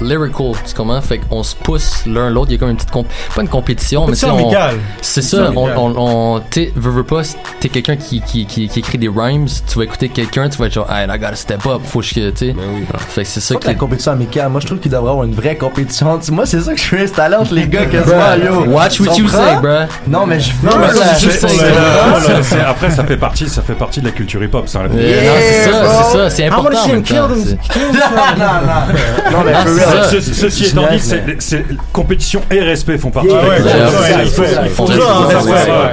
lyrical, 0.00 0.52
tu 0.66 0.74
comprends? 0.74 1.00
Fait 1.00 1.18
qu'on 1.18 1.42
se 1.42 1.54
pousse 1.54 2.02
l'un 2.06 2.30
l'autre. 2.30 2.50
Il 2.50 2.54
y 2.54 2.56
a 2.56 2.58
comme 2.58 2.70
une 2.70 2.76
petite 2.76 2.90
comp... 2.90 3.06
pas 3.34 3.42
une 3.42 3.48
compétition, 3.48 4.06
mais 4.06 4.16
tu. 4.16 4.26
C'est 5.00 5.22
ça. 5.22 5.50
On, 5.54 5.68
on, 5.76 5.94
on 6.36 6.40
t'es, 6.50 6.72
veux, 6.76 6.90
veux 6.90 7.04
pas, 7.04 7.22
t'es 7.60 7.68
quelqu'un 7.68 7.96
qui, 7.96 8.20
qui, 8.20 8.46
qui, 8.46 8.68
qui 8.68 8.78
écrit 8.78 8.98
des 8.98 9.08
rhymes. 9.08 9.46
Tu 9.68 9.78
vas 9.78 9.84
écouter 9.84 10.08
quelqu'un, 10.08 10.48
tu 10.48 10.58
vas 10.58 10.66
être 10.66 10.72
genre, 10.72 10.90
hey, 10.90 11.06
I 11.08 11.18
gotta 11.18 11.36
step 11.36 11.66
up. 11.66 11.80
Faut 11.84 12.00
que 12.00 12.06
je, 12.06 12.12
tu 12.30 12.32
sais. 12.36 12.54
Fait 13.08 13.22
que 13.22 13.28
c'est 13.28 13.40
ça 13.40 13.54
qui 13.56 13.66
la 13.68 13.74
compétition 13.74 14.12
amicale. 14.12 14.48
Moi, 14.48 14.60
je 14.60 14.66
trouve 14.66 14.78
qu'il 14.78 14.90
devrait 14.90 15.06
y 15.06 15.10
avoir 15.10 15.24
une 15.24 15.34
vraie 15.34 15.56
compétition. 15.56 16.18
Tu- 16.18 16.32
Moi, 16.32 16.46
c'est 16.46 16.60
ça 16.60 16.72
que 16.72 16.78
je 16.78 16.84
suis 16.84 17.00
installé 17.00 17.36
entre 17.36 17.54
les 17.54 17.66
gars 17.66 17.86
quasiment, 17.90 18.34
yo. 18.44 18.64
Watch 18.64 19.00
what 19.00 19.14
Tu 19.14 19.22
you 19.22 19.28
say, 19.28 19.56
bro. 19.60 19.86
Non, 20.06 20.26
mais 20.26 20.40
je 20.40 20.52
veux 20.62 20.70
après, 22.66 22.90
ça 22.90 23.04
fait 23.04 23.16
partie, 23.16 23.48
ça 23.48 23.62
fait 23.62 23.74
partie 23.74 24.00
de 24.00 24.06
la 24.06 24.12
culture 24.12 24.42
hip-hop, 24.42 24.68
ça. 24.68 24.80
C'est 24.90 25.70
ça, 25.70 26.02
c'est 26.10 26.18
ça, 26.18 26.30
c'est 26.30 26.46
important. 26.46 26.86
Non, 29.30 29.44
non. 29.44 29.52
Ça. 29.82 30.04
Ce- 30.10 30.20
ceci 30.20 30.64
étant 30.66 30.86
dit, 30.90 30.98
c'est, 31.00 31.26
mais- 31.26 31.36
c'est 31.38 31.64
compétition 31.92 32.40
et 32.50 32.60
respect 32.60 32.98
font 32.98 33.10
partie. 33.10 33.30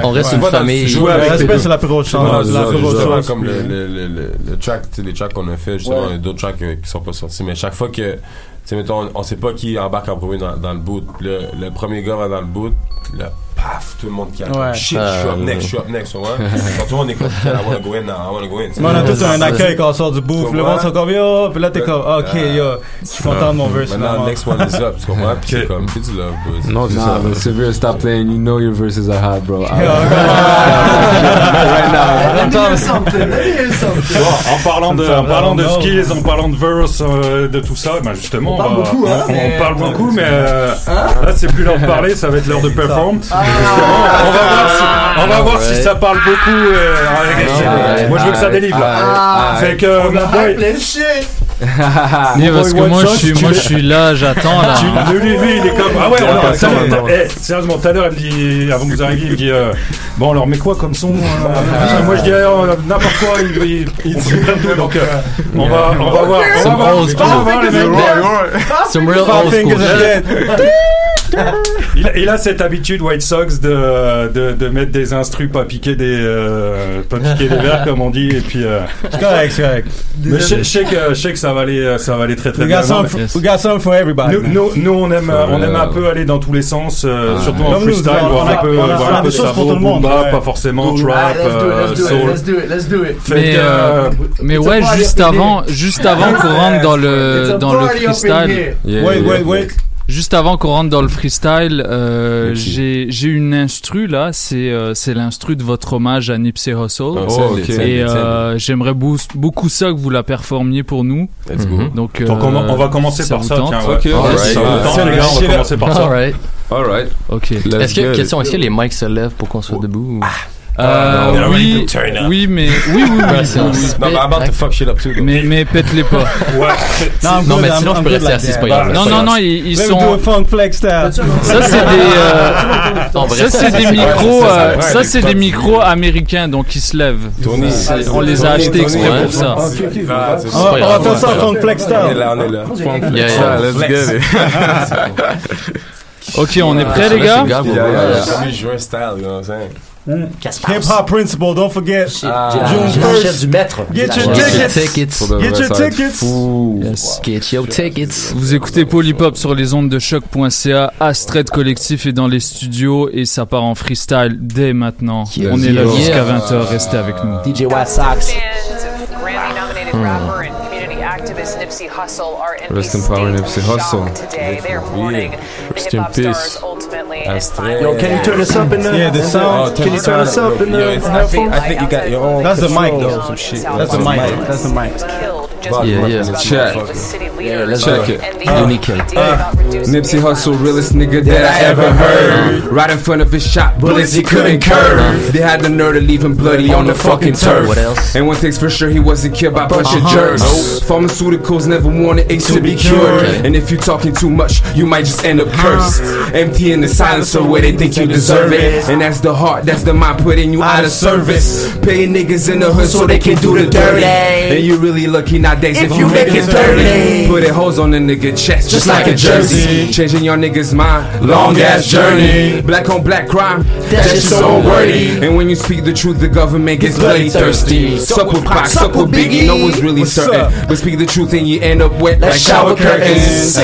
On 0.04 0.10
reste 0.10 0.32
une 0.32 0.40
famille. 0.42 0.88
jouer 0.88 1.06
Le 1.08 1.12
avec 1.18 1.30
respect, 1.30 1.58
c'est 1.58 1.68
la 1.68 1.78
plus 1.78 1.88
grosse 1.88 2.08
chose. 2.10 2.20
comme 3.26 3.44
le, 3.44 4.56
track, 4.60 4.82
les 5.04 5.12
tracks 5.12 5.32
qu'on 5.32 5.48
a 5.48 5.56
fait, 5.56 5.78
justement, 5.78 6.06
il 6.08 6.12
y 6.12 6.14
a 6.14 6.18
d'autres 6.18 6.38
tracks 6.38 6.60
euh, 6.62 6.74
qui 6.82 6.88
sont 6.88 7.00
pas 7.00 7.12
sortis, 7.12 7.42
mais 7.44 7.54
chaque 7.54 7.74
fois 7.74 7.88
que, 7.88 8.12
tu 8.14 8.18
sais, 8.64 8.76
mettons, 8.76 9.02
on, 9.04 9.10
on 9.14 9.22
sait 9.22 9.36
pas 9.36 9.52
qui 9.52 9.78
embarque 9.78 10.08
en 10.08 10.16
premier 10.16 10.38
dans, 10.38 10.56
dans 10.56 10.72
le 10.72 10.78
boot. 10.78 11.04
Le, 11.20 11.40
le 11.60 11.70
premier 11.70 12.02
gars 12.02 12.16
va 12.16 12.28
dans 12.28 12.40
le 12.40 12.46
boot, 12.46 12.72
paf, 13.62 13.96
tout 14.00 14.06
le 14.06 14.12
monde 14.12 14.30
qui 14.32 14.42
a 14.42 14.46
Ouais. 14.48 14.74
shit, 14.74 14.98
je 14.98 15.18
suis 15.20 15.28
up 15.28 15.34
Ah, 15.34 15.44
next, 15.44 15.62
je 15.62 15.66
suis 15.68 15.78
up 15.78 15.88
next, 15.88 16.14
ouais. 16.14 16.20
Quand 16.78 16.84
tout 16.88 16.90
le 16.92 16.96
monde 16.96 17.10
est 17.10 17.14
comme, 17.14 17.26
I 17.28 17.66
wanna 17.66 17.78
go 17.80 17.94
in 17.94 18.00
now, 18.02 18.12
I 18.12 18.34
wanna 18.34 18.46
go 18.48 18.58
in. 18.60 18.68
Mais 18.80 18.88
on 18.88 18.94
a 18.94 19.02
tout 19.02 19.24
un 19.24 19.40
accueil 19.42 19.76
quand 19.76 19.90
on 19.90 19.92
sort 19.92 20.12
du 20.12 20.20
bouffe. 20.20 20.52
Le 20.52 20.62
monde 20.62 20.80
sont 20.80 20.90
comme 20.90 21.10
yo, 21.10 21.48
puis 21.50 21.60
là 21.60 21.70
t'es 21.70 21.80
comme 21.82 22.00
ok 22.00 22.34
yo, 22.34 22.64
je 23.02 23.06
suis 23.08 23.22
content 23.22 23.52
de 23.52 23.58
mon 23.58 23.68
verse 23.68 23.90
Maintenant, 23.96 24.24
next 24.26 24.46
one 24.46 24.58
is 24.68 24.74
up, 24.82 24.96
tu 25.00 25.06
comprends? 25.06 25.34
Puis 25.40 25.50
c'est 25.50 25.66
comme, 25.66 25.88
fais 25.88 26.00
du 26.00 26.12
love, 26.16 26.32
boys. 26.46 26.72
Non, 26.72 26.88
c'est 26.88 26.96
ça. 26.98 27.20
Severe, 27.40 27.72
stop 27.74 27.98
playing. 27.98 28.30
You 28.30 28.38
know 28.38 28.58
your 28.60 28.72
verses 28.72 29.08
are 29.08 29.22
hot, 29.22 29.40
bro. 29.46 29.64
I- 29.66 29.70
Bon, 32.50 32.58
en 34.54 34.58
parlant 34.70 34.94
de, 34.94 35.06
en 35.08 35.24
parlant 35.24 35.54
de 35.54 35.64
skills, 35.66 36.10
en 36.12 36.22
parlant 36.22 36.48
de 36.48 36.56
verse, 36.56 37.02
euh, 37.02 37.48
de 37.48 37.60
tout 37.60 37.76
ça, 37.76 37.92
ben 38.02 38.14
justement, 38.14 38.54
On 38.54 38.56
parle 38.56 38.70
va- 38.70 38.76
beaucoup, 38.82 39.06
hein, 39.06 39.24
on, 39.28 39.32
mais- 39.32 39.58
parle 39.58 39.74
beaucoup, 39.76 40.10
mais 40.10 40.22
euh, 40.24 40.72
Hein? 40.88 41.06
là 41.24 41.32
c'est 41.34 41.46
plus 41.52 41.64
l'heure 41.64 41.78
de 41.78 41.86
parler, 41.86 42.14
ça 42.16 42.28
va 42.28 42.38
être 42.38 42.46
l'heure 42.46 42.60
de 42.62 42.68
perform. 42.70 43.20
Ah. 43.50 43.60
Justement, 43.60 43.98
on 44.26 44.30
va 44.30 44.40
voir 44.40 44.70
si, 44.70 44.84
on 45.18 45.26
va 45.26 45.40
voir 45.42 45.60
si 45.62 45.82
ça 45.82 45.94
parle 45.94 46.18
beaucoup. 46.24 46.50
euh, 46.50 46.94
avec- 47.20 47.48
ouais. 47.48 48.08
moi 48.08 48.18
je 48.18 48.24
veux 48.26 48.32
que 48.32 48.38
ça 48.38 48.50
délivre. 48.50 48.78
là. 48.78 48.96
Ah, 48.98 49.56
fait 49.60 49.76
que 49.76 49.86
euh, 49.86 50.00
on 50.08 50.12
mon 50.12 50.20
a 50.20 50.24
boy. 50.26 50.56
Mais 50.58 50.74
parce 52.52 52.72
que 52.72 52.80
moi, 52.80 53.02
je 53.02 53.06
suis, 53.18 53.32
tu 53.34 53.42
moi, 53.42 53.50
veux- 53.50 53.54
je 53.54 53.60
suis 53.60 53.82
là, 53.82 54.14
j'attends 54.14 54.62
là. 54.62 54.74
tu- 54.78 54.86
lui, 55.18 55.36
lui, 55.36 55.58
il 55.58 55.66
est 55.66 55.74
comme 55.76 55.92
ah 56.02 56.08
ouais, 56.08 56.22
alors, 56.22 56.54
ça- 56.54 56.68
maintenant. 56.70 57.04
eh, 57.06 57.28
sérieusement, 57.38 57.76
tout 57.76 57.86
à 57.88 57.92
l'heure, 57.92 58.08
il 58.10 58.12
me 58.12 58.64
dit 58.66 58.72
avant 58.72 58.86
que 58.86 58.92
vous 58.92 59.02
arriviez, 59.02 59.26
il 59.26 59.32
me 59.32 59.36
dit 59.36 59.50
euh, 59.50 59.72
bon 60.16 60.30
alors 60.30 60.46
mais 60.46 60.56
quoi 60.56 60.74
comme 60.74 60.94
son 60.94 61.08
euh, 61.12 62.02
Moi 62.06 62.16
je 62.16 62.22
dis 62.22 62.32
euh, 62.32 62.48
n'importe 62.86 63.14
quoi, 63.18 63.28
il, 63.42 63.62
il, 63.62 63.88
il, 64.06 64.14
dit 64.16 64.34
plein 64.36 64.54
de 64.56 64.58
tout, 64.68 64.74
donc 64.74 64.96
euh, 64.96 65.00
on 65.54 65.68
va, 65.68 65.90
on 66.00 66.10
va 66.10 66.22
voir, 66.22 66.40
on 66.64 66.68
va 66.70 66.74
voir, 66.76 66.96
on 66.96 67.04
va 67.26 67.36
voir 67.52 67.62
les 67.62 67.70
mecs. 67.70 67.82
Some 68.90 69.06
real 69.06 69.24
Five 69.26 69.44
old 69.44 69.52
school. 69.54 69.76
Il, 72.00 72.06
a- 72.08 72.16
il 72.16 72.28
a 72.28 72.38
cette 72.38 72.60
habitude 72.60 73.00
White 73.02 73.22
Sox 73.22 73.60
de, 73.60 74.28
de, 74.32 74.52
de 74.52 74.68
mettre 74.68 74.90
des 74.90 75.12
instrus 75.12 75.50
pas 75.52 75.64
piquer 75.64 75.94
des 75.96 76.16
euh, 76.18 77.02
pas 77.08 77.18
piquer 77.18 77.48
des 77.48 77.56
verres 77.56 77.84
comme 77.84 78.00
on 78.00 78.10
dit 78.10 78.28
et 78.30 78.40
puis 78.40 78.64
euh, 78.64 78.80
C'est 79.10 79.20
correct, 79.20 79.52
c'est 79.54 79.62
correct. 79.62 79.88
mais 80.24 80.40
je, 80.40 80.56
je 80.56 80.62
sais 80.62 80.84
que 80.84 80.96
je 81.10 81.14
sais 81.14 81.32
que 81.32 81.38
ça 81.38 81.52
va 81.52 81.60
aller 81.62 81.96
ça 81.98 82.16
va 82.16 82.24
aller 82.24 82.36
très 82.36 82.52
très 82.52 82.62
We 82.62 82.68
bien. 82.68 82.80
got 82.80 82.88
Non, 82.88 83.02
mais- 83.02 83.24
we 83.34 83.42
got 83.44 83.58
some 83.58 83.80
for 83.80 83.94
everybody. 83.94 84.34
nous, 84.36 84.48
nous, 84.48 84.70
nous, 84.76 84.92
on 84.92 85.10
aime 85.10 85.30
on 85.30 85.62
aime 85.62 85.76
un 85.76 85.88
euh, 85.88 85.92
peu 85.92 86.08
aller 86.08 86.24
dans 86.24 86.38
tous 86.38 86.52
les 86.52 86.62
sens 86.62 87.04
euh, 87.04 87.36
Ah. 87.38 87.42
surtout 87.42 87.62
en 87.64 87.72
Comme 87.72 87.84
nous, 87.84 87.92
freestyle 87.92 88.12
on 88.22 88.26
a- 88.26 88.28
voir 88.30 88.48
un 88.48 88.56
peu 88.56 88.78
on 88.78 88.82
a- 88.82 88.96
voir 88.96 89.10
on 89.10 89.14
a 89.14 89.18
un 89.18 89.22
peu 89.22 89.30
pour 89.54 89.68
tout 89.68 89.74
le 89.74 89.80
monde, 89.80 90.04
ouais. 90.04 90.30
pas 90.30 90.40
forcément 90.40 90.94
trap 90.94 91.36
euh, 91.38 91.94
soul 91.94 92.30
let's 92.30 92.42
do 92.44 92.52
it, 92.54 92.68
let's 92.70 92.88
do 92.88 93.04
it. 93.04 93.16
Mais, 93.30 93.54
euh, 93.56 93.60
euh, 93.60 94.10
mais 94.42 94.56
ouais, 94.58 94.80
juste 94.96 95.20
avant, 95.20 95.62
juste 95.68 96.06
avant 96.06 96.32
qu'on 96.32 96.54
rentre 96.54 96.80
dans 96.82 96.96
le 96.96 97.58
dans 97.60 97.74
le 97.74 97.86
freestyle, 97.88 98.74
Wait, 98.86 99.20
wait, 99.20 99.42
wait. 99.44 99.68
Juste 100.10 100.34
avant 100.34 100.56
qu'on 100.56 100.68
rentre 100.68 100.90
dans 100.90 101.02
le 101.02 101.08
freestyle, 101.08 101.84
euh, 101.86 102.54
j'ai 102.54 103.06
j'ai 103.08 103.28
une 103.28 103.54
instru 103.54 104.06
là, 104.06 104.30
c'est 104.32 104.70
euh, 104.70 104.92
c'est 104.94 105.14
l'instru 105.14 105.56
de 105.56 105.62
votre 105.62 105.94
hommage 105.94 106.28
à 106.30 106.36
Nipsey 106.38 106.72
Hussle. 106.72 107.02
Oh, 107.02 107.26
Oh, 107.28 107.56
Et 107.58 108.02
euh, 108.02 108.58
j'aimerais 108.58 108.94
beaucoup 108.94 109.68
ça 109.68 109.86
que 109.86 109.96
vous 109.96 110.10
la 110.10 110.22
performiez 110.22 110.82
pour 110.82 111.04
nous. 111.04 111.28
Let's 111.48 111.66
go. 111.66 111.76
Mhm. 111.76 111.90
Donc, 111.94 112.22
donc 112.22 112.42
on, 112.42 112.50
va- 112.50 112.66
on 112.68 112.76
va 112.76 112.88
commencer 112.88 113.22
ça 113.22 113.36
par 113.36 113.44
ça 113.44 113.54
tiens 113.56 113.88
ouais. 113.88 113.98
Ah, 114.14 114.18
Alright. 114.18 114.54
tente, 114.84 115.06
les 115.06 115.16
gars 115.16 115.26
on 115.30 115.40
va 115.40 115.46
commencer 115.48 115.76
par 115.76 115.92
ça 115.94 116.02
Alright. 116.04 116.36
Alright. 116.70 117.08
Ok. 117.28 117.52
Est-ce 117.52 117.94
que, 117.94 118.14
question, 118.14 118.40
est-ce 118.40 118.50
que 118.52 118.56
les 118.56 118.70
mics 118.70 118.92
se 118.92 119.06
lèvent 119.06 119.32
pour 119.32 119.48
qu'on 119.48 119.62
soit 119.62 119.78
debout? 119.80 120.20
ou- 120.20 120.24
Euh, 120.82 121.32
no, 121.48 121.52
oui, 121.54 121.86
oui, 122.28 122.46
mais 122.48 122.68
oui, 122.94 123.04
oui, 123.10 123.20
oui. 123.20 123.20
Non, 123.56 123.70
mais 124.00 124.12
I'm 124.12 124.16
about 124.32 124.46
to 124.46 124.52
fuck 124.52 124.72
shit 124.72 124.88
up 124.88 124.98
too. 125.00 125.10
though. 125.14 125.22
Mais 125.22 125.42
mais 125.44 125.64
pète-les 125.64 126.04
pas. 126.04 126.18
ouais 126.56 126.68
Non, 127.22 127.42
Non, 127.46 127.56
mais 127.58 127.68
I'm- 127.68 127.78
sinon, 127.78 127.94
je 127.96 128.02
peux 128.02 128.08
rester 128.10 128.32
assis, 128.32 128.52
c'est 128.52 128.60
pas 128.60 128.68
grave. 128.68 128.92
Non, 128.92 129.04
non, 129.06 129.22
non, 129.22 129.36
ils, 129.36 129.72
ils 129.72 129.78
me 129.78 129.88
do 129.88 129.96
a 129.96 130.00
sont. 130.00 130.18
funk 130.18 130.44
flex 130.48 130.76
style. 130.78 131.10
Ça 131.42 131.62
c'est 131.62 131.76
des. 131.76 132.10
euh, 132.16 133.36
Ça 133.36 133.50
c'est 133.50 133.70
des 133.72 133.90
micros. 133.90 134.44
euh, 134.44 134.80
Ça 134.80 135.04
c'est 135.04 135.20
des 135.22 135.34
micros 135.34 135.80
américains, 135.80 136.48
donc 136.48 136.74
ils 136.74 136.80
se 136.80 136.96
lèvent. 136.96 137.30
Tony. 137.42 137.70
On 138.12 138.20
les 138.20 138.44
a 138.44 138.52
achetés 138.52 138.80
exprès 138.80 139.22
pour 139.24 139.32
ça. 139.32 139.56
Ah, 139.58 140.36
On 140.54 140.62
va, 140.88 141.00
faire 141.00 141.18
ça 141.18 141.28
funk 141.28 141.54
flex 141.60 141.84
On 141.84 141.90
est 141.90 142.04
style. 142.08 142.18
là, 142.18 142.34
on 142.36 142.40
est 142.40 142.48
là. 142.48 142.64
Yeah, 143.14 143.28
yeah. 143.28 143.58
Let's 143.60 143.78
get 143.88 144.16
it. 144.16 144.22
Ok, 146.36 146.60
on 146.62 146.78
est 146.78 146.84
prêts 146.84 147.08
les 147.08 147.20
gars 147.20 147.44
Yeah, 147.48 147.62
yeah, 147.64 148.50
juin 148.52 148.78
style, 148.78 149.00
you 149.16 149.22
know 149.22 149.30
what 149.30 149.38
I'm 149.40 149.44
saying? 149.44 149.70
Hip 150.06 150.82
hop 150.88 151.06
principle, 151.06 151.54
don't 151.54 151.70
forget. 151.70 152.06
1st. 152.06 153.40
du 153.40 153.48
maître. 153.48 153.82
Get 153.92 154.06
your 154.16 154.32
tickets. 154.32 155.22
Get 155.40 155.58
your 155.58 155.68
tickets. 155.68 157.20
Get 157.22 157.52
your 157.52 157.68
tickets. 157.68 158.32
Vous 158.34 158.54
écoutez 158.54 158.86
Polypop 158.86 159.36
sur 159.36 159.54
les 159.54 159.74
ondes 159.74 159.90
de 159.90 159.98
choc.ca. 159.98 160.92
Astrid 161.00 161.50
Collectif 161.50 162.06
est 162.06 162.12
dans 162.12 162.28
les 162.28 162.40
studios 162.40 163.10
et 163.12 163.26
ça 163.26 163.44
part 163.44 163.64
en 163.64 163.74
freestyle 163.74 164.38
dès 164.40 164.72
maintenant. 164.72 165.24
On 165.50 165.62
est 165.62 165.72
là 165.72 165.84
jusqu'à 165.96 166.24
20h. 166.24 166.68
Restez 166.70 166.96
avec 166.96 167.16
nous. 167.22 167.54
DJ 167.54 167.66
White 167.66 167.88
Sox. 167.88 168.34
Activist 171.20 171.58
Nipsey 171.58 171.88
Hussle 171.88 172.38
are 172.38 172.56
in 172.56 172.74
Rest 172.74 172.94
in 172.94 173.02
power, 173.02 173.30
Nipsey 173.30 173.60
Hussle. 173.60 174.06
shock 174.06 174.30
today. 174.30 174.60
They 174.60 174.72
are 174.72 174.90
mourning 174.92 175.32
the 175.32 175.36
Rest 175.74 175.94
in 175.94 176.00
hip-hop 176.00 176.14
peace. 176.14 176.38
stars 176.38 176.62
ultimately. 176.62 177.24
Yo, 177.24 177.98
can 177.98 178.18
you 178.18 178.24
turn 178.24 178.38
this 178.38 178.56
up 178.56 178.72
in 178.72 178.80
the? 178.82 178.96
Yeah, 178.96 179.10
the 179.10 179.22
oh, 179.22 179.26
sound. 179.26 179.76
Can 179.76 179.92
you 179.92 180.00
turn 180.00 180.24
this 180.24 180.36
up 180.38 180.60
in 180.60 180.72
the? 180.72 180.78
Yeah, 180.78 181.16
I 181.16 181.26
think, 181.26 181.52
I 181.52 181.68
think 181.68 181.80
you 181.82 181.90
got 181.90 182.10
your 182.10 182.24
own. 182.24 182.42
That's 182.42 182.60
the 182.60 182.68
mic, 182.68 182.92
though. 182.92 183.20
some 183.26 183.36
shit. 183.36 183.62
That's 183.62 183.92
the 183.92 183.98
mic. 183.98 184.16
That's 184.46 184.62
the 184.62 184.74
mic. 184.74 185.39
Fuck, 185.64 185.86
Yeah, 185.86 186.06
yeah. 186.06 186.38
Check. 186.38 186.74
Yeah, 187.40 187.64
let's 187.64 187.84
Check 187.84 188.08
it. 188.08 188.20
Unique. 188.44 188.88
Uh, 188.90 189.52
Nipsey 189.92 190.20
Hussle, 190.20 190.58
realest 190.60 190.92
nigga 190.92 191.24
that 191.24 191.44
I 191.44 191.66
ever 191.66 191.92
heard. 191.92 192.64
Right 192.64 192.90
in 192.90 192.98
front 192.98 193.22
of 193.22 193.30
his 193.32 193.46
shot, 193.46 193.78
bullets 193.80 194.12
he 194.12 194.22
couldn't 194.22 194.62
curve. 194.62 195.32
They 195.32 195.40
had 195.40 195.60
the 195.60 195.68
nerve 195.68 195.94
to 195.94 196.00
leave 196.00 196.24
him 196.24 196.34
bloody 196.36 196.72
on 196.72 196.86
the 196.86 196.94
fucking 196.94 197.34
turf. 197.34 197.66
What 197.68 197.78
else? 197.78 198.14
And 198.14 198.26
one 198.26 198.36
thing's 198.36 198.58
for 198.58 198.70
sure, 198.70 198.88
he 198.90 199.00
wasn't 199.00 199.34
killed 199.34 199.54
by 199.54 199.64
a 199.66 199.68
bunch 199.68 199.88
of 199.94 200.02
jerks. 200.10 200.42
Pharmaceuticals 200.80 201.66
never 201.66 201.88
wanted 201.88 202.30
AIDS 202.30 202.46
to 202.52 202.60
be 202.60 202.76
cured. 202.76 203.24
And 203.46 203.54
if 203.56 203.70
you're 203.70 203.80
talking 203.80 204.14
too 204.14 204.30
much, 204.30 204.60
you 204.76 204.86
might 204.86 205.04
just 205.04 205.24
end 205.24 205.40
up 205.40 205.48
cursed. 205.48 206.02
Empty 206.34 206.72
in 206.72 206.80
the 206.80 206.88
silencer 206.88 207.42
where 207.42 207.62
they 207.62 207.76
think 207.76 207.96
you 207.96 208.06
deserve 208.06 208.52
it. 208.52 208.88
And 208.88 209.00
that's 209.00 209.20
the 209.20 209.34
heart, 209.34 209.64
that's 209.64 209.82
the 209.82 209.94
mind 209.94 210.22
putting 210.22 210.52
you 210.52 210.62
out 210.62 210.84
of 210.84 210.90
service. 210.90 211.76
Paying 211.80 212.12
niggas 212.14 212.52
in 212.52 212.60
the 212.60 212.72
hood 212.72 212.88
so 212.88 213.06
they 213.06 213.18
can 213.18 213.36
do 213.40 213.58
the 213.58 213.70
dirty. 213.70 214.04
And 214.04 214.64
you're 214.64 214.78
really 214.78 215.06
lucky 215.06 215.38
not 215.38 215.49
nowadays 215.50 215.82
if, 215.82 215.96
you 215.96 216.06
make 216.08 216.28
it 216.28 216.46
dirty. 216.50 217.26
Put 217.28 217.42
it 217.42 217.50
holes 217.50 217.78
on 217.78 217.94
a 217.94 217.98
nigga 217.98 218.36
chest 218.36 218.70
just 218.70 218.86
like 218.86 219.06
a 219.06 219.14
jersey. 219.14 219.90
Changing 219.92 220.24
your 220.24 220.36
niggas' 220.36 220.74
mind, 220.74 221.26
long 221.26 221.56
ass 221.58 221.86
journey. 221.86 222.62
Black 222.62 222.88
on 222.88 223.02
black 223.02 223.28
crime, 223.28 223.62
that's 223.90 224.12
just 224.12 224.28
so 224.28 224.58
unworthy. 224.58 225.24
And 225.24 225.36
when 225.36 225.48
you 225.48 225.56
speak 225.56 225.84
the 225.84 225.92
truth, 225.92 226.20
the 226.20 226.28
government 226.28 226.80
gets 226.80 226.98
bloody 226.98 227.28
thirsty. 227.28 227.98
Suck 227.98 228.32
with 228.32 228.44
Pac, 228.44 228.66
suck 228.66 228.94
with 228.94 229.10
Biggie, 229.10 229.46
no 229.46 229.56
one's 229.56 229.82
really 229.82 230.00
What's 230.00 230.12
certain. 230.12 230.40
up? 230.40 230.68
But 230.68 230.76
speak 230.78 230.98
the 230.98 231.06
truth 231.06 231.32
and 231.32 231.46
you 231.46 231.60
end 231.60 231.82
up 231.82 231.92
wet 232.00 232.20
like 232.20 232.34
shower 232.34 232.76
curtains. 232.76 233.56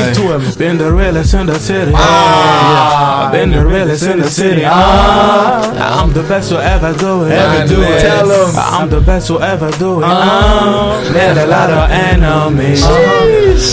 Been 0.57 0.79
the 0.79 0.93
realest 0.93 1.35
in 1.35 1.47
the 1.47 1.59
city. 1.59 1.93
Ah. 1.95 3.29
Been 3.33 3.51
the 3.51 3.65
realest 3.65 4.03
in 4.05 4.19
the 4.21 4.29
city. 4.31 4.63
Ah. 4.65 6.03
I'm 6.03 6.13
the 6.13 6.23
best 6.23 6.51
who 6.51 6.57
ever 6.57 6.93
do 6.95 7.25
it. 7.25 7.33
Ever 7.33 7.69
do 7.69 7.83
it. 7.83 8.01
Tell 8.01 8.31
'em. 8.31 8.55
I'm 8.57 8.89
the 8.89 9.01
best 9.01 9.29
who 9.29 9.41
ever 9.41 9.71
do 9.73 10.01
it. 10.01 10.05
Ah. 10.05 11.11
Met 11.13 11.37
a 11.39 11.47
lot 11.47 11.71
of 11.71 11.76
enemies. 11.85 12.83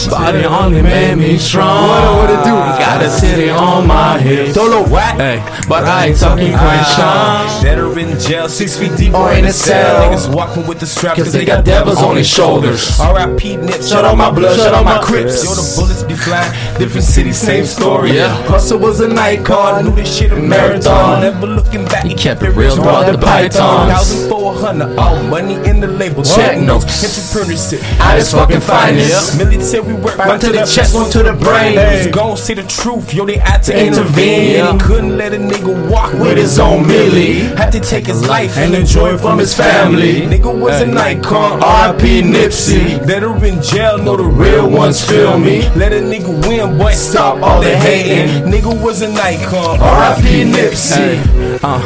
Body 0.08 0.46
only 0.46 0.82
made 0.82 1.16
me 1.16 1.38
strong. 1.38 1.90
What 2.18 2.30
I 2.30 2.44
do? 2.44 2.54
Got 2.80 3.02
a 3.04 3.10
city 3.10 3.50
on 3.50 3.88
my 3.88 4.20
hips. 4.20 4.54
Solo 4.54 4.88
what? 4.88 5.16
Hey, 5.16 5.44
but 5.68 5.84
I 5.86 6.08
ain't 6.08 6.20
talking 6.20 6.54
ah. 6.54 6.60
Crenshaw. 6.60 7.64
That 7.64 7.80
are 7.80 8.00
in 8.00 8.20
jail, 8.20 8.48
six 8.48 8.78
feet 8.78 8.96
deep 8.98 9.14
Or 9.14 9.30
or 9.30 9.34
in 9.34 9.46
a 9.46 9.52
cell. 9.52 10.10
Niggas 10.10 10.34
walking 10.34 10.66
with 10.68 10.80
the 10.80 10.86
straps 10.86 11.18
cause 11.18 11.34
they 11.34 11.46
got 11.46 11.66
devils 11.66 12.02
on 12.02 12.16
their 12.16 12.24
shoulders. 12.24 13.00
R.I.P. 13.00 13.58
Nip, 13.58 13.82
shut 13.82 14.06
on 14.06 14.18
my 14.18 14.32
blood, 14.32 14.56
shut 14.58 14.74
on 14.74 14.86
my 14.86 15.00
crips. 15.02 15.44
Yo, 15.44 15.52
the 15.52 15.76
bullets 15.76 16.04
be 16.04 16.14
flying, 16.14 16.52
different 16.80 17.06
cities, 17.06 17.38
same 17.38 17.66
story. 17.66 18.12
Yeah. 18.12 18.30
Hustle 18.48 18.80
was 18.80 19.00
a 19.00 19.08
night 19.08 19.46
card, 19.46 19.86
knew 19.86 19.96
this 19.96 20.18
shit 20.18 20.32
a 20.32 20.36
marathon. 20.36 21.22
Never 21.22 21.48
looking 21.48 21.86
back, 21.86 22.06
he 22.06 22.16
kept 22.16 22.42
it 22.44 22.52
real 22.52 22.76
throughout 22.76 23.12
the 23.12 23.18
pythons. 23.18 24.30
1,400, 24.30 24.98
all 24.98 25.22
money 25.24 25.56
in 25.70 25.80
the 25.80 25.88
label. 25.88 26.24
Check 26.24 26.60
notes, 26.60 27.04
entrepreneurship, 27.04 27.82
at 28.00 28.20
its 28.20 28.32
fucking 28.32 28.62
finest. 28.62 29.38
Military 29.38 29.94
work, 29.94 30.18
right 30.18 30.40
to 30.40 30.52
the 30.52 30.66
chest, 30.66 30.96
one 30.96 31.10
to 31.12 31.24
the 31.24 31.34
brain. 31.34 31.78
Hey. 31.78 32.10
Gon' 32.12 32.38
see 32.38 32.54
the 32.54 32.64
truth, 32.64 33.14
yo, 33.14 33.26
they 33.26 33.38
had 33.38 33.64
to 33.64 33.74
intervene. 33.78 34.52
Yeah. 34.52 34.74
He 34.74 34.80
couldn't 34.80 35.18
let 35.18 35.34
a 35.34 35.38
nigga 35.38 35.90
walk 35.90 36.14
with 36.14 36.38
his 36.38 36.60
own 36.60 36.88
millie. 36.88 37.42
Had 37.56 37.72
to 37.72 37.80
take 37.80 38.06
his 38.08 38.28
life 38.28 38.58
and 38.58 38.74
enjoy 38.74 39.14
it 39.14 39.20
from 39.20 39.40
his 39.40 39.54
family. 39.54 40.22
Nigga 40.22 40.54
was 40.58 40.82
an 40.82 40.98
icon, 40.98 41.64
R.I.P. 41.64 42.22
Nipsey. 42.22 43.06
That 43.06 43.24
are 43.24 43.46
in 43.46 43.62
jail, 43.62 43.98
know 43.98 44.16
the 44.18 44.24
real 44.24 44.70
ones 44.70 45.04
feel 45.04 45.38
me. 45.38 45.70
Let 45.76 45.92
a 45.94 46.02
nigga 46.02 46.48
win, 46.48 46.78
boy, 46.78 46.94
stop 46.94 47.42
all 47.42 47.62
the 47.62 47.76
hating. 47.76 48.52
Nigga 48.52 48.74
was 48.84 49.02
an 49.02 49.16
icon, 49.18 49.80
R.I.P. 49.80 50.44
Nipsey. 50.52 50.94
Hey, 50.94 51.43
uh, 51.62 51.80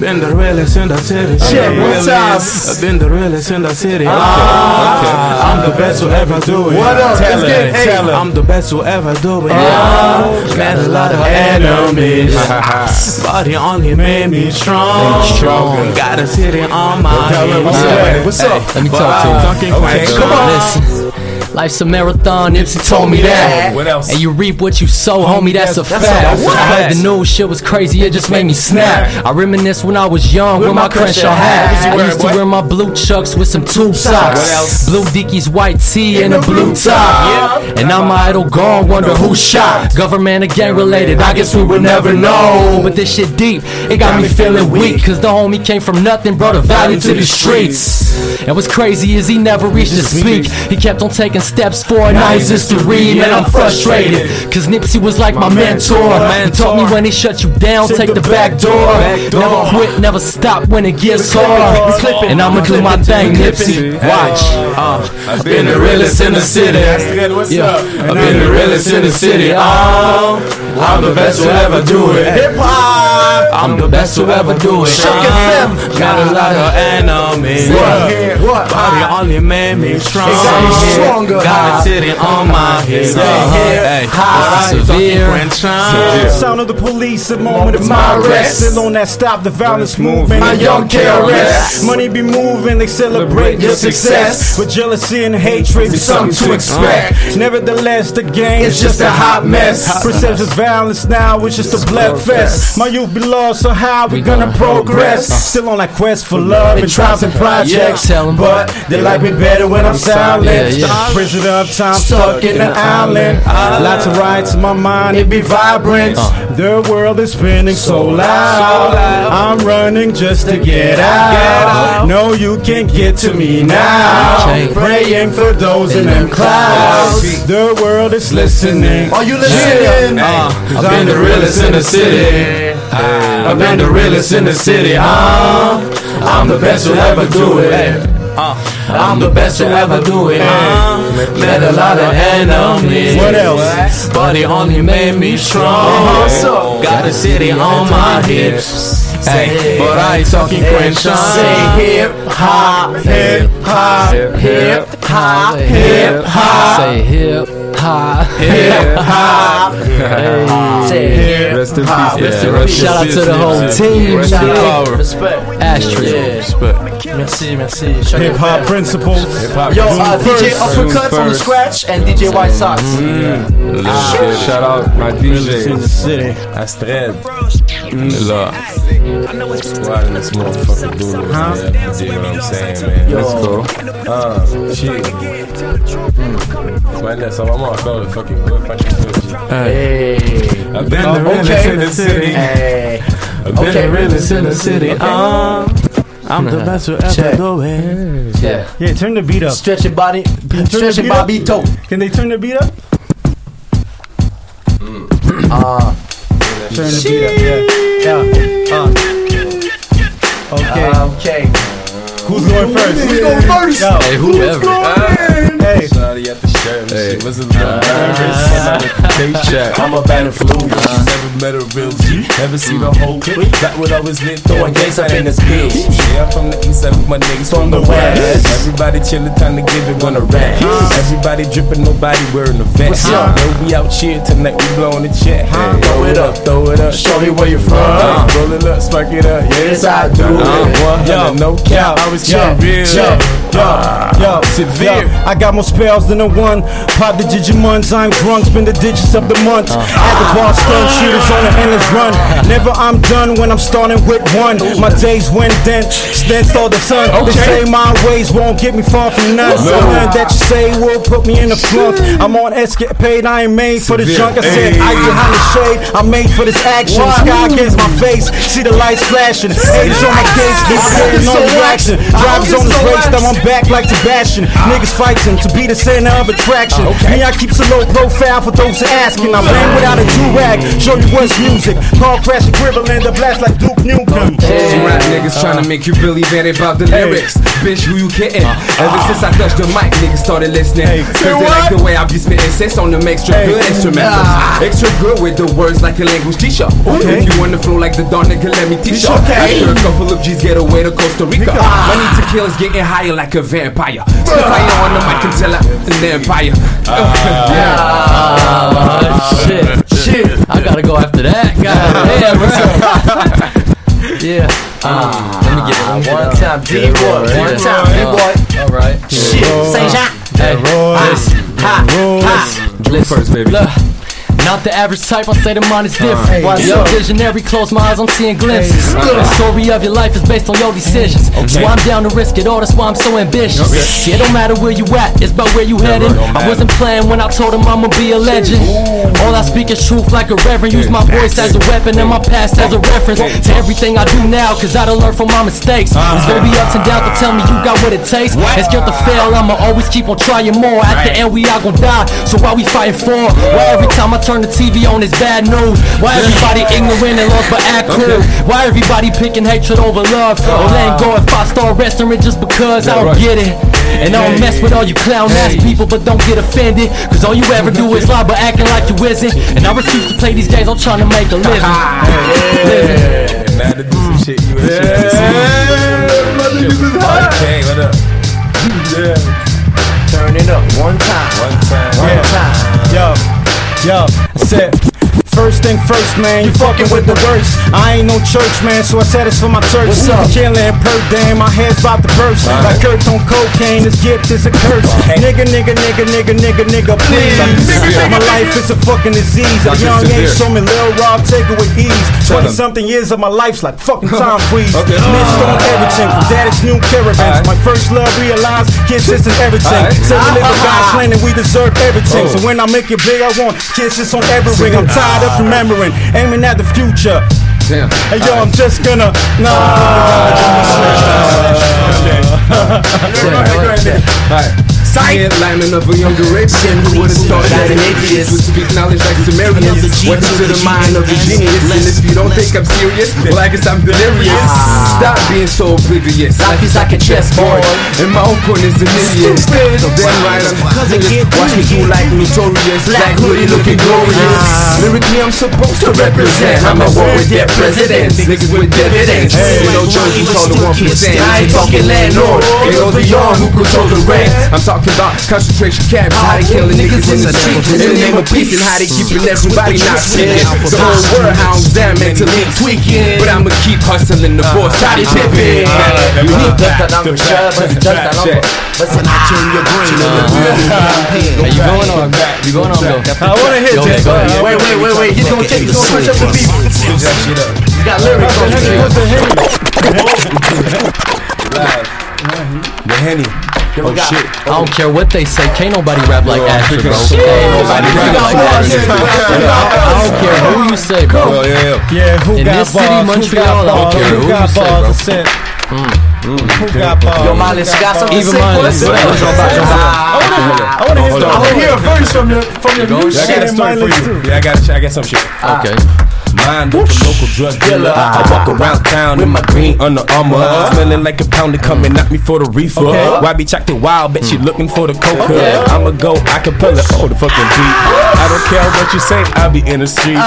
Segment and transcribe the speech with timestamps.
[0.00, 1.38] been the realest in the city.
[1.38, 2.28] Check, Been what's up?
[2.28, 4.06] realest- Been the realest in the city.
[4.08, 5.52] Ah.
[5.64, 6.76] I'm the best who ever do it.
[6.78, 7.16] What up?
[7.18, 7.84] Tell Let's get- hey.
[7.86, 8.10] tell.
[8.10, 9.52] I'm the best who ever do it.
[9.54, 10.54] Ah.
[10.56, 12.34] Met a lot of enemies.
[13.24, 15.22] Body only made me strong.
[15.24, 15.94] Stronger.
[15.94, 18.18] Got a city on my Tell her, what's head.
[18.20, 18.24] up?
[18.26, 18.74] What's up?
[18.74, 20.52] Let me But talk to talking Okay, come on.
[20.52, 21.03] Listen.
[21.54, 23.72] Life's a marathon, Nipsey told me that.
[23.76, 24.10] What else?
[24.10, 26.40] And you reap what you sow, homie, that's a That's fact.
[26.40, 29.24] a- I heard the news shit was crazy, it just made me snap.
[29.24, 31.94] I reminisce when I was young with my Crenshaw hat.
[31.96, 34.86] I used to wear my blue chucks with some tube socks.
[34.88, 37.62] Blue Dickies, white tee, and a blue top.
[37.78, 39.94] And now my idol gone, wonder who shot.
[39.94, 42.80] Government gang related, I guess we will never know.
[42.82, 45.04] But this shit deep, it got me feeling weak.
[45.04, 48.40] Cause the homie came from nothing, brought a value to the streets.
[48.42, 50.46] And what's crazy is he never reached to speak.
[50.68, 53.18] He kept on taking steps now he's just to read.
[53.18, 54.28] Man, I'm frustrated.
[54.52, 56.18] Cause Nipsey was like my mentor.
[56.44, 58.92] He told me when they shut you down, take the back door.
[59.38, 62.02] Never quit, never stop when it gets hard.
[62.24, 63.94] And I'ma do my thing, Nipsey.
[63.94, 64.40] Watch.
[64.76, 66.78] Uh, I've been the realest in the city.
[67.54, 67.76] Yeah.
[67.76, 69.52] I've been the realest in the city.
[69.54, 70.40] Oh,
[70.80, 72.32] I'm the best who ever do it.
[72.32, 73.52] Hip hop.
[73.52, 74.88] I'm the best who ever do it.
[74.88, 75.98] Shook FM.
[75.98, 77.70] Got a lot of enemies.
[77.70, 78.40] What?
[78.42, 78.70] What?
[78.70, 80.28] Body only made me strong.
[80.28, 81.33] It got me stronger.
[81.42, 83.16] Got a city on my hips.
[83.16, 83.54] Uh-huh.
[83.54, 86.30] Hey, High, but I severe.
[86.30, 88.28] Sound of the police, the moment of my my arrest.
[88.28, 88.70] arrest.
[88.70, 90.40] Still on that stop the violence movement.
[90.40, 91.86] My young KRS.
[91.86, 94.58] Money be moving, they celebrate your success.
[94.58, 97.36] But jealousy and hatred be something to expect.
[97.36, 100.02] Nevertheless, the game It's just a hot mess.
[100.02, 102.78] Perceptions violence now, it's just a blood fest.
[102.78, 105.26] My youth be lost, so how we gonna progress?
[105.50, 108.08] Still on that quest for love and trials and projects.
[108.08, 110.74] But they like me better when I'm silent.
[111.24, 111.60] Yeah, yeah.
[111.60, 113.44] Of time, stuck in an island.
[113.46, 116.16] Lots of rights in my mind, it be vibrant.
[116.56, 118.94] The world is spinning so loud.
[118.94, 122.06] I'm running just to get out.
[122.06, 124.42] No, you can't get to me now.
[124.42, 124.72] Okay.
[124.74, 127.46] Praying for those in them clouds.
[127.46, 129.12] The world is listening.
[129.12, 130.18] Are you listening?
[130.18, 132.78] Uh, I've been the realest in the city.
[132.92, 134.96] I've been the realest in the city.
[134.98, 135.80] Uh,
[136.22, 138.13] I'm the best who ever do it.
[138.36, 138.54] Uh,
[138.88, 140.38] I'm the best who ever do it.
[141.38, 143.16] Met a lot of enemies.
[143.16, 144.08] What else?
[144.12, 145.62] But it only made me strong.
[146.82, 149.12] Got a city on my hips.
[149.24, 151.14] Hey, but I ain't talking Crenshaw.
[151.14, 151.54] Say
[151.96, 157.44] hip hop, hip hop, hip hop, hip hop, Say hip
[157.76, 158.26] hop.
[158.38, 159.72] hip hop.
[159.74, 162.18] Hip Rest in hop.
[162.18, 162.24] peace.
[162.24, 162.76] Rest in Yeah, peace.
[162.82, 164.16] Shout out to the whole team.
[164.18, 164.86] Rest in Shout out.
[164.86, 164.96] power.
[164.96, 165.42] Respect.
[165.60, 166.36] Yeah.
[166.36, 166.78] Respect.
[167.16, 167.86] Merci, merci.
[168.16, 169.20] Hip hop principles.
[169.74, 170.78] Yo, uh, DJ First.
[170.78, 172.82] Uppercuts on the scratch and DJ White Sox.
[174.46, 175.76] Shout out my in DJ.
[175.76, 176.30] the city.
[176.54, 177.14] Astrid.
[178.28, 178.52] Là.
[179.84, 181.56] Ouais, laisse-moi fucking do this, man.
[181.56, 183.10] You dig what I'm saying, man?
[183.10, 183.16] Yo.
[183.18, 183.64] Let's go.
[184.08, 184.44] Ah,
[184.74, 185.06] shit.
[186.16, 187.04] Hmm.
[187.04, 188.60] Ouais, là, ça va vraiment encore le fucking good.
[189.50, 190.16] Hey.
[190.74, 192.32] I've been the realest in the city.
[192.32, 193.00] Hey.
[193.46, 193.82] I've been Okay.
[193.82, 194.90] the realest in the city.
[194.98, 195.66] Uh,
[196.34, 198.42] I'm the best who ever do it.
[198.42, 198.68] Yeah.
[198.80, 199.52] Yeah, turn the beat up.
[199.52, 200.24] Stretch your body.
[200.24, 201.62] Turn Stretch the your body toe.
[201.86, 202.72] Can they turn the beat up?
[205.48, 205.94] Ah.
[206.74, 207.38] Turn the beat up.
[207.38, 207.60] Yeah.
[208.04, 208.74] Yeah.
[208.74, 209.14] Uh.
[210.54, 210.86] Okay.
[210.86, 211.42] Uh, okay.
[212.26, 212.98] Who's going first?
[213.04, 213.80] Who's going first?
[213.80, 213.98] Yo.
[214.00, 215.53] Hey, whoever.
[215.64, 215.88] Hey.
[215.88, 217.16] party at the shirt Hey.
[217.16, 217.24] shit.
[217.24, 219.78] Was a little nervous when I went to K-Shack.
[219.80, 220.68] I'm a bad influence.
[221.08, 222.26] Never met a real G.
[222.36, 223.48] Never seen a whole clip.
[223.64, 225.88] That what I was lit throwing gangs up in this bitch.
[226.12, 228.44] Yeah, I'm from the east side with my niggas from the west.
[228.60, 230.60] Everybody chillin', time to give it one a rap.
[231.00, 233.08] Everybody drippin', nobody wearing a vest.
[233.08, 233.24] Yo,
[233.64, 235.48] we out here tonight, we blowin' the check.
[235.48, 236.92] Throw it up, throw it up.
[236.92, 237.80] Show me where you from.
[237.80, 239.48] Uh, roll it up, spark it up.
[239.50, 240.24] Yes, I do.
[240.24, 241.96] Uh, 100, no cap.
[241.98, 242.84] I was yo, real.
[242.84, 243.16] yo,
[243.54, 245.08] yo, yo, severe.
[245.08, 245.22] yo.
[245.24, 246.62] I got more spells than the one.
[246.98, 249.70] Pop the Digimons, I'm drunk, spend the digits of the month.
[249.70, 249.80] Uh-huh.
[249.80, 252.12] At the bar, stone shooters on an endless run.
[252.50, 254.58] Never I'm done when I'm starting with one.
[254.80, 255.86] My days went then,
[256.26, 257.08] then saw the sun.
[257.24, 259.54] They say my ways won't get me far from none.
[259.64, 259.78] No.
[259.78, 262.00] Nothing that you say will put me in a flunk.
[262.20, 264.38] I'm on escapade, I ain't made for the junk.
[264.38, 264.80] I said, Hey.
[264.82, 267.00] I behind the shade, I'm made for this action.
[267.06, 267.22] What?
[267.22, 269.54] Sky against my face, see the lights flashing.
[269.54, 271.96] Haters on my case, keep getting on the reaction.
[272.10, 274.44] Drivers on the race, now I'm back like Sebastian.
[274.66, 276.84] Niggas fighting to be the center of attraction.
[277.12, 279.34] Me, I keep a low profile for those asking.
[279.36, 281.76] I bang without a do-rag, show you what's music.
[282.00, 284.40] Car crashing, gribbling, the blast like Duke Nukem.
[284.40, 287.36] Some rap niggas tryna make you believe that about the lyrics.
[287.60, 288.44] Bitch, who you kidding?
[288.80, 291.04] Ever since I touched the mic, niggas started listening.
[291.04, 293.46] Cause they like the way I be spitting sense on them extra Hey.
[293.52, 294.24] good instrumentals.
[294.30, 294.62] Ah.
[294.64, 296.68] Extra good with the words like a language teacher.
[296.88, 297.20] Okay.
[297.20, 299.12] If you wanna flow like the Don nigga, let me teach you.
[299.20, 299.60] okay.
[299.60, 301.52] After a couple of G's, get away to Costa Rica.
[301.52, 304.04] My need to kill is getting higher like a vampire.
[304.24, 306.52] Spit fire on the mic until I an empire.
[306.86, 306.94] Ah,
[309.46, 309.66] shit,
[309.98, 310.26] shit.
[310.48, 311.54] I gotta go after that.
[311.58, 312.70] God damn, what's up?
[314.22, 314.46] yeah.
[314.84, 315.86] Uh, let me get it.
[315.88, 316.36] Let me get One it.
[316.38, 317.26] time, D-boy.
[317.38, 318.32] One time, D-boy.
[318.60, 318.96] All right.
[319.10, 320.08] Shit, Saint Jean.
[320.36, 321.28] Hey, Royce.
[321.58, 322.44] ha, ha.
[322.82, 323.50] Dream first, baby.
[323.50, 323.68] Look,
[324.44, 326.44] not the average type, I say the mind is different.
[326.64, 326.88] Yo, up?
[326.88, 328.92] visionary, close my eyes, I'm seeing glimpses.
[328.94, 331.32] The story of your life is based on your decisions.
[331.50, 331.64] So Okay.
[331.66, 333.72] I'm down to risk it all, that's why I'm so ambitious.
[334.06, 336.12] It don't matter where you at, it's about where you headed.
[336.36, 338.60] I wasn't playing when I told him I'ma be a legend.
[339.24, 340.72] All I speak is truth like a reverend.
[340.74, 344.04] Use my voice as a weapon and my past as a reference to everything I
[344.04, 345.92] do now, cause I done learned from my mistakes.
[345.94, 348.36] It's gonna be ups and downs, but tell me you got what it takes.
[348.36, 350.84] Ain't scared to fail, I'ma always keep on trying more.
[350.84, 353.16] At the end, we all gon' die, so why we fighting for?
[353.56, 355.78] Why every time I turn the TV on, it's bad news?
[356.00, 358.22] Why everybody ignorant and lost but act cool?
[358.48, 360.40] Why everybody picking hatred over love?
[360.42, 360.48] Ah.
[360.48, 363.54] Oh, or letting go at five star restaurant just because I don't get it?
[364.00, 366.90] And I don't mess with all you clown ass people, but don't get offended.
[367.12, 369.34] Cause all you ever do is lie, but acting like you isn't.
[369.56, 371.62] And I refuse to play these games, I'm trying to make a living.
[372.68, 373.58] living.
[373.58, 375.94] Mad to do some shit you ain't shit.
[377.04, 377.94] Okay, what up?
[378.94, 379.14] Yeah.
[380.10, 381.30] Turn it up one time.
[381.38, 381.92] One time.
[381.98, 382.54] One time.
[382.94, 383.14] Yo,
[383.86, 384.93] yo, I said.
[385.34, 387.58] First thing first, man, you fucking with the worst.
[387.74, 389.90] I ain't no church, man, so I said it's for my church.
[389.90, 390.30] What's up?
[390.30, 392.46] Killing per damn, my head's about to burst.
[392.46, 392.62] Right.
[392.70, 394.86] Like Kurt on cocaine, this gift is a curse.
[395.18, 397.34] Nigga, nigga, nigga, nigga, nigga, nigga, please.
[398.14, 399.66] My life is a fucking disease.
[399.66, 402.06] A young age, show me Lil Rob, take it with ease.
[402.30, 404.70] 20 something years of my life's like fucking time freeze.
[404.70, 404.94] Okay.
[404.96, 407.42] Missed on everything, from daddy's new caravans.
[407.42, 409.82] My first love realized kisses and everything.
[409.82, 409.98] Alright.
[409.98, 410.90] Said we live a God Ah.
[410.94, 412.22] plan and we deserve everything.
[412.30, 412.38] Oh.
[412.38, 414.78] So when I make it big, I want kisses on every ring.
[414.78, 417.20] I'm tired of remembering, aiming at the future.
[417.68, 417.88] Damn.
[418.12, 419.08] Hey yo, I'm just gonna
[424.30, 424.83] Alright.
[424.94, 429.02] Science lining of a younger Arabian who would've thought that an atheist would speak knowledge
[429.02, 429.82] like Sumerians.
[430.06, 433.42] Welcome to the mind of a genius, and if you don't think I'm serious, well
[433.42, 434.50] I guess I'm delirious.
[434.94, 436.38] Stop being so oblivious.
[436.38, 437.66] Life is like a chessboard,
[437.98, 439.34] and my own corner's an idiot.
[439.82, 441.26] So then right, I'm clueless.
[441.42, 444.78] Watch me do like notorious, black hoodie looking glorious.
[444.78, 446.62] Lyrically, I'm supposed to represent.
[446.70, 449.34] I'm a war with their presidents, niggas with dividends.
[449.34, 451.18] You know, Jones, we call the one percent.
[451.18, 452.46] I ain't talking landlord.
[452.62, 454.30] It goes beyond who controls the rent.
[454.54, 457.96] I'm talking about concentration camps, how they killing oh, niggas in the streets in the
[457.96, 460.44] name of peace, and how they keeping everybody not speaking.
[460.44, 465.08] The whole world, how I'm down mentally tweaking, but I'ma keep hustling the boss, Scottie
[465.08, 465.64] Pippen.
[466.20, 468.42] You need that number, shut up, that number.
[468.74, 471.30] Listen, I tune your brain uh, uh, uh, on the real campaign.
[471.38, 472.10] Hey, you going on?
[472.42, 472.98] You going on, Bill?
[473.22, 474.02] I wanna hit this.
[474.42, 475.14] Wait, wait, wait, wait.
[475.14, 476.50] He's gonna take, he's gonna punch up the beat.
[476.50, 478.58] You got lyrics on the
[482.84, 483.53] The Henny.
[483.76, 484.22] Oh shit.
[484.46, 486.94] I don't care what they say, can't nobody rap like Asher, bro.
[486.94, 488.86] Ain't nobody rap like Asher.
[488.86, 491.42] I don't care who you say, bro.
[491.90, 493.02] Yeah, who In this city.
[493.02, 494.86] Montreal, I don't care Who who you say, bro.
[494.86, 495.26] I said,
[495.74, 495.90] mm.
[496.24, 496.38] Who
[496.78, 497.24] got balls?
[497.26, 498.86] Yo, Miles, you got something to Even say for Miles, us?
[498.86, 499.18] what up?
[499.18, 503.20] Jean-Baptiste, I wanna hear, I wanna hear a verse from your, from your new Yeah,
[503.20, 503.58] I got a shit.
[503.58, 504.22] story for you.
[504.22, 505.18] Yeah, I got, I got some shit.
[505.42, 505.74] Okay.
[506.42, 507.92] Mind of a local drug dealer.
[507.94, 510.40] I walk around town in my green Under Armour,
[510.72, 512.86] smelling like a pounder coming come and knock me for the reefer.
[512.86, 513.18] Okay.
[513.20, 514.14] Why be chocolate wild?
[514.14, 515.24] Bet you looking for the coca.
[515.24, 515.54] Okay.
[515.74, 516.84] I'ma go, I can pull it.
[516.94, 517.74] Oh, the fucking beat.
[518.22, 519.22] I don't care what you say.
[519.40, 520.20] I'll be in the streets.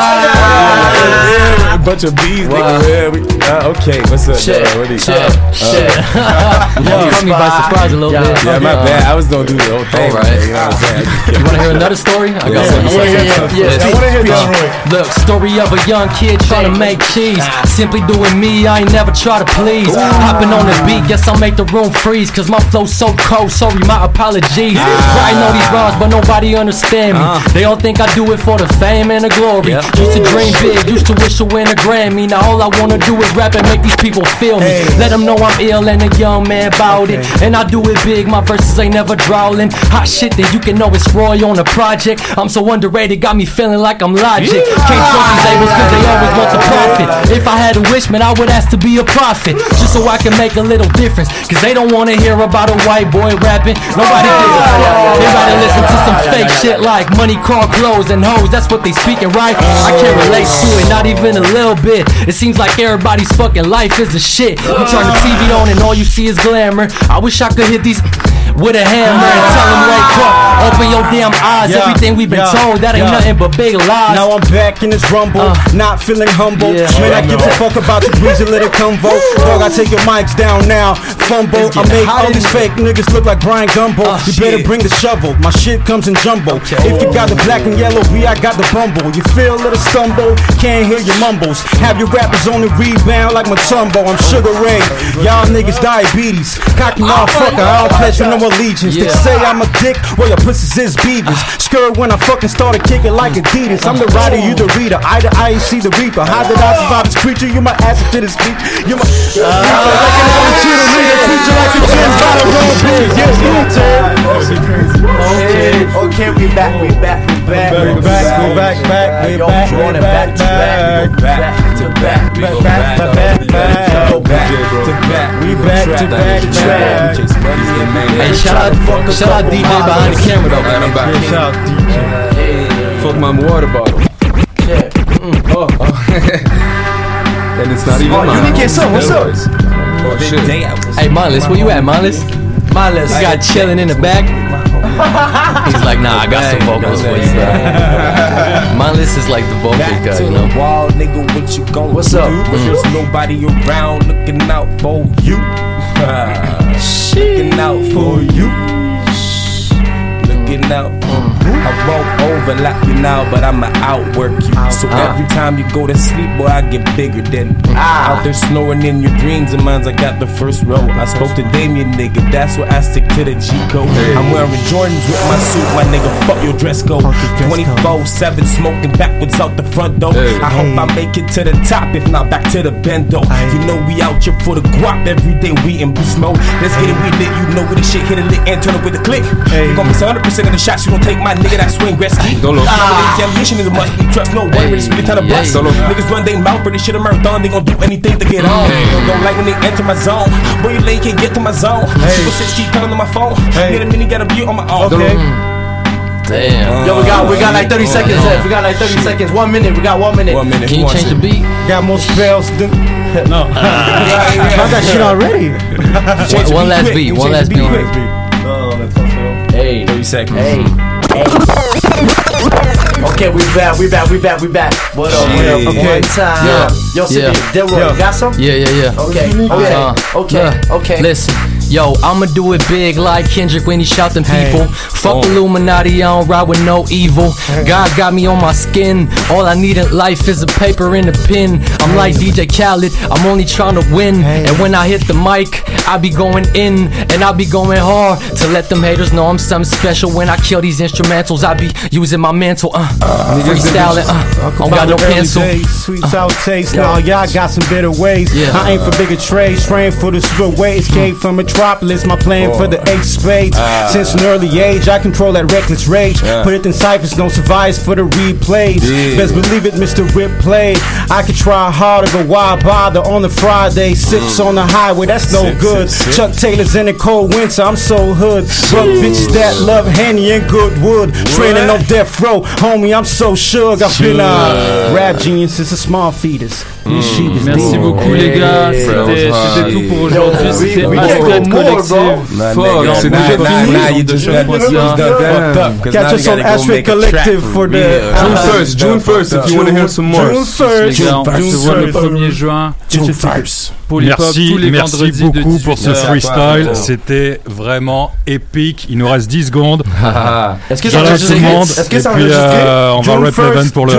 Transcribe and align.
A 1.71 1.77
bunch 1.79 2.03
of 2.03 2.15
bees, 2.15 2.47
nigga. 2.47 2.75
Yeah, 2.87 3.63
uh, 3.63 3.71
okay, 3.75 3.99
what's 4.11 4.27
up? 4.27 4.37
Shit, 4.37 4.63
dog? 4.63 4.77
What 4.77 4.91
is- 4.91 5.03
shit, 5.05 5.15
uh, 5.15 5.51
shit. 5.53 5.87
uh, 6.15 6.83
You 6.83 7.11
caught 7.11 7.23
me 7.23 7.31
by 7.31 7.49
surprise 7.63 7.91
a 7.93 7.97
little 7.97 8.11
yeah, 8.13 8.23
bit. 8.27 8.43
Yeah, 8.43 8.59
my 8.59 8.73
Uh, 8.75 8.85
bad. 8.85 9.03
I 9.07 9.13
was 9.15 9.27
gonna 9.27 9.45
do 9.47 9.55
the 9.55 9.63
whole 9.71 9.85
thing. 9.93 10.11
All 10.11 10.17
right. 10.19 10.41
You 10.41 10.51
know 10.53 10.67
what 10.67 10.83
I'm? 10.83 11.33
You 11.33 11.43
want 11.43 11.55
to 11.55 11.61
hear 11.63 11.71
another 11.71 11.95
story? 11.95 12.29
I 12.35 12.49
got 12.49 12.51
Yeah. 12.51 12.75
one. 12.75 12.85
Yeah, 12.87 13.03
yeah, 13.03 13.23
yeah, 13.23 13.71
yeah. 13.71 13.85
I 13.87 13.93
wanna 13.93 14.11
hear 14.11 14.23
this 14.23 14.35
Uh, 14.35 14.43
story. 14.51 14.69
Look, 14.91 15.07
story 15.25 15.51
of 15.63 15.69
a 15.73 15.79
young 15.87 15.96
kid 16.13 16.39
trying 16.45 16.69
to 16.69 16.75
make 16.77 17.01
cheese. 17.09 17.41
Simply 17.65 18.01
doing 18.05 18.37
me, 18.39 18.67
I 18.67 18.85
ain't 18.85 18.93
never 18.93 19.11
try 19.11 19.39
to 19.41 19.47
please. 19.57 19.89
Hopping 20.21 20.53
on 20.53 20.69
the 20.69 20.77
beat, 20.85 21.07
guess 21.09 21.27
I'll 21.27 21.39
make 21.39 21.55
the 21.55 21.65
room 21.73 21.91
freeze. 21.91 22.29
Cause 22.29 22.49
my 22.49 22.59
flow's 22.69 22.93
so 22.93 23.15
cold, 23.17 23.51
sorry, 23.51 23.81
my 23.89 24.05
apologies. 24.05 24.77
Writing 24.77 25.41
all 25.41 25.53
these 25.53 25.71
rhymes, 25.73 25.95
but 25.97 26.09
nobody 26.13 26.55
understand 26.55 27.17
me. 27.17 27.25
They 27.53 27.63
all 27.65 27.77
think 27.77 27.99
I 27.99 28.07
do 28.13 28.29
it 28.33 28.37
for 28.37 28.57
the 28.57 28.67
fame 28.77 29.09
and 29.09 29.23
the 29.23 29.33
glory. 29.33 29.73
Used 29.97 30.13
to 30.13 30.23
dream 30.29 30.53
big, 30.61 30.77
used 30.87 31.07
to 31.07 31.13
wish 31.17 31.37
to 31.37 31.45
win 31.45 31.67
a 31.67 31.75
Grammy. 31.81 32.29
Now 32.29 32.45
all 32.45 32.61
I 32.61 32.69
wanna 32.79 32.99
do 32.99 33.17
is 33.17 33.29
rap 33.35 33.55
and 33.55 33.65
make 33.67 33.81
these 33.81 33.95
people 33.95 34.23
feel 34.37 34.59
me. 34.59 34.85
Let 35.01 35.09
them 35.09 35.25
know 35.25 35.35
I'm 35.37 35.59
ill 35.61 35.89
and 35.89 36.01
a 36.03 36.11
young 36.17 36.47
man 36.47 36.71
bout 36.77 37.09
it. 37.09 37.25
And 37.41 37.55
I 37.55 37.63
do 37.63 37.81
it 37.89 37.97
big, 38.03 38.27
my 38.27 38.41
verses 38.41 38.77
ain't 38.79 38.93
never 38.93 39.15
drawling. 39.15 39.69
Hot 39.95 40.07
shit 40.07 40.35
that 40.37 40.53
you 40.53 40.59
can 40.59 40.75
know 40.77 40.89
it's 40.93 41.07
Roy 41.13 41.39
on 41.47 41.57
a 41.59 41.63
project. 41.63 42.21
I'm 42.37 42.49
so 42.49 42.61
underrated, 42.71 43.21
got 43.21 43.35
me 43.35 43.45
feeling 43.45 43.79
like 43.79 44.01
I'm 44.01 44.13
logic. 44.13 44.65
Can't 44.65 45.05
trust 45.11 45.29
these 45.31 45.45
labels 45.47 45.71
cause 45.87 45.95
they 45.95 46.03
always 46.03 46.33
want 46.35 46.47
profit. 46.67 47.07
If 47.31 47.47
I 47.47 47.57
had 47.57 47.77
a 47.77 47.83
wish, 47.91 48.09
man, 48.09 48.21
I 48.21 48.33
would 48.35 48.49
ask 48.49 48.69
to 48.71 48.77
be 48.77 48.97
a 48.97 49.03
prophet. 49.03 49.55
Just 49.79 49.93
so 49.93 50.07
I 50.07 50.17
can 50.17 50.35
make 50.37 50.55
a 50.55 50.61
little 50.61 50.89
difference. 50.99 51.29
Cause 51.47 51.61
they 51.61 51.73
don't 51.73 51.91
wanna 51.91 52.15
hear 52.19 52.35
about 52.39 52.69
a 52.69 52.77
white 52.83 53.09
boy 53.11 53.35
rapping. 53.39 53.77
Nobody 53.95 54.27
gives 54.27 54.55
a 54.55 54.63
fuck. 54.67 55.19
Rather 55.23 55.57
listen 55.63 55.83
to 55.83 55.97
some 56.03 56.19
fake 56.31 56.51
shit 56.59 56.79
like 56.81 57.07
money, 57.15 57.35
car, 57.43 57.67
clothes, 57.79 58.11
and 58.11 58.23
hoes. 58.23 58.51
That's 58.51 58.69
what 58.71 58.83
they 58.83 58.91
speaking, 58.91 59.29
right? 59.31 59.55
I 59.87 59.91
can't 59.99 60.17
relate 60.27 60.47
to 60.47 60.69
it, 60.81 60.87
not 60.89 61.05
even 61.05 61.37
a 61.37 61.45
little 61.55 61.75
bit. 61.75 62.07
It 62.27 62.33
seems 62.33 62.57
like 62.57 62.77
everybody's 62.79 63.31
fucking 63.33 63.65
life 63.65 63.99
is 63.99 64.13
a 64.15 64.19
shit. 64.19 64.59
You 64.61 64.83
turn 64.91 65.05
the 65.07 65.17
TV 65.23 65.55
on 65.55 65.69
and 65.69 65.79
all 65.79 65.95
you 65.95 66.05
see 66.05 66.27
is 66.27 66.37
glamour. 66.39 66.87
I 67.09 67.19
wish 67.19 67.41
I 67.41 67.49
could 67.49 67.67
hit 67.67 67.83
these 67.83 68.01
with 68.57 68.75
a 68.75 68.81
hammer 68.81 69.29
and 69.29 69.45
tell 69.53 69.67
them 69.69 69.81
wake 69.93 70.17
up. 70.25 70.47
Open 70.57 70.89
your 70.89 71.05
damn 71.13 71.33
eyes. 71.37 71.69
Yeah, 71.69 71.85
Everything 71.85 72.17
we've 72.17 72.29
been 72.29 72.41
yeah, 72.41 72.57
told, 72.57 72.81
that 72.81 72.97
ain't 72.97 73.05
yeah. 73.05 73.13
nothing 73.13 73.37
but 73.37 73.53
big 73.53 73.77
lies. 73.77 74.17
Now 74.17 74.33
I'm 74.33 74.41
back 74.49 74.81
in 74.81 74.89
this 74.89 75.05
rumble, 75.13 75.45
uh. 75.45 75.53
not 75.77 76.01
feeling 76.01 76.27
humble. 76.33 76.73
Yeah. 76.73 76.89
Man, 76.97 77.13
I 77.13 77.21
I 77.21 77.21
give 77.25 77.41
a 77.41 77.51
fuck 77.61 77.77
about 77.77 78.01
the 78.01 78.09
greasy 78.17 78.45
little 78.45 78.71
convo. 78.73 79.13
Dog, 79.45 79.61
I 79.61 79.69
take 79.69 79.93
your 79.93 80.01
mics 80.01 80.33
down 80.33 80.65
now. 80.65 80.97
Fumble, 81.29 81.69
I 81.77 81.83
make 81.91 82.07
all 82.09 82.31
these 82.33 82.47
fake 82.49 82.73
niggas 82.79 83.13
look 83.13 83.25
like 83.25 83.39
Brian 83.41 83.69
Gumbo. 83.75 84.07
Oh, 84.07 84.17
you 84.25 84.33
better 84.39 84.63
bring 84.63 84.81
the 84.81 84.89
shovel. 84.97 85.35
My 85.43 85.51
shit 85.51 85.85
comes 85.85 86.07
in 86.07 86.15
jumbo. 86.25 86.57
If 86.57 86.97
you 87.03 87.09
got 87.13 87.29
the 87.29 87.37
black 87.45 87.67
and 87.67 87.77
yellow, 87.77 88.01
we 88.09 88.25
I 88.25 88.33
got 88.39 88.57
the 88.57 88.65
bumble. 88.73 89.13
You 89.13 89.21
feel 89.37 89.53
a 89.53 89.61
little 89.61 89.81
stumble, 89.91 90.33
can't 90.57 90.89
hear 90.89 91.03
your 91.03 91.19
mumbles. 91.19 91.61
Have 91.83 91.99
your 91.99 92.09
rappers 92.09 92.47
on 92.47 92.65
the 92.65 92.71
rebound 92.79 93.37
like 93.37 93.45
Matumbo. 93.45 94.07
I'm 94.07 94.17
Sugar 94.25 94.55
Ray. 94.57 94.81
Y'all 95.21 95.45
niggas 95.45 95.77
diabetes. 95.83 96.57
Cocky 96.79 97.03
oh, 97.03 97.11
motherfucker, 97.11 97.61
I 97.61 97.85
don't 97.85 97.93
pledge 97.99 98.17
no 98.23 98.46
allegiance. 98.47 98.95
They 98.95 99.05
Yeah. 99.05 99.23
say 99.25 99.35
I'm 99.35 99.61
a 99.61 99.67
dick, 99.81 99.97
well 100.17 100.27
your 100.27 100.37
pussies 100.37 100.77
is 100.77 100.95
beavers. 100.97 101.39
Skirt 101.57 101.97
when 101.97 102.11
I 102.11 102.17
fucking 102.17 102.49
started 102.49 102.83
kicking 102.83 103.13
like 103.13 103.33
Adidas. 103.33 103.85
I'm 103.85 103.97
the 103.97 104.07
writer, 104.15 104.37
you 104.37 104.53
the 104.55 104.67
reader. 104.77 104.99
I 105.03 105.19
the 105.19 105.29
I 105.37 105.57
see 105.57 105.79
the 105.79 105.91
reaper. 106.01 106.23
How 106.25 106.43
did 106.47 106.57
I 106.57 106.71
survive 106.81 107.05
this 107.05 107.15
creature? 107.15 107.47
You 107.47 107.61
my 107.61 107.75
ass 107.87 107.99
to 108.11 108.21
this 108.21 108.35
beat. 108.37 108.57
You 108.87 108.95
my 108.95 109.05
Okay, 115.27 115.85
okay, 115.95 116.29
we 116.31 116.47
back, 116.55 116.81
we 116.81 116.89
back, 117.01 117.19
we 117.29 117.45
back, 117.45 117.71
we 117.73 118.01
back, 118.01 118.49
we 118.49 118.55
back, 118.55 118.83
back, 118.87 119.27
we 119.27 119.37
Yo, 119.37 119.47
back, 119.47 119.69
we 119.69 119.77
we 119.77 119.83
on 119.83 119.95
it 119.95 120.01
back, 120.01 120.37
back 121.19 121.66
to 121.77 121.89
back, 122.01 122.33
we 122.33 122.41
go 122.41 122.61
back 122.61 122.97
to 122.97 123.05
back, 123.13 123.39
back, 123.39 123.47
back, 123.47 123.87
back, 123.87 124.11
Go 124.11 124.19
back 124.19 124.49
to 124.49 124.91
back. 125.09 125.29
We 125.43 125.53
back 125.53 125.85
to 125.85 126.07
back, 126.09 126.41
back. 126.65 127.17
Hey, 128.17 128.33
shout 128.33 128.57
out, 128.57 128.73
shout 129.13 129.29
out 129.29 129.51
DJ 129.51 129.61
behind 129.61 130.15
the 130.15 130.21
camera 130.21 130.49
though. 130.49 130.63
Man, 130.63 130.83
I'm 130.83 130.93
back. 130.93 131.13
Yeah, 131.13 131.29
shout 131.29 131.53
out 131.53 131.67
DJ. 131.67 133.01
Fuck 133.01 133.17
my 133.17 133.29
water 133.29 133.67
bottle. 133.67 133.99
Oh, 135.49 135.67
oh. 135.79 135.87
and 137.61 137.71
it's 137.71 137.85
not 137.85 138.01
even 138.01 138.13
Oh, 138.13 138.25
mine. 138.25 138.53
Unique 138.53 138.69
son, 138.69 138.91
what's 138.93 139.09
up? 139.09 139.27
Oh 139.29 140.17
shit. 140.19 140.39
Hey, 140.97 141.09
Mindless, 141.09 141.47
where 141.47 141.57
you 141.57 141.69
at, 141.69 141.83
Mindless? 141.83 142.23
Mindless. 142.73 143.11
You 143.13 143.21
got 143.21 143.37
chilling 143.37 143.79
in 143.79 143.87
the 143.87 143.95
back. 143.95 144.66
He's 145.67 145.83
like, 145.83 145.99
nah, 145.99 146.17
I 146.19 146.27
got 146.27 146.43
some 146.51 146.61
vocals 146.67 147.01
for 147.01 147.15
you. 147.17 147.29
bro. 147.33 148.77
My 148.81 148.91
list 148.91 149.17
is 149.17 149.27
like 149.29 149.45
the 149.45 149.55
vocal 149.61 149.77
Back 149.79 150.03
guy, 150.05 150.17
to 150.17 150.23
you 150.23 150.29
the 150.31 150.47
know. 150.47 150.57
wall, 150.59 150.89
nigga. 150.89 151.23
What 151.35 151.57
you 151.57 151.65
gon' 151.73 151.93
What's 151.93 152.11
do? 152.11 152.19
up? 152.19 152.29
When 152.29 152.59
mm. 152.61 152.65
There's 152.65 152.83
nobody 152.93 153.45
around 153.45 154.07
looking 154.07 154.41
out 154.49 154.67
for 154.81 155.05
you. 155.21 155.37
looking 157.15 157.59
out 157.59 157.83
for 157.93 158.21
you. 158.21 158.47
Looking 160.27 160.65
out 160.71 160.91
for 161.03 161.21
you. 161.33 161.36
I 161.47 161.71
won't 161.87 162.07
overlap 162.31 162.85
you 162.87 162.93
now, 162.95 163.29
but 163.31 163.43
I'ma 163.43 163.67
outwork 163.81 164.31
you. 164.43 164.53
So 164.71 164.87
Ah. 164.91 165.09
every 165.13 165.27
time 165.35 165.57
you 165.57 165.65
go 165.71 165.87
to 165.87 165.97
sleep, 165.97 166.29
boy, 166.37 166.47
I 166.47 166.61
get 166.61 166.83
bigger 166.95 167.21
than 167.21 167.47
you. 167.67 167.75
out 167.77 168.23
there 168.23 168.33
snoring 168.33 168.83
in 168.83 169.01
your 169.01 169.15
dreams 169.17 169.53
and 169.53 169.63
mines. 169.63 169.87
I 169.87 169.91
got 169.93 170.19
the 170.19 170.27
first 170.27 170.63
row. 170.63 170.81
I 171.03 171.05
spoke 171.05 171.33
to 171.35 171.43
Damien, 171.51 171.91
nigga. 171.93 172.21
That's 172.31 172.57
why 172.57 172.67
I 172.69 172.81
stick 172.81 173.07
to 173.15 173.23
the 173.23 173.35
G 173.35 173.49
code. 173.69 173.87
I'm 174.17 174.31
wearing 174.31 174.51
Jordans 174.69 175.03
with 175.07 175.21
my 175.29 175.37
suit, 175.37 175.67
my 175.75 175.83
nigga. 175.93 176.09
Fuck 176.27 176.43
your 176.43 176.53
dress 176.57 176.81
code. 176.81 177.03
24 177.47 178.05
7 178.05 178.45
smoking 178.45 178.91
backwards 178.93 179.39
out 179.39 179.55
the 179.57 179.63
front 179.63 179.99
door. 179.99 180.13
I 180.15 180.49
hope 180.49 180.77
I 180.77 180.85
make 180.95 181.17
it 181.17 181.27
to 181.35 181.43
the 181.43 181.53
top, 181.67 181.93
if 181.95 182.07
not 182.09 182.29
back 182.29 182.43
to 182.51 182.63
the 182.63 182.71
bendo. 182.71 183.21
You 183.53 183.59
know 183.67 183.77
we 183.87 184.01
out 184.01 184.23
here 184.23 184.37
for 184.41 184.55
the 184.55 184.61
guap 184.77 185.05
every 185.07 185.35
day. 185.39 185.51
We 185.65 185.81
in 185.81 185.93
beast 185.93 186.17
mode. 186.17 186.37
Let's 186.61 186.75
get 186.75 186.89
it, 186.89 186.97
we 187.03 187.09
lit. 187.21 187.31
You 187.39 187.45
know 187.55 187.63
where 187.67 187.75
the 187.75 187.83
shit 187.83 188.03
hit 188.07 188.19
a 188.19 188.23
lit 188.25 188.39
and 188.47 188.61
turn 188.63 188.75
it 188.75 188.83
with 188.83 188.95
a 188.95 189.03
click. 189.03 189.23
You 189.53 189.75
gon' 189.75 189.87
miss 189.87 190.01
100% 190.01 190.47
of 190.47 190.51
the 190.51 190.57
shots. 190.57 190.85
You 190.85 190.91
don't 190.91 191.03
take 191.03 191.19
my 191.19 191.33
nigga 191.41 191.57
that 191.61 191.71
swing 191.71 191.95
Gretzky. 191.95 192.37
Dolo. 192.41 192.63
Ah. 192.67 193.17
Ambition 193.21 193.57
is 193.59 193.67
a 193.67 193.73
must. 193.73 193.91
We 193.97 194.05
trust 194.13 194.33
no 194.33 194.45
one. 194.45 194.73
It's 194.73 194.87
really 194.87 195.03
time 195.03 195.17
to 195.21 195.25
bust. 195.25 195.53
Dolo. 195.53 195.71
Niggas 195.89 196.07
run 196.09 196.23
they 196.25 196.37
mouth 196.37 196.63
for 196.63 196.71
this 196.71 196.83
shit 196.83 196.95
a 196.95 197.01
marathon. 197.01 197.41
They 197.41 197.49
gon' 197.49 197.65
do 197.65 197.75
anything 197.81 198.17
to 198.19 198.25
get 198.25 198.45
on. 198.45 198.69
Don't 199.07 199.21
like 199.23 199.35
when 199.37 199.45
they 199.45 199.57
enter 199.65 199.83
my 199.83 199.95
zone. 199.95 200.29
Boy, 200.61 200.77
you 200.77 200.81
late 200.83 201.01
can't 201.03 201.19
get 201.19 201.33
to 201.35 201.41
my 201.41 201.51
zone. 201.51 201.85
People 201.87 202.33
six 202.35 202.53
keep 202.57 202.69
calling 202.73 202.91
on 202.91 202.97
my 202.97 203.09
phone. 203.13 203.35
Get 203.53 203.81
a 203.81 203.87
minute, 203.87 204.09
got 204.09 204.21
a 204.21 204.27
view 204.33 204.47
on 204.47 204.55
my 204.57 204.67
own. 204.69 204.91
Okay. 204.93 205.15
Damn. 206.27 206.85
Yo, 206.85 206.99
we 206.99 207.07
got, 207.07 207.29
we 207.29 207.39
got 207.39 207.53
like 207.53 207.69
30 207.69 207.85
seconds 207.85 208.19
left. 208.25 208.43
We 208.43 208.49
got 208.49 208.61
like 208.63 208.75
30 208.75 208.99
seconds. 208.99 209.31
One 209.31 209.51
minute. 209.51 209.75
We 209.75 209.81
got 209.81 209.97
one 209.99 210.15
minute. 210.15 210.35
One 210.35 210.49
minute. 210.49 210.67
Can 210.67 210.79
you 210.81 210.89
change 210.89 211.07
the 211.07 211.15
beat? 211.15 211.41
Got 211.67 211.83
more 211.83 211.99
spells 211.99 212.49
than. 212.57 212.69
No. 213.17 213.47
I 213.55 214.67
got 214.69 214.83
shit 214.83 215.01
already. 215.01 215.49
Change 216.29 216.51
One 216.53 216.65
beat 216.65 216.69
last 216.69 216.93
beat, 216.93 217.11
one 217.13 217.31
last 217.31 217.49
beat. 217.49 217.65
quick. 217.65 217.87
Oh, 218.45 218.75
that's 218.77 218.95
also. 218.97 219.57
Hey, 219.57 219.87
30 219.87 220.03
seconds. 220.03 220.37
hey, 220.37 220.61
hey. 220.61 220.86
Okay, 223.09 223.29
we 223.29 223.41
back, 223.55 223.77
we 223.79 223.89
back, 223.89 224.09
we 224.09 224.19
back, 224.21 224.39
we 224.41 224.47
back. 224.47 224.73
What 224.95 225.11
up, 225.13 225.27
what 225.33 225.45
up? 225.47 225.61
Shit. 225.61 225.85
One 225.85 226.01
time. 226.13 226.45
Yeah. 226.45 226.69
Yo, 226.93 227.05
City, 227.05 227.21
Yeah. 227.21 227.33
Delroy, 227.53 227.77
Yeah. 227.79 227.91
you 227.93 227.97
got 227.97 228.13
some? 228.13 228.33
Yeah, 228.37 228.53
yeah, 228.53 228.69
yeah. 228.69 229.01
Okay, 229.01 229.25
okay, 229.33 229.73
Uh, 229.73 229.95
okay, 230.15 230.43
look, 230.45 230.71
okay. 230.81 231.01
Listen, 231.01 231.33
yo, 231.69 231.93
I'ma 232.03 232.25
do 232.27 232.53
it 232.53 232.67
big 232.67 232.97
like 232.97 233.29
Kendrick 233.29 233.65
when 233.65 233.79
he 233.79 233.85
shout 233.85 234.13
them 234.13 234.23
people. 234.23 234.67
Fuck 234.67 235.25
Illuminati, 235.25 236.03
I 236.03 236.19
don't 236.19 236.27
ride 236.27 236.47
with 236.47 236.63
no 236.65 236.85
evil. 236.89 237.33
God 237.65 237.89
got 237.97 238.13
me 238.13 238.25
on 238.25 238.41
my 238.41 238.53
skin. 238.53 239.07
All 239.29 239.45
I 239.45 239.55
need 239.55 239.77
in 239.77 239.95
life 239.95 240.27
is 240.27 240.43
a 240.43 240.47
paper 240.47 240.95
and 240.95 241.09
a 241.09 241.13
pen. 241.27 241.61
I'm 241.81 241.95
like 241.95 242.15
DJ 242.15 242.47
Khaled, 242.47 242.93
I'm 243.11 243.25
only 243.25 243.45
trying 243.45 243.75
to 243.75 243.95
win. 243.95 244.23
And 244.23 244.57
when 244.59 244.75
I 244.75 244.87
hit 244.87 245.07
the 245.07 245.13
mic, 245.13 245.47
I 245.87 245.97
be 245.97 246.09
going 246.09 246.45
in 246.55 246.87
and 247.11 247.23
I 247.23 247.31
be 247.31 247.45
going 247.45 247.77
hard 247.77 248.19
to 248.37 248.47
let 248.47 248.69
them 248.69 248.83
haters 248.83 249.13
know 249.13 249.27
I'm 249.27 249.37
something 249.37 249.69
special. 249.69 250.11
When 250.11 250.29
I 250.29 250.37
kill 250.37 250.61
these 250.61 250.79
instrumentals, 250.79 251.43
I 251.43 251.53
be 251.53 251.69
using 251.91 252.19
my 252.19 252.31
mental, 252.31 252.71
uh, 252.73 252.87
uh 253.01 253.43
freestyling, 253.43 254.05
uh, 254.07 254.53
I 254.53 254.57
don't 254.57 254.69
got 254.69 254.89
no 254.89 254.97
pencil. 254.97 255.41
days, 255.41 255.83
Sweet 255.83 256.03
sour 256.05 256.29
taste. 256.43 256.75
Now 256.75 256.97
y'all 256.97 257.31
got 257.31 257.51
some 257.51 257.67
better 257.69 257.91
ways. 257.91 258.33
Yeah. 258.35 258.51
I 258.53 258.71
ain't 258.71 258.81
for 258.81 258.91
bigger 258.97 259.19
trades. 259.19 259.65
Train 259.65 259.91
for 259.91 260.11
the 260.11 260.21
split 260.21 260.57
way. 260.57 260.81
came 260.81 261.15
from 261.15 261.39
a 261.39 261.43
metropolis. 261.57 262.05
My 262.05 262.15
plan 262.15 262.53
for 262.55 262.67
the 262.67 262.79
eight 262.89 263.03
spades. 263.03 263.57
Ah. 263.59 263.89
Since 263.91 264.13
an 264.15 264.21
early 264.25 264.59
age, 264.59 264.87
I 264.87 264.99
control 264.99 265.33
that 265.33 265.51
reckless 265.51 265.87
rage. 265.87 266.21
Yeah. 266.21 266.43
Put 266.43 266.53
it 266.53 266.65
in 266.65 266.73
ciphers, 266.73 267.17
no 267.17 267.29
survives 267.29 267.83
for 267.83 267.95
the 267.95 268.03
replays. 268.03 268.81
Yeah. 268.83 269.17
Best 269.17 269.33
believe 269.33 269.65
it, 269.65 269.73
Mr. 269.73 270.03
Rip 270.15 270.31
played. 270.41 270.77
I 271.09 271.23
could 271.23 271.35
try 271.35 271.71
harder, 271.71 272.11
but 272.11 272.27
why 272.27 272.61
bother 272.61 272.99
on 273.01 273.21
the 273.21 273.29
Friday? 273.29 273.93
Sips 273.95 274.39
on 274.39 274.55
the 274.55 274.65
highway, 274.65 275.07
that's 275.07 275.31
no 275.33 275.43
Sip, 275.43 275.59
good. 275.59 275.89
sip, 275.89 276.05
sip. 276.05 276.15
Chuck 276.15 276.31
Taylor's 276.33 276.75
in 276.75 276.85
the 276.85 276.93
cold 276.93 277.33
winter, 277.33 277.61
I'm 277.63 277.75
so 277.75 278.13
hood. 278.13 278.45
Fuck 278.47 278.85
bitches 279.01 279.33
that 279.33 279.59
love 279.61 279.87
Henny 279.87 280.31
and 280.31 280.49
Goodwood. 280.49 281.13
Training 281.35 281.69
on 281.69 281.81
death 281.85 282.19
row, 282.21 282.41
homie, 282.61 282.95
I'm 282.95 283.05
so 283.05 283.35
shook. 283.35 283.81
I've 283.81 283.97
been 283.99 284.19
a 284.19 284.93
rap 284.93 285.17
genius 285.19 285.55
since 285.55 285.71
a 285.71 285.77
small 285.77 286.11
fetus. 286.11 286.63
This 286.83 287.15
shit 287.17 287.31
is 287.35 287.45
Merci 287.45 287.71
dead. 287.73 287.81
beaucoup 287.81 288.13
les 288.13 288.39
gars, 288.39 288.71
c'était 288.71 289.31
c'était 289.55 289.71
tout 289.73 289.83
pour 289.89 290.03
aujourd'hui, 290.03 290.53
c'était 290.53 290.97
Astrid 290.97 291.46
Collective. 291.49 292.53
Fuck, 292.53 292.87
c'est 293.01 293.09
déjà 293.09 293.37
fini. 293.91 294.03
de 294.03 294.17
choc.ca. 294.17 295.73
Catch 295.91 296.13
us 296.13 296.27
on 296.27 296.39
Astrid 296.39 296.85
Collective 296.85 297.41
for 297.53 297.67
the 297.67 297.73
June 297.73 298.35
1st, 298.35 298.77
June 298.77 298.99
1st, 298.99 299.43
if 299.45 299.51
you 299.51 299.57
want 299.57 299.67
to 299.67 299.73
hear 299.75 299.87
some 299.89 300.05
more. 300.05 300.31
June 300.31 300.43
1st. 300.43 300.87
Les 300.87 301.05
gars, 301.05 301.19
on 301.19 301.51
se 301.51 301.55
voit 301.55 301.75
le 301.75 301.91
1er 301.91 302.31
juin. 302.31 302.73
Pour 303.87 304.01
les 304.01 304.09
pop, 304.09 304.19
Merci, 304.19 304.49
tous 304.51 304.57
les 304.57 304.69
merci 304.69 305.11
beaucoup 305.13 305.59
pour 305.59 305.77
ce 305.77 305.89
18 305.89 305.89
heures. 305.89 306.05
freestyle. 306.07 306.69
C'était 306.73 307.39
vraiment 307.45 308.11
épique. 308.25 308.85
Il 308.89 308.97
nous 308.97 309.07
reste 309.09 309.29
10 309.29 309.45
secondes. 309.47 309.83
Est-ce 310.69 310.81
que 310.81 310.89
enregistré? 310.97 311.39
monde. 311.39 311.63
Est-ce 311.63 311.89
que 311.89 312.07
enregistré? 312.07 312.57
on 312.93 313.01
va 313.01 313.03
June 313.03 313.23
rep 313.23 313.37
l'event 313.37 313.61
1st, 313.61 313.71
pour 313.71 313.85
le 313.85 313.93